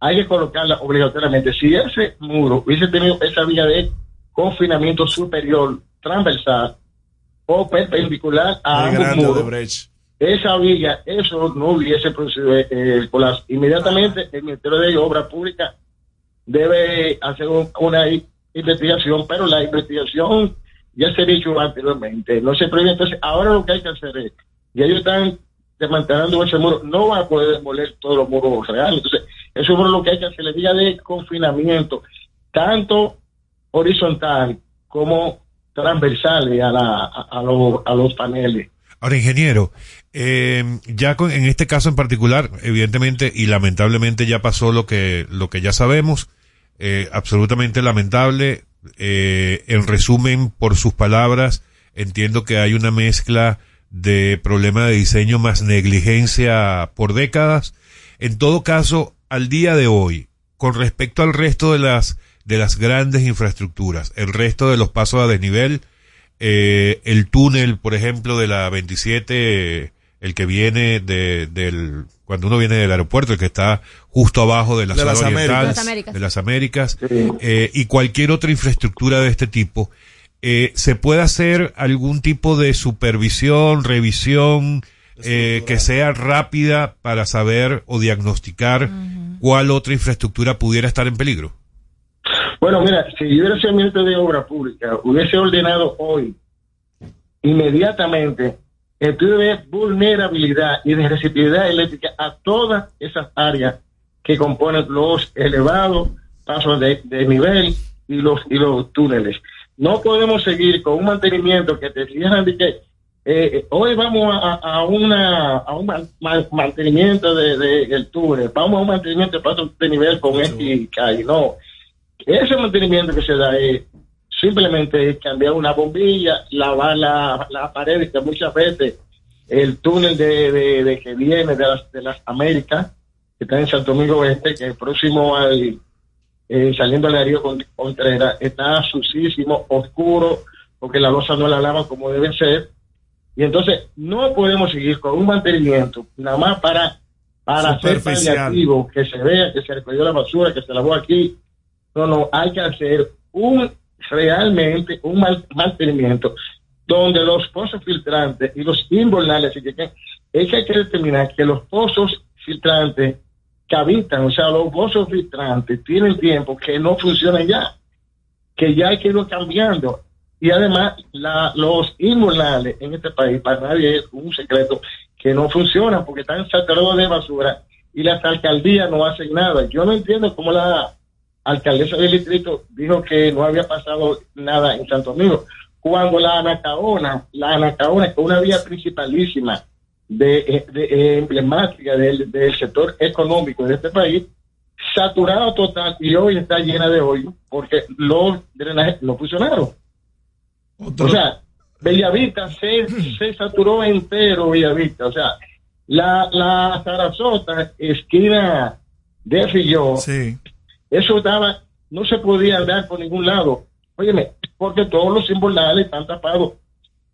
hay 0.00 0.16
que 0.16 0.26
colocarlas 0.26 0.80
obligatoriamente. 0.80 1.52
Si 1.52 1.74
ese 1.74 2.16
muro 2.20 2.62
hubiese 2.64 2.88
tenido 2.88 3.20
esa 3.20 3.44
vía 3.44 3.66
de 3.66 3.90
confinamiento 4.32 5.06
superior, 5.06 5.80
transversal 6.00 6.76
o 7.46 7.68
perpendicular 7.68 8.60
a 8.62 8.90
El 8.90 9.02
ambos 9.02 9.16
muros, 9.16 9.90
esa 10.18 10.56
villa, 10.56 11.00
eso 11.06 11.54
no 11.54 11.70
hubiese 11.70 12.10
producido 12.10 12.56
eh, 12.56 12.66
el 12.70 13.08
colapso. 13.08 13.44
Inmediatamente 13.48 14.28
el 14.32 14.42
Ministerio 14.42 14.78
de 14.78 14.96
Obras 14.96 15.26
Públicas 15.26 15.74
debe 16.48 17.18
hacer 17.20 17.46
un- 17.46 17.68
una 17.78 18.04
investigación, 18.54 19.26
pero 19.28 19.46
la 19.46 19.62
investigación 19.62 20.56
ya 20.94 21.14
se 21.14 21.22
ha 21.22 21.26
dicho 21.26 21.58
anteriormente, 21.60 22.40
no 22.40 22.54
se 22.54 22.68
prevé. 22.68 22.92
Entonces, 22.92 23.18
ahora 23.22 23.50
lo 23.52 23.64
que 23.64 23.72
hay 23.72 23.82
que 23.82 23.90
hacer 23.90 24.16
es, 24.16 24.32
y 24.74 24.82
ellos 24.82 24.98
están 24.98 25.38
desmantelando 25.78 26.42
ese 26.42 26.58
muro, 26.58 26.80
no 26.84 27.08
van 27.08 27.22
a 27.22 27.28
poder 27.28 27.58
demoler 27.58 27.94
todos 28.00 28.16
los 28.16 28.28
muros 28.28 28.66
reales. 28.66 28.96
Entonces, 29.04 29.20
eso 29.54 29.72
es 29.72 29.78
lo 29.90 30.02
que 30.02 30.10
hay 30.10 30.18
que 30.18 30.26
hacer, 30.26 30.44
la 30.44 30.52
vía 30.52 30.72
de 30.72 30.96
confinamiento, 30.98 32.02
tanto 32.52 33.18
horizontal 33.70 34.58
como 34.88 35.38
transversales 35.74 36.60
a, 36.62 36.72
la, 36.72 37.04
a, 37.04 37.28
a 37.30 37.42
los, 37.42 37.80
a 37.84 37.94
los 37.94 38.14
paneles. 38.14 38.68
Ahora, 39.00 39.16
ingeniero, 39.16 39.70
eh, 40.12 40.64
ya 40.86 41.16
con- 41.16 41.30
en 41.30 41.44
este 41.44 41.68
caso 41.68 41.88
en 41.88 41.94
particular, 41.94 42.50
evidentemente 42.64 43.30
y 43.32 43.46
lamentablemente 43.46 44.26
ya 44.26 44.40
pasó 44.42 44.72
lo 44.72 44.86
que, 44.86 45.26
lo 45.30 45.48
que 45.50 45.60
ya 45.60 45.72
sabemos, 45.72 46.28
eh, 46.78 47.08
absolutamente 47.12 47.82
lamentable. 47.82 48.64
Eh, 48.96 49.64
en 49.66 49.86
resumen, 49.86 50.50
por 50.50 50.76
sus 50.76 50.94
palabras, 50.94 51.62
entiendo 51.94 52.44
que 52.44 52.58
hay 52.58 52.74
una 52.74 52.90
mezcla 52.90 53.58
de 53.90 54.38
problema 54.42 54.86
de 54.86 54.94
diseño 54.94 55.38
más 55.38 55.62
negligencia 55.62 56.92
por 56.94 57.14
décadas. 57.14 57.74
En 58.18 58.38
todo 58.38 58.62
caso, 58.62 59.16
al 59.28 59.48
día 59.48 59.76
de 59.76 59.86
hoy, 59.86 60.28
con 60.56 60.74
respecto 60.74 61.22
al 61.22 61.34
resto 61.34 61.72
de 61.72 61.78
las, 61.78 62.18
de 62.44 62.58
las 62.58 62.78
grandes 62.78 63.22
infraestructuras, 63.22 64.12
el 64.16 64.32
resto 64.32 64.70
de 64.70 64.76
los 64.76 64.90
pasos 64.90 65.20
a 65.20 65.26
desnivel, 65.26 65.82
eh, 66.40 67.00
el 67.04 67.28
túnel, 67.28 67.78
por 67.78 67.94
ejemplo, 67.94 68.38
de 68.38 68.46
la 68.46 68.68
27, 68.70 69.92
el 70.20 70.34
que 70.34 70.46
viene 70.46 71.00
de, 71.00 71.46
del, 71.46 72.04
cuando 72.24 72.46
uno 72.48 72.58
viene 72.58 72.74
del 72.76 72.90
aeropuerto, 72.90 73.32
el 73.32 73.38
que 73.38 73.46
está 73.46 73.82
justo 74.08 74.42
abajo 74.42 74.78
de 74.78 74.86
la 74.86 74.94
De 74.94 75.00
zona 75.00 75.12
las 75.12 75.22
oriental, 75.22 75.48
Américas. 75.48 75.76
Las 75.76 75.86
Américas. 75.86 76.14
de 76.14 76.20
las 76.20 76.36
Américas, 76.36 76.98
eh, 77.40 77.70
y 77.72 77.86
cualquier 77.86 78.30
otra 78.30 78.50
infraestructura 78.50 79.20
de 79.20 79.28
este 79.28 79.46
tipo, 79.46 79.90
eh, 80.42 80.72
¿se 80.74 80.94
puede 80.94 81.20
hacer 81.20 81.72
algún 81.76 82.20
tipo 82.20 82.56
de 82.56 82.74
supervisión, 82.74 83.84
revisión, 83.84 84.82
eh, 85.24 85.62
que 85.66 85.78
sea 85.78 86.12
rápida 86.12 86.94
para 87.02 87.26
saber 87.26 87.82
o 87.86 87.98
diagnosticar 87.98 88.88
cuál 89.40 89.70
otra 89.70 89.92
infraestructura 89.92 90.58
pudiera 90.58 90.86
estar 90.86 91.06
en 91.06 91.16
peligro? 91.16 91.52
Bueno, 92.60 92.80
mira, 92.82 93.06
si 93.18 93.24
yo 93.24 93.42
hubiera 93.42 93.60
sido 93.60 93.72
ministro 93.72 94.04
de 94.04 94.16
Obra 94.16 94.46
Pública, 94.46 94.98
hubiese 95.02 95.36
ordenado 95.38 95.96
hoy, 95.98 96.34
inmediatamente, 97.42 98.58
estudio 99.00 99.38
de 99.38 99.56
vulnerabilidad 99.68 100.80
y 100.84 100.94
de 100.94 101.08
receptividad 101.08 101.70
eléctrica 101.70 102.10
a 102.18 102.34
todas 102.42 102.92
esas 102.98 103.28
áreas 103.34 103.76
que 104.22 104.36
componen 104.36 104.86
los 104.88 105.30
elevados 105.34 106.08
pasos 106.44 106.78
de, 106.80 107.00
de 107.04 107.26
nivel 107.26 107.74
y 108.08 108.16
los, 108.16 108.40
y 108.50 108.54
los 108.56 108.92
túneles. 108.92 109.36
No 109.76 110.00
podemos 110.02 110.42
seguir 110.42 110.82
con 110.82 110.94
un 110.94 111.04
mantenimiento 111.04 111.78
que 111.78 111.90
te 111.90 112.06
cierran 112.06 112.44
de 112.44 112.56
que 112.56 112.80
eh, 113.24 113.66
hoy 113.70 113.94
vamos 113.94 114.34
a, 114.34 114.54
a 114.54 114.84
una, 114.84 115.58
a 115.58 115.76
un 115.76 115.86
man- 115.86 116.08
man- 116.20 116.46
mantenimiento 116.50 117.34
de, 117.34 117.58
de- 117.58 117.86
del 117.86 118.06
túnel, 118.10 118.50
vamos 118.54 118.78
a 118.78 118.80
un 118.80 118.88
mantenimiento 118.88 119.36
de 119.36 119.42
paso 119.42 119.72
de 119.78 119.88
nivel 119.88 120.18
con 120.18 120.40
X 120.40 120.88
calle. 120.94 121.24
No, 121.24 121.56
ese 122.18 122.56
mantenimiento 122.56 123.14
que 123.14 123.22
se 123.22 123.34
da 123.36 123.56
es 123.58 123.82
simplemente 124.40 125.10
es 125.10 125.18
cambiar 125.18 125.52
una 125.52 125.72
bombilla, 125.72 126.44
lavar 126.50 126.96
la, 126.96 127.46
la 127.50 127.72
pared, 127.72 128.10
que 128.10 128.20
muchas 128.20 128.52
veces 128.54 128.98
el 129.48 129.78
túnel 129.78 130.16
de, 130.16 130.52
de- 130.52 130.84
de 130.84 131.00
que 131.00 131.14
viene 131.14 131.56
de 131.56 131.66
las, 131.66 131.90
de 131.92 132.02
las 132.02 132.20
Américas, 132.26 132.92
que 133.38 133.44
está 133.44 133.58
en 133.58 133.66
Santo 133.66 133.94
Domingo 133.94 134.18
Oeste, 134.18 134.54
que 134.54 134.66
es 134.68 134.76
próximo 134.76 135.36
al, 135.36 135.78
eh, 136.48 136.74
saliendo 136.76 137.08
al 137.08 137.14
Darío 137.14 137.42
Con- 137.42 137.64
Contreras, 137.74 138.36
está 138.40 138.82
sucísimo, 138.82 139.64
oscuro, 139.68 140.40
porque 140.78 141.00
la 141.00 141.10
losa 141.10 141.34
no 141.36 141.48
la 141.48 141.60
lavan 141.60 141.84
como 141.84 142.10
debe 142.10 142.32
ser. 142.32 142.70
Y 143.36 143.44
entonces 143.44 143.86
no 143.96 144.34
podemos 144.34 144.70
seguir 144.72 144.98
con 145.00 145.16
un 145.16 145.26
mantenimiento, 145.26 146.06
nada 146.16 146.36
más 146.36 146.60
para, 146.60 146.98
para 147.44 147.70
hacer 147.70 148.02
paliativo, 148.34 148.88
que 148.92 149.04
se 149.06 149.18
vea 149.18 149.52
que 149.52 149.62
se 149.62 149.74
recogió 149.74 150.04
la 150.04 150.12
basura, 150.12 150.52
que 150.52 150.62
se 150.62 150.74
lavó 150.74 150.92
aquí. 150.94 151.36
No, 151.94 152.06
no, 152.06 152.28
hay 152.32 152.52
que 152.52 152.60
hacer 152.60 153.08
un 153.32 153.70
realmente 154.10 155.00
un 155.02 155.20
mal- 155.20 155.44
mantenimiento 155.54 156.34
donde 156.86 157.22
los 157.22 157.48
pozos 157.48 157.82
filtrantes 157.84 158.52
y 158.56 158.62
los 158.62 158.86
invernales 158.90 159.54
es 159.54 159.74
que 160.48 160.56
hay 160.56 160.64
que 160.64 160.72
determinar 160.72 161.34
que 161.34 161.44
los 161.44 161.62
pozos 161.62 162.22
filtrantes 162.36 163.16
que 163.68 163.76
habitan, 163.76 164.24
o 164.24 164.30
sea, 164.30 164.48
los 164.48 164.72
pozos 164.72 165.08
filtrantes 165.08 165.84
tienen 165.84 166.18
tiempo 166.18 166.56
que 166.56 166.78
no 166.78 166.96
funcionan 166.96 167.46
ya, 167.46 167.76
que 168.56 168.74
ya 168.74 168.88
hay 168.88 168.98
que 168.98 169.08
irlo 169.08 169.28
cambiando. 169.28 170.00
Y 170.40 170.50
además, 170.50 170.94
la, 171.12 171.52
los 171.56 171.94
invernales 171.98 172.76
en 172.80 172.94
este 172.94 173.10
país, 173.10 173.40
para 173.42 173.60
nadie 173.60 173.96
es 173.96 174.04
un 174.12 174.32
secreto, 174.32 174.80
que 175.18 175.34
no 175.34 175.50
funcionan 175.50 176.06
porque 176.06 176.22
están 176.22 176.48
saturados 176.48 176.96
de 176.96 177.06
basura 177.08 177.62
y 177.92 178.02
las 178.02 178.24
alcaldías 178.24 178.88
no 178.90 179.04
hacen 179.04 179.32
nada. 179.32 179.68
Yo 179.68 179.84
no 179.84 179.92
entiendo 179.92 180.34
cómo 180.34 180.52
la 180.52 180.94
alcaldesa 181.50 181.96
del 181.96 182.10
distrito 182.12 182.64
dijo 182.70 183.02
que 183.02 183.32
no 183.32 183.42
había 183.44 183.64
pasado 183.66 184.20
nada 184.34 184.74
en 184.76 184.86
Santo 184.86 185.12
Domingo, 185.12 185.44
cuando 185.80 186.18
la 186.18 186.38
Anacaona, 186.40 187.24
la 187.32 187.54
Anacaona, 187.54 188.06
que 188.06 188.20
es 188.20 188.26
una 188.26 188.40
vía 188.40 188.58
principalísima 188.64 189.62
de, 190.08 190.38
eh, 190.38 190.66
de- 190.72 191.18
emblemática 191.18 191.96
del, 191.96 192.30
del 192.30 192.56
sector 192.58 192.96
económico 192.98 193.64
de 193.66 193.74
este 193.74 193.90
país, 193.90 194.24
saturada 194.94 195.52
total 195.54 195.96
y 196.00 196.14
hoy 196.14 196.38
está 196.38 196.58
llena 196.58 196.88
de 196.88 197.00
hoyo 197.00 197.32
porque 197.48 197.82
los 197.96 198.38
drenajes 198.54 199.02
no 199.02 199.16
funcionaron. 199.16 199.70
O 200.78 201.08
sea, 201.08 201.40
Bellavista 201.80 202.48
se, 202.52 202.86
se 203.18 203.34
saturó 203.34 203.82
entero 203.82 204.50
Bellavista. 204.50 205.06
O 205.06 205.12
sea, 205.12 205.32
la, 205.88 206.28
la 206.32 206.80
Sarasota, 206.84 207.72
esquina 207.78 208.76
de 209.24 209.48
Filló, 209.48 209.96
eso 210.90 211.18
estaba, 211.18 211.62
no 211.90 212.04
se 212.04 212.18
podía 212.18 212.58
andar 212.58 212.86
por 212.88 213.00
ningún 213.00 213.26
lado. 213.26 213.66
Óyeme, 213.96 214.32
porque 214.56 214.84
todos 214.86 215.12
los 215.12 215.26
simbolales 215.26 215.86
están 215.86 216.06
tapados. 216.06 216.54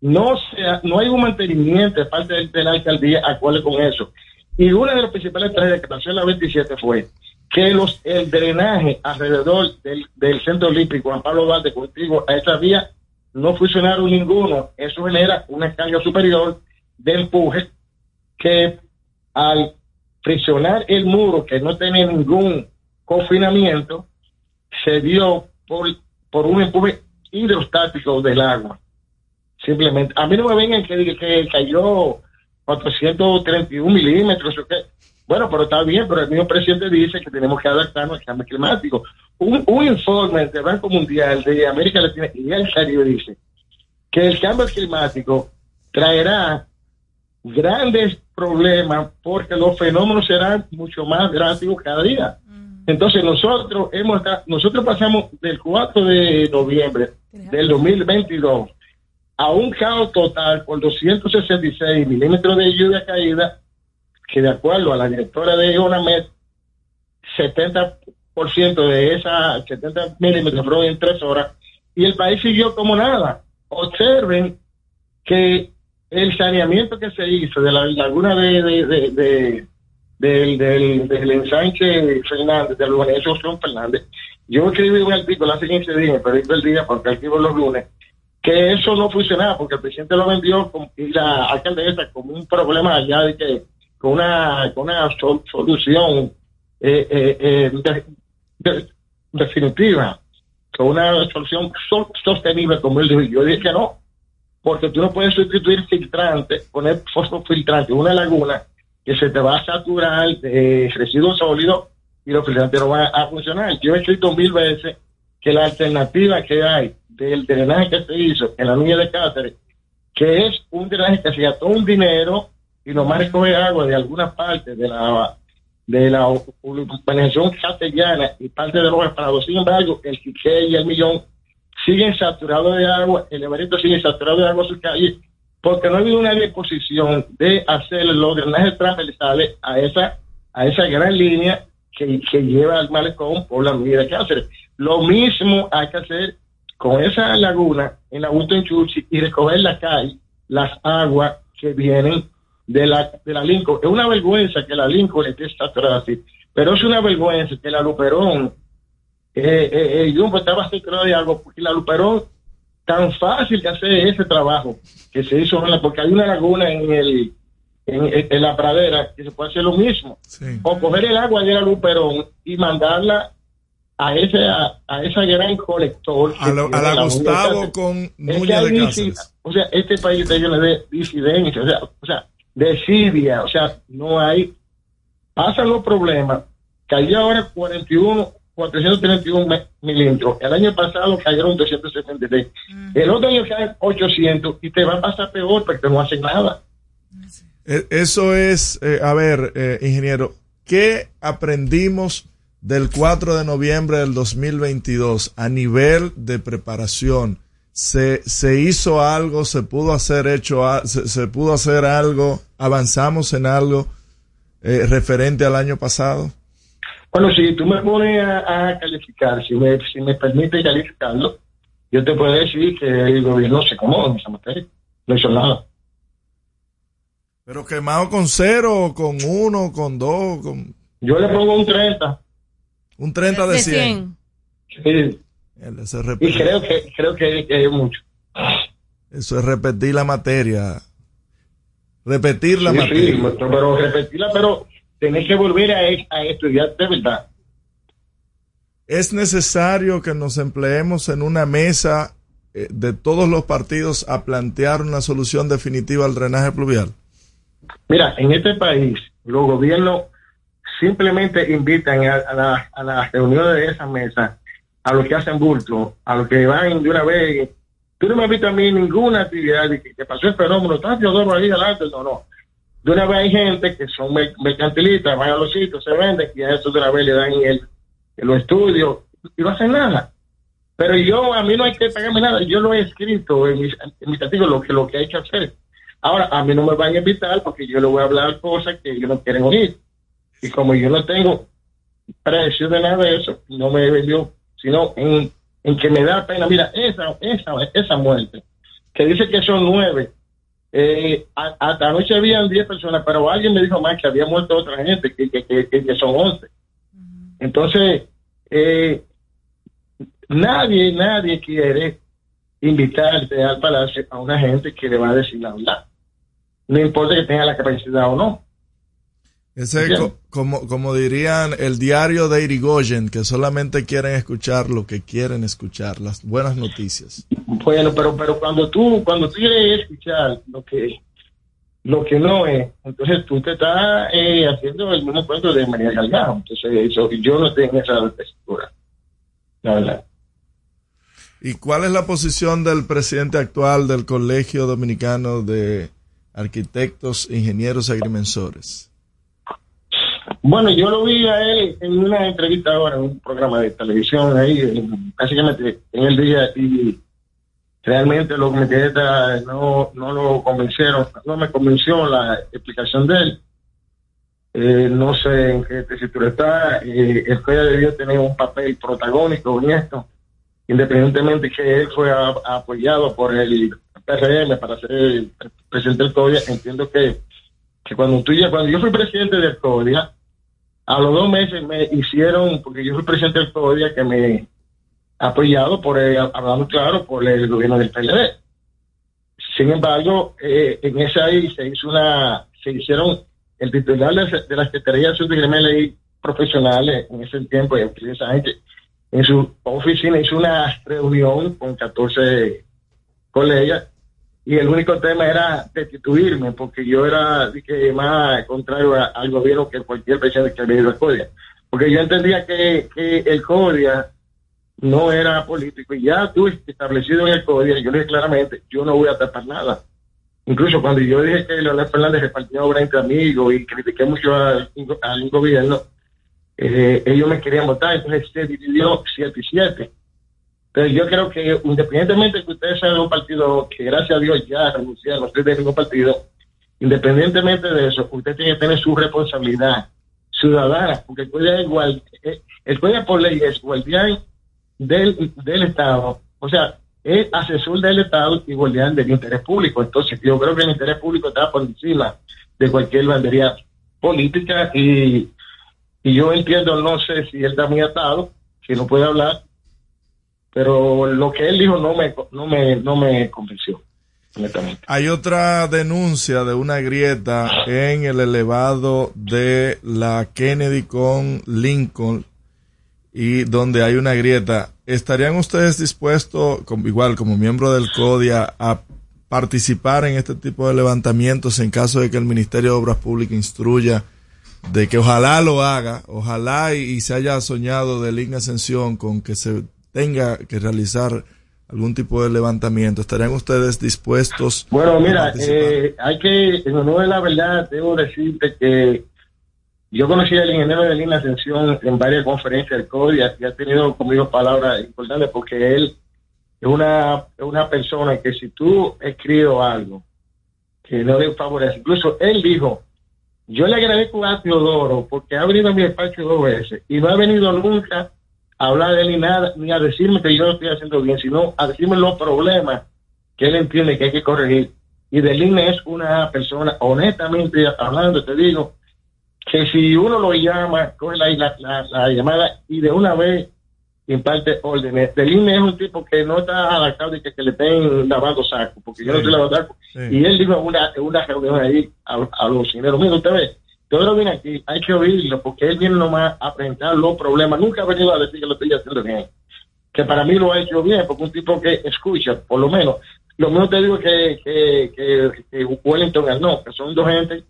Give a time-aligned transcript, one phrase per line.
[0.01, 4.11] No sea, no hay un mantenimiento de parte de, de la alcaldía acorde con eso.
[4.57, 7.07] Y una de las principales tragedias que pasó en la 27 fue
[7.49, 12.57] que los, el drenaje alrededor del, del centro olímpico Juan Pablo Duarte contigo a esa
[12.57, 12.89] vía
[13.33, 14.71] no funcionaron ninguno.
[14.77, 16.61] Eso genera una carga superior
[16.97, 17.69] de empuje
[18.37, 18.79] que
[19.33, 19.73] al
[20.21, 22.67] friccionar el muro que no tenía ningún
[23.05, 24.07] confinamiento,
[24.83, 25.87] se dio por,
[26.29, 27.01] por un empuje
[27.31, 28.79] hidrostático del agua.
[29.63, 32.19] Simplemente, a mí no me vengan que que cayó
[32.65, 34.65] 431 milímetros o.
[35.27, 38.45] Bueno, pero está bien, pero el mismo presidente dice que tenemos que adaptarnos al cambio
[38.45, 39.03] climático.
[39.39, 43.37] Un, un informe del Banco Mundial de América Latina y el Caribe dice
[44.11, 45.49] que el cambio climático
[45.91, 46.67] traerá
[47.43, 52.37] grandes problemas porque los fenómenos serán mucho más drásticos cada día.
[52.87, 58.69] Entonces nosotros hemos nosotros pasamos del 4 de noviembre del 2022
[59.37, 63.59] a un caos total por 266 milímetros de lluvia caída
[64.27, 66.25] que de acuerdo a la directora de ONAMED
[67.37, 71.51] 70% de esa 70 milímetros fueron en tres horas
[71.95, 73.41] y el país siguió como nada.
[73.69, 74.57] Observen
[75.23, 75.71] que
[76.09, 79.67] el saneamiento que se hizo de la laguna de, de, de- de-
[80.17, 84.03] del, del, del ensanche Fernández, de la urbanización Fernández,
[84.47, 87.85] yo escribí un artículo hace 15 días, pero el día porque escribo los lunes,
[88.41, 92.95] que eso no funcionaba porque el presidente lo vendió y la alcaldesa como un problema
[92.95, 93.63] allá de que
[93.97, 96.31] con una, con una sol- solución
[96.79, 98.03] eh, eh, eh, de-
[98.59, 98.87] de-
[99.31, 100.19] definitiva,
[100.77, 103.21] con una solución so- sostenible como él dijo.
[103.21, 103.97] Yo dije que no,
[104.61, 108.63] porque tú no puedes sustituir filtrante, poner fosfofiltrante en una laguna
[109.05, 111.85] que se te va a saturar de residuos sólidos
[112.25, 113.79] y los filtrantes no van a funcionar.
[113.79, 114.97] Yo he escrito mil veces
[115.39, 119.53] que la alternativa que hay del drenaje que se hizo en la línea de Cáceres,
[120.13, 122.49] que es un drenaje que se gastó un dinero
[122.83, 125.37] y nomás recoge agua de alguna parte de la
[125.87, 126.27] de la
[126.63, 129.45] urbanización castellana y parte de los parados.
[129.45, 131.21] Sin embargo, el Quique y el Millón
[131.85, 135.15] siguen saturados de agua, el Everito sigue saturado de agua en sus calles,
[135.65, 140.19] porque no ha una disposición de hacer los drenajes transversales a esa,
[140.53, 144.47] a esa gran línea que, que lleva al malecón por la medida de Cáceres.
[144.77, 146.35] Lo mismo hay que hacer
[146.77, 152.25] con esa laguna en la Churchill y recoger la calle, las aguas que vienen
[152.67, 153.79] de la, de la Lincoln.
[153.81, 157.81] Es una vergüenza que la Lincoln esté saturada así, pero es una vergüenza que la
[157.81, 158.53] Luperón,
[159.33, 162.25] eh, eh, el Jumbo estaba saturado de agua, porque la Luperón,
[162.85, 164.77] tan fácil que hacer ese trabajo
[165.11, 167.33] que se hizo, en la- porque hay una laguna en el
[167.87, 170.17] en, la pradera que se puede hacer lo mismo.
[170.63, 173.31] O coger el agua de la Luperón y mandarla
[173.97, 176.33] a ese a, a esa gran colector.
[176.33, 179.33] que A, la- tiene a la la Gustavo con que Núñez hay de Cáceres.
[179.43, 183.77] O sea, este país está lleno de disidencia, o sea, o sea, desidia, o sea,
[183.89, 184.51] no hay.
[185.35, 186.41] Pasan los problemas.
[186.87, 190.37] Cayó ahora 41, 431 me- milímetros.
[190.41, 192.47] El año pasado cayeron 273.
[192.93, 196.63] El otro año caen 800 y te va a pasar peor porque no hacen nada.
[197.65, 202.25] E- Eso es, eh, a ver, eh, ingeniero, ¿qué aprendimos
[202.61, 207.39] del 4 de noviembre del 2022 a nivel de preparación?
[207.73, 209.43] ¿Se, se hizo algo?
[209.43, 210.65] ¿Se pudo hacer hecho?
[210.67, 212.41] a- se, se pudo hacer algo?
[212.57, 213.87] ¿Avanzamos en algo
[214.61, 216.31] eh, referente al año pasado?
[217.15, 221.39] Bueno, si tú me pones a, a calificar, si me, si me permite calificarlo,
[221.89, 224.65] yo te puedo decir que el gobierno se acomodó en esa materia.
[225.07, 225.63] No hizo nada.
[227.45, 230.39] ¿Pero quemado con cero, con uno, con dos?
[230.41, 230.75] Con...
[230.99, 232.19] Yo le pongo un 30.
[232.97, 234.17] Un 30 de 100.
[234.83, 235.19] Sí.
[235.61, 238.01] Eso es Y creo que, creo que, que es mucho.
[239.09, 240.81] eso es repetir la materia.
[242.03, 243.15] Repetir la Sí, materia.
[243.15, 244.67] sí, pero repetirla, pero
[245.05, 245.79] tenés que volver a,
[246.17, 247.27] a estudiar de verdad.
[248.87, 252.13] Es necesario que nos empleemos en una mesa
[252.53, 256.89] eh, de todos los partidos a plantear una solución definitiva al drenaje pluvial.
[257.89, 260.03] Mira, en este país, los gobiernos
[260.79, 264.37] simplemente invitan a, a la- a las reuniones de esa mesa
[264.83, 267.49] a los que hacen bulto, a los que van de una vez.
[267.97, 270.99] Tú no me has visto a mí ninguna actividad que, que pasó el fenómeno, está
[270.99, 272.23] Teodoro ahí adelante, no, no.
[272.85, 276.29] De una vez hay gente que son mer- mercantilistas, van a los sitios, se venden
[276.35, 277.61] y a eso de una vez le dan el,
[278.17, 278.97] los estudios
[279.35, 280.11] y no hacen nada.
[280.75, 283.75] Pero yo, a mí no hay que pagarme nada, yo lo he escrito en mis,
[284.01, 285.53] en mis artículos, lo que, lo que hay que hacer.
[285.99, 288.77] Ahora, a mí no me van a invitar porque yo le voy a hablar cosas
[288.83, 289.77] que ellos no quieren oír.
[290.43, 291.47] Y como yo no tengo
[292.21, 295.31] precio de nada de eso, no me vendió, sino en,
[295.63, 296.45] en que me da pena.
[296.45, 298.43] Mira, esa, esa, esa muerte,
[298.93, 300.11] que dice que son nueve,
[300.77, 304.83] eh, hasta anoche habían diez personas, pero alguien me dijo más que había muerto otra
[304.83, 306.47] gente, que, que, que, son once.
[307.39, 308.03] Entonces,
[308.49, 309.01] eh,
[310.27, 312.01] nadie, nadie quiere
[312.59, 315.85] invitarte al palacio a una gente que le va a decir la verdad.
[316.67, 318.43] No importa que tenga la capacidad o no.
[319.55, 320.09] Ese es Entiendo.
[320.09, 325.45] co- como, como dirían el diario de Irigoyen, que solamente quieren escuchar lo que quieren
[325.45, 327.25] escuchar, las buenas noticias.
[327.45, 330.99] Bueno, pero pero cuando tú cuando tú quieres escuchar lo que
[331.83, 335.91] lo que no es, entonces tú te estás eh, haciendo el mismo cuento de María
[335.91, 336.33] Galgado.
[336.33, 338.73] Entonces eso, yo no tengo esa textura,
[339.61, 340.05] la verdad.
[341.41, 345.91] ¿Y cuál es la posición del presidente actual del Colegio Dominicano de
[346.33, 348.89] Arquitectos, Ingenieros y Agrimensores?
[350.47, 354.37] Bueno, yo lo vi a él en una entrevista ahora en un programa de televisión
[354.37, 356.99] ahí, en- básicamente en el día, y
[357.81, 358.93] realmente los comités
[359.47, 363.41] no, no lo convencieron, no me convenció la explicación de él.
[364.53, 369.59] Eh, no sé en qué tesitura está, eh, el CODIA debió tener un papel protagónico
[369.63, 370.05] en esto,
[370.67, 372.11] independientemente que él fue
[372.45, 373.71] apoyado por el
[374.05, 375.31] PRM para ser el
[375.69, 377.17] presidente del CODIA, entiendo que,
[377.83, 380.11] que cuando tú ya, cuando yo fui presidente del CODIA,
[380.85, 384.47] a los dos meses me hicieron, porque yo fui presidente del CODIA que me
[385.17, 388.35] apoyado por, el, hablando claro, por el gobierno del PLD.
[389.57, 393.21] Sin embargo, eh, en esa ahí se hizo una, se hicieron,
[393.57, 397.77] el titular de, de la Secretaría de Asuntos Gremiales y Profesionales en ese tiempo,
[398.17, 398.57] Sánchez,
[399.11, 402.65] en su oficina hizo una reunión con 14
[403.31, 403.87] colegas
[404.45, 407.51] y el único tema era destituirme porque yo era
[407.93, 411.29] más contrario al gobierno que cualquier presidente que había ido al CODIA.
[411.67, 414.11] Porque yo entendía que, que el CODIA
[414.81, 418.85] no era político y ya tú establecido en el CODIA, yo le dije claramente, yo
[418.85, 419.83] no voy a tapar nada.
[420.45, 424.69] Incluso cuando yo dije que Leonel Fernández repartía obra entre amigos y critiqué mucho al,
[425.01, 425.81] al gobierno,
[426.55, 429.91] eh, ellos me querían votar, entonces se dividió 7 y 7.
[430.75, 434.45] Pero yo creo que independientemente de que ustedes sean un partido que gracias a Dios
[434.45, 436.25] ya renunciaron, estoy de ningún partido,
[436.81, 439.87] independientemente de eso, usted tiene que tener su responsabilidad
[440.29, 444.19] ciudadana, porque el CODIA es igual, eh, el CODIA por ley es guardián
[444.77, 449.81] del, del Estado, o sea, es asesor del Estado y guardián del interés público.
[449.81, 452.15] Entonces, yo creo que el interés público está por encima
[452.59, 453.55] de cualquier bandería
[454.01, 455.29] política y,
[456.03, 458.31] y yo entiendo, no sé si él está muy atado,
[458.67, 459.45] si no puede hablar,
[460.55, 463.81] pero lo que él dijo no me, no me, no me convenció.
[464.87, 472.23] Hay otra denuncia de una grieta en el elevado de la Kennedy con Lincoln
[473.11, 474.69] y donde hay una grieta.
[474.85, 478.79] ¿Estarían ustedes dispuestos, igual como miembro del CODIA, a
[479.27, 483.35] participar en este tipo de levantamientos en caso de que el Ministerio de Obras Públicas
[483.35, 484.05] instruya
[484.71, 489.21] de que ojalá lo haga, ojalá y, y se haya soñado de línea ascensión con
[489.21, 489.63] que se
[489.95, 491.23] tenga que realizar
[491.69, 492.99] algún tipo de levantamiento?
[492.99, 494.67] ¿Estarían ustedes dispuestos?
[494.69, 499.05] Bueno, mira, eh, hay que, en honor de la verdad, debo decirte que
[499.91, 503.95] yo conocí al ingeniero de Lina Ascensión en varias conferencias del CODIA y ha tenido
[503.95, 505.95] conmigo palabras importantes porque él
[506.59, 510.03] es una, una persona que si tú escribes algo
[510.83, 512.83] que no le favorece, incluso él dijo,
[513.47, 517.07] yo le agradezco a Teodoro porque ha venido a mi despacho dos veces y no
[517.07, 518.11] ha venido nunca
[518.57, 521.17] a hablar de él ni nada, ni a decirme que yo lo estoy haciendo bien,
[521.19, 522.83] sino a decirme los problemas
[523.37, 524.71] que él entiende que hay que corregir.
[525.11, 528.73] Y Deline es una persona, honestamente hablando, te digo,
[529.45, 533.47] que si uno lo llama, coge la, la, la- la llamada y de una vez
[534.07, 535.13] imparte órdenes.
[535.15, 538.81] Deline es un tipo que no está adaptado de que, que le estén lavando sacos,
[538.83, 539.77] porque yo no estoy lavando sacos.
[539.93, 539.99] Sí.
[540.11, 543.57] Y él dijo en una, una reunión ahí a, a los ingenieros, mira, usted ve,
[543.89, 547.59] todo lo viene aquí, hay que oírlo, porque él viene nomás a presentar los problemas,
[547.59, 549.25] nunca ha venido a decir que lo estoy haciendo bien.
[549.93, 552.97] Que para mí lo ha hecho bien, porque un tipo que escucha, por lo menos.
[553.37, 557.43] Lo mismo te digo que, que, que, que Wellington ganó, que son dos gente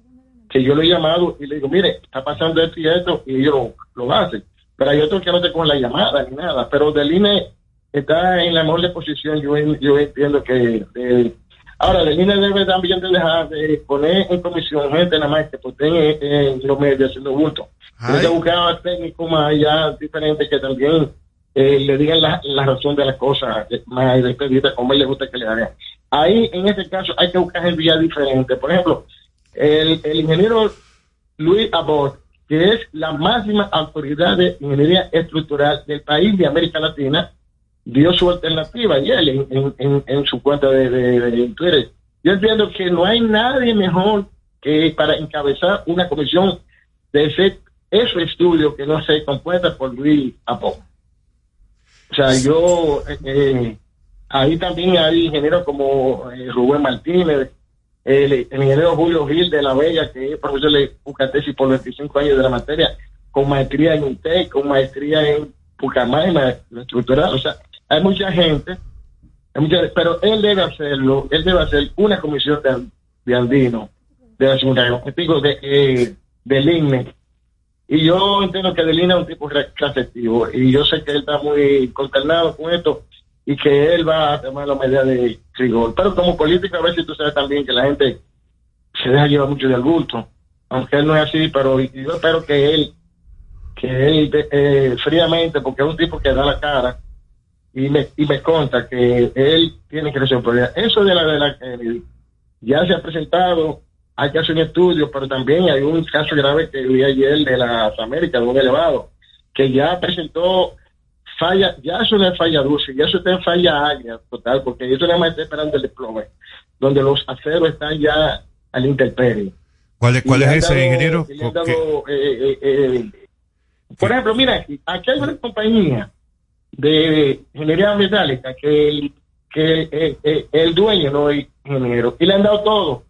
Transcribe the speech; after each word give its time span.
que 0.50 0.64
yo 0.64 0.76
lo 0.76 0.82
he 0.82 0.88
llamado 0.88 1.38
y 1.40 1.48
le 1.48 1.56
digo, 1.56 1.68
mire, 1.68 2.00
está 2.04 2.24
pasando 2.24 2.62
esto 2.62 2.80
y 2.80 2.88
esto, 2.88 3.24
y 3.26 3.42
ellos 3.42 3.56
lo, 3.96 4.06
lo 4.06 4.14
hacen. 4.14 4.44
Pero 4.76 4.92
hay 4.92 5.02
otros 5.02 5.22
que 5.22 5.32
no 5.32 5.42
te 5.42 5.52
cogen 5.52 5.70
la 5.70 5.76
llamada 5.76 6.24
ni 6.24 6.36
nada. 6.36 6.70
Pero 6.70 6.92
Deline 6.92 7.48
está 7.92 8.44
en 8.44 8.54
la 8.54 8.64
mejor 8.64 8.82
disposición, 8.82 9.42
yo, 9.42 9.58
yo 9.58 10.00
entiendo 10.00 10.44
que... 10.44 10.86
ahora, 11.78 12.04
Deline 12.04 12.40
debe 12.40 12.66
también 12.66 13.00
de 13.00 13.10
dejar 13.10 13.50
de 13.50 13.84
poner 13.86 14.28
en 14.30 14.42
comisión 14.42 14.92
gente 14.92 15.18
nada 15.18 15.32
más 15.32 15.50
que 15.50 15.58
estén 15.58 15.96
en, 15.96 16.24
en 16.24 16.68
los 16.68 16.80
medios 16.80 17.10
haciendo 17.10 17.32
bulto. 17.32 17.68
Tiene 18.06 18.22
que 18.22 18.28
buscar 18.28 18.82
técnicos 18.82 19.32
más 19.32 19.52
allá 19.52 19.92
diferentes 20.00 20.50
que 20.50 20.60
también 20.60 21.12
eh, 21.54 21.80
le 21.80 21.98
digan 21.98 22.22
la, 22.22 22.42
la 22.44 22.66
razón 22.66 22.96
de 22.96 23.06
las 23.06 23.16
cosas 23.16 23.68
eh, 23.70 23.82
más 23.86 24.22
despedidas 24.22 24.74
como 24.74 24.94
él 24.94 25.00
le 25.00 25.06
gusta 25.06 25.30
que 25.30 25.38
le 25.38 25.48
hagan. 25.48 25.70
Ahí, 26.12 26.50
en 26.52 26.68
este 26.68 26.90
caso, 26.90 27.14
hay 27.18 27.32
que 27.32 27.38
buscar 27.38 27.66
el 27.66 27.76
vía 27.76 27.98
diferente. 27.98 28.56
Por 28.58 28.72
ejemplo, 28.72 29.06
el, 29.54 30.02
el 30.04 30.20
ingeniero 30.20 30.72
Luis 31.38 31.70
Abbott, 31.72 32.20
que 32.48 32.74
es 32.74 32.82
la 32.92 33.14
máxima 33.14 33.64
autoridad 33.72 34.38
de 34.38 34.58
ingeniería 34.60 35.10
estructural 35.12 35.84
del 35.88 36.02
país 36.02 36.38
de 36.38 36.46
América 36.46 36.80
Latina, 36.80 37.32
dio 37.86 38.12
su 38.14 38.30
alternativa 38.32 38.98
y 39.00 39.12
él 39.12 39.30
en, 39.30 39.48
en- 39.52 39.76
en- 39.78 40.04
en 40.08 40.26
su 40.26 40.42
cuenta 40.42 40.70
de, 40.70 40.90
de- 40.90 41.20
de 41.32 41.48
Twitter. 41.50 41.90
Yo 42.24 42.34
entiendo 42.34 42.72
que 42.76 42.90
no 42.90 43.06
hay 43.06 43.22
nadie 43.22 43.74
mejor 43.76 44.26
que 44.62 44.92
para 44.98 45.16
encabezar 45.16 45.84
una 45.86 46.10
comisión 46.10 46.60
de 47.14 47.26
ese, 47.26 47.60
ese 47.92 48.24
estudio 48.24 48.76
que 48.76 48.88
no 48.88 49.04
se 49.06 49.24
compuesta 49.24 49.78
por 49.78 49.94
Luis 49.94 50.34
Abbott. 50.46 50.80
O 52.12 52.16
sea, 52.16 52.34
yo, 52.40 53.04
eh, 53.08 53.18
eh, 53.24 53.78
ahí 54.30 54.58
también 54.58 54.98
hay 54.98 55.26
ingenieros 55.28 55.64
como 55.64 56.32
eh, 56.32 56.50
Rubén 56.52 56.82
Martínez, 56.82 57.52
el, 58.04 58.34
el 58.34 58.48
ingeniero 58.52 58.96
Julio 58.96 59.28
Gil 59.28 59.50
de 59.50 59.62
la 59.62 59.74
Bella, 59.74 60.12
que 60.12 60.34
es 60.34 60.38
profesor 60.40 60.72
de 60.72 60.96
Bucatesis 61.04 61.56
por 61.56 61.70
25 61.70 62.20
años 62.20 62.38
de 62.38 62.44
la 62.44 62.50
materia, 62.50 62.96
con 63.32 63.50
maestría 63.50 63.96
en 63.96 64.04
UTEC, 64.04 64.50
con 64.50 64.68
maestría 64.68 65.28
en 65.30 65.54
Pucamay, 65.78 66.32
maestría 66.32 66.82
estructural. 66.82 67.34
O 67.34 67.38
sea, 67.40 67.56
hay 67.90 68.02
mucha 68.04 68.32
gente, 68.32 68.78
hay 69.54 69.62
mucha- 69.62 69.92
pero 69.94 70.22
él 70.22 70.42
debe 70.42 70.62
hacerlo, 70.64 71.28
él 71.32 71.44
debe 71.44 71.62
hacer 71.62 71.92
una 71.96 72.20
comisión 72.20 72.62
de, 72.64 72.86
de 73.26 73.36
andino, 73.38 73.90
de 74.38 74.48
la 74.48 74.58
segunda, 74.60 75.02
digo, 75.16 75.40
de, 75.42 75.58
eh, 75.62 76.16
INE. 76.50 77.14
Y 77.88 78.04
yo 78.04 78.42
entiendo 78.44 78.74
que 78.74 78.84
del 78.84 79.00
INE 79.00 79.14
es 79.14 79.20
un 79.20 79.28
tipo 79.28 79.48
re- 79.48 79.70
receptivo, 79.76 80.48
y 80.52 80.72
yo 80.72 80.84
sé 80.84 81.04
que 81.04 81.12
él 81.12 81.18
está 81.20 81.38
muy 81.40 81.90
consternado 81.90 82.56
con 82.58 82.74
esto, 82.74 83.04
y 83.46 83.56
que 83.56 83.94
él 83.94 84.08
va 84.08 84.34
a 84.34 84.42
tomar 84.42 84.68
la 84.68 84.74
medida 84.76 85.04
de 85.04 85.40
rigor. 85.54 85.94
Pero 85.96 86.16
como 86.16 86.36
político, 86.36 86.78
a 86.78 86.82
veces 86.82 87.06
tú 87.06 87.14
sabes 87.14 87.34
también 87.36 87.64
que 87.66 87.72
la 87.74 87.84
gente 87.84 88.20
se 89.04 89.10
deja 89.10 89.28
llevar 89.28 89.50
mucho 89.50 89.68
del 89.68 89.82
bulto, 89.82 90.28
aunque 90.70 90.96
él 90.98 91.06
no 91.06 91.16
es 91.16 91.24
así, 91.30 91.48
pero 91.50 91.80
yo 91.80 92.14
espero 92.16 92.44
que 92.44 92.74
él, 92.74 92.94
que 93.76 94.08
él 94.08 94.32
eh, 94.52 94.96
fríamente, 95.04 95.62
porque 95.62 95.84
es 95.84 95.88
un 95.90 95.96
tipo 95.98 96.18
que 96.20 96.34
da 96.34 96.44
la 96.44 96.60
cara, 96.60 96.98
y 97.76 97.90
me, 97.90 98.08
y 98.16 98.26
me 98.26 98.42
conta 98.42 98.88
que 98.88 99.32
él 99.36 99.74
tiene 99.90 100.12
que 100.12 100.20
resolver. 100.20 100.72
Eso 100.76 101.04
de 101.04 101.14
la 101.14 101.26
de 101.26 101.40
la 101.40 101.58
Kennedy 101.60 102.04
ya 102.62 102.86
se 102.88 102.94
ha 102.94 103.02
presentado, 103.02 103.82
hay 104.16 104.32
que 104.32 104.40
hacer 104.40 104.56
un 104.56 104.62
estudio, 104.62 105.12
pero 105.12 105.28
también 105.28 105.70
hay 105.70 105.82
un 105.82 106.04
caso 106.06 106.36
grave 106.36 106.70
que 106.70 106.82
vi 106.82 107.04
ayer 107.04 107.40
de 107.40 107.58
las 107.58 108.00
Américas, 108.00 108.42
de 108.42 108.48
un 108.48 108.58
elevado, 108.58 109.10
que 109.54 109.70
ya 109.72 110.00
presentó 110.00 110.76
falla, 111.38 111.76
ya 111.84 111.98
eso 111.98 112.18
no 112.18 112.28
es 112.30 112.38
falla 112.38 112.62
dulce, 112.62 112.96
ya 112.96 113.06
eso 113.06 113.18
está 113.18 113.32
en 113.32 113.44
falla 113.44 113.88
agria 113.88 114.20
total, 114.30 114.64
porque 114.64 114.92
eso 114.94 115.06
nada 115.06 115.20
más 115.20 115.32
está 115.32 115.42
esperando 115.44 115.76
el 115.76 115.82
desplome, 115.82 116.24
donde 116.80 117.04
los 117.04 117.26
aceros 117.28 117.68
están 117.70 118.00
ya 118.00 118.42
al 118.72 118.86
intemperie. 118.86 119.52
¿Cuál, 119.98 120.16
es- 120.16 120.24
cuál 120.24 120.44
es 120.44 120.50
ese, 120.54 120.74
dado- 120.76 120.86
ingeniero? 120.86 121.28
dado, 121.54 122.04
eh, 122.08 122.14
eh, 122.54 122.60
eh, 122.62 123.12
por 124.00 124.12
ejemplo, 124.12 124.34
mira, 124.34 124.54
aquí, 124.56 124.80
aquí 124.86 125.12
hay 125.12 125.20
una 125.20 125.36
compañía 125.36 126.10
de 126.78 127.40
ingeniería 127.54 127.96
metálica 127.96 128.54
que 128.56 128.90
el, 128.90 129.12
que 129.52 129.82
el, 129.92 130.18
el- 130.24 130.46
el 130.52 130.76
dueño 130.76 131.12
no 131.12 131.30
es 131.30 131.48
ingeniero 131.64 132.16
y 132.20 132.26
le 132.26 132.34
han 132.34 132.44
dado 132.44 132.62
todo. 132.62 133.04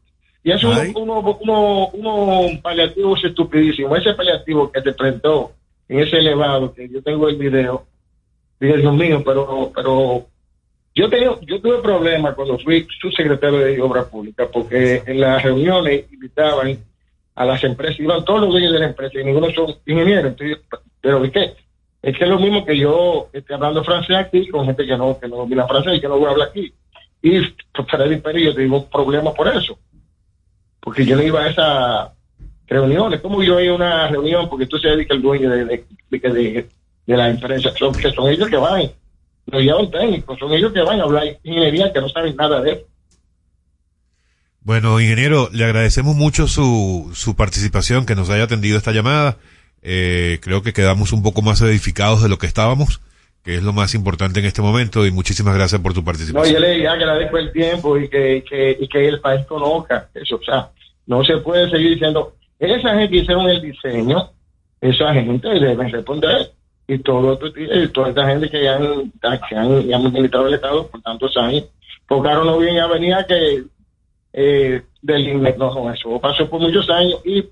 Y 0.43 0.51
eso 0.51 0.71
Ay. 0.71 0.89
es 0.89 0.95
uno, 0.95 1.19
uno, 1.41 1.89
uno, 1.93 2.39
uno 2.47 2.61
paliativo 2.61 3.15
estupidísimo. 3.15 3.95
Ese 3.95 4.13
paliativo 4.13 4.71
que 4.71 4.81
te 4.81 4.93
presentó 4.93 5.51
en 5.89 5.99
ese 6.01 6.17
elevado, 6.17 6.71
que 6.73 6.87
yo 6.87 7.01
tengo 7.01 7.27
el 7.27 7.35
video, 7.37 7.85
dije, 8.59 8.77
Dios 8.77 8.93
mío, 8.93 9.23
pero, 9.25 9.71
pero 9.75 10.25
yo 10.93 11.09
tenía, 11.09 11.31
yo 11.41 11.59
tuve 11.61 11.79
problemas 11.81 12.35
cuando 12.35 12.59
fui 12.59 12.87
subsecretario 13.01 13.59
de 13.59 13.81
Obras 13.81 14.05
Públicas, 14.05 14.47
porque 14.53 15.01
en 15.05 15.19
las 15.19 15.41
reuniones 15.41 16.05
invitaban 16.13 16.77
a 17.33 17.45
las 17.45 17.63
empresas, 17.63 17.99
iban 17.99 18.23
todos 18.23 18.41
los 18.41 18.51
dueños 18.51 18.71
de 18.71 18.79
la 18.79 18.85
empresa 18.87 19.19
y 19.19 19.23
ninguno 19.25 19.49
son 19.51 19.75
ingenieros. 19.85 20.25
Entonces, 20.39 20.59
pero 21.01 21.19
¿de 21.21 21.31
qué? 21.31 21.53
Es 22.05 22.15
que 22.15 22.23
es 22.23 22.29
lo 22.29 22.37
mismo 22.37 22.63
que 22.63 22.77
yo 22.77 23.29
esté 23.33 23.55
hablando 23.55 23.83
francés 23.83 24.15
aquí 24.15 24.47
con 24.49 24.63
gente 24.63 24.85
que 24.85 24.95
no, 24.95 25.19
que 25.19 25.27
no 25.27 25.37
domina 25.37 25.67
francés 25.67 25.95
y 25.95 26.01
que 26.01 26.07
no 26.07 26.19
voy 26.19 26.27
a 26.27 26.31
hablar 26.33 26.49
aquí. 26.49 26.71
Y 27.23 27.39
Freddy 27.89 28.17
Pérez, 28.17 28.43
yo 28.43 28.53
tengo 28.53 28.85
problemas 28.85 29.33
por 29.33 29.47
eso. 29.47 29.79
Porque 30.79 31.03
yo 31.03 31.15
no 31.15 31.23
iba 31.23 31.41
a 31.41 31.49
esas 31.49 32.11
reuniones. 32.67 33.21
¿Cómo 33.21 33.41
yo 33.41 33.59
iba 33.59 33.73
a 33.73 33.75
una 33.75 34.07
reunión? 34.07 34.47
Porque 34.47 34.67
tú 34.67 34.77
sabes 34.77 35.07
que 35.07 35.15
el 35.15 35.21
dueño 35.23 35.49
de, 35.49 35.65
de, 35.65 36.69
de, 37.07 37.17
la 37.17 37.27
empresa, 37.27 37.71
son, 37.75 37.95
que 37.95 38.11
son 38.11 38.29
ellos 38.29 38.49
que 38.49 38.57
van, 38.57 38.83
no 39.47 39.59
llevan 39.59 39.89
técnicos, 39.89 40.37
son 40.37 40.53
ellos 40.53 40.71
que 40.73 40.81
van 40.81 40.99
a 40.99 41.05
hablar 41.05 41.23
ingeniería 41.41 41.91
que 41.91 42.01
no 42.01 42.09
saben 42.09 42.35
nada 42.35 42.61
de 42.61 42.71
eso. 42.73 42.85
Bueno, 44.61 44.99
ingeniero, 44.99 45.49
le 45.51 45.65
agradecemos 45.65 46.15
mucho 46.15 46.47
su, 46.47 47.09
su 47.15 47.35
participación, 47.35 48.05
que 48.05 48.13
nos 48.13 48.29
haya 48.29 48.43
atendido 48.43 48.77
esta 48.77 48.91
llamada. 48.91 49.39
Eh, 49.87 50.39
creo 50.41 50.63
que 50.63 50.73
quedamos 50.73 51.13
un 51.13 51.21
poco 51.21 51.43
más 51.43 51.61
edificados 51.61 52.23
de 52.23 52.29
lo 52.29 52.39
que 52.39 52.47
estábamos, 52.47 53.01
que 53.43 53.55
es 53.55 53.61
lo 53.63 53.71
más 53.71 53.93
importante 53.93 54.39
en 54.39 54.47
este 54.47 54.63
momento, 54.63 55.05
y 55.05 55.11
muchísimas 55.11 55.53
gracias 55.53 55.79
por 55.79 55.93
tu 55.93 55.99
No, 55.99 56.05
participación. 56.05 56.53
yo 56.55 56.59
le 56.59 56.87
agradezco 56.87 57.37
el 57.37 57.51
tiempo 57.51 57.95
y 57.99 58.09
que, 58.09 58.43
que, 58.49 58.75
y 58.79 58.87
que 58.87 59.07
el 59.07 59.19
país 59.19 59.45
conozca 59.45 60.09
eso. 60.15 60.37
O 60.37 60.43
sea, 60.43 60.71
no 61.05 61.23
se 61.23 61.37
puede 61.37 61.69
seguir 61.69 61.91
diciendo, 61.91 62.33
esa 62.57 62.95
gente 62.95 63.09
que 63.09 63.17
hicieron 63.17 63.47
el 63.47 63.61
diseño, 63.61 64.31
esa 64.81 65.13
gente 65.13 65.49
debe 65.49 65.87
responder. 65.87 66.51
Y 66.87 66.99
todo, 66.99 67.39
y 67.55 67.87
toda 67.89 68.09
esta 68.09 68.27
gente 68.27 68.47
que 68.49 68.67
han, 68.69 69.11
que 69.21 69.27
han, 69.55 69.83
que 69.83 69.93
han 69.93 70.05
administrado 70.05 70.47
el 70.47 70.53
Estado 70.55 70.87
por 70.87 71.01
tantos 71.01 71.35
años, 71.37 71.65
porque 72.07 72.29
ahora 72.29 72.43
no 72.43 72.59
viene 72.59 72.79
a 72.79 72.87
venir 72.87 73.13
a 73.13 73.25
que 73.25 73.63
eh, 74.33 74.81
del 75.01 75.57
no, 75.57 75.73
no, 75.73 75.93
eso 75.93 76.19
pasó 76.19 76.47
por 76.49 76.61
muchos 76.61 76.87
años 76.89 77.19
y 77.25 77.43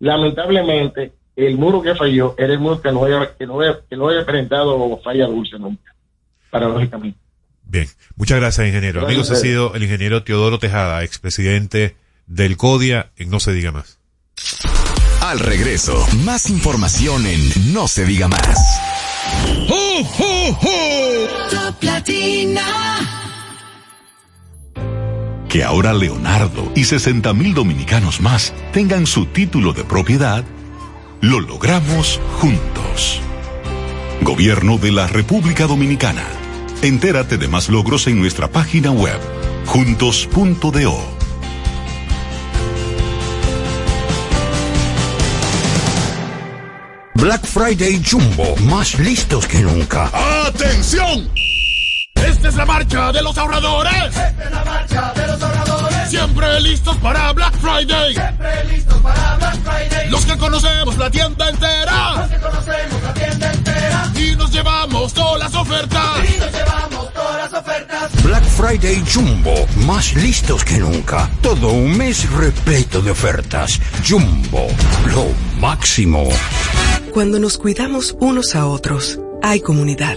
lamentablemente 0.00 1.12
el 1.36 1.56
muro 1.56 1.82
que 1.82 1.94
falló 1.94 2.34
era 2.38 2.52
el 2.52 2.58
muro 2.58 2.80
que 2.80 2.90
no 2.90 3.04
había, 3.04 3.36
que 3.36 3.46
no 3.46 3.60
había, 3.60 3.78
que 3.88 3.96
no 3.96 4.08
había 4.08 4.24
presentado 4.24 5.00
falla 5.04 5.26
dulce 5.26 5.58
nunca, 5.58 5.94
paradójicamente. 6.50 7.18
Bien, 7.64 7.86
muchas 8.16 8.38
gracias, 8.38 8.66
ingeniero. 8.66 9.00
Gracias 9.00 9.18
Amigos, 9.18 9.30
ha 9.30 9.42
sido 9.42 9.74
el 9.74 9.82
ingeniero 9.82 10.22
Teodoro 10.22 10.58
Tejada, 10.58 11.02
expresidente 11.04 11.96
del 12.26 12.56
CODIA 12.56 13.10
en 13.16 13.30
No 13.30 13.40
Se 13.40 13.52
Diga 13.52 13.72
Más. 13.72 13.98
Al 15.20 15.40
regreso, 15.40 16.06
más 16.24 16.48
información 16.50 17.26
en 17.26 17.72
No 17.72 17.88
se 17.88 18.04
diga 18.04 18.28
más. 18.28 18.80
Top 21.50 21.82
Latina. 21.82 22.62
Que 25.48 25.64
ahora 25.64 25.94
Leonardo 25.94 26.70
y 26.76 26.84
60 26.84 27.32
mil 27.32 27.54
dominicanos 27.54 28.20
más 28.20 28.54
tengan 28.72 29.06
su 29.06 29.26
título 29.26 29.72
de 29.72 29.82
propiedad, 29.82 30.44
lo 31.26 31.40
logramos 31.40 32.20
juntos. 32.40 33.20
Gobierno 34.22 34.78
de 34.78 34.92
la 34.92 35.08
República 35.08 35.66
Dominicana. 35.66 36.24
Entérate 36.82 37.36
de 37.36 37.48
más 37.48 37.68
logros 37.68 38.06
en 38.06 38.20
nuestra 38.20 38.48
página 38.48 38.92
web, 38.92 39.18
juntos.do. 39.66 41.16
Black 47.14 47.44
Friday 47.44 48.00
Jumbo, 48.08 48.54
más 48.58 48.96
listos 49.00 49.48
que 49.48 49.60
nunca. 49.60 50.10
¡Atención! 50.46 51.45
Esta 52.24 52.48
es 52.48 52.54
la 52.54 52.64
marcha 52.66 53.12
de 53.12 53.22
los 53.22 53.36
ahorradores. 53.38 53.92
Esta 54.06 54.28
es 54.44 54.50
la 54.50 54.64
marcha 54.64 55.12
de 55.14 55.26
los 55.26 55.42
ahorradores. 55.42 56.10
Siempre 56.10 56.60
listos 56.60 56.96
para 56.98 57.32
Black 57.32 57.54
Friday. 57.58 58.14
Siempre 58.14 58.64
listos 58.64 58.98
para 59.00 59.36
Black 59.36 59.56
Friday. 59.62 60.10
Los 60.10 60.24
que 60.26 60.36
conocemos 60.36 60.96
la 60.98 61.10
tienda 61.10 61.44
Los 61.46 61.54
entera. 61.54 62.28
que 62.30 62.38
conocemos 62.38 63.02
la 63.02 63.14
tienda 63.14 63.52
entera. 63.52 64.12
Y 64.16 64.36
nos 64.36 64.50
llevamos 64.52 65.12
todas 65.14 65.38
las 65.40 65.54
ofertas. 65.54 66.02
Y 66.24 66.38
nos 66.38 66.52
llevamos 66.52 67.12
todas 67.12 67.36
las 67.50 67.60
ofertas. 67.60 68.22
Black 68.22 68.44
Friday 68.44 69.04
Jumbo, 69.12 69.54
más 69.86 70.14
listos 70.14 70.64
que 70.64 70.78
nunca. 70.78 71.28
Todo 71.42 71.68
un 71.68 71.96
mes 71.96 72.28
repleto 72.30 73.00
de 73.02 73.10
ofertas. 73.10 73.80
Jumbo, 74.08 74.66
lo 75.06 75.26
máximo. 75.60 76.28
Cuando 77.12 77.38
nos 77.38 77.56
cuidamos 77.58 78.14
unos 78.20 78.54
a 78.54 78.66
otros, 78.66 79.18
hay 79.42 79.60
comunidad. 79.60 80.16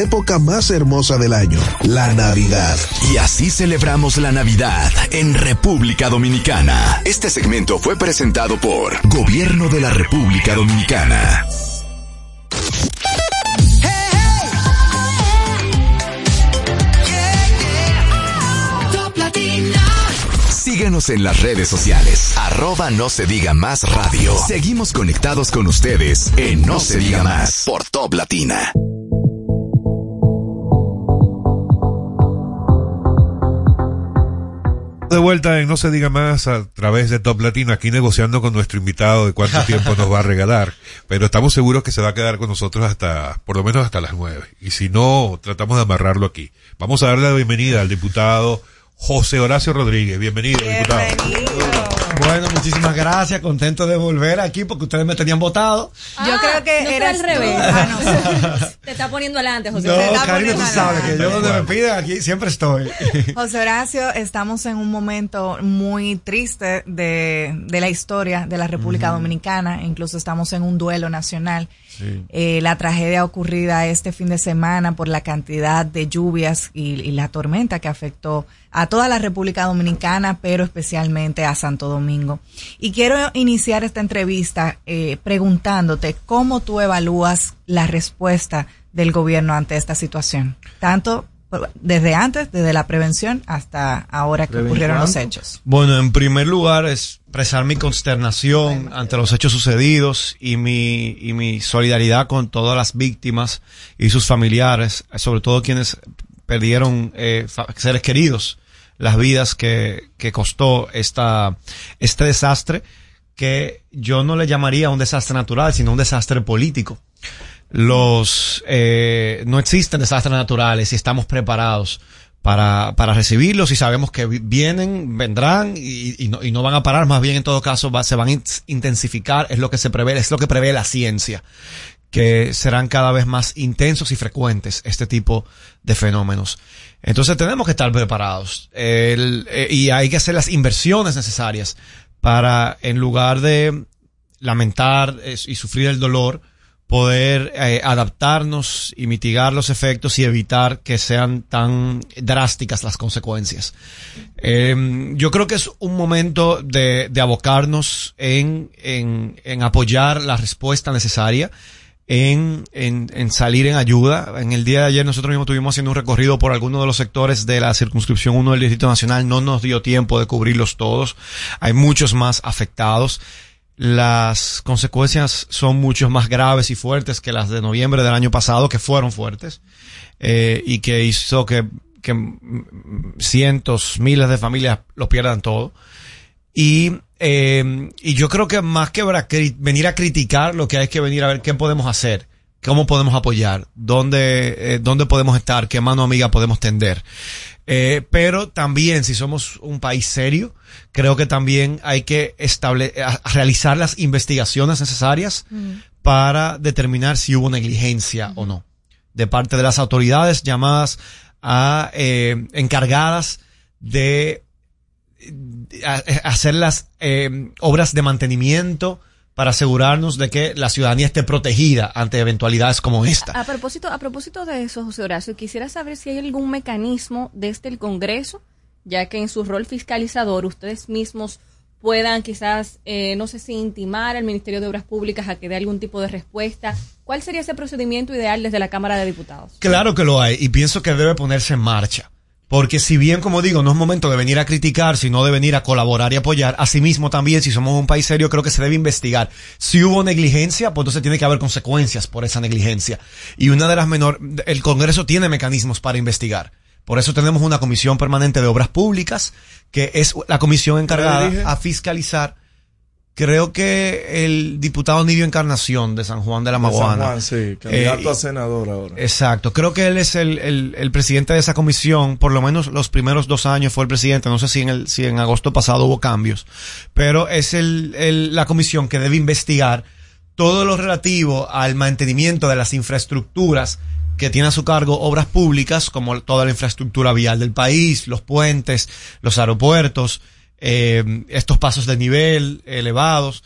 época 0.00 0.38
más 0.38 0.70
hermosa 0.70 1.18
del 1.18 1.32
año, 1.32 1.60
la 1.82 2.12
Navidad. 2.14 2.76
Y 3.12 3.18
así 3.18 3.50
celebramos 3.50 4.16
la 4.16 4.32
Navidad 4.32 4.90
en 5.10 5.34
República 5.34 6.08
Dominicana. 6.08 7.02
Este 7.04 7.30
segmento 7.30 7.78
fue 7.78 7.96
presentado 7.96 8.58
por 8.58 8.98
Gobierno 9.08 9.68
de 9.68 9.80
la 9.80 9.90
República 9.90 10.54
Dominicana. 10.54 11.46
Top 18.92 19.16
Latina. 19.16 19.82
Síguenos 20.50 21.10
en 21.10 21.22
las 21.22 21.40
redes 21.42 21.68
sociales. 21.68 22.34
Arroba 22.36 22.90
no 22.90 23.08
se 23.08 23.26
diga 23.26 23.54
más 23.54 23.82
radio. 23.82 24.36
Seguimos 24.46 24.92
conectados 24.92 25.50
con 25.50 25.66
ustedes 25.66 26.32
en 26.36 26.62
No, 26.62 26.80
se 26.80 26.98
diga 26.98 27.22
más 27.22 27.64
por 27.66 27.84
Top 27.84 28.14
Latina. 28.14 28.72
De 35.10 35.18
vuelta 35.18 35.58
en 35.58 35.66
No 35.66 35.76
se 35.76 35.90
diga 35.90 36.08
más 36.08 36.46
a 36.46 36.70
través 36.72 37.10
de 37.10 37.18
Top 37.18 37.40
Latino, 37.40 37.72
aquí 37.72 37.90
negociando 37.90 38.40
con 38.40 38.52
nuestro 38.52 38.78
invitado 38.78 39.26
de 39.26 39.32
cuánto 39.32 39.60
tiempo 39.66 39.96
nos 39.96 40.10
va 40.10 40.20
a 40.20 40.22
regalar. 40.22 40.72
Pero 41.08 41.24
estamos 41.24 41.52
seguros 41.52 41.82
que 41.82 41.90
se 41.90 42.00
va 42.00 42.10
a 42.10 42.14
quedar 42.14 42.38
con 42.38 42.48
nosotros 42.48 42.84
hasta, 42.84 43.40
por 43.44 43.56
lo 43.56 43.64
menos 43.64 43.84
hasta 43.84 44.00
las 44.00 44.14
nueve. 44.14 44.44
Y 44.60 44.70
si 44.70 44.88
no, 44.88 45.40
tratamos 45.42 45.78
de 45.78 45.82
amarrarlo 45.82 46.26
aquí. 46.26 46.52
Vamos 46.78 47.02
a 47.02 47.08
darle 47.08 47.24
la 47.28 47.34
bienvenida 47.34 47.80
al 47.80 47.88
diputado 47.88 48.62
José 49.00 49.40
Horacio 49.40 49.72
Rodríguez. 49.72 50.18
Bienvenido, 50.18 50.60
diputado. 50.60 51.00
Bueno, 52.26 52.48
muchísimas 52.54 52.94
gracias, 52.94 53.40
contento 53.40 53.86
de 53.86 53.96
volver 53.96 54.40
aquí 54.40 54.64
porque 54.64 54.84
ustedes 54.84 55.06
me 55.06 55.14
tenían 55.14 55.38
votado. 55.38 55.90
Yo 56.26 56.36
creo 56.38 56.62
que 56.62 56.84
no 56.84 56.90
eras 56.90 57.18
al 57.18 57.24
revés. 57.24 57.56
Ah, 57.58 58.58
Te 58.84 58.90
está 58.92 59.08
poniendo 59.08 59.38
adelante, 59.38 59.70
José. 59.72 59.88
No, 59.88 59.94
Te 59.94 60.04
está 60.04 60.26
Karina, 60.26 60.54
tú 60.54 60.60
sabes 60.60 61.02
que 61.02 61.18
yo 61.18 61.30
donde 61.30 61.52
me 61.52 61.62
piden 61.62 61.92
aquí 61.92 62.20
siempre 62.20 62.50
estoy. 62.50 62.90
José 63.34 63.60
Horacio, 63.60 64.12
estamos 64.12 64.66
en 64.66 64.76
un 64.76 64.90
momento 64.90 65.58
muy 65.62 66.16
triste 66.16 66.82
de, 66.86 67.52
de 67.56 67.80
la 67.80 67.88
historia 67.88 68.46
de 68.46 68.58
la 68.58 68.66
República 68.66 69.08
Dominicana. 69.10 69.82
Incluso 69.82 70.18
estamos 70.18 70.52
en 70.52 70.62
un 70.62 70.76
duelo 70.76 71.08
nacional. 71.08 71.68
Eh, 72.28 72.60
la 72.62 72.76
tragedia 72.76 73.24
ocurrida 73.24 73.86
este 73.86 74.12
fin 74.12 74.28
de 74.28 74.38
semana 74.38 74.92
por 74.92 75.08
la 75.08 75.22
cantidad 75.22 75.84
de 75.84 76.06
lluvias 76.06 76.70
y, 76.74 77.00
y 77.00 77.10
la 77.10 77.28
tormenta 77.28 77.78
que 77.78 77.88
afectó 77.88 78.46
a 78.70 78.86
toda 78.86 79.08
la 79.08 79.18
República 79.18 79.64
Dominicana, 79.64 80.38
pero 80.40 80.64
especialmente 80.64 81.44
a 81.44 81.54
Santo 81.54 81.88
Domingo. 81.88 82.40
Y 82.78 82.92
quiero 82.92 83.16
iniciar 83.34 83.84
esta 83.84 84.00
entrevista 84.00 84.78
eh, 84.86 85.18
preguntándote 85.22 86.16
cómo 86.26 86.60
tú 86.60 86.80
evalúas 86.80 87.54
la 87.66 87.86
respuesta 87.86 88.66
del 88.92 89.12
gobierno 89.12 89.54
ante 89.54 89.76
esta 89.76 89.94
situación, 89.94 90.56
tanto 90.78 91.26
desde 91.80 92.14
antes, 92.14 92.52
desde 92.52 92.72
la 92.72 92.86
prevención 92.86 93.42
hasta 93.46 94.06
ahora 94.10 94.46
que 94.46 94.58
ocurrieron 94.58 95.00
los 95.00 95.16
hechos. 95.16 95.60
Bueno, 95.64 95.98
en 95.98 96.12
primer 96.12 96.46
lugar, 96.46 96.86
expresar 96.86 97.64
mi 97.64 97.74
consternación 97.74 98.90
ante 98.92 99.16
los 99.16 99.32
hechos 99.32 99.50
sucedidos 99.50 100.36
y 100.38 100.56
mi, 100.56 101.16
y 101.20 101.32
mi 101.32 101.60
solidaridad 101.60 102.28
con 102.28 102.50
todas 102.50 102.76
las 102.76 102.94
víctimas 102.94 103.62
y 103.98 104.10
sus 104.10 104.26
familiares, 104.26 105.04
sobre 105.16 105.40
todo 105.40 105.60
quienes 105.62 105.98
perdieron 106.50 107.12
eh, 107.14 107.46
seres 107.76 108.02
queridos, 108.02 108.58
las 108.98 109.16
vidas 109.16 109.54
que, 109.54 110.10
que 110.18 110.32
costó 110.32 110.88
esta, 110.92 111.56
este 112.00 112.24
desastre, 112.24 112.82
que 113.36 113.84
yo 113.92 114.24
no 114.24 114.34
le 114.34 114.48
llamaría 114.48 114.90
un 114.90 114.98
desastre 114.98 115.34
natural, 115.34 115.72
sino 115.72 115.92
un 115.92 115.96
desastre 115.98 116.40
político. 116.40 116.98
Los, 117.70 118.64
eh, 118.66 119.44
no 119.46 119.60
existen 119.60 120.00
desastres 120.00 120.32
naturales 120.32 120.92
y 120.92 120.96
estamos 120.96 121.24
preparados 121.26 122.00
para, 122.42 122.94
para 122.96 123.14
recibirlos 123.14 123.70
y 123.70 123.76
sabemos 123.76 124.10
que 124.10 124.26
vi- 124.26 124.40
vienen, 124.42 125.16
vendrán 125.16 125.74
y, 125.76 126.16
no, 126.28 126.42
y 126.42 126.50
no 126.50 126.62
van 126.64 126.74
a 126.74 126.82
parar, 126.82 127.06
más 127.06 127.20
bien 127.22 127.36
en 127.36 127.44
todo 127.44 127.60
caso 127.62 127.92
va- 127.92 128.02
se 128.02 128.16
van 128.16 128.26
a 128.28 128.32
in- 128.32 128.42
intensificar, 128.66 129.46
es 129.50 129.60
lo 129.60 129.70
que 129.70 129.78
se 129.78 129.90
prevé, 129.90 130.16
es 130.18 130.32
lo 130.32 130.38
que 130.38 130.48
prevé 130.48 130.72
la 130.72 130.82
ciencia. 130.84 131.44
que 132.10 132.54
serán 132.54 132.88
cada 132.88 133.12
vez 133.12 133.24
más 133.24 133.52
intensos 133.56 134.10
y 134.10 134.16
frecuentes 134.16 134.82
este 134.84 135.06
tipo 135.06 135.44
de 135.82 135.94
fenómenos. 135.94 136.58
Entonces 137.02 137.36
tenemos 137.36 137.64
que 137.66 137.70
estar 137.72 137.90
preparados 137.92 138.68
El- 138.72 139.46
eh, 139.50 139.68
y 139.70 139.90
hay 139.90 140.10
que 140.10 140.18
hacer 140.18 140.34
las 140.34 140.48
inversiones 140.48 141.16
necesarias 141.16 141.76
para, 142.20 142.76
en 142.82 142.98
lugar 142.98 143.40
de 143.40 143.84
lamentar 144.40 145.16
y 145.46 145.54
sufrir 145.54 145.88
el 145.88 145.98
dolor, 146.00 146.40
poder 146.86 147.52
eh, 147.54 147.80
adaptarnos 147.84 148.92
y 148.96 149.06
mitigar 149.06 149.52
los 149.52 149.70
efectos 149.70 150.18
y 150.18 150.24
evitar 150.24 150.80
que 150.80 150.98
sean 150.98 151.42
tan 151.42 152.00
drásticas 152.16 152.82
las 152.82 152.96
consecuencias. 152.96 153.74
Eh, 154.36 155.12
yo 155.14 155.30
creo 155.30 155.46
que 155.46 155.54
es 155.54 155.70
un 155.78 155.96
momento 155.96 156.60
de, 156.64 157.08
de 157.08 157.20
abocarnos 157.20 158.14
en, 158.18 158.70
en, 158.82 159.40
en 159.44 159.62
apoyar 159.62 160.20
la 160.22 160.36
respuesta 160.36 160.90
necesaria, 160.92 161.50
en, 162.06 162.64
en, 162.72 163.10
en 163.14 163.30
salir 163.30 163.66
en 163.66 163.76
ayuda. 163.76 164.40
En 164.40 164.52
el 164.52 164.64
día 164.64 164.80
de 164.80 164.86
ayer 164.86 165.06
nosotros 165.06 165.30
mismos 165.30 165.44
estuvimos 165.44 165.74
haciendo 165.74 165.90
un 165.92 165.96
recorrido 165.96 166.38
por 166.38 166.52
algunos 166.52 166.80
de 166.80 166.86
los 166.86 166.96
sectores 166.96 167.46
de 167.46 167.60
la 167.60 167.72
circunscripción 167.74 168.36
1 168.36 168.50
del 168.52 168.60
Distrito 168.60 168.88
Nacional. 168.88 169.28
No 169.28 169.40
nos 169.40 169.62
dio 169.62 169.82
tiempo 169.82 170.18
de 170.18 170.26
cubrirlos 170.26 170.76
todos. 170.76 171.16
Hay 171.60 171.72
muchos 171.72 172.14
más 172.14 172.40
afectados 172.44 173.20
las 173.80 174.60
consecuencias 174.60 175.46
son 175.48 175.76
mucho 175.76 176.10
más 176.10 176.28
graves 176.28 176.70
y 176.70 176.74
fuertes 176.74 177.22
que 177.22 177.32
las 177.32 177.48
de 177.48 177.62
noviembre 177.62 178.02
del 178.02 178.12
año 178.12 178.30
pasado, 178.30 178.68
que 178.68 178.78
fueron 178.78 179.10
fuertes, 179.10 179.62
eh, 180.18 180.62
y 180.66 180.80
que 180.80 181.06
hizo 181.06 181.46
que, 181.46 181.64
que 182.02 182.14
cientos, 183.18 183.98
miles 183.98 184.28
de 184.28 184.36
familias 184.36 184.80
lo 184.96 185.08
pierdan 185.08 185.40
todo. 185.40 185.72
Y, 186.52 186.92
eh, 187.22 187.90
y 188.00 188.14
yo 188.14 188.30
creo 188.30 188.48
que 188.48 188.62
más 188.62 188.90
que 188.90 189.04
venir 189.58 189.86
a 189.86 189.94
criticar, 189.94 190.54
lo 190.54 190.66
que 190.66 190.78
hay 190.78 190.88
que 190.88 191.00
venir 191.00 191.22
a 191.22 191.28
ver 191.28 191.42
qué 191.42 191.52
podemos 191.52 191.86
hacer, 191.86 192.26
cómo 192.64 192.86
podemos 192.86 193.14
apoyar, 193.14 193.68
dónde, 193.74 194.56
eh, 194.56 194.78
dónde 194.78 195.04
podemos 195.04 195.36
estar, 195.36 195.68
qué 195.68 195.82
mano 195.82 196.02
amiga 196.02 196.30
podemos 196.30 196.58
tender. 196.58 197.04
Eh, 197.66 198.02
pero 198.10 198.48
también, 198.48 199.04
si 199.04 199.14
somos 199.14 199.58
un 199.58 199.80
país 199.80 200.06
serio, 200.06 200.54
creo 200.92 201.14
que 201.14 201.26
también 201.26 201.78
hay 201.84 202.02
que 202.02 202.34
estable 202.38 202.94
realizar 203.34 203.76
las 203.76 203.98
investigaciones 203.98 204.80
necesarias 204.80 205.44
para 206.00 206.56
determinar 206.56 207.18
si 207.18 207.36
hubo 207.36 207.50
negligencia 207.50 208.32
o 208.34 208.46
no 208.46 208.64
de 209.12 209.26
parte 209.26 209.58
de 209.58 209.62
las 209.62 209.78
autoridades 209.78 210.42
llamadas 210.42 210.98
a 211.42 211.90
encargadas 211.94 213.40
de 213.80 214.44
hacer 216.24 216.54
las 216.54 216.88
eh, 217.00 217.50
obras 217.60 217.94
de 217.94 218.02
mantenimiento 218.02 219.00
para 219.34 219.50
asegurarnos 219.50 220.18
de 220.18 220.28
que 220.28 220.54
la 220.54 220.68
ciudadanía 220.68 221.06
esté 221.06 221.22
protegida 221.22 221.90
ante 221.94 222.18
eventualidades 222.18 222.80
como 222.80 223.04
esta. 223.04 223.32
A 223.32 223.44
propósito, 223.44 223.88
a 223.88 223.98
propósito 223.98 224.44
de 224.44 224.62
eso, 224.62 224.84
José 224.84 225.02
Horacio, 225.02 225.36
quisiera 225.36 225.68
saber 225.68 225.96
si 225.96 226.10
hay 226.10 226.18
algún 226.18 226.50
mecanismo 226.50 227.30
desde 227.32 227.68
el 227.68 227.78
Congreso, 227.78 228.42
ya 228.84 229.06
que 229.06 229.18
en 229.18 229.28
su 229.28 229.44
rol 229.44 229.66
fiscalizador 229.66 230.44
ustedes 230.44 230.88
mismos 230.88 231.40
puedan 231.80 232.22
quizás, 232.22 232.80
eh, 232.84 233.16
no 233.16 233.26
sé 233.26 233.38
si 233.38 233.54
intimar 233.54 234.16
al 234.16 234.24
Ministerio 234.24 234.60
de 234.60 234.66
Obras 234.66 234.84
Públicas 234.84 235.28
a 235.28 235.36
que 235.36 235.48
dé 235.48 235.56
algún 235.56 235.80
tipo 235.80 236.00
de 236.00 236.08
respuesta. 236.08 236.76
¿Cuál 237.04 237.22
sería 237.22 237.40
ese 237.40 237.54
procedimiento 237.54 238.14
ideal 238.14 238.42
desde 238.42 238.58
la 238.58 238.68
Cámara 238.68 238.96
de 238.96 239.06
Diputados? 239.06 239.52
Claro 239.58 239.94
que 239.94 240.04
lo 240.04 240.20
hay 240.20 240.36
y 240.38 240.50
pienso 240.50 240.82
que 240.82 240.94
debe 240.94 241.14
ponerse 241.14 241.54
en 241.54 241.60
marcha. 241.60 242.10
Porque 242.50 242.80
si 242.80 242.96
bien, 242.96 243.20
como 243.20 243.42
digo, 243.42 243.62
no 243.62 243.70
es 243.70 243.76
momento 243.76 244.10
de 244.10 244.16
venir 244.16 244.40
a 244.40 244.44
criticar, 244.44 244.96
sino 244.96 245.24
de 245.24 245.30
venir 245.30 245.54
a 245.54 245.62
colaborar 245.62 246.12
y 246.12 246.16
apoyar, 246.16 246.56
asimismo 246.58 247.08
también, 247.08 247.42
si 247.42 247.52
somos 247.52 247.78
un 247.78 247.86
país 247.86 248.06
serio, 248.06 248.28
creo 248.28 248.42
que 248.42 248.50
se 248.50 248.60
debe 248.60 248.74
investigar. 248.74 249.30
Si 249.56 249.84
hubo 249.84 250.02
negligencia, 250.02 250.74
pues 250.74 250.82
entonces 250.82 251.00
tiene 251.00 251.16
que 251.16 251.24
haber 251.24 251.38
consecuencias 251.38 252.08
por 252.08 252.24
esa 252.24 252.40
negligencia. 252.40 252.98
Y 253.36 253.50
una 253.50 253.68
de 253.68 253.76
las 253.76 253.86
menores, 253.86 254.20
el 254.46 254.62
Congreso 254.62 255.06
tiene 255.06 255.28
mecanismos 255.28 255.78
para 255.78 255.98
investigar. 255.98 256.50
Por 256.84 256.98
eso 256.98 257.14
tenemos 257.14 257.40
una 257.40 257.60
comisión 257.60 257.98
permanente 257.98 258.40
de 258.40 258.48
obras 258.48 258.66
públicas, 258.66 259.32
que 259.70 259.92
es 259.94 260.12
la 260.26 260.40
comisión 260.40 260.80
encargada 260.80 261.48
a 261.48 261.56
fiscalizar. 261.56 262.34
Creo 263.14 263.52
que 263.52 264.24
el 264.24 264.60
diputado 264.60 265.04
Nidio 265.04 265.26
Encarnación 265.26 265.94
de 265.94 266.04
San 266.04 266.22
Juan 266.22 266.42
de 266.42 266.52
la 266.52 266.58
De 266.58 266.64
San 266.64 266.72
Maguana. 266.72 267.04
Juan, 267.04 267.20
sí, 267.20 267.56
candidato 267.60 268.08
Eh, 268.08 268.12
a 268.12 268.14
senador 268.14 268.68
ahora. 268.70 268.94
Exacto, 268.96 269.52
creo 269.52 269.74
que 269.74 269.86
él 269.88 269.98
es 269.98 270.14
el, 270.14 270.38
el, 270.38 270.74
el 270.78 270.90
presidente 270.90 271.34
de 271.34 271.38
esa 271.40 271.52
comisión, 271.52 272.16
por 272.16 272.32
lo 272.32 272.40
menos 272.40 272.68
los 272.68 272.88
primeros 272.88 273.26
dos 273.26 273.44
años 273.44 273.74
fue 273.74 273.84
el 273.84 273.88
presidente, 273.88 274.30
no 274.30 274.38
sé 274.38 274.48
si 274.48 274.62
en, 274.62 274.70
el, 274.70 274.86
si 274.88 275.04
en 275.04 275.18
agosto 275.18 275.52
pasado 275.52 275.84
hubo 275.84 276.00
cambios, 276.00 276.46
pero 276.94 277.28
es 277.28 277.52
el, 277.52 277.94
el- 277.98 278.34
la 278.34 278.46
comisión 278.46 278.88
que 278.88 278.98
debe 278.98 279.16
investigar 279.16 279.84
todo 280.34 280.64
lo 280.64 280.78
relativo 280.78 281.50
al 281.50 281.74
mantenimiento 281.74 282.48
de 282.48 282.56
las 282.56 282.72
infraestructuras 282.72 283.80
que 284.16 284.30
tiene 284.30 284.48
a 284.48 284.52
su 284.52 284.64
cargo 284.64 284.98
obras 285.00 285.26
públicas, 285.26 285.90
como 285.90 286.18
toda 286.22 286.44
la 286.46 286.52
infraestructura 286.52 287.12
vial 287.12 287.38
del 287.38 287.52
país, 287.52 288.06
los 288.06 288.22
puentes, 288.22 288.88
los 289.20 289.36
aeropuertos, 289.36 290.22
eh, 290.60 291.24
estos 291.28 291.58
pasos 291.58 291.86
de 291.86 291.96
nivel 291.96 292.62
elevados, 292.66 293.42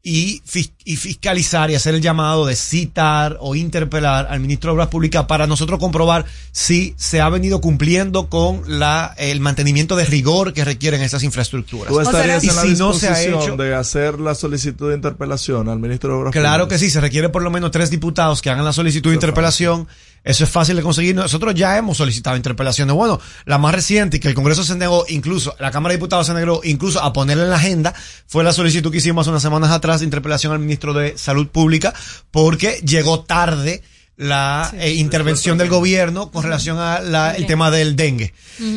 y, 0.00 0.40
fis- 0.46 0.70
y 0.84 0.96
fiscalizar 0.96 1.70
y 1.70 1.74
hacer 1.74 1.94
el 1.94 2.00
llamado 2.00 2.46
de 2.46 2.54
citar 2.56 3.36
o 3.40 3.56
interpelar 3.56 4.28
al 4.30 4.40
ministro 4.40 4.70
de 4.70 4.74
Obras 4.74 4.88
Públicas 4.88 5.26
para 5.26 5.46
nosotros 5.46 5.78
comprobar 5.80 6.24
si 6.52 6.94
se 6.96 7.20
ha 7.20 7.28
venido 7.28 7.60
cumpliendo 7.60 8.28
con 8.30 8.62
la, 8.78 9.14
el 9.18 9.40
mantenimiento 9.40 9.96
de 9.96 10.04
rigor 10.06 10.54
que 10.54 10.64
requieren 10.64 11.02
esas 11.02 11.24
infraestructuras. 11.24 11.88
¿Tú 11.92 12.00
estarías 12.00 12.42
y 12.44 12.48
en 12.48 12.56
la 12.56 12.62
si 12.62 12.74
no 12.74 12.94
se 12.94 13.08
ha 13.08 13.22
hecho, 13.22 13.56
de 13.56 13.74
hacer 13.74 14.18
la 14.20 14.34
solicitud 14.34 14.88
de 14.88 14.94
interpelación 14.94 15.68
al 15.68 15.80
ministro 15.80 16.10
de 16.10 16.20
Obras 16.20 16.32
Claro 16.32 16.68
que 16.68 16.76
Públicas? 16.76 16.80
sí, 16.80 16.90
se 16.90 17.00
requiere 17.00 17.28
por 17.28 17.42
lo 17.42 17.50
menos 17.50 17.72
tres 17.72 17.90
diputados 17.90 18.40
que 18.40 18.48
hagan 18.50 18.64
la 18.64 18.72
solicitud 18.72 19.10
de 19.10 19.16
interpelación. 19.16 19.88
Eso 20.24 20.44
es 20.44 20.50
fácil 20.50 20.76
de 20.76 20.82
conseguir. 20.82 21.14
Nosotros 21.14 21.54
ya 21.54 21.76
hemos 21.76 21.96
solicitado 21.96 22.36
interpelaciones. 22.36 22.94
Bueno, 22.94 23.20
la 23.44 23.58
más 23.58 23.74
reciente 23.74 24.18
y 24.18 24.20
que 24.20 24.28
el 24.28 24.34
Congreso 24.34 24.64
se 24.64 24.76
negó, 24.76 25.04
incluso 25.08 25.54
la 25.58 25.70
Cámara 25.70 25.92
de 25.92 25.98
Diputados 25.98 26.26
se 26.26 26.34
negó, 26.34 26.60
incluso 26.64 27.02
a 27.02 27.12
ponerla 27.12 27.44
en 27.44 27.50
la 27.50 27.56
agenda, 27.56 27.94
fue 28.26 28.44
la 28.44 28.52
solicitud 28.52 28.90
que 28.90 28.98
hicimos 28.98 29.22
hace 29.22 29.30
unas 29.30 29.42
semanas 29.42 29.70
atrás 29.70 30.00
de 30.00 30.04
interpelación 30.04 30.52
al 30.52 30.58
ministro 30.58 30.92
de 30.92 31.16
Salud 31.16 31.48
Pública, 31.48 31.94
porque 32.30 32.80
llegó 32.84 33.20
tarde 33.20 33.82
la 34.18 34.70
eh, 34.76 34.94
intervención 34.94 35.56
del 35.58 35.68
gobierno 35.68 36.30
con 36.32 36.42
relación 36.42 36.76
al 36.78 37.46
tema 37.46 37.70
del 37.70 37.94
dengue. 37.96 38.34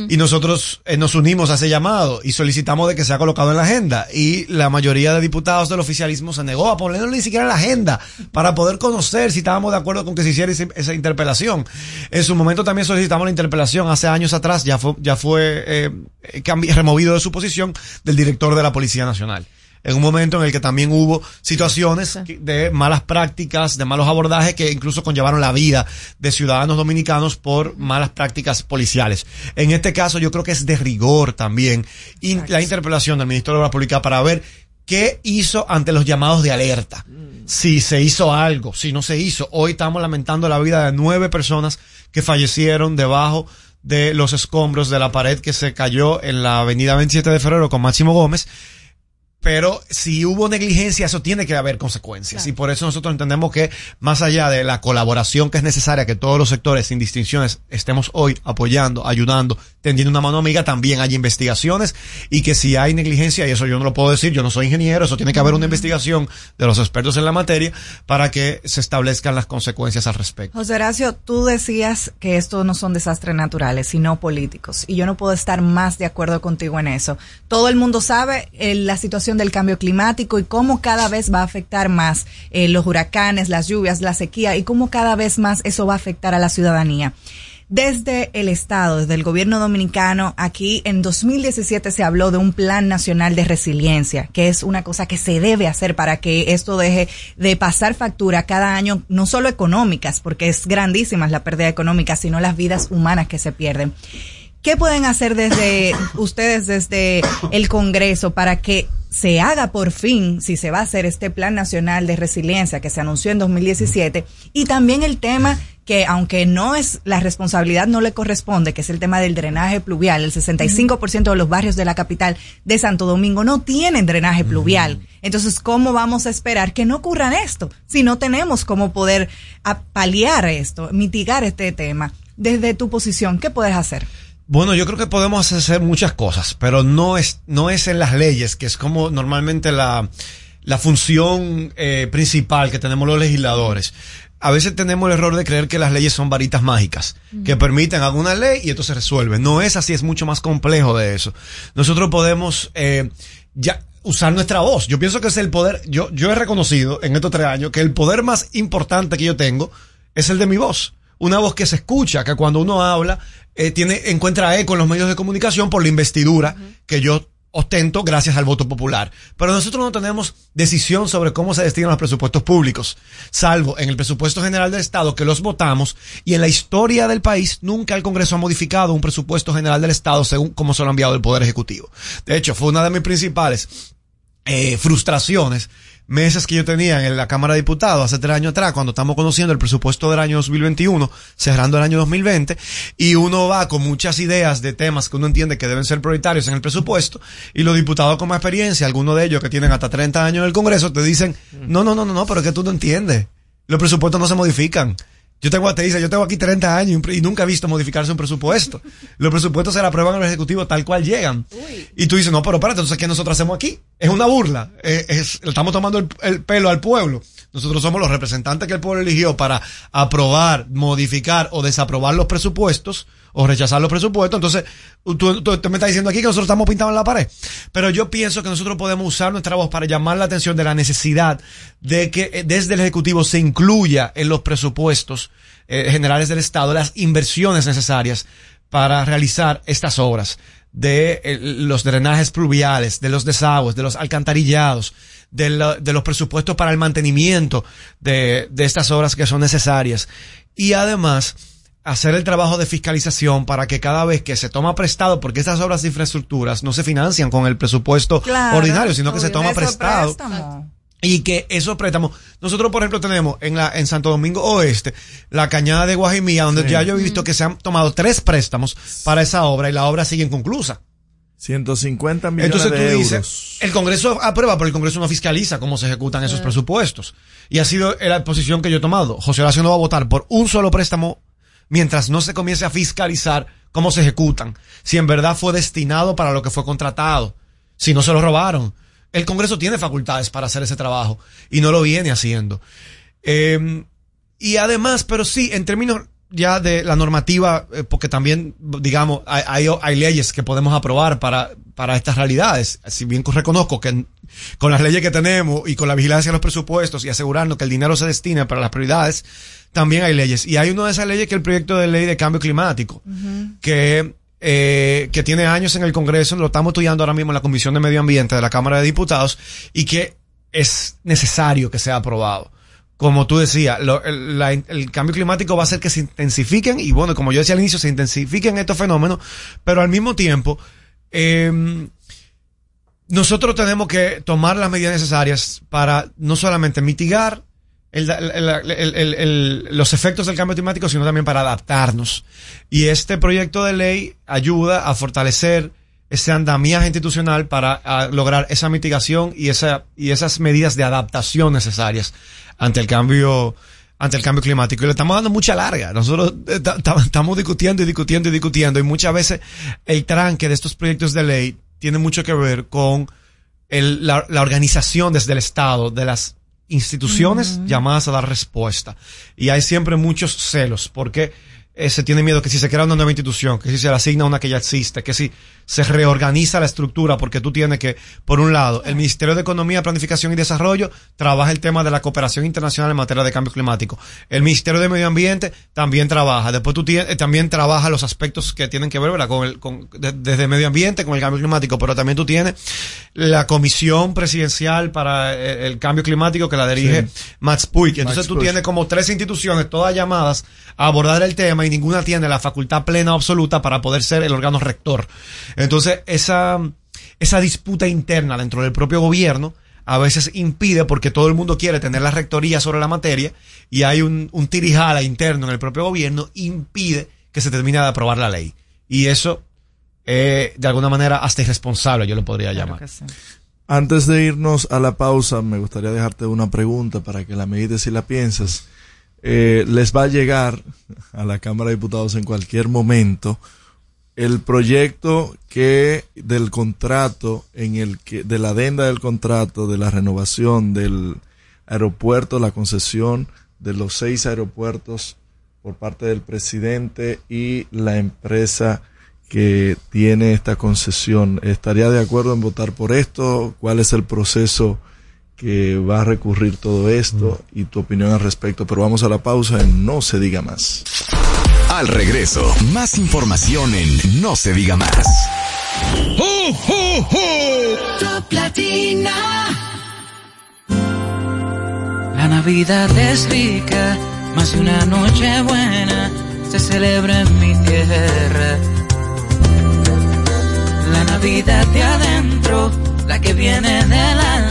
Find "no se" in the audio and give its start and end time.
38.93-39.17, 204.19-204.35, 256.63-256.83, 282.09-282.33, 287.93-288.11, 459.85-460.19, 464.21-464.53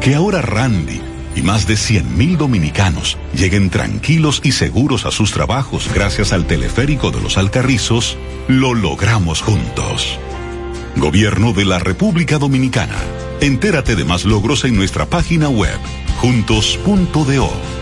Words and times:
Que 0.00 0.14
ahora 0.14 0.40
Randy 0.40 1.00
y 1.34 1.42
más 1.42 1.66
de 1.66 1.74
100.000 1.74 2.36
dominicanos 2.36 3.18
lleguen 3.34 3.70
tranquilos 3.70 4.40
y 4.44 4.52
seguros 4.52 5.04
a 5.04 5.10
sus 5.10 5.32
trabajos 5.32 5.88
gracias 5.92 6.32
al 6.32 6.46
teleférico 6.46 7.10
de 7.10 7.20
los 7.20 7.36
Alcarrizos, 7.36 8.16
lo 8.48 8.74
logramos 8.74 9.42
juntos. 9.42 10.18
Gobierno 10.96 11.52
de 11.52 11.64
la 11.64 11.78
República 11.78 12.38
Dominicana. 12.38 12.98
Entérate 13.40 13.96
de 13.96 14.04
más 14.04 14.24
logros 14.24 14.64
en 14.64 14.76
nuestra 14.76 15.06
página 15.06 15.48
web, 15.48 15.78
juntos.do. 16.20 17.81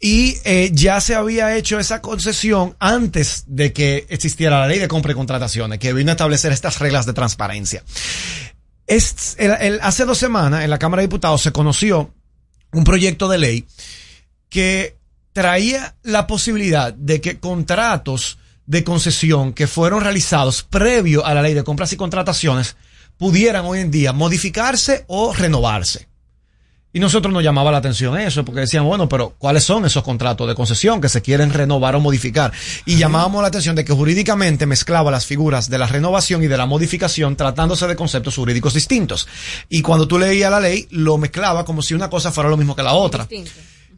Y 0.02 0.36
eh, 0.44 0.72
ya 0.74 1.00
se 1.00 1.16
había 1.16 1.56
hecho 1.56 1.80
esa 1.80 2.02
concesión 2.02 2.76
antes 2.80 3.46
de 3.48 3.72
que 3.72 4.06
existiera 4.10 4.60
la 4.60 4.68
ley 4.68 4.78
de 4.78 4.90
compra 4.90 5.14
y 5.14 5.16
contrataciones, 5.16 5.80
que 5.80 5.94
vino 5.94 6.12
a 6.12 6.16
establecer 6.16 6.52
estas 6.52 6.80
reglas 6.80 7.06
de 7.06 7.14
transparencia. 7.14 7.82
Es, 8.86 9.38
hace 9.82 10.04
dos 10.04 10.18
semanas 10.18 10.66
en 10.66 10.70
la 10.70 10.80
Cámara 10.80 11.00
de 11.00 11.08
Diputados 11.08 11.42
se 11.42 11.54
conoció 11.54 12.14
un 12.74 12.84
proyecto 12.84 13.30
de 13.30 13.38
ley 13.38 13.66
que 14.50 14.98
traía 15.32 15.96
la 16.04 16.28
posibilidad 16.28 16.94
de 16.94 17.22
que 17.22 17.40
contratos 17.40 18.38
de 18.66 18.84
concesión 18.84 19.54
que 19.54 19.68
fueron 19.68 20.02
realizados 20.02 20.64
previo 20.64 21.26
a 21.26 21.34
la 21.34 21.42
ley 21.42 21.54
de 21.54 21.64
compras 21.64 21.94
y 21.94 21.98
contrataciones 21.98 22.76
pudieran 23.18 23.66
hoy 23.66 23.80
en 23.80 23.92
día 23.92 24.14
modificarse 24.14 25.06
o 25.08 25.34
renovarse. 25.34 26.08
Y 26.96 27.00
nosotros 27.00 27.34
nos 27.34 27.44
llamaba 27.44 27.72
la 27.72 27.80
atención 27.80 28.20
eso, 28.20 28.46
porque 28.46 28.62
decíamos, 28.62 28.88
bueno, 28.88 29.10
pero 29.10 29.34
¿cuáles 29.40 29.64
son 29.64 29.84
esos 29.84 30.04
contratos 30.04 30.48
de 30.48 30.54
concesión 30.54 31.02
que 31.02 31.10
se 31.10 31.24
quieren 31.24 31.52
renovar 31.52 31.96
o 31.96 32.00
modificar? 32.00 32.54
Y 32.86 32.98
llamábamos 32.98 33.42
la 33.42 33.48
atención 33.48 33.76
de 33.76 33.84
que 33.84 33.94
jurídicamente 33.94 34.68
mezclaba 34.68 35.10
las 35.10 35.26
figuras 35.26 35.72
de 35.72 35.80
la 35.80 35.88
renovación 35.88 36.44
y 36.44 36.48
de 36.48 36.56
la 36.56 36.68
modificación 36.68 37.36
tratándose 37.36 37.88
de 37.88 37.96
conceptos 37.96 38.36
jurídicos 38.36 38.76
distintos. 38.76 39.28
Y 39.70 39.82
cuando 39.82 40.08
tú 40.08 40.20
leías 40.20 40.52
la 40.52 40.60
ley, 40.60 40.88
lo 40.92 41.18
mezclaba 41.18 41.66
como 41.66 41.82
si 41.82 41.96
una 41.96 42.12
cosa 42.12 42.32
fuera 42.32 42.52
lo 42.52 42.58
mismo 42.58 42.76
que 42.76 42.84
la 42.84 42.94
otra. 42.94 43.28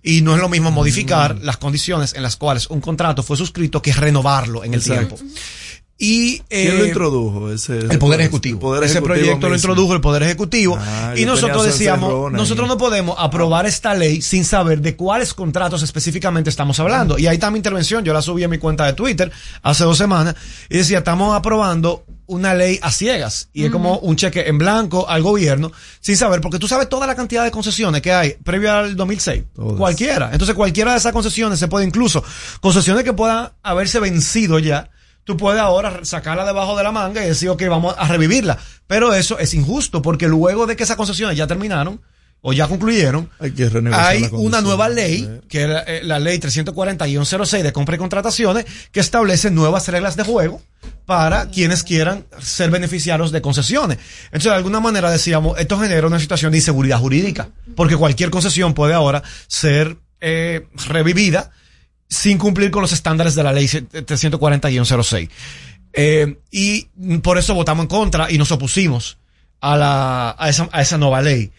Y 0.08 0.22
no 0.22 0.36
es 0.36 0.40
lo 0.40 0.50
mismo 0.50 0.70
modificar 0.70 1.40
las 1.42 1.58
condiciones 1.58 2.14
en 2.14 2.22
las 2.22 2.36
cuales 2.36 2.68
un 2.68 2.80
contrato 2.80 3.24
fue 3.24 3.36
suscrito 3.36 3.82
que 3.82 3.92
renovarlo 3.92 4.64
en 4.64 4.76
el 4.76 4.80
Exacto. 4.80 5.16
tiempo. 5.16 5.36
Y, 5.98 6.40
¿Quién 6.50 6.78
lo 6.78 6.84
eh, 6.84 6.88
introdujo? 6.90 7.52
Ese, 7.52 7.80
el 7.80 7.98
Poder 7.98 8.20
Ejecutivo. 8.20 8.58
el 8.58 8.62
Poder 8.62 8.84
Ese 8.84 8.94
Ejecutivo 9.00 9.16
proyecto 9.16 9.50
lo 9.50 9.56
introdujo 9.56 9.94
el 9.94 10.02
Poder 10.02 10.24
Ejecutivo. 10.24 10.78
Ah, 10.80 11.14
y 11.16 11.26
nosotros 11.26 11.66
decíamos, 11.66 12.28
ahí. 12.28 12.34
nosotros 12.34 12.68
no 12.68 12.78
podemos 12.78 13.16
aprobar 13.18 13.66
esta 13.66 13.96
ley 13.96 14.22
sin 14.22 14.46
saber 14.46 14.82
de 14.82 14.96
cuáles 14.96 15.34
contratos 15.34 15.82
específicamente 15.82 16.52
estamos 16.52 16.80
hablando. 16.80 17.18
Y 17.18 17.26
ahí 17.26 17.36
está 17.36 17.50
mi 17.50 17.58
intervención. 17.58 18.04
Yo 18.04 18.14
la 18.14 18.22
subí 18.22 18.44
a 18.44 18.48
mi 18.48 18.60
cuenta 18.60 18.86
de 18.86 18.94
Twitter 18.94 19.32
hace 19.64 19.86
dos 19.86 19.98
semanas 19.98 20.36
y 20.70 20.78
decía, 20.78 21.00
estamos 21.00 21.36
aprobando 21.36 22.06
una 22.28 22.54
ley 22.54 22.80
a 22.82 22.92
ciegas. 22.92 23.50
Y 23.54 23.66
es 23.66 23.72
como 23.72 23.98
un 24.00 24.16
cheque 24.16 24.48
en 24.48 24.58
blanco 24.58 25.08
al 25.08 25.22
gobierno 25.22 25.72
sin 26.00 26.18
saber, 26.18 26.42
porque 26.42 26.60
tú 26.60 26.68
sabes 26.68 26.90
toda 26.90 27.08
la 27.08 27.16
cantidad 27.16 27.44
de 27.44 27.52
concesiones 27.52 28.02
que 28.02 28.14
hay 28.14 28.34
previo 28.44 28.72
al 28.72 28.96
2006. 28.96 29.44
Cualquiera. 29.78 30.30
Entonces 30.32 30.56
cualquiera 30.56 30.92
de 30.92 30.98
esas 30.98 31.14
concesiones 31.14 31.60
se 31.60 31.68
puede 31.68 31.86
incluso, 31.86 32.24
concesiones 32.62 33.04
que 33.04 33.14
puedan 33.14 33.52
haberse 33.64 34.00
vencido 34.00 34.60
ya, 34.60 34.90
tú 35.24 35.38
puedes 35.38 35.60
ahora 35.60 36.00
sacarla 36.04 36.46
debajo 36.46 36.78
de 36.78 36.84
la 36.84 36.92
manga 36.92 37.24
y 37.24 37.28
decir, 37.28 37.50
ok, 37.50 37.64
vamos 37.70 37.96
a 37.98 38.08
revivirla. 38.08 38.58
Pero 38.88 39.14
eso 39.14 39.40
es 39.40 39.54
injusto, 39.54 40.02
porque 40.02 40.28
luego 40.28 40.66
de 40.66 40.76
que 40.76 40.84
esas 40.84 40.98
concesiones 40.98 41.38
ya 41.38 41.48
terminaron 41.48 42.02
o 42.48 42.54
ya 42.54 42.68
concluyeron, 42.68 43.28
Hay 43.40 43.54
que 43.54 43.68
renegociar 43.68 44.08
hay 44.08 44.22
la 44.22 44.30
una 44.34 44.62
nueva 44.62 44.88
ley, 44.88 45.42
que 45.50 45.64
es 45.64 45.68
la, 45.68 45.80
eh, 45.82 46.02
la 46.04 46.20
ley 46.20 46.38
340-06 46.38 47.64
de 47.64 47.74
compra 47.74 47.96
y 47.96 47.98
contrataciones, 47.98 48.66
que 48.92 49.00
establece 49.00 49.50
nuevas 49.50 49.88
reglas 49.88 50.16
de 50.16 50.24
juego 50.24 50.62
para 51.08 51.50
quienes 51.50 51.82
quieran 51.82 52.28
ser 52.40 52.70
beneficiarios 52.70 53.32
de 53.32 53.42
concesiones. 53.42 53.98
Entonces, 54.26 54.52
de 54.52 54.58
alguna 54.58 54.80
manera 54.80 55.10
decíamos, 55.10 55.58
esto 55.58 55.80
genera 55.80 56.06
una 56.06 56.20
situación 56.20 56.52
de 56.52 56.60
inseguridad 56.60 57.00
jurídica, 57.00 57.50
porque 57.76 57.98
cualquier 57.98 58.30
concesión 58.30 58.76
puede 58.76 58.94
ahora 58.94 59.24
ser 59.48 59.98
eh, 60.22 60.68
revivida 60.88 61.50
sin 62.08 62.38
cumplir 62.38 62.70
con 62.70 62.84
los 62.84 62.94
estándares 62.94 63.34
de 63.34 63.42
la 63.42 63.54
ley 63.54 63.66
340-06. 63.66 65.30
Eh, 65.94 66.38
y 66.52 66.84
por 67.24 67.40
eso 67.40 67.56
votamos 67.56 67.86
en 67.86 67.88
contra 67.88 68.30
y 68.30 68.38
nos 68.38 68.52
opusimos 68.52 69.18
a, 69.62 69.76
la, 69.76 70.36
a, 70.38 70.48
esa, 70.48 70.70
a 70.72 70.84
esa 70.84 71.00
nueva 71.00 71.24
ley. 71.24 71.52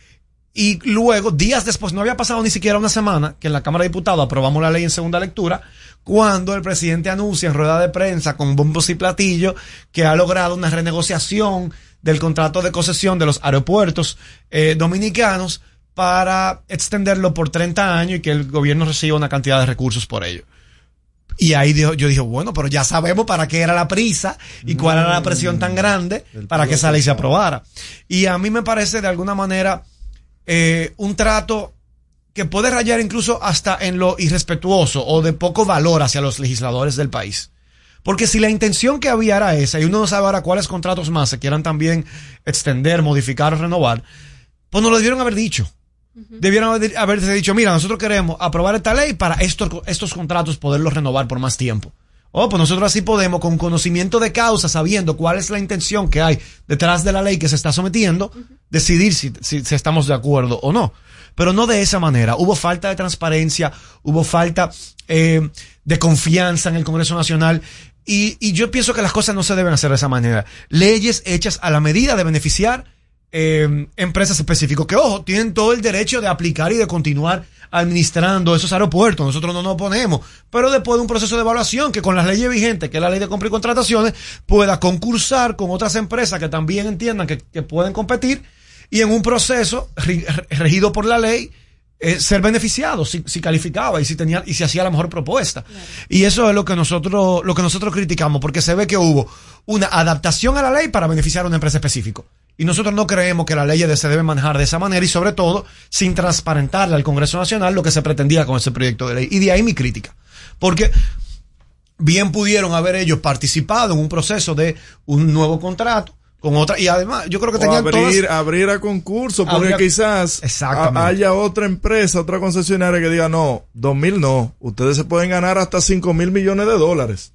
Y 0.58 0.78
luego, 0.90 1.30
días 1.32 1.66
después, 1.66 1.92
no 1.92 2.00
había 2.00 2.16
pasado 2.16 2.42
ni 2.42 2.48
siquiera 2.48 2.78
una 2.78 2.88
semana 2.88 3.36
que 3.38 3.48
en 3.48 3.52
la 3.52 3.62
Cámara 3.62 3.82
de 3.82 3.90
Diputados 3.90 4.24
aprobamos 4.24 4.62
la 4.62 4.70
ley 4.70 4.84
en 4.84 4.90
segunda 4.90 5.20
lectura, 5.20 5.60
cuando 6.02 6.54
el 6.54 6.62
presidente 6.62 7.10
anuncia 7.10 7.48
en 7.48 7.54
rueda 7.54 7.78
de 7.78 7.90
prensa 7.90 8.36
con 8.38 8.56
bombos 8.56 8.88
y 8.88 8.94
platillos 8.94 9.54
que 9.92 10.06
ha 10.06 10.16
logrado 10.16 10.54
una 10.54 10.70
renegociación 10.70 11.74
del 12.00 12.18
contrato 12.18 12.62
de 12.62 12.72
concesión 12.72 13.18
de 13.18 13.26
los 13.26 13.38
aeropuertos 13.42 14.16
eh, 14.50 14.76
dominicanos 14.78 15.60
para 15.92 16.62
extenderlo 16.68 17.34
por 17.34 17.50
30 17.50 17.98
años 17.98 18.18
y 18.18 18.22
que 18.22 18.30
el 18.30 18.50
gobierno 18.50 18.84
reciba 18.86 19.16
una 19.16 19.28
cantidad 19.28 19.60
de 19.60 19.66
recursos 19.66 20.06
por 20.06 20.24
ello. 20.24 20.44
Y 21.38 21.52
ahí 21.52 21.74
dijo- 21.74 21.92
yo 21.94 22.08
dije, 22.08 22.20
bueno, 22.20 22.54
pero 22.54 22.68
ya 22.68 22.82
sabemos 22.84 23.26
para 23.26 23.46
qué 23.46 23.60
era 23.60 23.74
la 23.74 23.88
prisa 23.88 24.38
y 24.64 24.74
cuál 24.76 24.98
era 24.98 25.10
la 25.10 25.22
presión 25.22 25.58
tan 25.58 25.74
grande 25.74 26.24
para 26.48 26.66
que 26.66 26.74
esa 26.74 26.90
ley 26.92 27.02
se 27.02 27.10
aprobara. 27.10 27.62
Y 28.08 28.24
a 28.24 28.38
mí 28.38 28.48
me 28.50 28.62
parece 28.62 29.02
de 29.02 29.08
alguna 29.08 29.34
manera 29.34 29.82
eh, 30.46 30.94
un 30.96 31.16
trato 31.16 31.72
que 32.32 32.44
puede 32.44 32.70
rayar 32.70 33.00
incluso 33.00 33.42
hasta 33.42 33.76
en 33.80 33.98
lo 33.98 34.16
irrespetuoso 34.18 35.06
o 35.06 35.22
de 35.22 35.32
poco 35.32 35.64
valor 35.64 36.02
hacia 36.02 36.20
los 36.20 36.38
legisladores 36.38 36.96
del 36.96 37.08
país. 37.08 37.50
Porque 38.02 38.26
si 38.26 38.38
la 38.38 38.50
intención 38.50 39.00
que 39.00 39.08
había 39.08 39.36
era 39.38 39.56
esa, 39.56 39.80
y 39.80 39.84
uno 39.84 40.00
no 40.00 40.06
sabe 40.06 40.26
ahora 40.26 40.42
cuáles 40.42 40.68
contratos 40.68 41.10
más 41.10 41.28
se 41.30 41.38
quieran 41.38 41.62
también 41.62 42.04
extender, 42.44 43.02
modificar 43.02 43.54
o 43.54 43.56
renovar, 43.56 44.04
pues 44.70 44.82
nos 44.82 44.90
lo 44.90 44.96
debieron 44.98 45.20
haber 45.20 45.34
dicho. 45.34 45.68
Debieron 46.14 46.70
haber- 46.74 46.96
haberse 46.96 47.32
dicho, 47.32 47.54
mira, 47.54 47.72
nosotros 47.72 47.98
queremos 47.98 48.36
aprobar 48.40 48.74
esta 48.74 48.94
ley 48.94 49.14
para 49.14 49.34
estos, 49.36 49.68
estos 49.86 50.14
contratos 50.14 50.56
poderlos 50.56 50.94
renovar 50.94 51.26
por 51.28 51.38
más 51.38 51.56
tiempo. 51.56 51.92
Oh, 52.38 52.50
pues 52.50 52.58
nosotros 52.58 52.86
así 52.92 53.00
podemos, 53.00 53.40
con 53.40 53.56
conocimiento 53.56 54.18
de 54.20 54.30
causa, 54.30 54.68
sabiendo 54.68 55.16
cuál 55.16 55.38
es 55.38 55.48
la 55.48 55.58
intención 55.58 56.10
que 56.10 56.20
hay 56.20 56.38
detrás 56.68 57.02
de 57.02 57.10
la 57.12 57.22
ley 57.22 57.38
que 57.38 57.48
se 57.48 57.54
está 57.56 57.72
sometiendo, 57.72 58.30
decidir 58.68 59.14
si, 59.14 59.32
si- 59.40 59.64
si 59.64 59.74
estamos 59.74 60.06
de 60.06 60.12
acuerdo 60.12 60.58
o 60.60 60.70
no. 60.70 60.92
Pero 61.34 61.54
no 61.54 61.66
de 61.66 61.80
esa 61.80 61.98
manera. 61.98 62.36
Hubo 62.36 62.54
falta 62.54 62.90
de 62.90 62.94
transparencia, 62.94 63.72
hubo 64.02 64.22
falta 64.22 64.70
eh, 65.08 65.48
de 65.86 65.98
confianza 65.98 66.68
en 66.68 66.76
el 66.76 66.84
Congreso 66.84 67.14
Nacional. 67.14 67.62
Y, 68.04 68.36
y 68.38 68.52
yo 68.52 68.70
pienso 68.70 68.92
que 68.92 69.00
las 69.00 69.12
cosas 69.12 69.34
no 69.34 69.42
se 69.42 69.56
deben 69.56 69.72
hacer 69.72 69.88
de 69.88 69.96
esa 69.96 70.08
manera. 70.08 70.44
Leyes 70.68 71.22
hechas 71.24 71.58
a 71.62 71.70
la 71.70 71.80
medida 71.80 72.16
de 72.16 72.24
beneficiar 72.24 72.84
eh, 73.32 73.86
empresas 73.96 74.38
específicas 74.38 74.84
que, 74.84 74.96
ojo, 74.96 75.22
tienen 75.24 75.54
todo 75.54 75.72
el 75.72 75.80
derecho 75.80 76.20
de 76.20 76.28
aplicar 76.28 76.70
y 76.70 76.76
de 76.76 76.86
continuar 76.86 77.46
administrando 77.70 78.54
esos 78.54 78.72
aeropuertos. 78.72 79.26
Nosotros 79.26 79.54
no 79.54 79.62
nos 79.62 79.74
oponemos. 79.74 80.20
Pero 80.50 80.70
después 80.70 80.98
de 80.98 81.02
un 81.02 81.06
proceso 81.06 81.36
de 81.36 81.42
evaluación 81.42 81.92
que 81.92 82.02
con 82.02 82.16
las 82.16 82.26
leyes 82.26 82.48
vigentes, 82.48 82.90
que 82.90 82.98
es 82.98 83.00
la 83.00 83.10
ley 83.10 83.18
de 83.18 83.28
compra 83.28 83.48
y 83.48 83.50
contrataciones, 83.50 84.14
pueda 84.46 84.80
concursar 84.80 85.56
con 85.56 85.70
otras 85.70 85.94
empresas 85.96 86.38
que 86.38 86.48
también 86.48 86.86
entiendan 86.86 87.26
que, 87.26 87.38
que 87.38 87.62
pueden 87.62 87.92
competir 87.92 88.42
y 88.90 89.00
en 89.00 89.10
un 89.10 89.22
proceso 89.22 89.90
regido 90.50 90.92
por 90.92 91.04
la 91.04 91.18
ley 91.18 91.50
eh, 91.98 92.20
ser 92.20 92.42
beneficiado 92.42 93.06
si, 93.06 93.24
si 93.26 93.40
calificaba 93.40 94.00
y 94.02 94.04
si 94.04 94.16
tenía 94.16 94.42
y 94.44 94.52
si 94.52 94.62
hacía 94.62 94.84
la 94.84 94.90
mejor 94.90 95.08
propuesta. 95.08 95.64
Y 96.10 96.24
eso 96.24 96.48
es 96.48 96.54
lo 96.54 96.64
que 96.64 96.76
nosotros 96.76 97.42
lo 97.44 97.54
que 97.54 97.62
nosotros 97.62 97.92
criticamos 97.94 98.40
porque 98.40 98.60
se 98.60 98.74
ve 98.74 98.86
que 98.86 98.98
hubo 98.98 99.30
una 99.64 99.86
adaptación 99.86 100.58
a 100.58 100.62
la 100.62 100.70
ley 100.70 100.88
para 100.88 101.06
beneficiar 101.06 101.44
a 101.44 101.48
una 101.48 101.56
empresa 101.56 101.78
específica. 101.78 102.22
Y 102.58 102.64
nosotros 102.64 102.94
no 102.94 103.06
creemos 103.06 103.44
que 103.46 103.54
la 103.54 103.66
ley 103.66 103.80
de- 103.82 103.96
se 103.96 104.08
debe 104.08 104.22
manejar 104.22 104.56
de 104.58 104.64
esa 104.64 104.78
manera 104.78 105.04
y 105.04 105.08
sobre 105.08 105.32
todo 105.32 105.66
sin 105.90 106.14
transparentarle 106.14 106.94
al 106.94 107.02
Congreso 107.04 107.38
Nacional 107.38 107.74
lo 107.74 107.82
que 107.82 107.90
se 107.90 108.00
pretendía 108.02 108.46
con 108.46 108.56
ese 108.56 108.70
proyecto 108.70 109.08
de 109.08 109.14
ley. 109.14 109.28
Y 109.30 109.38
de 109.40 109.52
ahí 109.52 109.62
mi 109.62 109.74
crítica. 109.74 110.14
Porque 110.58 110.90
bien 111.98 112.32
pudieron 112.32 112.72
haber 112.74 112.96
ellos 112.96 113.18
participado 113.20 113.94
en 113.94 114.00
un 114.00 114.08
proceso 114.08 114.54
de 114.54 114.76
un 115.06 115.32
nuevo 115.32 115.58
contrato 115.60 116.14
con 116.40 116.54
otra 116.56 116.78
y 116.78 116.86
además 116.88 117.24
yo 117.28 117.40
creo 117.40 117.50
que 117.52 117.56
O 117.58 117.60
tenían 117.60 117.78
abrir, 117.78 118.24
todas 118.26 118.38
abrir 118.38 118.68
a 118.70 118.78
concurso, 118.80 119.44
porque 119.46 119.72
Abrir 119.74 119.76
quizás 119.88 120.40
a- 120.96 121.06
haya 121.06 121.32
otra 121.32 121.64
empresa, 121.66 122.20
otra 122.20 122.38
concesionaria 122.38 123.00
que 123.00 123.08
diga, 123.10 123.28
no, 123.28 123.64
dos 123.72 123.96
mil 123.96 124.20
no, 124.20 124.54
ustedes 124.60 124.96
se 124.96 125.04
pueden 125.04 125.30
ganar 125.30 125.58
hasta 125.58 125.80
cinco 125.80 126.12
mil 126.14 126.30
millones 126.30 126.66
de 126.66 126.72
dólares. 126.78 127.32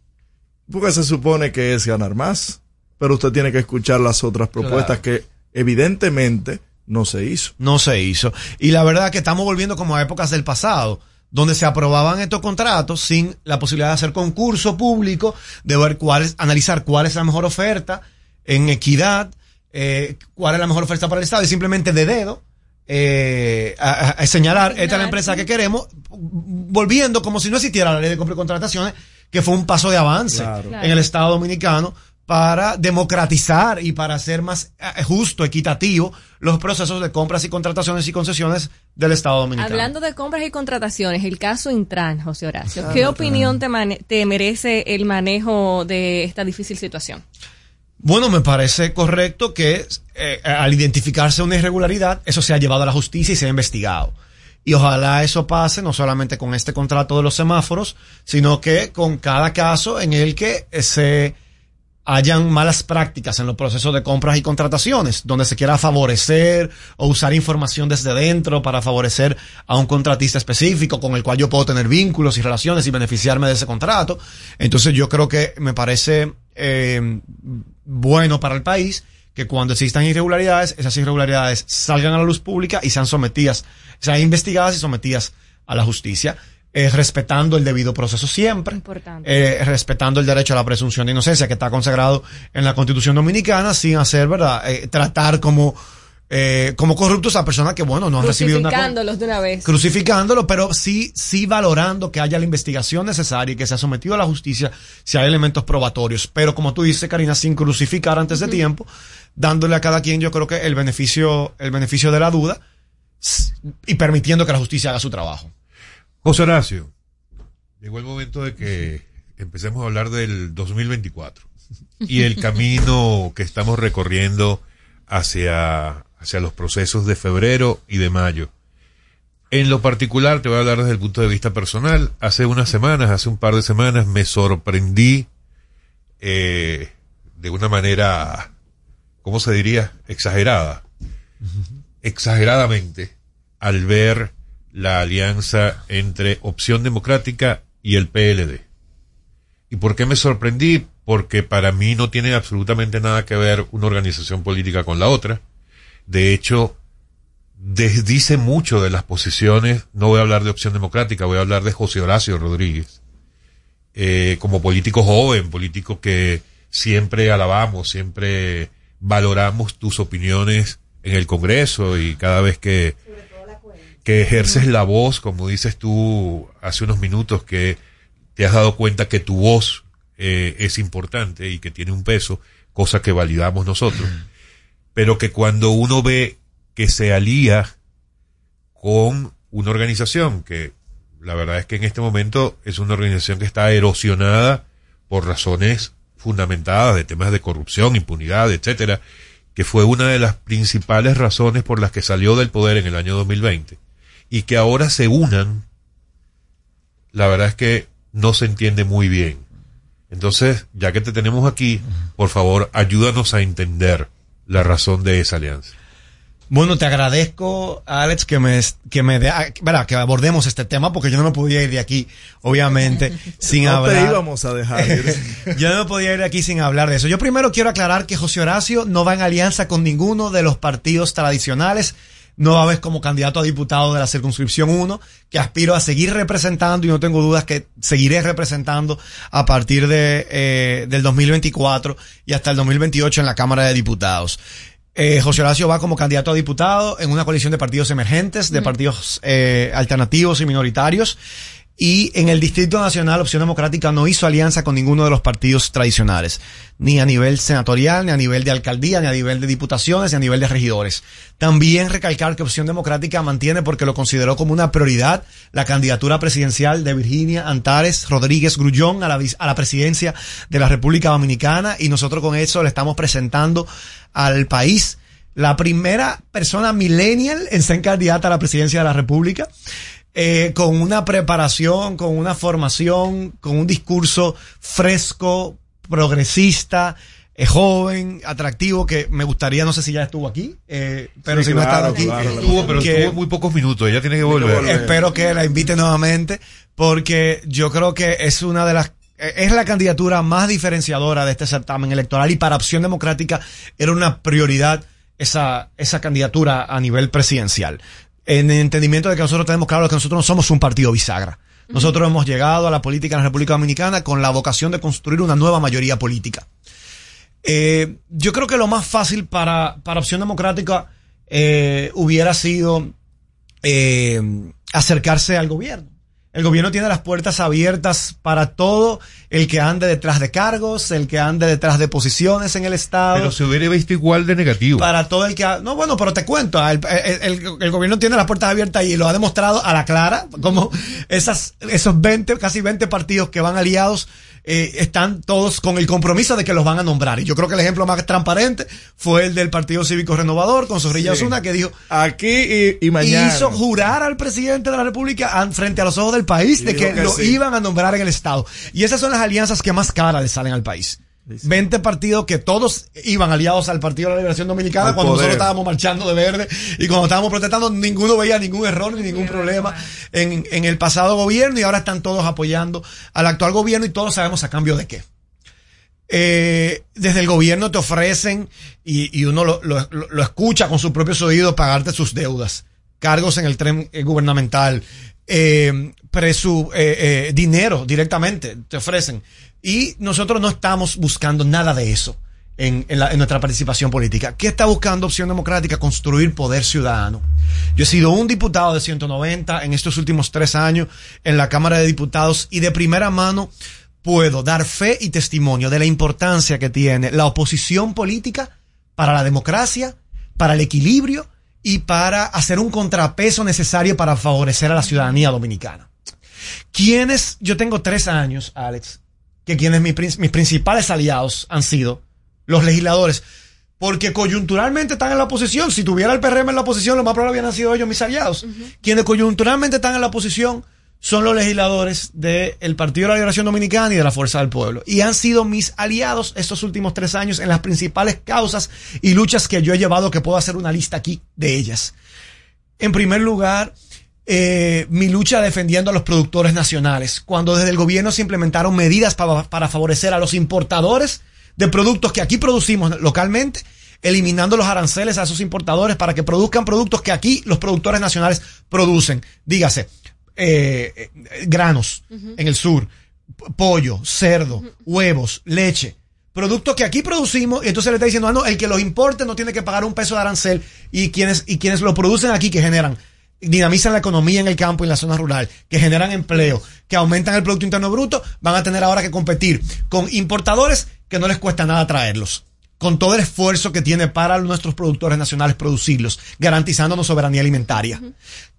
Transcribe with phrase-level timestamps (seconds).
[0.71, 2.61] Porque se supone que es ganar más,
[3.01, 7.53] pero usted tiene que escuchar las otras propuestas que evidentemente no se hizo.
[7.57, 8.31] no se hizo.
[8.59, 10.99] Y la verdad que estamos volviendo como a épocas del pasado,
[11.31, 15.33] donde se aprobaban estos contratos sin la posibilidad de hacer concurso público,
[15.63, 18.01] de ver cuál es, analizar cuál es la mejor oferta
[18.45, 19.31] en equidad,
[19.73, 22.43] eh, cuál es la mejor oferta para el Estado, y simplemente de dedo.
[22.87, 27.55] eh, a, a- a señalar, esta es la empresa que queremos, volviendo como si no
[27.57, 28.93] existiera la ley de compra y contrataciones,
[29.29, 30.69] que fue un paso de avance Claro.
[30.73, 31.93] en el Estado Dominicano
[32.31, 38.07] para democratizar y para hacer más eh, justo, equitativo los procesos de compras y contrataciones
[38.07, 39.73] y concesiones del Estado Dominicano.
[39.73, 44.85] Hablando de compras y contrataciones, el caso Intran, José Horacio, Ah, ¿qué opinión te, merece
[44.87, 47.21] el manejo de esta difícil situación?
[47.97, 49.85] Bueno, me parece correcto que
[50.15, 54.13] eh, al identificarse una irregularidad, eso sea llevado a la justicia y sea investigado.
[54.63, 59.17] Y ojalá eso pase no solamente con este contrato de los semáforos, sino que con
[59.17, 61.35] cada caso en el que se
[62.05, 67.07] hayan malas prácticas en los procesos de compras y contrataciones, donde se quiera favorecer o
[67.07, 69.37] usar información desde dentro para favorecer
[69.67, 73.47] a un contratista específico con el cual yo puedo tener vínculos y relaciones y beneficiarme
[73.47, 74.17] de ese contrato.
[74.57, 77.21] Entonces yo creo que me parece eh,
[77.85, 79.03] bueno para el país
[79.33, 83.63] que cuando existan irregularidades, esas irregularidades salgan a la luz pública y sean sometidas,
[83.99, 85.33] sean investigadas y sometidas
[85.67, 86.37] a la justicia,
[86.73, 89.29] eh, respetando el debido proceso siempre, Importante.
[89.29, 92.23] eh, respetando el derecho a la presunción de inocencia que está consagrado
[92.53, 95.75] en la Constitución Dominicana, sin hacer, ¿verdad?, Eh, tratar como,
[96.29, 98.69] eh, como corruptos a personas que, bueno, no han recibido una...
[98.69, 99.65] Crucificándolos de una vez.
[99.65, 104.17] crucificándolo, pero sí, sí valorando que haya la investigación necesaria y que sea sometido a
[104.17, 104.71] la justicia
[105.03, 106.27] si hay elementos probatorios.
[106.27, 108.87] Pero como tú dices, Karina, sin crucificar antes de tiempo,
[109.35, 112.61] dándole a cada quien, yo creo que el beneficio, el beneficio de la duda
[113.85, 115.51] y permitiendo que la justicia haga su trabajo.
[116.23, 116.91] José Horacio,
[117.79, 119.01] llegó el momento de que
[119.37, 121.47] empecemos a hablar del 2024
[121.99, 124.61] y el camino que estamos recorriendo
[125.07, 128.51] hacia, hacia los procesos de febrero y de mayo.
[129.49, 132.11] En lo particular, te voy a hablar desde el punto de vista personal.
[132.19, 135.27] Hace unas semanas, hace un par de semanas, me sorprendí
[136.19, 136.93] eh,
[137.35, 138.51] de una manera,
[139.23, 139.91] ¿cómo se diría?
[140.07, 140.83] Exagerada.
[142.03, 143.17] Exageradamente
[143.59, 144.31] al ver
[144.73, 148.61] la alianza entre Opción Democrática y el PLD.
[149.69, 150.85] ¿Y por qué me sorprendí?
[151.05, 155.41] Porque para mí no tiene absolutamente nada que ver una organización política con la otra.
[156.05, 156.75] De hecho,
[157.57, 161.63] desdice mucho de las posiciones, no voy a hablar de Opción Democrática, voy a hablar
[161.63, 163.01] de José Horacio Rodríguez,
[163.93, 168.69] eh, como político joven, político que siempre alabamos, siempre
[168.99, 172.95] valoramos tus opiniones en el Congreso y cada vez que,
[174.03, 177.77] que ejerces la voz, como dices tú hace unos minutos, que
[178.33, 179.83] te has dado cuenta que tu voz
[180.17, 182.39] eh, es importante y que tiene un peso,
[182.73, 184.07] cosa que validamos nosotros,
[184.93, 186.37] pero que cuando uno ve
[186.73, 187.75] que se alía
[188.73, 190.73] con una organización que
[191.19, 194.65] la verdad es que en este momento es una organización que está erosionada
[195.07, 199.01] por razones fundamentadas de temas de corrupción, impunidad, etcétera,
[199.53, 202.95] que fue una de las principales razones por las que salió del poder en el
[202.95, 203.77] año 2020
[204.31, 205.65] y que ahora se unan,
[207.11, 209.37] la verdad es que no se entiende muy bien.
[210.09, 211.79] Entonces, ya que te tenemos aquí,
[212.15, 214.07] por favor, ayúdanos a entender
[214.47, 215.71] la razón de esa alianza.
[216.49, 218.59] Bueno, te agradezco, Alex, que me,
[218.89, 221.79] que me de- verá, que abordemos este tema porque yo no me podía ir de
[221.79, 222.09] aquí,
[222.41, 224.09] obviamente, sin No te hablar.
[224.11, 225.15] íbamos a dejar ir.
[225.57, 227.07] yo no me podía ir de aquí sin hablar de eso.
[227.07, 230.57] Yo primero quiero aclarar que José Horacio no va en alianza con ninguno de los
[230.57, 231.95] partidos tradicionales.
[232.37, 234.99] No va a ver como candidato a diputado de la circunscripción 1,
[235.29, 238.97] que aspiro a seguir representando y no tengo dudas que seguiré representando
[239.29, 244.39] a partir de, eh, del 2024 y hasta el 2028 en la Cámara de Diputados.
[244.93, 248.59] Eh, José Horacio va como candidato a diputado en una coalición de partidos emergentes, de
[248.59, 248.65] Ujú.
[248.65, 251.17] partidos eh, alternativos y minoritarios.
[251.77, 255.71] Y en el Distrito Nacional, Opción Democrática no hizo alianza con ninguno de los partidos
[255.71, 256.39] tradicionales,
[256.77, 260.17] ni a nivel senatorial, ni a nivel de alcaldía, ni a nivel de diputaciones, ni
[260.17, 261.03] a nivel de regidores.
[261.39, 265.23] También recalcar que Opción Democrática mantiene, porque lo consideró como una prioridad,
[265.53, 270.13] la candidatura presidencial de Virginia Antares Rodríguez Grullón a la, a la presidencia
[270.49, 273.65] de la República Dominicana y nosotros con eso le estamos presentando
[274.13, 274.99] al país
[275.33, 279.47] la primera persona millennial en ser candidata a la presidencia de la República
[280.13, 285.57] eh, con una preparación, con una formación, con un discurso fresco,
[285.89, 286.95] progresista,
[287.35, 291.49] eh, joven, atractivo, que me gustaría, no sé si ya estuvo aquí, eh, pero Sí,
[291.51, 293.89] si no claro, está aquí, claro, estuvo, pero que- estuvo muy pocos minutos.
[293.89, 294.65] Ella tiene que volver.
[294.69, 296.39] Espero que la invite nuevamente
[296.75, 301.31] porque yo creo que es una de las eh, es la candidatura más diferenciadora de
[301.31, 303.39] este certamen electoral y para Opción Democrática
[303.77, 304.83] era una prioridad
[305.17, 307.79] esa, esa candidatura a nivel presidencial.
[308.31, 311.37] En el entendimiento de que nosotros tenemos claro que nosotros no somos un partido bisagra.
[311.67, 315.19] Nosotros hemos llegado a la política en la República Dominicana con la vocación de construir
[315.21, 316.47] una nueva mayoría política.
[317.43, 320.91] Eh, yo creo que lo más fácil para, para Opción Democrática
[321.27, 322.93] eh, hubiera sido
[323.63, 324.21] eh,
[324.71, 325.90] acercarse al gobierno.
[326.33, 331.07] El gobierno tiene las puertas abiertas para todo el que ande detrás de cargos, el
[331.07, 333.15] que ande detrás de posiciones en el Estado.
[333.17, 334.79] Pero se hubiera visto igual de negativo.
[334.79, 335.43] Para todo el que...
[335.43, 338.85] ha- No, bueno, pero te cuento, el, el- el- el gobierno tiene las puertas abiertas
[338.85, 340.71] y lo ha demostrado a la clara, como
[341.09, 344.07] esas, esos 20, casi 20 partidos que van aliados
[344.43, 347.19] eh, están todos con el compromiso de que los van a nombrar.
[347.19, 348.65] Y yo creo que el ejemplo más transparente
[348.95, 351.23] fue el del Partido Cívico Renovador con Zorrilla Sí.
[351.23, 351.71] Osuna que dijo...
[351.89, 353.27] Aquí y, y mañana.
[353.27, 356.93] Hizo jurar al presidente de la República frente a los ojos del país de que,
[356.93, 357.23] que lo sí.
[357.33, 358.45] iban a nombrar en el Estado.
[358.73, 361.00] Y esas son las alianzas que más caras le salen al país.
[361.25, 365.27] 20 partidos que todos iban aliados al Partido de la Liberación Dominicana Al cuando poder.
[365.27, 366.47] nosotros estábamos marchando de verde
[366.79, 369.73] y cuando estábamos protestando ninguno veía ningún error ni ningún problema
[370.11, 372.83] en, en el pasado gobierno y ahora están todos apoyando
[373.13, 375.03] al actual gobierno y todos sabemos a cambio de qué.
[376.13, 378.49] Eh, desde el gobierno te ofrecen
[378.83, 382.65] y, y uno lo, lo- lo- lo escucha con sus propios oídos pagarte sus deudas,
[382.99, 384.83] cargos en el tren eh, gubernamental,
[385.27, 389.23] eh, presu- eh, eh, dinero directamente te ofrecen.
[389.61, 392.17] Y nosotros no estamos buscando nada de eso
[392.57, 392.85] en,
[393.17, 394.35] nuestra participación política.
[394.35, 395.77] ¿Qué está buscando Opción Democrática?
[395.77, 397.21] Construir poder ciudadano.
[397.75, 400.87] Yo he sido un diputado de 190 en estos últimos tres años
[401.23, 403.49] en la Cámara de Diputados y de primera mano
[404.01, 408.57] puedo dar fe y testimonio de la importancia que tiene la oposición política
[408.95, 409.95] para la democracia,
[410.37, 411.27] para el equilibrio
[411.63, 415.89] y para hacer un contrapeso necesario para favorecer a la ciudadanía dominicana.
[416.71, 419.00] Quienes, yo tengo tres años, Alex,
[419.51, 422.01] que quienes mis, prin- mis principales aliados han sido
[422.45, 423.23] los legisladores,
[423.77, 425.71] porque coyunturalmente están en la oposición.
[425.71, 428.45] Si tuviera el PRM en la oposición, lo más probable hubieran sido ellos mis aliados.
[428.81, 430.63] Quienes coyunturalmente están en la oposición
[430.99, 434.83] son los legisladores del Partido de la Liberación Dominicana y de la Fuerza del Pueblo.
[434.85, 438.69] Y han sido mis aliados estos últimos tres años en las principales causas
[439.01, 441.95] y luchas que yo he llevado, que puedo hacer una lista aquí de ellas.
[442.77, 443.73] En primer lugar,
[444.33, 449.13] eh, mi lucha defendiendo a los productores nacionales, cuando desde el gobierno se implementaron medidas
[449.13, 451.19] pa- para favorecer a los importadores
[451.57, 453.59] de productos que aquí producimos localmente,
[454.01, 458.41] eliminando los aranceles a esos importadores para que produzcan productos que aquí los productores nacionales
[458.69, 459.21] producen.
[459.45, 459.89] Dígase,
[460.37, 461.09] eh, eh,
[461.47, 462.87] granos en el sur,
[463.57, 465.97] pollo, cerdo, huevos, leche.
[466.31, 469.25] Productos que aquí producimos y entonces le está diciendo, ah, no, el que los importe
[469.25, 472.49] no tiene que pagar un peso de arancel y quienes, y quienes lo producen aquí
[472.49, 472.97] que generan,
[473.41, 476.95] dinamizan la economía en el campo y en la zona rural, que generan empleo, que
[476.95, 481.27] aumentan el Producto Interno Bruto, van a tener ahora que competir con importadores que no
[481.27, 482.45] les cuesta nada traerlos
[482.81, 488.01] con todo el esfuerzo que tiene para nuestros productores nacionales producirlos, garantizándonos soberanía alimentaria.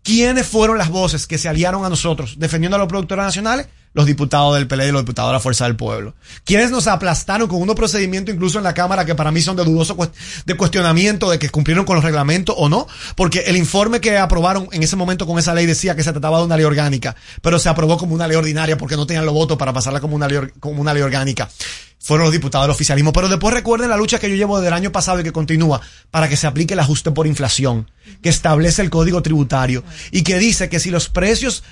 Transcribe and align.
¿Quiénes 0.04 0.46
fueron 0.46 0.78
las 0.78 0.90
voces 0.90 1.26
que 1.26 1.38
se 1.38 1.48
aliaron 1.48 1.84
a 1.84 1.88
nosotros 1.88 2.36
defendiendo 2.38 2.76
a 2.76 2.78
los 2.78 2.86
productores 2.86 3.24
nacionales? 3.24 3.66
Los 3.94 4.06
diputados 4.06 4.54
del 4.54 4.66
PLD 4.66 4.88
y 4.88 4.92
los 4.92 5.02
diputados 5.02 5.30
de 5.30 5.34
la 5.34 5.40
Fuerza 5.40 5.64
del 5.64 5.76
Pueblo. 5.76 6.14
¿Quiénes 6.44 6.70
nos 6.70 6.86
aplastaron 6.86 7.48
con 7.48 7.60
unos 7.60 7.76
procedimientos 7.76 8.34
incluso 8.34 8.58
en 8.58 8.64
la 8.64 8.74
Cámara 8.74 9.04
que 9.04 9.14
para 9.14 9.30
mí 9.30 9.42
son 9.42 9.56
de 9.56 9.64
dudoso 9.64 9.96
de 10.46 10.54
cuestionamiento 10.54 11.30
de 11.30 11.38
que 11.38 11.50
cumplieron 11.50 11.84
con 11.84 11.96
los 11.96 12.04
reglamentos 12.04 12.54
o 12.58 12.68
no? 12.68 12.86
Porque 13.16 13.40
el 13.40 13.56
informe 13.56 14.00
que 14.00 14.16
aprobaron 14.16 14.68
en 14.72 14.82
ese 14.82 14.96
momento 14.96 15.26
con 15.26 15.38
esa 15.38 15.54
ley 15.54 15.66
decía 15.66 15.94
que 15.94 16.02
se 16.02 16.12
trataba 16.12 16.38
de 16.38 16.44
una 16.44 16.56
ley 16.56 16.64
orgánica, 16.64 17.16
pero 17.42 17.58
se 17.58 17.68
aprobó 17.68 17.98
como 17.98 18.14
una 18.14 18.26
ley 18.26 18.36
ordinaria 18.36 18.78
porque 18.78 18.96
no 18.96 19.06
tenían 19.06 19.26
los 19.26 19.34
votos 19.34 19.58
para 19.58 19.72
pasarla 19.72 20.00
como 20.00 20.16
una 20.16 20.28
ley, 20.28 20.38
como 20.60 20.80
una 20.80 20.94
ley 20.94 21.02
orgánica 21.02 21.48
fueron 22.02 22.24
los 22.24 22.32
diputados 22.32 22.66
del 22.66 22.74
oficialismo. 22.74 23.12
Pero 23.12 23.28
después 23.28 23.54
recuerden 23.54 23.88
la 23.88 23.96
lucha 23.96 24.18
que 24.18 24.28
yo 24.28 24.34
llevo 24.34 24.58
desde 24.58 24.68
el 24.68 24.74
año 24.74 24.92
pasado 24.92 25.20
y 25.20 25.22
que 25.22 25.32
continúa 25.32 25.80
para 26.10 26.28
que 26.28 26.36
se 26.36 26.46
aplique 26.46 26.74
el 26.74 26.80
ajuste 26.80 27.12
por 27.12 27.26
inflación, 27.26 27.90
que 28.22 28.28
establece 28.28 28.82
el 28.82 28.90
código 28.90 29.22
tributario 29.22 29.84
y 30.10 30.22
que 30.22 30.38
dice 30.38 30.68
que 30.68 30.80
si 30.80 30.90
los 30.90 31.08
precios 31.08 31.62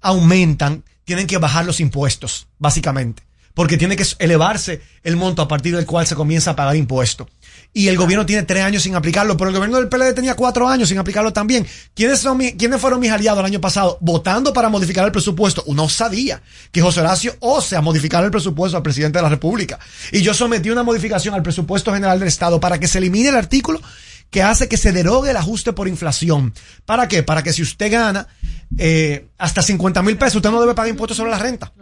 aumentan, 0.00 0.84
tienen 1.10 1.26
que 1.26 1.38
bajar 1.38 1.64
los 1.64 1.80
impuestos, 1.80 2.46
básicamente. 2.60 3.24
Porque 3.52 3.76
tiene 3.76 3.96
que 3.96 4.06
elevarse 4.20 4.80
el 5.02 5.16
monto 5.16 5.42
a 5.42 5.48
partir 5.48 5.74
del 5.74 5.84
cual 5.84 6.06
se 6.06 6.14
comienza 6.14 6.52
a 6.52 6.56
pagar 6.56 6.76
impuestos. 6.76 7.26
Y 7.74 7.88
el 7.88 7.96
gobierno 7.96 8.24
tiene 8.24 8.44
tres 8.44 8.62
años 8.62 8.84
sin 8.84 8.94
aplicarlo, 8.94 9.36
pero 9.36 9.50
el 9.50 9.56
gobierno 9.56 9.76
del 9.78 9.88
PLD 9.88 10.14
tenía 10.14 10.36
cuatro 10.36 10.68
años 10.68 10.88
sin 10.88 10.98
aplicarlo 10.98 11.32
también. 11.32 11.66
¿Quiénes, 11.92 12.20
son 12.20 12.36
mi- 12.38 12.52
¿Quiénes 12.52 12.80
fueron 12.80 13.00
mis 13.00 13.10
aliados 13.10 13.40
el 13.40 13.46
año 13.46 13.60
pasado? 13.60 13.98
Votando 14.00 14.52
para 14.52 14.68
modificar 14.68 15.04
el 15.04 15.10
presupuesto. 15.10 15.64
Uno 15.66 15.88
sabía 15.88 16.40
que 16.70 16.80
José 16.80 17.00
Horacio 17.00 17.34
Osea 17.40 17.80
modificar 17.80 18.22
el 18.22 18.30
presupuesto 18.30 18.76
al 18.76 18.84
presidente 18.84 19.18
de 19.18 19.22
la 19.24 19.28
República. 19.28 19.80
Y 20.12 20.22
yo 20.22 20.32
sometí 20.32 20.70
una 20.70 20.84
modificación 20.84 21.34
al 21.34 21.42
presupuesto 21.42 21.92
general 21.92 22.20
del 22.20 22.28
Estado 22.28 22.60
para 22.60 22.78
que 22.78 22.86
se 22.86 22.98
elimine 22.98 23.30
el 23.30 23.36
artículo 23.36 23.80
que 24.30 24.42
hace 24.42 24.68
que 24.68 24.76
se 24.76 24.92
derogue 24.92 25.30
el 25.30 25.36
ajuste 25.36 25.72
por 25.72 25.88
inflación. 25.88 26.54
¿Para 26.86 27.08
qué? 27.08 27.22
Para 27.22 27.42
que 27.42 27.52
si 27.52 27.62
usted 27.62 27.90
gana 27.90 28.28
eh, 28.78 29.26
hasta 29.38 29.62
50 29.62 30.02
mil 30.02 30.16
pesos, 30.16 30.36
usted 30.36 30.50
no 30.50 30.60
debe 30.60 30.74
pagar 30.74 30.90
impuestos 30.90 31.16
sobre 31.16 31.30
la 31.32 31.38
renta. 31.38 31.72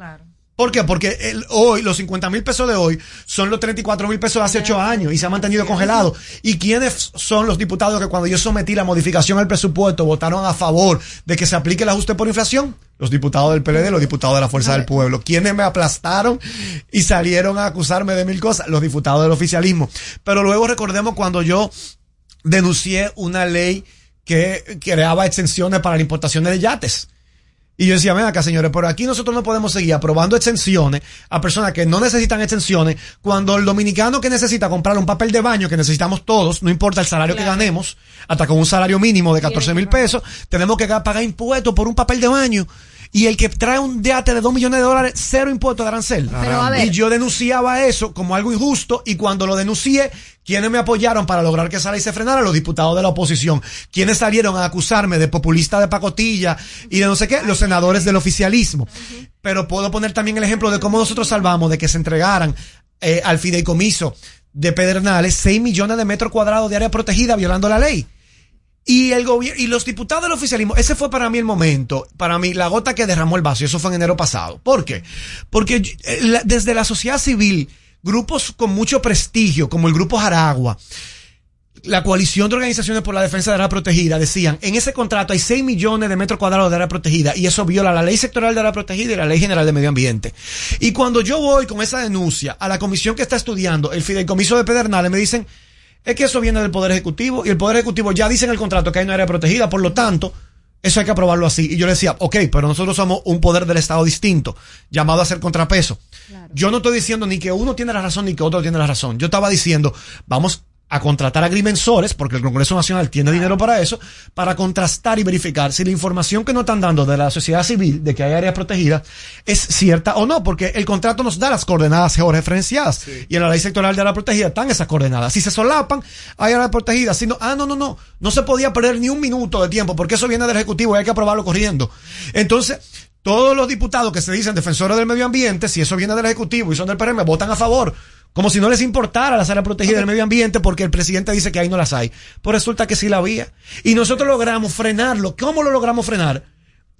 ¿Por 0.56 0.72
qué? 0.72 0.82
Porque 0.82 1.16
el- 1.20 1.44
hoy, 1.50 1.82
los 1.82 1.98
50 1.98 2.30
mil 2.30 2.42
pesos 2.42 2.66
de 2.68 2.74
hoy 2.74 2.98
son 3.26 3.48
los 3.48 3.60
34 3.60 4.08
mil 4.08 4.18
pesos 4.18 4.40
de 4.40 4.44
hace 4.44 4.58
8 4.58 4.80
años 4.80 5.12
y 5.12 5.18
se 5.18 5.24
ha 5.24 5.28
mantenido 5.30 5.64
congelado. 5.66 6.16
¿Y 6.42 6.58
quiénes 6.58 7.12
son 7.14 7.46
los 7.46 7.58
diputados 7.58 8.00
que 8.00 8.08
cuando 8.08 8.26
yo 8.26 8.38
sometí 8.38 8.74
la 8.74 8.82
modificación 8.82 9.38
al 9.38 9.46
presupuesto 9.46 10.04
votaron 10.04 10.44
a 10.44 10.52
favor 10.54 10.98
de 11.26 11.36
que 11.36 11.46
se 11.46 11.54
aplique 11.54 11.84
el 11.84 11.90
ajuste 11.90 12.16
por 12.16 12.26
inflación? 12.26 12.74
Los 12.98 13.10
diputados 13.10 13.52
del 13.52 13.62
PLD, 13.62 13.90
los 13.92 14.00
diputados 14.00 14.34
de 14.36 14.40
la 14.40 14.48
Fuerza 14.48 14.72
del 14.72 14.84
Pueblo. 14.84 15.20
¿Quiénes 15.20 15.54
me 15.54 15.62
aplastaron 15.62 16.40
y 16.90 17.02
salieron 17.02 17.56
a 17.56 17.66
acusarme 17.66 18.14
de 18.14 18.24
mil 18.24 18.40
cosas? 18.40 18.66
Los 18.66 18.80
diputados 18.82 19.22
del 19.22 19.30
oficialismo. 19.30 19.88
Pero 20.24 20.42
luego 20.42 20.66
recordemos 20.66 21.14
cuando 21.14 21.40
yo 21.42 21.70
denuncié 22.44 23.10
una 23.16 23.46
ley 23.46 23.84
que 24.24 24.78
creaba 24.80 25.26
exenciones 25.26 25.80
para 25.80 25.96
la 25.96 26.02
importación 26.02 26.44
de 26.44 26.58
yates. 26.58 27.08
Y 27.80 27.86
yo 27.86 27.94
decía, 27.94 28.12
ven 28.12 28.24
acá, 28.24 28.42
señores, 28.42 28.72
pero 28.74 28.88
aquí 28.88 29.04
nosotros 29.06 29.32
no 29.32 29.44
podemos 29.44 29.70
seguir 29.72 29.94
aprobando 29.94 30.34
exenciones 30.34 31.00
a 31.30 31.40
personas 31.40 31.72
que 31.72 31.86
no 31.86 32.00
necesitan 32.00 32.40
exenciones 32.40 32.96
cuando 33.22 33.56
el 33.56 33.64
dominicano 33.64 34.20
que 34.20 34.28
necesita 34.28 34.68
comprar 34.68 34.98
un 34.98 35.06
papel 35.06 35.30
de 35.30 35.40
baño, 35.40 35.68
que 35.68 35.76
necesitamos 35.76 36.24
todos, 36.26 36.60
no 36.64 36.70
importa 36.70 37.00
el 37.00 37.06
salario 37.06 37.36
que 37.36 37.44
ganemos, 37.44 37.96
hasta 38.26 38.48
con 38.48 38.58
un 38.58 38.66
salario 38.66 38.98
mínimo 38.98 39.32
de 39.32 39.40
14 39.40 39.74
mil 39.74 39.88
pesos, 39.88 40.24
tenemos 40.48 40.76
que 40.76 40.88
ga- 40.88 41.04
pagar 41.04 41.22
impuestos 41.22 41.72
por 41.72 41.86
un 41.86 41.94
papel 41.94 42.20
de 42.20 42.26
baño. 42.26 42.66
Y 43.12 43.26
el 43.26 43.36
que 43.36 43.48
trae 43.48 43.78
un 43.78 44.02
yate 44.02 44.34
de 44.34 44.40
2 44.40 44.52
millones 44.52 44.80
de 44.80 44.84
dólares, 44.84 45.12
cero 45.16 45.48
impuestos 45.48 45.84
de 45.84 45.88
arancel. 45.88 46.28
Pero, 46.42 46.60
a 46.60 46.70
ver. 46.70 46.86
Y 46.88 46.90
yo 46.90 47.08
denunciaba 47.08 47.84
eso 47.84 48.12
como 48.12 48.34
algo 48.34 48.52
injusto 48.52 49.02
y 49.06 49.14
cuando 49.14 49.46
lo 49.46 49.54
denuncié, 49.56 50.10
¿quiénes 50.48 50.70
me 50.70 50.78
apoyaron 50.78 51.26
para 51.26 51.42
lograr 51.42 51.68
que 51.68 51.76
esa 51.76 51.92
ley 51.92 52.00
se 52.00 52.10
frenara? 52.10 52.40
Los 52.40 52.54
diputados 52.54 52.96
de 52.96 53.02
la 53.02 53.08
oposición. 53.08 53.60
¿Quiénes 53.92 54.16
salieron 54.16 54.56
a 54.56 54.64
acusarme 54.64 55.18
de 55.18 55.28
populista 55.28 55.78
de 55.78 55.88
pacotilla 55.88 56.56
y 56.88 57.00
de 57.00 57.04
no 57.04 57.16
sé 57.16 57.28
qué? 57.28 57.42
Los 57.42 57.58
senadores 57.58 58.06
del 58.06 58.16
oficialismo. 58.16 58.88
Pero 59.42 59.68
puedo 59.68 59.90
poner 59.90 60.14
también 60.14 60.38
el 60.38 60.44
ejemplo 60.44 60.70
de 60.70 60.80
cómo 60.80 60.98
nosotros 60.98 61.28
salvamos 61.28 61.68
de 61.70 61.76
que 61.76 61.86
se 61.86 61.98
entregaran 61.98 62.56
eh, 63.02 63.20
al 63.26 63.38
fideicomiso 63.38 64.16
de 64.54 64.72
Pedernales 64.72 65.34
6 65.34 65.60
millones 65.60 65.98
de 65.98 66.06
metros 66.06 66.32
cuadrados 66.32 66.70
de 66.70 66.76
área 66.76 66.90
protegida 66.90 67.36
violando 67.36 67.68
la 67.68 67.78
ley. 67.78 68.06
Y 68.86 69.12
el 69.12 69.26
gobierno 69.26 69.62
y 69.62 69.66
los 69.66 69.84
diputados 69.84 70.24
del 70.24 70.32
oficialismo, 70.32 70.76
ese 70.76 70.94
fue 70.94 71.10
para 71.10 71.28
mí 71.28 71.36
el 71.36 71.44
momento, 71.44 72.08
para 72.16 72.38
mí 72.38 72.54
la 72.54 72.68
gota 72.68 72.94
que 72.94 73.04
derramó 73.04 73.36
el 73.36 73.42
vaso, 73.42 73.64
y 73.64 73.66
eso 73.66 73.78
fue 73.78 73.90
en 73.90 73.96
enero 73.96 74.16
pasado. 74.16 74.60
¿Por 74.62 74.86
qué? 74.86 75.02
Porque 75.50 75.98
eh, 76.04 76.40
desde 76.46 76.72
la 76.72 76.84
sociedad 76.84 77.18
civil, 77.18 77.68
grupos 78.02 78.52
con 78.56 78.70
mucho 78.70 79.02
prestigio, 79.02 79.68
como 79.68 79.88
el 79.88 79.94
Grupo 79.94 80.18
Jaragua, 80.18 80.78
la 81.84 82.02
coalición 82.02 82.48
de 82.48 82.56
organizaciones 82.56 83.02
por 83.02 83.14
la 83.14 83.22
defensa 83.22 83.50
de 83.50 83.56
área 83.56 83.68
protegida 83.68 84.18
decían, 84.18 84.58
en 84.62 84.74
ese 84.74 84.92
contrato 84.92 85.32
hay 85.32 85.38
6 85.38 85.64
millones 85.64 86.08
de 86.08 86.16
metros 86.16 86.38
cuadrados 86.38 86.70
de 86.70 86.76
área 86.76 86.88
protegida 86.88 87.36
y 87.36 87.46
eso 87.46 87.64
viola 87.64 87.92
la 87.92 88.02
ley 88.02 88.16
sectorial 88.16 88.54
de 88.54 88.60
área 88.60 88.72
protegida 88.72 89.12
y 89.12 89.16
la 89.16 89.26
ley 89.26 89.38
general 89.38 89.64
de 89.64 89.72
medio 89.72 89.88
ambiente. 89.88 90.34
Y 90.80 90.92
cuando 90.92 91.20
yo 91.20 91.40
voy 91.40 91.66
con 91.66 91.80
esa 91.82 91.98
denuncia 92.00 92.56
a 92.58 92.68
la 92.68 92.78
comisión 92.78 93.14
que 93.14 93.22
está 93.22 93.36
estudiando 93.36 93.92
el 93.92 94.02
fideicomiso 94.02 94.56
de 94.56 94.64
Pedernales, 94.64 95.10
me 95.10 95.18
dicen, 95.18 95.46
es 96.04 96.14
que 96.14 96.24
eso 96.24 96.40
viene 96.40 96.60
del 96.60 96.70
Poder 96.70 96.92
Ejecutivo 96.92 97.44
y 97.44 97.50
el 97.50 97.56
Poder 97.56 97.76
Ejecutivo 97.76 98.12
ya 98.12 98.28
dice 98.28 98.44
en 98.44 98.50
el 98.50 98.58
contrato 98.58 98.92
que 98.92 98.98
hay 98.98 99.04
una 99.04 99.14
área 99.14 99.26
protegida, 99.26 99.68
por 99.68 99.80
lo 99.80 99.92
tanto, 99.92 100.32
eso 100.82 101.00
hay 101.00 101.06
que 101.06 101.12
aprobarlo 101.12 101.46
así. 101.46 101.68
Y 101.72 101.76
yo 101.76 101.86
le 101.86 101.92
decía, 101.92 102.16
ok, 102.18 102.36
pero 102.52 102.68
nosotros 102.68 102.96
somos 102.96 103.20
un 103.24 103.40
poder 103.40 103.66
del 103.66 103.76
Estado 103.76 104.04
distinto, 104.04 104.56
llamado 104.90 105.20
a 105.20 105.24
ser 105.24 105.40
contrapeso. 105.40 105.98
Yo 106.52 106.70
no 106.70 106.78
estoy 106.78 106.94
diciendo 106.94 107.26
ni 107.26 107.38
que 107.38 107.52
uno 107.52 107.74
tiene 107.74 107.92
la 107.92 108.02
razón 108.02 108.26
ni 108.26 108.34
que 108.34 108.42
otro 108.42 108.62
tiene 108.62 108.78
la 108.78 108.86
razón. 108.86 109.18
Yo 109.18 109.26
estaba 109.26 109.48
diciendo, 109.48 109.94
vamos 110.26 110.64
a 110.90 111.00
contratar 111.00 111.44
agrimensores, 111.44 112.14
porque 112.14 112.36
el 112.36 112.42
Congreso 112.42 112.74
Nacional 112.74 113.10
tiene 113.10 113.30
dinero 113.30 113.58
para 113.58 113.80
eso, 113.80 114.00
para 114.34 114.56
contrastar 114.56 115.18
y 115.18 115.22
verificar 115.22 115.72
si 115.72 115.84
la 115.84 115.90
información 115.90 116.44
que 116.44 116.52
nos 116.52 116.62
están 116.62 116.80
dando 116.80 117.04
de 117.04 117.16
la 117.16 117.30
sociedad 117.30 117.62
civil 117.62 118.02
de 118.02 118.14
que 118.14 118.22
hay 118.22 118.32
áreas 118.32 118.54
protegidas 118.54 119.02
es 119.44 119.58
cierta 119.60 120.16
o 120.16 120.26
no, 120.26 120.42
porque 120.42 120.72
el 120.74 120.84
contrato 120.84 121.22
nos 121.22 121.38
da 121.38 121.50
las 121.50 121.64
coordenadas 121.64 122.14
georreferenciadas 122.16 123.06
y 123.28 123.36
en 123.36 123.42
la 123.42 123.50
ley 123.50 123.60
sectorial 123.60 123.94
de 123.94 124.00
área 124.00 124.14
protegida 124.14 124.48
están 124.48 124.70
esas 124.70 124.86
coordenadas. 124.86 125.32
Si 125.32 125.40
se 125.40 125.50
solapan, 125.50 126.02
hay 126.36 126.54
áreas 126.54 126.70
protegidas. 126.70 127.16
Si 127.16 127.26
no, 127.26 127.36
ah, 127.40 127.54
no, 127.56 127.66
no, 127.66 127.76
no, 127.76 127.98
no 128.20 128.30
se 128.30 128.42
podía 128.42 128.72
perder 128.72 128.98
ni 128.98 129.08
un 129.08 129.20
minuto 129.20 129.62
de 129.62 129.68
tiempo, 129.68 129.94
porque 129.94 130.14
eso 130.14 130.28
viene 130.28 130.46
del 130.46 130.56
Ejecutivo 130.56 130.94
y 130.94 130.98
hay 130.98 131.04
que 131.04 131.10
aprobarlo 131.10 131.44
corriendo. 131.44 131.90
Entonces, 132.32 132.78
todos 133.22 133.56
los 133.56 133.68
diputados 133.68 134.12
que 134.12 134.22
se 134.22 134.32
dicen 134.32 134.54
defensores 134.54 134.96
del 134.96 135.06
medio 135.06 135.26
ambiente, 135.26 135.68
si 135.68 135.80
eso 135.80 135.96
viene 135.96 136.14
del 136.14 136.24
Ejecutivo 136.24 136.72
y 136.72 136.76
son 136.76 136.86
del 136.86 136.96
PRM, 136.96 137.24
votan 137.24 137.50
a 137.50 137.56
favor. 137.56 137.94
Como 138.32 138.50
si 138.50 138.60
no 138.60 138.68
les 138.68 138.82
importara 138.82 139.36
las 139.36 139.50
áreas 139.50 139.64
protegidas 139.64 139.98
del 139.98 140.06
medio 140.06 140.22
ambiente 140.22 140.60
porque 140.60 140.84
el 140.84 140.90
presidente 140.90 141.32
dice 141.32 141.50
que 141.50 141.58
ahí 141.58 141.68
no 141.68 141.76
las 141.76 141.92
hay. 141.92 142.12
Pues 142.42 142.54
resulta 142.54 142.86
que 142.86 142.96
sí 142.96 143.08
la 143.08 143.16
había. 143.16 143.52
Y 143.82 143.94
nosotros 143.94 144.28
logramos 144.28 144.72
frenarlo. 144.74 145.34
¿Cómo 145.36 145.62
lo 145.62 145.70
logramos 145.70 146.06
frenar? 146.06 146.44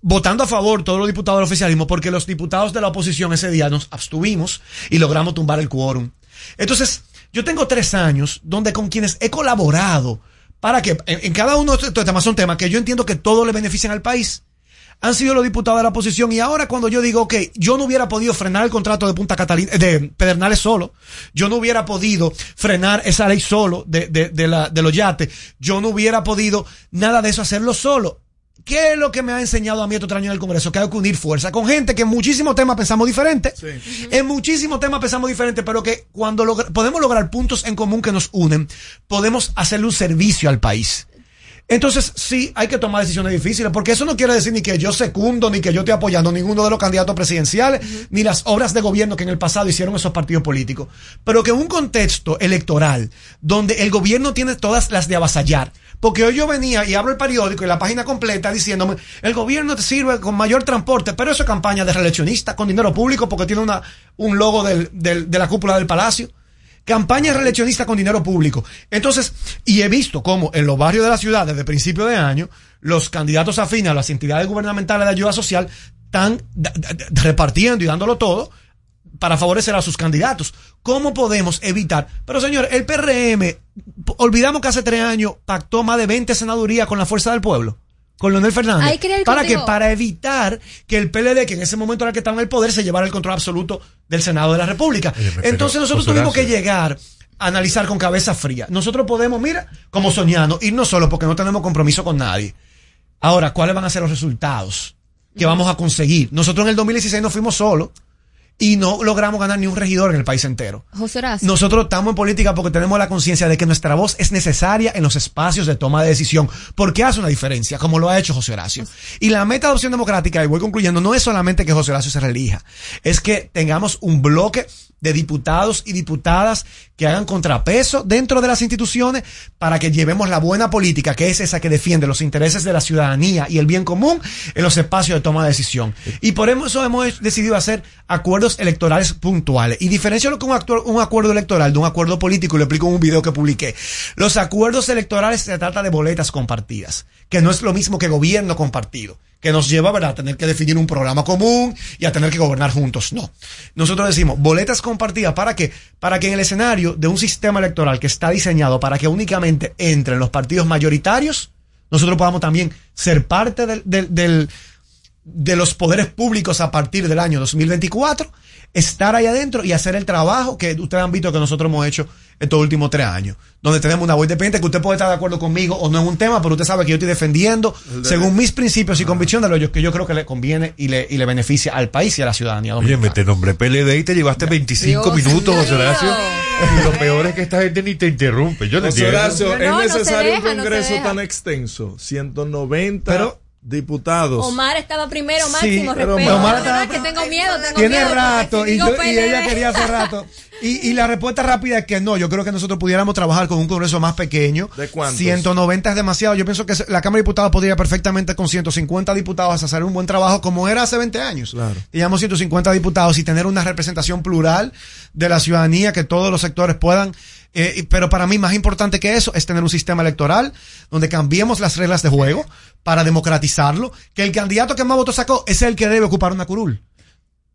Votando 0.01 0.45
a 0.45 0.47
favor 0.47 0.85
todos 0.85 0.99
los 0.99 1.09
diputados 1.09 1.39
del 1.39 1.47
oficialismo 1.47 1.87
porque 1.87 2.11
los 2.11 2.27
diputados 2.27 2.73
de 2.73 2.81
la 2.81 2.89
oposición 2.89 3.33
ese 3.33 3.51
día 3.51 3.69
nos 3.69 3.89
abstuvimos 3.91 4.63
y 4.91 4.99
logramos 4.99 5.35
tumbar 5.35 5.61
el 5.61 5.69
quórum. 5.69 6.11
Entonces, 6.57 7.03
yo 7.33 7.45
tengo 7.45 7.67
tres 7.67 7.95
años 7.95 8.41
donde 8.43 8.73
con 8.73 8.89
quienes 8.89 9.17
he 9.21 9.31
colaborado 9.31 10.21
para 10.61 10.83
que 10.83 10.97
en, 11.07 11.21
en 11.23 11.33
cada 11.33 11.57
uno 11.57 11.77
de 11.77 11.87
estos 11.87 12.05
temas 12.05 12.25
son 12.25 12.35
temas 12.35 12.57
que 12.57 12.71
yo 12.71 12.79
entiendo 12.79 13.07
que 13.07 13.17
todos 13.17 13.47
le 13.47 13.53
benefician 13.53 13.93
al 13.93 14.03
país 14.03 14.43
han 15.01 15.15
sido 15.15 15.35
los 15.35 15.45
diputados 15.45 15.79
de 15.79 15.85
la 15.85 15.89
oposición 15.91 16.33
y 16.33 16.41
ahora 16.41 16.67
cuando 16.67 16.89
yo 16.89 17.01
digo, 17.01 17.23
ok, 17.23 17.35
yo 17.55 17.79
no 17.79 17.85
hubiera 17.85 18.09
podido 18.09 18.35
frenar 18.35 18.65
el 18.65 18.71
contrato 18.71 19.07
de 19.07 19.15
Punta 19.15 19.37
Catalina, 19.37 19.71
de 19.73 20.11
Pedernales 20.17 20.59
solo, 20.59 20.93
yo 21.35 21.49
no 21.49 21.57
hubiera 21.57 21.85
podido 21.85 22.33
frenar 22.57 23.03
esa 23.05 23.29
ley 23.29 23.41
solo 23.41 23.85
de, 23.87 24.09
de, 24.09 24.31
de, 24.31 24.49
la, 24.49 24.69
de 24.71 24.83
los 24.83 24.93
yates, 24.93 25.29
yo 25.61 25.81
no 25.81 25.89
hubiera 25.89 26.25
podido 26.25 26.67
nada 26.91 27.23
de 27.23 27.29
eso 27.31 27.43
hacerlo 27.43 27.75
solo. 27.75 28.21
¿Qué 28.65 28.93
es 28.93 28.99
lo 28.99 29.11
que 29.11 29.23
me 29.23 29.33
ha 29.33 29.41
enseñado 29.41 29.83
a 29.83 29.87
mí 29.87 29.95
estos 29.95 30.09
tres 30.09 30.19
años 30.19 30.27
en 30.27 30.33
el 30.33 30.39
Congreso? 30.41 30.71
Que 30.71 30.79
hay 30.79 30.91
que 30.91 30.97
unir 30.99 31.17
fuerza 31.17 31.51
con 31.51 31.67
gente 31.67 31.95
que 31.95 32.03
en 32.03 32.09
muchísimos 32.09 32.55
temas 32.55 32.77
pensamos 32.77 33.07
diferente. 33.07 33.55
En 34.11 34.27
muchísimos 34.27 34.79
temas 34.79 35.01
pensamos 35.01 35.31
diferente, 35.31 35.63
pero 35.63 35.83
que 35.83 36.07
cuando 36.13 36.45
logra- 36.45 36.71
podemos 36.71 37.01
lograr 37.01 37.31
puntos 37.31 37.65
en 37.65 37.75
común 37.75 38.03
que 38.03 38.13
nos 38.13 38.29
unen, 38.33 38.69
podemos 39.07 39.53
hacerle 39.55 39.87
un 39.87 39.93
servicio 39.93 40.51
al 40.51 40.61
país. 40.61 41.07
Entonces, 41.71 42.13
sí, 42.17 42.51
hay 42.55 42.67
que 42.67 42.79
tomar 42.79 43.03
decisiones 43.03 43.31
difíciles, 43.31 43.71
porque 43.73 43.93
eso 43.93 44.07
no 44.07 44.17
quiere 44.17 44.33
decir 44.33 44.55
ni 44.55 44.63
que 44.63 44.79
yo 44.79 44.91
secundo, 44.91 45.51
ni 45.51 45.61
que 45.61 45.71
yo 45.71 45.81
estoy 45.81 45.93
apoyando 45.93 46.33
ninguno 46.33 46.65
de 46.65 46.71
los 46.71 46.79
candidatos 46.79 47.15
presidenciales, 47.15 47.83
ni 48.09 48.23
las 48.23 48.43
obras 48.47 48.73
de 48.73 48.81
gobierno 48.81 49.17
que 49.17 49.25
en 49.25 49.29
el 49.29 49.37
pasado 49.37 49.69
hicieron 49.69 49.95
esos 49.95 50.13
partidos 50.13 50.43
políticos. 50.43 50.89
Pero 51.25 51.43
que 51.43 51.51
en 51.51 51.59
un 51.59 51.67
contexto 51.67 52.39
electoral, 52.41 53.11
donde 53.43 53.83
el 53.83 53.91
gobierno 53.91 54.33
tiene 54.33 54.57
todas 54.57 54.91
las 54.91 55.09
de 55.09 55.17
avasallar, 55.17 55.71
porque 56.01 56.25
hoy 56.25 56.37
yo 56.37 56.47
venía 56.47 56.87
y 56.87 56.95
abro 56.95 57.11
el 57.11 57.19
periódico 57.19 57.65
y 57.65 57.67
la 57.67 57.79
página 57.79 58.03
completa 58.05 58.51
diciéndome, 58.51 58.97
el 59.21 59.35
gobierno 59.35 59.77
te 59.77 59.83
sirve 59.83 60.21
con 60.21 60.37
mayor 60.37 60.63
transporte, 60.63 61.13
pero 61.13 61.33
eso 61.33 61.43
es 61.43 61.47
campaña 61.47 61.85
de 61.85 61.93
reeleccionista 61.93 62.57
con 62.57 62.69
dinero 62.69 62.95
público 62.95 63.29
porque 63.29 63.45
tiene 63.45 63.61
una, 63.61 63.83
un 64.17 64.39
logo 64.39 64.63
del- 64.65 64.89
del- 64.93 65.31
de 65.31 65.39
la 65.39 65.49
cúpula 65.49 65.77
del 65.77 65.87
palacio 65.87 66.31
campaña 66.89 67.33
reeleccionista 67.33 67.87
con 67.87 67.97
dinero 67.97 68.23
público. 68.23 68.65
Entonces, 68.91 69.33
y 69.65 69.83
he 69.83 69.89
visto 69.89 70.23
cómo 70.23 70.51
en 70.55 70.67
los 70.67 70.77
barrios 70.77 71.05
de 71.05 71.11
la 71.11 71.19
ciudad, 71.19 71.47
desde 71.47 71.65
principio 71.65 72.07
de 72.07 72.17
año, 72.17 72.49
los 72.81 73.11
candidatos 73.11 73.61
afines 73.61 73.93
a 73.93 73.95
las 73.95 74.11
entidades 74.11 74.49
gubernamentales 74.49 75.07
de 75.07 75.13
ayuda 75.13 75.33
social 75.33 75.69
están 76.07 76.43
repartiendo 77.11 77.85
y 77.85 77.87
dándolo 77.87 78.17
todo 78.17 78.51
para 79.19 79.37
favorecer 79.37 79.75
a 79.75 79.83
sus 79.83 79.97
candidatos. 79.97 80.55
¿Cómo 80.83 81.13
podemos 81.13 81.61
evitar? 81.63 82.09
Pero 82.25 82.41
señor, 82.41 82.69
el 82.71 82.87
PRM, 82.87 83.57
olvidamos 84.17 84.61
que 84.61 84.69
hace 84.69 84.83
tres 84.83 85.03
años 85.03 85.35
pactó 85.45 85.83
más 85.83 85.99
de 85.99 86.07
20 86.07 86.35
senadurías 86.35 86.87
con 86.89 86.99
la 86.99 87.07
Fuerza 87.07 87.33
del 87.33 87.41
Pueblo. 87.41 87.79
Con 88.19 88.33
Leonel 88.33 88.53
Fernández. 88.53 88.99
¿Para 89.25 89.41
contigo. 89.41 89.61
que 89.61 89.67
Para 89.67 89.93
evitar 89.93 90.61
que 90.87 90.99
el 90.99 91.11
PLD, 91.11 91.47
que 91.47 91.55
en 91.55 91.63
ese 91.63 91.77
momento 91.77 92.05
era 92.05 92.11
el 92.11 92.13
que 92.13 92.19
estaba 92.19 92.37
en 92.37 92.41
el 92.41 92.49
poder, 92.49 92.73
se 92.73 92.83
llevara 92.83 93.07
el 93.07 93.13
control 93.13 93.35
absoluto 93.35 93.81
del 94.09 94.23
Senado 94.23 94.53
de 94.53 94.59
la 94.59 94.67
República. 94.67 95.15
Entonces 95.43 95.81
nosotros 95.81 96.05
tuvimos 96.05 96.35
que 96.35 96.47
llegar 96.47 96.99
a 97.39 97.47
analizar 97.47 97.87
con 97.87 97.99
cabeza 97.99 98.35
fría. 98.35 98.67
Nosotros 98.71 99.07
podemos, 99.07 99.41
mira, 99.41 99.69
como 99.91 100.11
soñando, 100.11 100.59
irnos 100.61 100.89
solo 100.89 101.09
porque 101.09 101.27
no 101.27 101.37
tenemos 101.37 101.63
compromiso 101.63 102.03
con 102.03 102.17
nadie. 102.17 102.55
Ahora, 103.21 103.53
¿cuáles 103.53 103.75
van 103.75 103.85
a 103.85 103.91
ser 103.91 104.03
los 104.03 104.11
resultados 104.11 104.97
que 105.37 105.47
vamos 105.47 105.69
a 105.69 105.77
conseguir? 105.77 106.29
Nosotros 106.33 106.65
en 106.65 106.71
el 106.71 106.77
2016 106.77 107.23
nos 107.23 107.33
fuimos 107.33 107.55
solos 107.55 107.91
y 108.59 108.77
no 108.77 109.03
logramos 109.05 109.41
ganar 109.41 109.59
ni 109.59 109.67
un 109.67 109.77
regidor 109.77 110.11
en 110.11 110.17
el 110.17 110.25
país 110.25 110.45
entero. 110.45 110.85
José 110.97 111.21
Horacio. 111.21 111.47
Nosotros 111.47 111.85
estamos 111.85 112.11
en 112.11 112.17
política 112.17 112.55
porque 112.55 112.73
tenemos 112.73 112.99
la 112.99 113.09
conciencia 113.09 113.49
de 113.49 113.57
que 113.57 113.67
nuestra 113.67 113.95
voz 113.95 114.17
es 114.19 114.33
necesaria 114.33 114.93
en 114.95 115.03
los 115.05 115.17
espacios 115.17 115.67
de 115.67 115.77
toma 115.77 116.03
de 116.03 116.09
decisión, 116.09 116.49
porque 116.75 117.05
hace 117.05 117.21
una 117.21 117.29
diferencia, 117.29 117.79
como 117.79 117.99
lo 117.99 118.09
ha 118.09 118.19
hecho 118.19 118.35
José 118.35 118.53
Horacio. 118.53 118.85
Y 119.21 119.31
la 119.31 119.45
meta 119.45 119.69
de 119.69 119.75
opción 119.75 119.93
democrática, 119.93 120.43
y 120.43 120.47
voy 120.49 120.61
concluyendo, 120.61 121.01
no 121.01 121.15
es 121.15 121.23
solamente 121.23 121.65
que 121.65 121.73
José 121.73 121.93
Horacio 121.93 122.11
se 122.11 122.21
reelija, 122.21 122.65
es 123.05 123.21
que 123.21 123.49
tengamos 123.53 123.99
un 124.01 124.23
bloque 124.23 124.67
de 125.01 125.13
diputados 125.13 125.83
y 125.87 125.93
diputadas 125.93 126.67
que 126.97 127.07
hagan 127.07 127.25
contrapeso 127.25 128.03
dentro 128.03 128.41
de 128.41 128.49
las 128.49 128.61
instituciones 128.61 129.23
para 129.59 129.79
que 129.79 129.93
llevemos 129.93 130.29
la 130.29 130.39
buena 130.39 130.71
política, 130.71 131.15
que 131.15 131.31
es 131.31 131.41
esa 131.41 131.61
que 131.61 131.69
defiende 131.69 132.07
los 132.07 132.21
intereses 132.21 132.65
de 132.65 132.73
la 132.73 132.81
ciudadanía 132.81 133.47
y 133.49 133.59
el 133.59 133.67
bien 133.67 133.85
común 133.85 134.21
en 134.55 134.63
los 134.63 134.77
espacios 134.77 135.17
de 135.17 135.23
toma 135.23 135.43
de 135.43 135.51
decisión. 135.51 135.95
Y 136.21 136.33
por 136.33 136.49
eso 136.49 136.85
hemos 136.85 137.21
decidido 137.21 137.55
hacer 137.55 137.83
acuerdos 138.09 138.59
electorales 138.59 139.13
puntuales. 139.13 139.79
Y 139.81 139.89
diferencio 139.89 140.31
lo 140.31 140.39
que 140.39 140.47
un, 140.47 141.01
acuerdo 141.01 141.33
electoral 141.33 141.73
de 141.73 141.79
un 141.79 141.87
acuerdo 141.87 142.19
político, 142.19 142.57
y 142.57 142.59
lo 142.59 142.65
explico 142.65 142.89
en 142.89 142.95
un 142.95 143.01
video 143.01 143.23
que 143.23 143.33
publiqué. 143.33 143.75
Los 144.17 144.37
acuerdos 144.37 144.89
electorales 144.89 145.43
se 145.43 145.59
trata 145.59 145.83
de 145.83 145.91
boletas 145.91 146.33
compartidas, 146.33 147.07
que 147.29 147.41
no 147.41 147.51
es 147.51 147.63
lo 147.63 147.73
mismo 147.73 147.99
que 147.99 148.09
gobierno 148.09 148.57
compartido. 148.57 149.19
Que 149.41 149.53
nos 149.53 149.69
lleva 149.69 149.91
a 149.91 150.15
tener 150.15 150.37
que 150.37 150.47
definir 150.47 150.77
un 150.77 150.87
programa 150.87 151.25
común 151.25 151.75
y 151.99 152.07
a 152.07 152.13
tener 152.13 152.31
que 152.31 152.39
gobernar 152.39 152.71
juntos. 152.71 153.13
No. 153.13 153.31
Nosotros 153.75 154.09
decimos 154.09 154.39
boletas 154.39 154.83
compartidas 154.83 155.35
para 155.35 155.55
que, 155.55 155.73
para 156.01 156.19
que 156.19 156.29
en 156.29 156.35
el 156.35 156.41
escenario 156.41 156.95
de 156.95 157.09
un 157.09 157.19
sistema 157.19 157.61
electoral 157.61 158.01
que 158.01 158.09
está 158.09 158.31
diseñado 158.31 158.81
para 158.81 158.99
que 158.99 159.09
únicamente 159.09 159.75
entren 159.79 160.19
los 160.19 160.31
partidos 160.31 160.67
mayoritarios, 160.67 161.51
nosotros 161.91 162.19
podamos 162.19 162.41
también 162.41 162.73
ser 162.95 163.27
parte 163.27 163.67
de 163.67 165.57
los 165.57 165.75
poderes 165.75 166.07
públicos 166.07 166.61
a 166.61 166.71
partir 166.71 167.09
del 167.09 167.19
año 167.19 167.41
2024, 167.41 168.31
estar 168.75 169.15
ahí 169.15 169.27
adentro 169.27 169.65
y 169.65 169.73
hacer 169.73 169.95
el 169.95 170.05
trabajo 170.05 170.59
que 170.59 170.73
ustedes 170.73 171.05
han 171.05 171.13
visto 171.13 171.33
que 171.33 171.39
nosotros 171.39 171.71
hemos 171.71 171.87
hecho 171.87 172.09
estos 172.41 172.61
últimos 172.61 172.91
tres 172.91 173.07
años, 173.07 173.37
donde 173.63 173.81
tenemos 173.81 174.05
una 174.05 174.15
voz 174.15 174.25
independiente 174.25 174.61
que 174.61 174.67
usted 174.67 174.81
puede 174.81 174.97
estar 174.97 175.09
de 175.09 175.15
acuerdo 175.15 175.39
conmigo 175.39 175.77
o 175.77 175.91
no 175.91 176.01
en 176.01 176.07
un 176.09 176.17
tema, 176.17 176.41
pero 176.41 176.55
usted 176.55 176.65
sabe 176.65 176.85
que 176.85 176.91
yo 176.91 176.95
estoy 176.95 177.09
defendiendo 177.09 177.75
según 178.03 178.37
mis 178.37 178.53
principios 178.53 179.01
y 179.01 179.05
convicciones 179.05 179.51
de 179.51 179.59
lo 179.59 179.73
que 179.73 179.83
yo 179.83 179.93
creo 179.93 180.07
que 180.07 180.15
le 180.15 180.25
conviene 180.25 180.75
y 180.77 180.89
le, 180.89 181.07
y 181.09 181.17
le 181.17 181.27
beneficia 181.27 181.75
al 181.75 181.89
país 181.91 182.19
y 182.19 182.23
a 182.23 182.27
la 182.27 182.35
ciudadanía 182.35 182.77
Oye, 182.77 182.97
me 182.97 183.11
te 183.11 183.25
nombré 183.25 183.55
PLD 183.55 183.97
y 183.99 184.05
te 184.05 184.15
llevaste 184.15 184.47
25 184.47 185.11
Dios 185.11 185.27
minutos. 185.27 185.55
José 185.55 185.75
Horacio. 185.75 186.09
Y 186.81 186.85
lo 186.85 186.93
peor 186.93 187.27
es 187.27 187.35
que 187.35 187.43
esta 187.43 187.63
gente 187.63 187.83
ni 187.83 187.95
te 187.95 188.07
interrumpe. 188.07 188.69
Yo 188.69 188.81
José. 188.81 189.07
Horacio, 189.07 189.59
No, 189.59 189.81
es 189.81 189.93
necesario 189.93 190.33
deja, 190.33 190.51
un 190.51 190.57
congreso 190.57 190.95
tan 191.03 191.19
extenso, 191.21 191.97
190 191.99 193.39
diputados. 193.69 194.45
Omar 194.47 194.77
estaba 194.77 195.09
primero, 195.09 195.47
Sí, 195.47 195.53
máximo 195.53 195.95
pero 195.95 196.17
respeto. 196.17 196.37
Omar 196.37 196.59
estaba- 196.59 196.77
no, 196.77 196.83
es 196.83 196.89
que 196.91 197.01
tengo 197.01 197.27
miedo, 197.27 197.55
tengo 197.61 197.77
Tiene 197.79 197.97
miedo. 197.97 198.15
rato 198.15 198.67
y, 198.67 198.73
Digo 198.73 198.87
yo- 198.89 198.95
y 198.95 198.97
PLD. 198.97 199.29
ella 199.29 199.47
quería 199.47 199.69
hace 199.71 199.87
rato. 199.87 200.27
Y, 200.61 200.89
y 200.89 200.93
la 200.93 201.07
respuesta 201.07 201.45
rápida 201.45 201.79
es 201.79 201.87
que 201.87 202.01
no. 202.01 202.17
Yo 202.17 202.29
creo 202.29 202.43
que 202.45 202.51
nosotros 202.51 202.81
pudiéramos 202.81 203.15
trabajar 203.15 203.47
con 203.47 203.59
un 203.59 203.69
congreso 203.69 204.01
más 204.01 204.15
pequeño. 204.15 204.69
¿De 204.77 204.89
cuántos? 204.89 205.17
190 205.19 205.91
es 205.91 205.95
demasiado. 205.95 206.35
Yo 206.35 206.45
pienso 206.45 206.67
que 206.67 206.73
la 206.89 207.01
Cámara 207.01 207.19
de 207.19 207.23
Diputados 207.23 207.53
podría 207.53 207.77
perfectamente 207.77 208.35
con 208.35 208.49
150 208.49 209.15
diputados 209.15 209.63
hacer 209.63 209.85
un 209.85 209.93
buen 209.93 210.09
trabajo 210.09 210.41
como 210.41 210.67
era 210.67 210.83
hace 210.83 210.99
20 210.99 211.21
años. 211.23 211.53
Claro. 211.53 211.77
Teníamos 211.93 212.19
150 212.19 212.73
diputados 212.73 213.19
y 213.19 213.23
tener 213.23 213.47
una 213.47 213.63
representación 213.63 214.25
plural 214.25 214.73
de 215.13 215.29
la 215.29 215.39
ciudadanía, 215.39 215.93
que 215.93 216.03
todos 216.03 216.33
los 216.33 216.41
sectores 216.41 216.75
puedan. 216.75 217.15
Eh, 217.61 217.87
pero 217.91 218.09
para 218.09 218.29
mí 218.29 218.39
más 218.39 218.55
importante 218.55 219.01
que 219.01 219.15
eso 219.15 219.33
es 219.35 219.45
tener 219.45 219.65
un 219.65 219.69
sistema 219.69 220.03
electoral 220.03 220.53
donde 220.91 221.09
cambiemos 221.09 221.59
las 221.59 221.77
reglas 221.77 222.03
de 222.03 222.09
juego 222.09 222.47
para 222.85 223.03
democratizarlo, 223.03 223.91
que 224.15 224.23
el 224.23 224.31
candidato 224.31 224.77
que 224.77 224.85
más 224.85 224.97
votos 224.97 225.17
sacó 225.17 225.43
es 225.47 225.63
el 225.63 225.75
que 225.75 225.89
debe 225.89 226.07
ocupar 226.07 226.33
una 226.33 226.47
curul. 226.47 226.85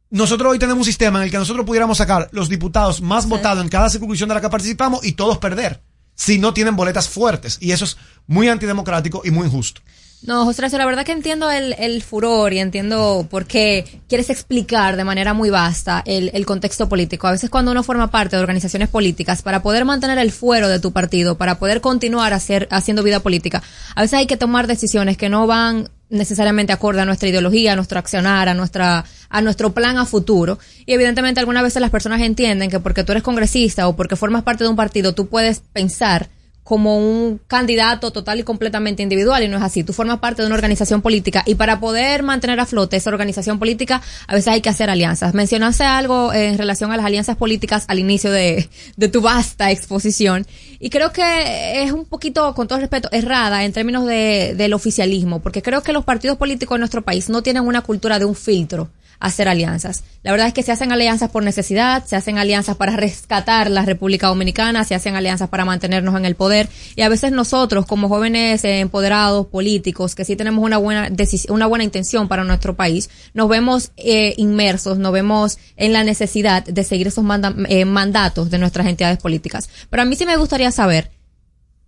Nosotros 0.09 0.51
hoy 0.51 0.59
tenemos 0.59 0.79
un 0.79 0.85
sistema 0.85 1.19
en 1.19 1.23
el 1.23 1.31
que 1.31 1.37
nosotros 1.37 1.65
pudiéramos 1.65 1.97
sacar 1.97 2.27
los 2.33 2.49
diputados 2.49 3.01
más 3.01 3.27
votados 3.27 3.63
en 3.63 3.69
cada 3.69 3.89
circunscripción 3.89 4.27
de 4.27 4.35
la 4.35 4.41
que 4.41 4.49
participamos 4.49 5.05
y 5.05 5.13
todos 5.13 5.37
perder 5.37 5.81
si 6.15 6.37
no 6.37 6.53
tienen 6.53 6.75
boletas 6.75 7.07
fuertes. 7.07 7.57
Y 7.61 7.71
eso 7.71 7.85
es 7.85 7.97
muy 8.27 8.49
antidemocrático 8.49 9.21
y 9.23 9.31
muy 9.31 9.47
injusto. 9.47 9.81
No, 10.25 10.45
José 10.45 10.77
la 10.77 10.85
verdad 10.85 11.05
que 11.05 11.11
entiendo 11.11 11.51
el, 11.51 11.73
el 11.77 12.01
furor 12.01 12.53
y 12.53 12.59
entiendo 12.59 13.27
por 13.29 13.45
qué 13.45 14.01
quieres 14.07 14.29
explicar 14.29 14.95
de 14.95 15.03
manera 15.03 15.33
muy 15.33 15.49
vasta 15.49 16.01
el, 16.05 16.31
el 16.33 16.45
contexto 16.45 16.87
político. 16.87 17.27
A 17.27 17.31
veces 17.31 17.49
cuando 17.49 17.71
uno 17.71 17.83
forma 17.83 18.09
parte 18.09 18.37
de 18.37 18.41
organizaciones 18.41 18.87
políticas, 18.87 19.41
para 19.41 19.61
poder 19.61 19.83
mantener 19.83 20.17
el 20.19 20.31
fuero 20.31 20.69
de 20.69 20.79
tu 20.79 20.93
partido, 20.93 21.37
para 21.37 21.59
poder 21.59 21.81
continuar 21.81 22.31
hacer, 22.31 22.69
haciendo 22.71 23.03
vida 23.03 23.19
política, 23.19 23.61
a 23.95 24.01
veces 24.01 24.17
hay 24.17 24.25
que 24.25 24.37
tomar 24.37 24.65
decisiones 24.65 25.17
que 25.17 25.27
no 25.27 25.45
van 25.45 25.89
necesariamente 26.09 26.71
acorde 26.71 27.01
a 27.01 27.05
nuestra 27.05 27.27
ideología, 27.27 27.73
a 27.73 27.75
nuestro 27.75 27.99
accionar, 27.99 28.47
a 28.47 28.53
nuestra, 28.53 29.03
a 29.27 29.41
nuestro 29.41 29.73
plan 29.73 29.97
a 29.97 30.05
futuro. 30.05 30.57
Y 30.85 30.93
evidentemente 30.93 31.41
algunas 31.41 31.63
veces 31.63 31.81
las 31.81 31.91
personas 31.91 32.21
entienden 32.21 32.69
que 32.69 32.79
porque 32.79 33.03
tú 33.03 33.11
eres 33.11 33.23
congresista 33.23 33.89
o 33.89 33.97
porque 33.97 34.15
formas 34.15 34.43
parte 34.43 34.63
de 34.63 34.69
un 34.69 34.77
partido, 34.77 35.13
tú 35.13 35.27
puedes 35.27 35.59
pensar 35.59 36.29
como 36.63 36.97
un 36.97 37.39
candidato 37.47 38.11
total 38.11 38.39
y 38.39 38.43
completamente 38.43 39.03
individual 39.03 39.43
y 39.43 39.47
no 39.47 39.57
es 39.57 39.63
así. 39.63 39.83
Tú 39.83 39.93
formas 39.93 40.19
parte 40.19 40.41
de 40.41 40.45
una 40.45 40.55
organización 40.55 41.01
política 41.01 41.43
y 41.45 41.55
para 41.55 41.79
poder 41.79 42.23
mantener 42.23 42.59
a 42.59 42.65
flote 42.65 42.97
esa 42.97 43.09
organización 43.09 43.59
política 43.59 44.01
a 44.27 44.33
veces 44.33 44.47
hay 44.47 44.61
que 44.61 44.69
hacer 44.69 44.89
alianzas. 44.89 45.33
Mencionaste 45.33 45.83
algo 45.83 46.33
en 46.33 46.57
relación 46.57 46.91
a 46.91 46.97
las 46.97 47.05
alianzas 47.05 47.35
políticas 47.35 47.85
al 47.87 47.99
inicio 47.99 48.31
de, 48.31 48.69
de 48.95 49.07
tu 49.09 49.21
vasta 49.21 49.71
exposición 49.71 50.47
y 50.79 50.89
creo 50.89 51.11
que 51.11 51.83
es 51.83 51.91
un 51.91 52.05
poquito, 52.05 52.53
con 52.55 52.67
todo 52.67 52.79
respeto, 52.79 53.09
errada 53.11 53.63
en 53.63 53.73
términos 53.73 54.05
de, 54.05 54.53
del 54.55 54.73
oficialismo 54.73 55.41
porque 55.41 55.61
creo 55.61 55.83
que 55.83 55.93
los 55.93 56.05
partidos 56.05 56.37
políticos 56.37 56.75
en 56.75 56.79
nuestro 56.79 57.01
país 57.01 57.29
no 57.29 57.43
tienen 57.43 57.63
una 57.63 57.81
cultura 57.81 58.19
de 58.19 58.25
un 58.25 58.35
filtro 58.35 58.89
hacer 59.23 59.47
alianzas. 59.47 60.03
La 60.21 60.31
verdad 60.31 60.47
es 60.47 60.53
que 60.53 60.63
se 60.63 60.73
hacen 60.73 60.91
alianzas 60.91 61.31
por 61.31 61.43
necesidad, 61.43 62.05
se 62.05 62.17
hacen 62.17 62.37
alianzas 62.37 62.75
para 62.75 62.97
rescatar 62.97 63.71
la 63.71 63.83
República 63.83 64.27
Dominicana, 64.27 64.83
se 64.83 64.95
hacen 64.95 65.15
alianzas 65.15 65.49
para 65.49 65.63
mantenernos 65.63 66.15
en 66.15 66.25
el 66.25 66.35
poder 66.35 66.67
y 66.97 67.03
a 67.03 67.09
veces 67.09 67.31
nosotros 67.31 67.85
como 67.85 68.09
jóvenes 68.09 68.65
empoderados 68.65 69.47
políticos 69.47 70.13
que 70.13 70.25
sí 70.25 70.35
tenemos 70.35 70.63
una 70.63 70.77
buena 70.77 71.09
una 71.47 71.67
buena 71.67 71.85
intención 71.85 72.27
para 72.27 72.43
nuestro 72.43 72.75
país, 72.75 73.09
nos 73.33 73.47
vemos 73.47 73.91
eh, 73.95 74.33
inmersos, 74.35 74.97
nos 74.97 75.13
vemos 75.13 75.57
en 75.77 75.93
la 75.93 76.03
necesidad 76.03 76.65
de 76.65 76.83
seguir 76.83 77.07
esos 77.07 77.23
eh, 77.69 77.85
mandatos 77.85 78.51
de 78.51 78.57
nuestras 78.57 78.87
entidades 78.87 79.19
políticas. 79.19 79.69
Pero 79.89 80.03
a 80.03 80.05
mí 80.05 80.17
sí 80.17 80.25
me 80.25 80.35
gustaría 80.35 80.71
saber 80.71 81.11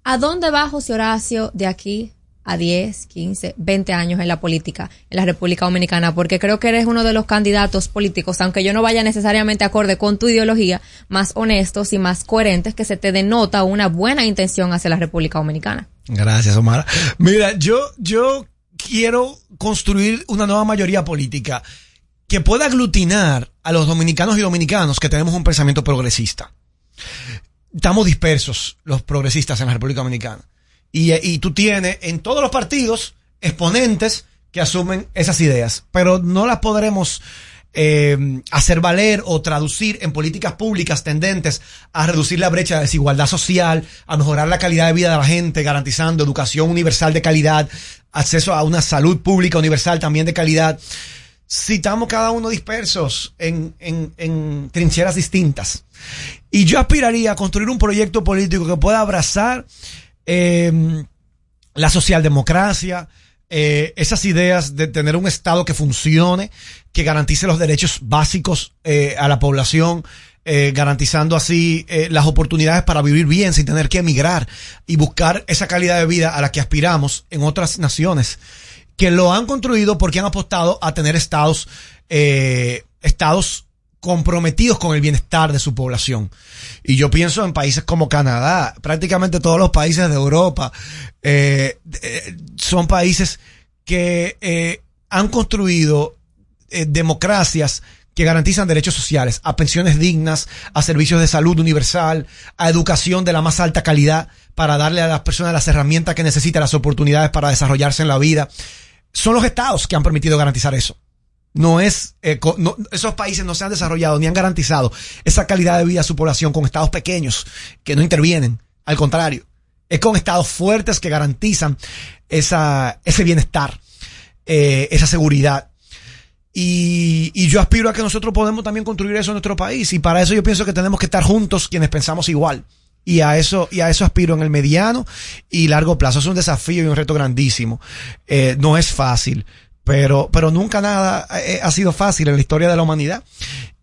¿A 0.07 0.19
dónde 0.19 0.51
va 0.51 0.69
José 0.69 0.93
Horacio 0.93 1.49
de 1.55 1.65
aquí 1.65 2.11
a 2.45 2.57
10, 2.57 3.07
15, 3.07 3.55
20 3.57 3.93
años 3.93 4.19
en 4.21 4.27
la 4.27 4.39
política 4.39 4.89
en 5.09 5.17
la 5.17 5.25
República 5.25 5.65
Dominicana? 5.65 6.15
Porque 6.15 6.39
creo 6.39 6.59
que 6.59 6.69
eres 6.69 6.85
uno 6.85 7.03
de 7.03 7.11
los 7.11 7.25
candidatos 7.25 7.89
políticos, 7.89 8.39
aunque 8.39 8.63
yo 8.63 8.71
no 8.71 8.81
vaya 8.81 9.03
necesariamente 9.03 9.65
acorde 9.65 9.97
con 9.97 10.17
tu 10.17 10.29
ideología, 10.29 10.81
más 11.09 11.31
honestos 11.35 11.91
y 11.91 11.97
más 11.97 12.23
coherentes, 12.23 12.73
que 12.73 12.85
se 12.85 12.95
te 12.95 13.11
denota 13.11 13.63
una 13.63 13.87
buena 13.87 14.25
intención 14.25 14.71
hacia 14.71 14.89
la 14.89 14.97
República 14.97 15.39
Dominicana. 15.39 15.89
Gracias, 16.07 16.55
Omar. 16.55 16.85
Mira, 17.17 17.57
yo, 17.57 17.79
yo 17.97 18.45
quiero 18.77 19.37
construir 19.57 20.23
una 20.27 20.45
nueva 20.45 20.63
mayoría 20.63 21.03
política 21.03 21.63
que 22.27 22.41
pueda 22.41 22.65
aglutinar 22.65 23.51
a 23.63 23.71
los 23.71 23.87
dominicanos 23.87 24.37
y 24.37 24.41
dominicanos 24.41 24.99
que 24.99 25.09
tenemos 25.09 25.33
un 25.33 25.43
pensamiento 25.43 25.83
progresista. 25.83 26.51
Estamos 27.73 28.05
dispersos 28.05 28.77
los 28.83 29.03
progresistas 29.03 29.59
en 29.61 29.67
la 29.67 29.73
República 29.73 29.99
Dominicana. 29.99 30.41
Y, 30.97 31.39
tú 31.39 31.53
tienes 31.53 31.97
en 32.03 32.19
todos 32.19 32.41
los 32.41 32.51
partidos 32.51 33.15
exponentes 33.41 34.23
que 34.53 34.61
asumen 34.61 35.07
esas 35.13 35.41
ideas, 35.41 35.83
pero 35.91 36.19
no 36.19 36.47
las 36.47 36.59
podremos 36.59 37.21
eh, 37.73 38.41
hacer 38.49 38.79
valer 38.79 39.21
o 39.25 39.41
traducir 39.41 39.99
en 40.01 40.13
políticas 40.13 40.53
públicas 40.53 41.03
tendentes 41.03 41.61
a 41.91 42.07
reducir 42.07 42.39
la 42.39 42.47
brecha 42.47 42.75
de 42.75 42.83
desigualdad 42.83 43.27
social, 43.27 43.83
a 44.07 44.15
mejorar 44.15 44.47
la 44.47 44.57
calidad 44.57 44.87
de 44.87 44.93
vida 44.93 45.11
de 45.11 45.17
la 45.17 45.25
gente, 45.25 45.63
garantizando 45.63 46.23
educación 46.23 46.69
universal 46.69 47.11
de 47.11 47.21
calidad, 47.21 47.67
acceso 48.13 48.53
a 48.53 48.63
una 48.63 48.81
salud 48.81 49.19
pública 49.19 49.57
universal 49.57 49.99
también 49.99 50.25
de 50.25 50.33
calidad. 50.33 50.79
Si 51.45 51.73
estamos 51.73 52.07
cada 52.07 52.31
uno 52.31 52.47
dispersos 52.47 53.35
en, 53.37 53.75
en 53.79 54.69
trincheras 54.71 55.15
distintas. 55.15 55.83
Y 56.49 56.63
yo 56.63 56.79
aspiraría 56.79 57.33
a 57.33 57.35
construir 57.35 57.67
un 57.67 57.77
proyecto 57.77 58.23
político 58.23 58.65
que 58.65 58.77
pueda 58.77 59.01
abrazar 59.01 59.65
eh, 60.25 61.05
la 61.75 61.89
socialdemocracia, 61.89 63.07
eh, 63.49 63.93
esas 63.95 64.25
ideas 64.25 64.75
de 64.75 64.87
tener 64.87 65.15
un 65.15 65.27
Estado 65.27 65.65
que 65.65 65.75
funcione, 65.75 66.49
que 66.91 67.03
garantice 67.03 67.45
los 67.45 67.59
derechos 67.59 67.99
básicos 68.01 68.73
eh, 68.83 69.15
a 69.19 69.27
la 69.27 69.37
población, 69.37 70.03
eh, 70.45 70.71
garantizando 70.75 71.35
así 71.35 71.85
las 72.09 72.25
oportunidades 72.27 72.83
para 72.83 73.01
vivir 73.01 73.25
bien 73.25 73.53
sin 73.53 73.65
tener 73.65 73.89
que 73.89 73.99
emigrar 73.99 74.47
y 74.85 74.95
buscar 74.95 75.43
esa 75.47 75.67
calidad 75.67 75.97
de 75.99 76.05
vida 76.05 76.35
a 76.35 76.41
la 76.41 76.51
que 76.51 76.59
aspiramos 76.59 77.25
en 77.31 77.43
otras 77.43 77.79
naciones 77.79 78.39
que 78.95 79.11
lo 79.11 79.33
han 79.33 79.47
construido 79.47 79.97
porque 79.97 80.19
han 80.19 80.25
apostado 80.25 80.77
a 80.81 80.93
tener 80.93 81.15
estados, 81.15 81.67
estados 82.07 83.64
comprometidos 84.05 84.77
con 84.77 84.95
el 84.95 85.01
bienestar 85.01 85.51
de 85.51 85.57
su 85.57 85.73
población. 85.73 86.29
Y 86.83 86.95
yo 86.95 87.09
pienso 87.09 87.43
en 87.43 87.53
países 87.53 87.83
como 87.83 88.07
Canadá, 88.07 88.75
prácticamente 88.83 89.39
todos 89.39 89.57
los 89.57 89.71
países 89.71 90.07
de 90.07 90.13
Europa, 90.13 90.71
eh, 91.23 91.79
eh, 92.03 92.37
son 92.55 92.85
países 92.85 93.39
que 93.83 94.37
eh, 94.41 94.83
han 95.09 95.29
construido 95.29 96.17
eh, 96.69 96.85
democracias 96.87 97.81
que 98.13 98.25
garantizan 98.25 98.67
derechos 98.67 98.93
sociales, 98.93 99.41
a 99.43 99.55
pensiones 99.55 99.97
dignas, 99.97 100.47
a 100.75 100.83
servicios 100.83 101.19
de 101.19 101.27
salud 101.27 101.59
universal, 101.59 102.27
a 102.57 102.69
educación 102.69 103.25
de 103.25 103.33
la 103.33 103.41
más 103.41 103.59
alta 103.59 103.81
calidad 103.81 104.29
para 104.53 104.77
darle 104.77 105.01
a 105.01 105.07
las 105.07 105.21
personas 105.21 105.51
las 105.51 105.67
herramientas 105.67 106.13
que 106.13 106.23
necesitan, 106.23 106.61
las 106.61 106.75
oportunidades 106.75 107.31
para 107.31 107.49
desarrollarse 107.49 108.03
en 108.03 108.07
la 108.07 108.19
vida. 108.19 108.49
Son 109.13 109.33
los 109.33 109.43
estados 109.43 109.87
que 109.87 109.95
han 109.95 110.03
permitido 110.03 110.37
garantizar 110.37 110.75
eso. 110.75 110.95
No 111.55 111.79
es, 111.79 112.15
eh, 112.21 112.37
esos 112.91 113.13
países 113.13 113.45
no 113.45 113.55
se 113.55 113.63
han 113.63 113.69
desarrollado 113.69 114.19
ni 114.19 114.27
han 114.27 114.33
garantizado 114.33 114.91
esa 115.23 115.47
calidad 115.47 115.77
de 115.77 115.85
vida 115.85 116.01
a 116.01 116.03
su 116.03 116.13
población 116.13 116.51
con 116.51 116.65
estados 116.65 116.89
pequeños 116.89 117.47
que 117.85 117.95
no 117.95 118.01
intervienen. 118.01 118.61
Al 118.83 118.97
contrario, 118.97 119.45
es 119.87 120.01
con 120.01 120.17
estados 120.17 120.49
fuertes 120.49 120.99
que 120.99 121.07
garantizan 121.07 121.77
esa, 122.27 122.99
ese 123.05 123.23
bienestar, 123.23 123.79
eh, 124.45 124.89
esa 124.91 125.07
seguridad. 125.07 125.69
Y, 126.53 127.31
y 127.33 127.47
yo 127.47 127.61
aspiro 127.61 127.89
a 127.89 127.93
que 127.93 128.01
nosotros 128.01 128.33
podemos 128.33 128.61
también 128.65 128.83
construir 128.83 129.15
eso 129.15 129.31
en 129.31 129.35
nuestro 129.35 129.55
país. 129.55 129.93
Y 129.93 129.99
para 129.99 130.21
eso 130.21 130.33
yo 130.33 130.43
pienso 130.43 130.65
que 130.65 130.73
tenemos 130.73 130.99
que 130.99 131.05
estar 131.05 131.23
juntos 131.23 131.69
quienes 131.69 131.87
pensamos 131.87 132.27
igual. 132.27 132.65
Y 133.05 133.21
a 133.21 133.37
eso, 133.37 133.69
y 133.71 133.79
a 133.79 133.89
eso 133.89 134.03
aspiro 134.03 134.33
en 134.33 134.41
el 134.41 134.49
mediano 134.49 135.05
y 135.49 135.69
largo 135.69 135.97
plazo. 135.97 136.19
Es 136.19 136.25
un 136.25 136.35
desafío 136.35 136.83
y 136.83 136.87
un 136.87 136.95
reto 136.97 137.13
grandísimo. 137.13 137.79
Eh, 138.27 138.57
no 138.59 138.77
es 138.77 138.91
fácil. 138.91 139.45
Pero, 139.85 140.29
pero 140.33 140.51
nunca 140.51 140.81
nada 140.81 141.27
eh, 141.45 141.61
ha 141.63 141.71
sido 141.71 141.93
fácil 141.93 142.27
en 142.27 142.35
la 142.35 142.41
historia 142.41 142.67
de 142.67 142.75
la 142.75 142.81
humanidad. 142.81 143.23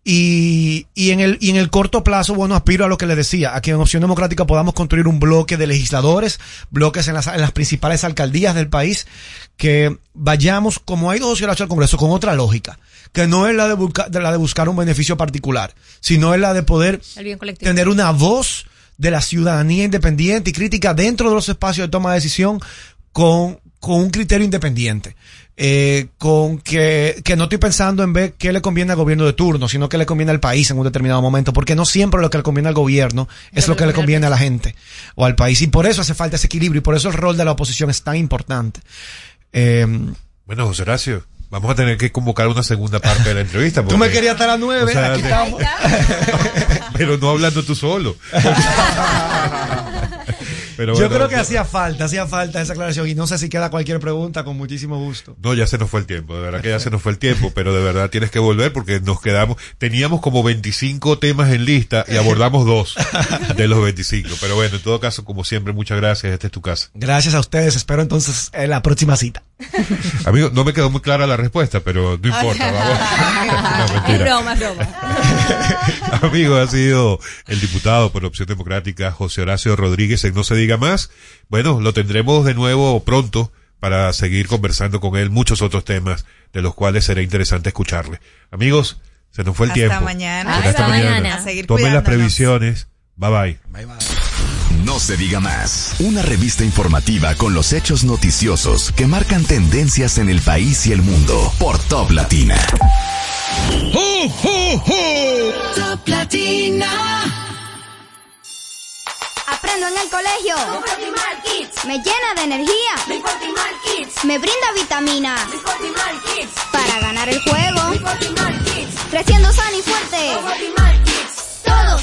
Y, 0.05 0.87
y, 0.93 1.11
en 1.11 1.21
el, 1.21 1.37
y 1.39 1.49
en 1.49 1.55
el 1.55 1.69
corto 1.69 2.03
plazo, 2.03 2.35
bueno, 2.35 2.55
aspiro 2.55 2.83
a 2.83 2.89
lo 2.89 2.97
que 2.97 3.05
le 3.05 3.15
decía, 3.15 3.55
a 3.55 3.61
que 3.61 3.71
en 3.71 3.77
Opción 3.77 4.01
Democrática 4.01 4.45
podamos 4.45 4.73
construir 4.73 5.07
un 5.07 5.17
bloque 5.17 5.55
de 5.55 5.65
legisladores, 5.65 6.41
bloques 6.71 7.07
en 7.07 7.13
las, 7.13 7.27
en 7.27 7.39
las 7.39 7.53
principales 7.53 8.03
alcaldías 8.03 8.53
del 8.53 8.67
país, 8.67 9.07
que 9.55 9.97
vayamos, 10.13 10.79
como 10.79 11.09
ha 11.09 11.15
ido 11.15 11.27
José 11.27 11.45
al 11.45 11.69
Congreso, 11.69 11.95
con 11.95 12.11
otra 12.11 12.35
lógica, 12.35 12.77
que 13.13 13.27
no 13.27 13.47
es 13.47 13.55
la 13.55 13.69
de, 13.69 13.75
buscar, 13.75 14.11
de 14.11 14.19
la 14.19 14.31
de 14.33 14.37
buscar 14.37 14.67
un 14.67 14.75
beneficio 14.75 15.15
particular, 15.15 15.73
sino 16.01 16.33
es 16.33 16.41
la 16.41 16.53
de 16.53 16.63
poder 16.63 16.99
tener 17.59 17.87
una 17.87 18.11
voz 18.11 18.65
de 18.97 19.09
la 19.09 19.21
ciudadanía 19.21 19.85
independiente 19.85 20.49
y 20.49 20.53
crítica 20.53 20.93
dentro 20.93 21.29
de 21.29 21.35
los 21.35 21.47
espacios 21.47 21.87
de 21.87 21.91
toma 21.91 22.09
de 22.09 22.15
decisión 22.15 22.59
con, 23.13 23.61
con 23.79 24.01
un 24.01 24.09
criterio 24.09 24.43
independiente. 24.43 25.15
Eh, 25.55 26.07
con 26.17 26.57
que, 26.57 27.21
que 27.23 27.35
no 27.35 27.43
estoy 27.43 27.59
pensando 27.59 28.01
en 28.01 28.11
ver 28.11 28.33
qué 28.33 28.51
le 28.51 28.59
conviene 28.61 28.91
al 28.93 28.97
gobierno 28.97 29.23
de 29.25 29.33
turno, 29.33 29.69
sino 29.69 29.87
que 29.87 29.99
le 29.99 30.05
conviene 30.07 30.31
al 30.31 30.39
país 30.39 30.71
en 30.71 30.79
un 30.79 30.83
determinado 30.83 31.21
momento, 31.21 31.53
porque 31.53 31.75
no 31.75 31.85
siempre 31.85 32.21
lo 32.21 32.31
que 32.31 32.37
le 32.39 32.43
conviene 32.43 32.69
al 32.69 32.73
gobierno 32.75 33.29
es 33.51 33.67
lo 33.67 33.75
que 33.75 33.85
le 33.85 33.93
conviene 33.93 34.25
a 34.25 34.31
la 34.31 34.37
gente 34.39 34.73
o 35.13 35.25
al 35.25 35.35
país. 35.35 35.61
Y 35.61 35.67
por 35.67 35.85
eso 35.85 36.01
hace 36.01 36.15
falta 36.15 36.37
ese 36.37 36.47
equilibrio 36.47 36.79
y 36.79 36.81
por 36.81 36.95
eso 36.95 37.07
el 37.09 37.13
rol 37.13 37.37
de 37.37 37.45
la 37.45 37.51
oposición 37.51 37.91
es 37.91 38.01
tan 38.01 38.15
importante. 38.15 38.79
Eh, 39.51 39.85
Bueno, 40.47 40.65
José 40.65 40.81
Horacio, 40.81 41.23
vamos 41.51 41.69
a 41.69 41.75
tener 41.75 41.97
que 41.99 42.11
convocar 42.11 42.47
una 42.47 42.63
segunda 42.63 42.99
parte 42.99 43.29
de 43.29 43.35
la 43.35 43.41
entrevista. 43.41 43.83
tú 43.87 43.91
me 43.91 44.05
porque- 44.07 44.13
querías 44.13 44.33
estar 44.33 44.49
a 44.49 44.53
las 44.53 44.59
nueve, 44.59 44.83
o 44.83 44.87
sea, 44.93 45.11
aquí 45.13 45.21
estamos. 45.21 45.61
pero 46.97 47.17
no 47.19 47.29
hablando 47.29 47.61
tú 47.63 47.75
solo. 47.75 48.15
Pero 50.77 50.97
Yo 50.97 51.09
creo 51.09 51.27
que 51.29 51.35
hacía 51.35 51.65
falta, 51.65 52.05
hacía 52.05 52.27
falta 52.27 52.61
esa 52.61 52.73
aclaración 52.73 53.07
y 53.07 53.15
no 53.15 53.27
sé 53.27 53.37
si 53.37 53.49
queda 53.49 53.69
cualquier 53.69 53.99
pregunta, 53.99 54.43
con 54.43 54.57
muchísimo 54.57 54.97
gusto. 54.99 55.35
No, 55.41 55.53
ya 55.53 55.67
se 55.67 55.77
nos 55.77 55.89
fue 55.89 55.99
el 56.01 56.05
tiempo, 56.05 56.35
de 56.35 56.41
verdad 56.41 56.61
que 56.61 56.69
ya 56.69 56.79
se 56.79 56.89
nos 56.89 57.01
fue 57.01 57.11
el 57.11 57.17
tiempo, 57.17 57.51
pero 57.53 57.73
de 57.75 57.83
verdad 57.83 58.09
tienes 58.09 58.31
que 58.31 58.39
volver 58.39 58.73
porque 58.73 58.99
nos 58.99 59.21
quedamos, 59.21 59.57
teníamos 59.77 60.21
como 60.21 60.43
25 60.43 61.19
temas 61.19 61.51
en 61.51 61.65
lista 61.65 62.05
y 62.07 62.17
abordamos 62.17 62.65
dos 62.65 62.95
de 63.55 63.67
los 63.67 63.81
25. 63.83 64.29
Pero 64.41 64.55
bueno, 64.55 64.75
en 64.75 64.81
todo 64.81 64.99
caso, 64.99 65.23
como 65.25 65.43
siempre, 65.43 65.73
muchas 65.73 65.97
gracias, 65.99 66.33
esta 66.33 66.47
es 66.47 66.51
tu 66.51 66.61
casa. 66.61 66.89
Gracias 66.93 67.33
a 67.35 67.39
ustedes, 67.39 67.75
espero 67.75 68.01
entonces 68.01 68.49
en 68.53 68.69
la 68.69 68.81
próxima 68.81 69.15
cita. 69.17 69.43
Amigo, 70.25 70.49
no 70.53 70.63
me 70.65 70.73
quedó 70.73 70.89
muy 70.89 71.01
clara 71.01 71.25
la 71.27 71.37
respuesta, 71.37 71.79
pero 71.79 72.19
no 72.21 72.27
importa, 72.29 72.71
vamos. 72.71 72.99
No, 73.77 73.85
Es 73.85 73.91
mentira. 73.93 74.23
broma, 74.25 74.53
es 74.53 74.59
broma. 74.59 74.89
Amigo, 76.21 76.57
ha 76.57 76.67
sido 76.67 77.19
el 77.47 77.59
diputado 77.59 78.11
por 78.11 78.25
Opción 78.25 78.47
Democrática 78.47 79.11
José 79.11 79.41
Horacio 79.41 79.75
Rodríguez 79.75 80.23
en 80.25 80.33
No 80.33 80.43
se 80.43 80.55
diga 80.55 80.72
más. 80.77 81.09
Bueno, 81.49 81.79
lo 81.81 81.93
tendremos 81.93 82.45
de 82.45 82.53
nuevo 82.53 83.03
pronto 83.03 83.51
para 83.79 84.11
seguir 84.13 84.47
conversando 84.47 84.99
con 85.01 85.17
él 85.17 85.29
muchos 85.29 85.61
otros 85.61 85.83
temas 85.83 86.25
de 86.53 86.61
los 86.61 86.73
cuales 86.73 87.05
será 87.05 87.21
interesante 87.21 87.69
escucharle. 87.69 88.19
Amigos, 88.51 88.99
se 89.31 89.43
nos 89.43 89.57
fue 89.57 89.65
el 89.65 89.71
Hasta 89.71 89.87
tiempo. 89.87 90.05
mañana. 90.05 90.57
Hasta 90.57 90.87
mañana. 90.87 91.35
A 91.35 91.43
seguir 91.43 91.67
Tomen 91.67 91.93
las 91.93 92.03
previsiones. 92.03 92.87
Bye 93.15 93.29
bye. 93.29 93.59
No 94.85 94.99
se 94.99 95.17
diga 95.17 95.39
más. 95.39 95.95
Una 95.99 96.21
revista 96.21 96.63
informativa 96.63 97.35
con 97.35 97.53
los 97.53 97.73
hechos 97.73 98.03
noticiosos 98.03 98.91
que 98.91 99.07
marcan 99.07 99.43
tendencias 99.45 100.17
en 100.17 100.29
el 100.29 100.41
país 100.41 100.85
y 100.87 100.91
el 100.91 101.01
mundo 101.01 101.51
por 101.59 101.77
Top 101.79 102.11
Latina. 102.11 102.57
Top 105.75 106.07
Latina. 106.07 107.42
Aprendo 109.47 109.87
en 109.87 109.97
el 109.97 110.09
colegio. 110.09 110.55
Me 111.85 111.97
llena 111.97 112.33
de 112.35 112.43
energía. 112.43 112.95
Me 114.23 114.37
brinda 114.37 114.71
vitamina. 114.75 115.35
Para 116.71 116.99
ganar 116.99 117.29
el 117.29 117.41
juego. 117.41 117.81
Creciendo 119.09 119.51
sano 119.51 119.77
y 119.77 119.81
fuerte. 119.81 120.31
Todos 120.33 120.92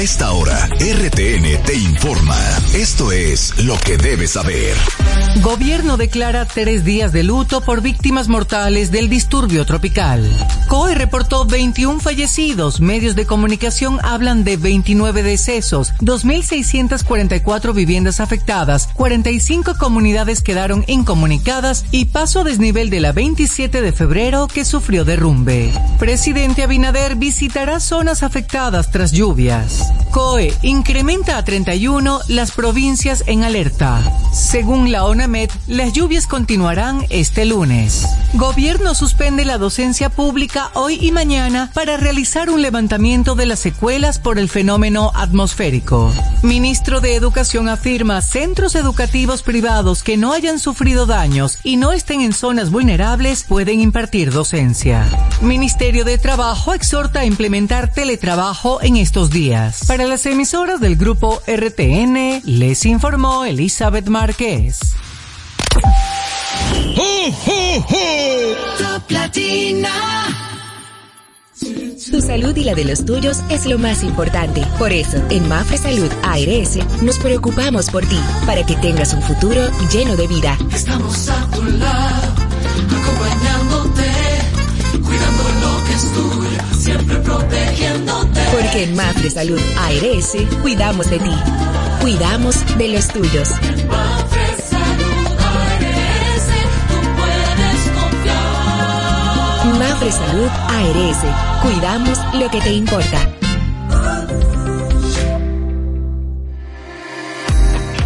A 0.00 0.02
esta 0.02 0.32
hora, 0.32 0.66
RTN 0.66 1.62
te 1.62 1.74
informa. 1.74 2.34
Esto 2.72 3.12
es 3.12 3.62
lo 3.62 3.76
que 3.76 3.98
debes 3.98 4.30
saber. 4.30 4.74
Gobierno 5.42 5.98
declara 5.98 6.46
tres 6.46 6.86
días 6.86 7.12
de 7.12 7.22
luto 7.22 7.60
por 7.60 7.82
víctimas 7.82 8.26
mortales 8.26 8.90
del 8.90 9.10
disturbio 9.10 9.66
tropical. 9.66 10.26
COE 10.68 10.94
reportó 10.94 11.44
21 11.44 12.00
fallecidos. 12.00 12.80
Medios 12.80 13.14
de 13.14 13.26
comunicación 13.26 13.98
hablan 14.02 14.42
de 14.42 14.56
29 14.56 15.22
decesos, 15.22 15.92
2.644 16.00 17.74
viviendas 17.74 18.20
afectadas, 18.20 18.88
45 18.94 19.76
comunidades 19.76 20.40
quedaron 20.40 20.82
incomunicadas 20.86 21.84
y 21.90 22.06
paso 22.06 22.40
a 22.40 22.44
desnivel 22.44 22.88
de 22.88 23.00
la 23.00 23.12
27 23.12 23.82
de 23.82 23.92
febrero 23.92 24.48
que 24.48 24.64
sufrió 24.64 25.04
derrumbe. 25.04 25.70
Presidente 25.98 26.62
Abinader 26.62 27.16
visitará 27.16 27.80
zonas 27.80 28.22
afectadas 28.22 28.90
tras 28.90 29.12
lluvias. 29.12 29.89
COE 30.10 30.52
incrementa 30.62 31.36
a 31.36 31.44
31 31.44 32.20
las 32.28 32.50
provincias 32.50 33.22
en 33.26 33.44
alerta. 33.44 34.02
Según 34.32 34.90
la 34.90 35.04
ONAMED, 35.04 35.50
las 35.66 35.92
lluvias 35.92 36.26
continuarán 36.26 37.06
este 37.10 37.44
lunes. 37.44 38.06
Gobierno 38.34 38.94
suspende 38.94 39.44
la 39.44 39.58
docencia 39.58 40.08
pública 40.08 40.70
hoy 40.74 40.98
y 41.00 41.12
mañana 41.12 41.70
para 41.74 41.96
realizar 41.96 42.50
un 42.50 42.62
levantamiento 42.62 43.34
de 43.34 43.46
las 43.46 43.58
secuelas 43.58 44.18
por 44.18 44.38
el 44.38 44.48
fenómeno 44.48 45.12
atmosférico. 45.14 46.12
Ministro 46.42 47.00
de 47.00 47.14
Educación 47.14 47.68
afirma 47.68 48.22
centros 48.22 48.74
educativos 48.74 49.42
privados 49.42 50.02
que 50.02 50.16
no 50.16 50.32
hayan 50.32 50.58
sufrido 50.58 51.06
daños 51.06 51.58
y 51.62 51.76
no 51.76 51.92
estén 51.92 52.20
en 52.20 52.32
zonas 52.32 52.70
vulnerables 52.70 53.44
pueden 53.44 53.80
impartir 53.80 54.32
docencia. 54.32 55.06
Ministerio 55.40 56.04
de 56.04 56.18
Trabajo 56.18 56.74
exhorta 56.74 57.20
a 57.20 57.24
implementar 57.24 57.92
teletrabajo 57.92 58.80
en 58.82 58.96
estos 58.96 59.30
días. 59.30 59.79
Para 59.86 60.06
las 60.06 60.24
emisoras 60.26 60.80
del 60.80 60.96
grupo 60.96 61.42
RTN, 61.46 62.42
les 62.44 62.86
informó 62.86 63.44
Elizabeth 63.44 64.06
Márquez. 64.08 64.78
Tu 72.10 72.20
salud 72.20 72.56
y 72.56 72.64
la 72.64 72.74
de 72.74 72.84
los 72.84 73.04
tuyos 73.04 73.38
es 73.50 73.66
lo 73.66 73.78
más 73.78 74.02
importante. 74.02 74.66
Por 74.78 74.92
eso, 74.92 75.18
en 75.30 75.48
Mafre 75.48 75.78
Salud 75.78 76.10
ARS 76.22 76.78
nos 77.02 77.18
preocupamos 77.18 77.90
por 77.90 78.04
ti, 78.06 78.18
para 78.46 78.64
que 78.64 78.74
tengas 78.76 79.12
un 79.14 79.22
futuro 79.22 79.68
lleno 79.92 80.16
de 80.16 80.26
vida. 80.26 80.58
Estamos 80.72 81.28
a 81.28 81.50
tu 81.50 81.62
lado, 81.62 82.34
acompañándote, 83.00 84.10
cuidando 85.04 85.42
lo 85.60 85.84
que 85.84 85.92
es 85.94 86.12
tuyo, 86.12 86.78
siempre 86.78 87.16
protegiéndote. 87.16 88.19
Porque 88.70 88.84
en 88.84 88.94
Mafre 88.94 89.28
Salud 89.28 89.60
ARS 89.78 90.36
cuidamos 90.62 91.10
de 91.10 91.18
ti. 91.18 91.32
Cuidamos 92.00 92.78
de 92.78 92.86
los 92.86 93.08
tuyos. 93.08 93.50
Mafre 93.50 94.62
Salud 94.62 95.26
ARS. 95.98 96.46
Mafre 99.76 100.12
Salud 100.12 100.50
ARS. 100.68 101.18
Cuidamos 101.62 102.18
lo 102.34 102.48
que 102.48 102.60
te 102.60 102.72
importa. 102.72 103.28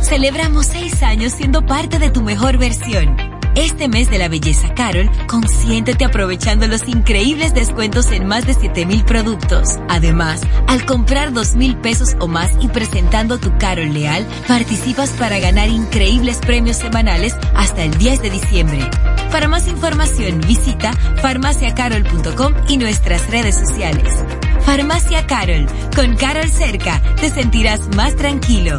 Celebramos 0.01 0.65
seis 0.65 1.03
años 1.03 1.35
siendo 1.35 1.67
parte 1.67 1.99
de 1.99 2.09
tu 2.09 2.23
mejor 2.23 2.57
versión. 2.57 3.34
Este 3.57 3.87
mes 3.87 4.11
de 4.11 4.19
la 4.19 4.29
belleza 4.29 4.75
Carol, 4.75 5.09
consiéntete 5.29 6.05
aprovechando 6.05 6.67
los 6.67 6.89
increíbles 6.89 7.55
descuentos 7.55 8.11
en 8.11 8.27
más 8.27 8.45
de 8.47 8.55
7000 8.55 9.05
productos. 9.05 9.79
Además, 9.89 10.41
al 10.67 10.85
comprar 10.85 11.33
2000 11.33 11.77
pesos 11.77 12.17
o 12.19 12.27
más 12.27 12.51
y 12.61 12.67
presentando 12.67 13.39
tu 13.39 13.57
Carol 13.57 13.95
Leal, 13.95 14.27
participas 14.49 15.11
para 15.11 15.39
ganar 15.39 15.69
increíbles 15.69 16.39
premios 16.39 16.79
semanales 16.79 17.37
hasta 17.55 17.85
el 17.85 17.97
10 17.97 18.23
de 18.23 18.31
diciembre. 18.31 18.91
Para 19.31 19.47
más 19.47 19.69
información, 19.69 20.41
visita 20.41 20.93
farmaciacarol.com 21.23 22.55
y 22.69 22.77
nuestras 22.77 23.31
redes 23.31 23.57
sociales. 23.57 24.13
Farmacia 24.65 25.27
Carol, 25.29 25.67
con 25.95 26.17
Carol 26.17 26.51
cerca, 26.51 27.01
te 27.21 27.31
sentirás 27.31 27.95
más 27.95 28.17
tranquilo. 28.17 28.79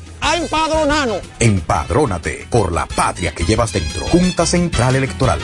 a 0.21 0.37
empadronarnos. 0.37 1.21
Empadrónate 1.39 2.47
por 2.49 2.71
la 2.71 2.85
patria 2.85 3.33
que 3.33 3.43
llevas 3.43 3.73
dentro. 3.73 4.05
Junta 4.07 4.45
Central 4.45 4.95
Electoral. 4.95 5.39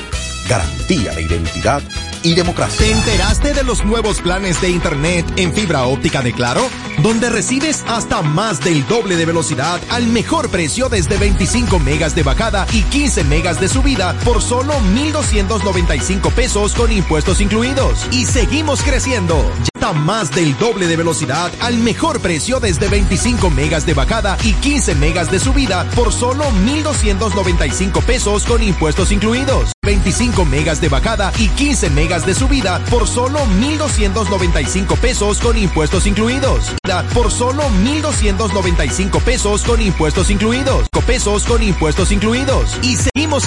Garantía 0.48 1.14
de 1.14 1.24
identidad 1.24 1.82
y 2.24 2.34
democracia. 2.34 2.78
¿Te 2.80 2.91
enteraste 2.91 3.53
de 3.53 3.64
los 3.64 3.84
nuevos 3.84 4.22
planes 4.22 4.61
de 4.61 4.69
Internet 4.69 5.26
en 5.36 5.53
fibra 5.53 5.84
óptica 5.86 6.22
de 6.22 6.34
Claro? 6.34 6.61
Donde 7.03 7.30
recibes 7.30 7.84
hasta 7.88 8.22
más 8.22 8.64
del 8.64 8.88
doble 8.88 9.18
de 9.18 9.26
velocidad 9.26 9.80
al 9.90 10.07
mejor 10.07 10.49
precio 10.49 10.90
desde 10.90 11.18
25 11.18 11.80
megas 11.80 12.15
de 12.15 12.24
bajada 12.24 12.65
y 12.72 12.82
15 12.84 13.26
megas 13.26 13.60
de 13.60 13.68
subida 13.68 14.14
por 14.24 14.41
solo 14.41 14.80
1,295 14.94 16.32
pesos 16.32 16.74
con 16.74 16.91
impuestos 16.91 17.41
incluidos. 17.41 18.07
Y 18.11 18.26
seguimos 18.26 18.82
creciendo. 18.82 19.52
Ya 19.80 19.94
más 19.94 20.32
del 20.32 20.57
doble 20.57 20.88
de 20.88 20.95
velocidad 20.95 21.52
al 21.60 21.78
mejor 21.78 22.19
precio 22.19 22.60
desde 22.60 22.88
25 22.88 23.49
megas 23.49 23.86
de 23.86 23.94
bajada 23.94 24.38
y 24.44 24.53
15 24.53 24.95
megas 24.95 25.30
de 25.30 25.40
subida 25.40 25.84
por 25.95 26.11
solo 26.11 26.49
1,295 26.65 28.02
pesos 28.02 28.44
con 28.44 28.64
impuestos 28.64 29.11
incluidos. 29.11 29.77
25 29.88 30.43
megas 30.43 30.81
de 30.81 30.89
bajada 30.89 31.31
y 31.39 31.47
15 31.47 31.89
megas 31.91 32.26
de 32.26 32.34
subida 32.35 32.84
por 32.91 33.07
solo 33.07 33.39
1,295 33.45 34.97
pesos 34.97 35.39
con 35.39 35.57
impuestos 35.57 36.05
incluidos. 36.05 36.73
Por 37.14 37.31
solo 37.31 37.64
1,295 37.69 39.19
pesos 39.22 39.64
con 39.64 39.81
impuestos 39.81 40.30
incluidos. 40.30 40.89
Pesos 41.07 41.45
con 41.45 41.64
impuestos 41.64 42.11
incluidos. 42.11 42.77
Y 42.81 42.97
seguimos 42.97 43.27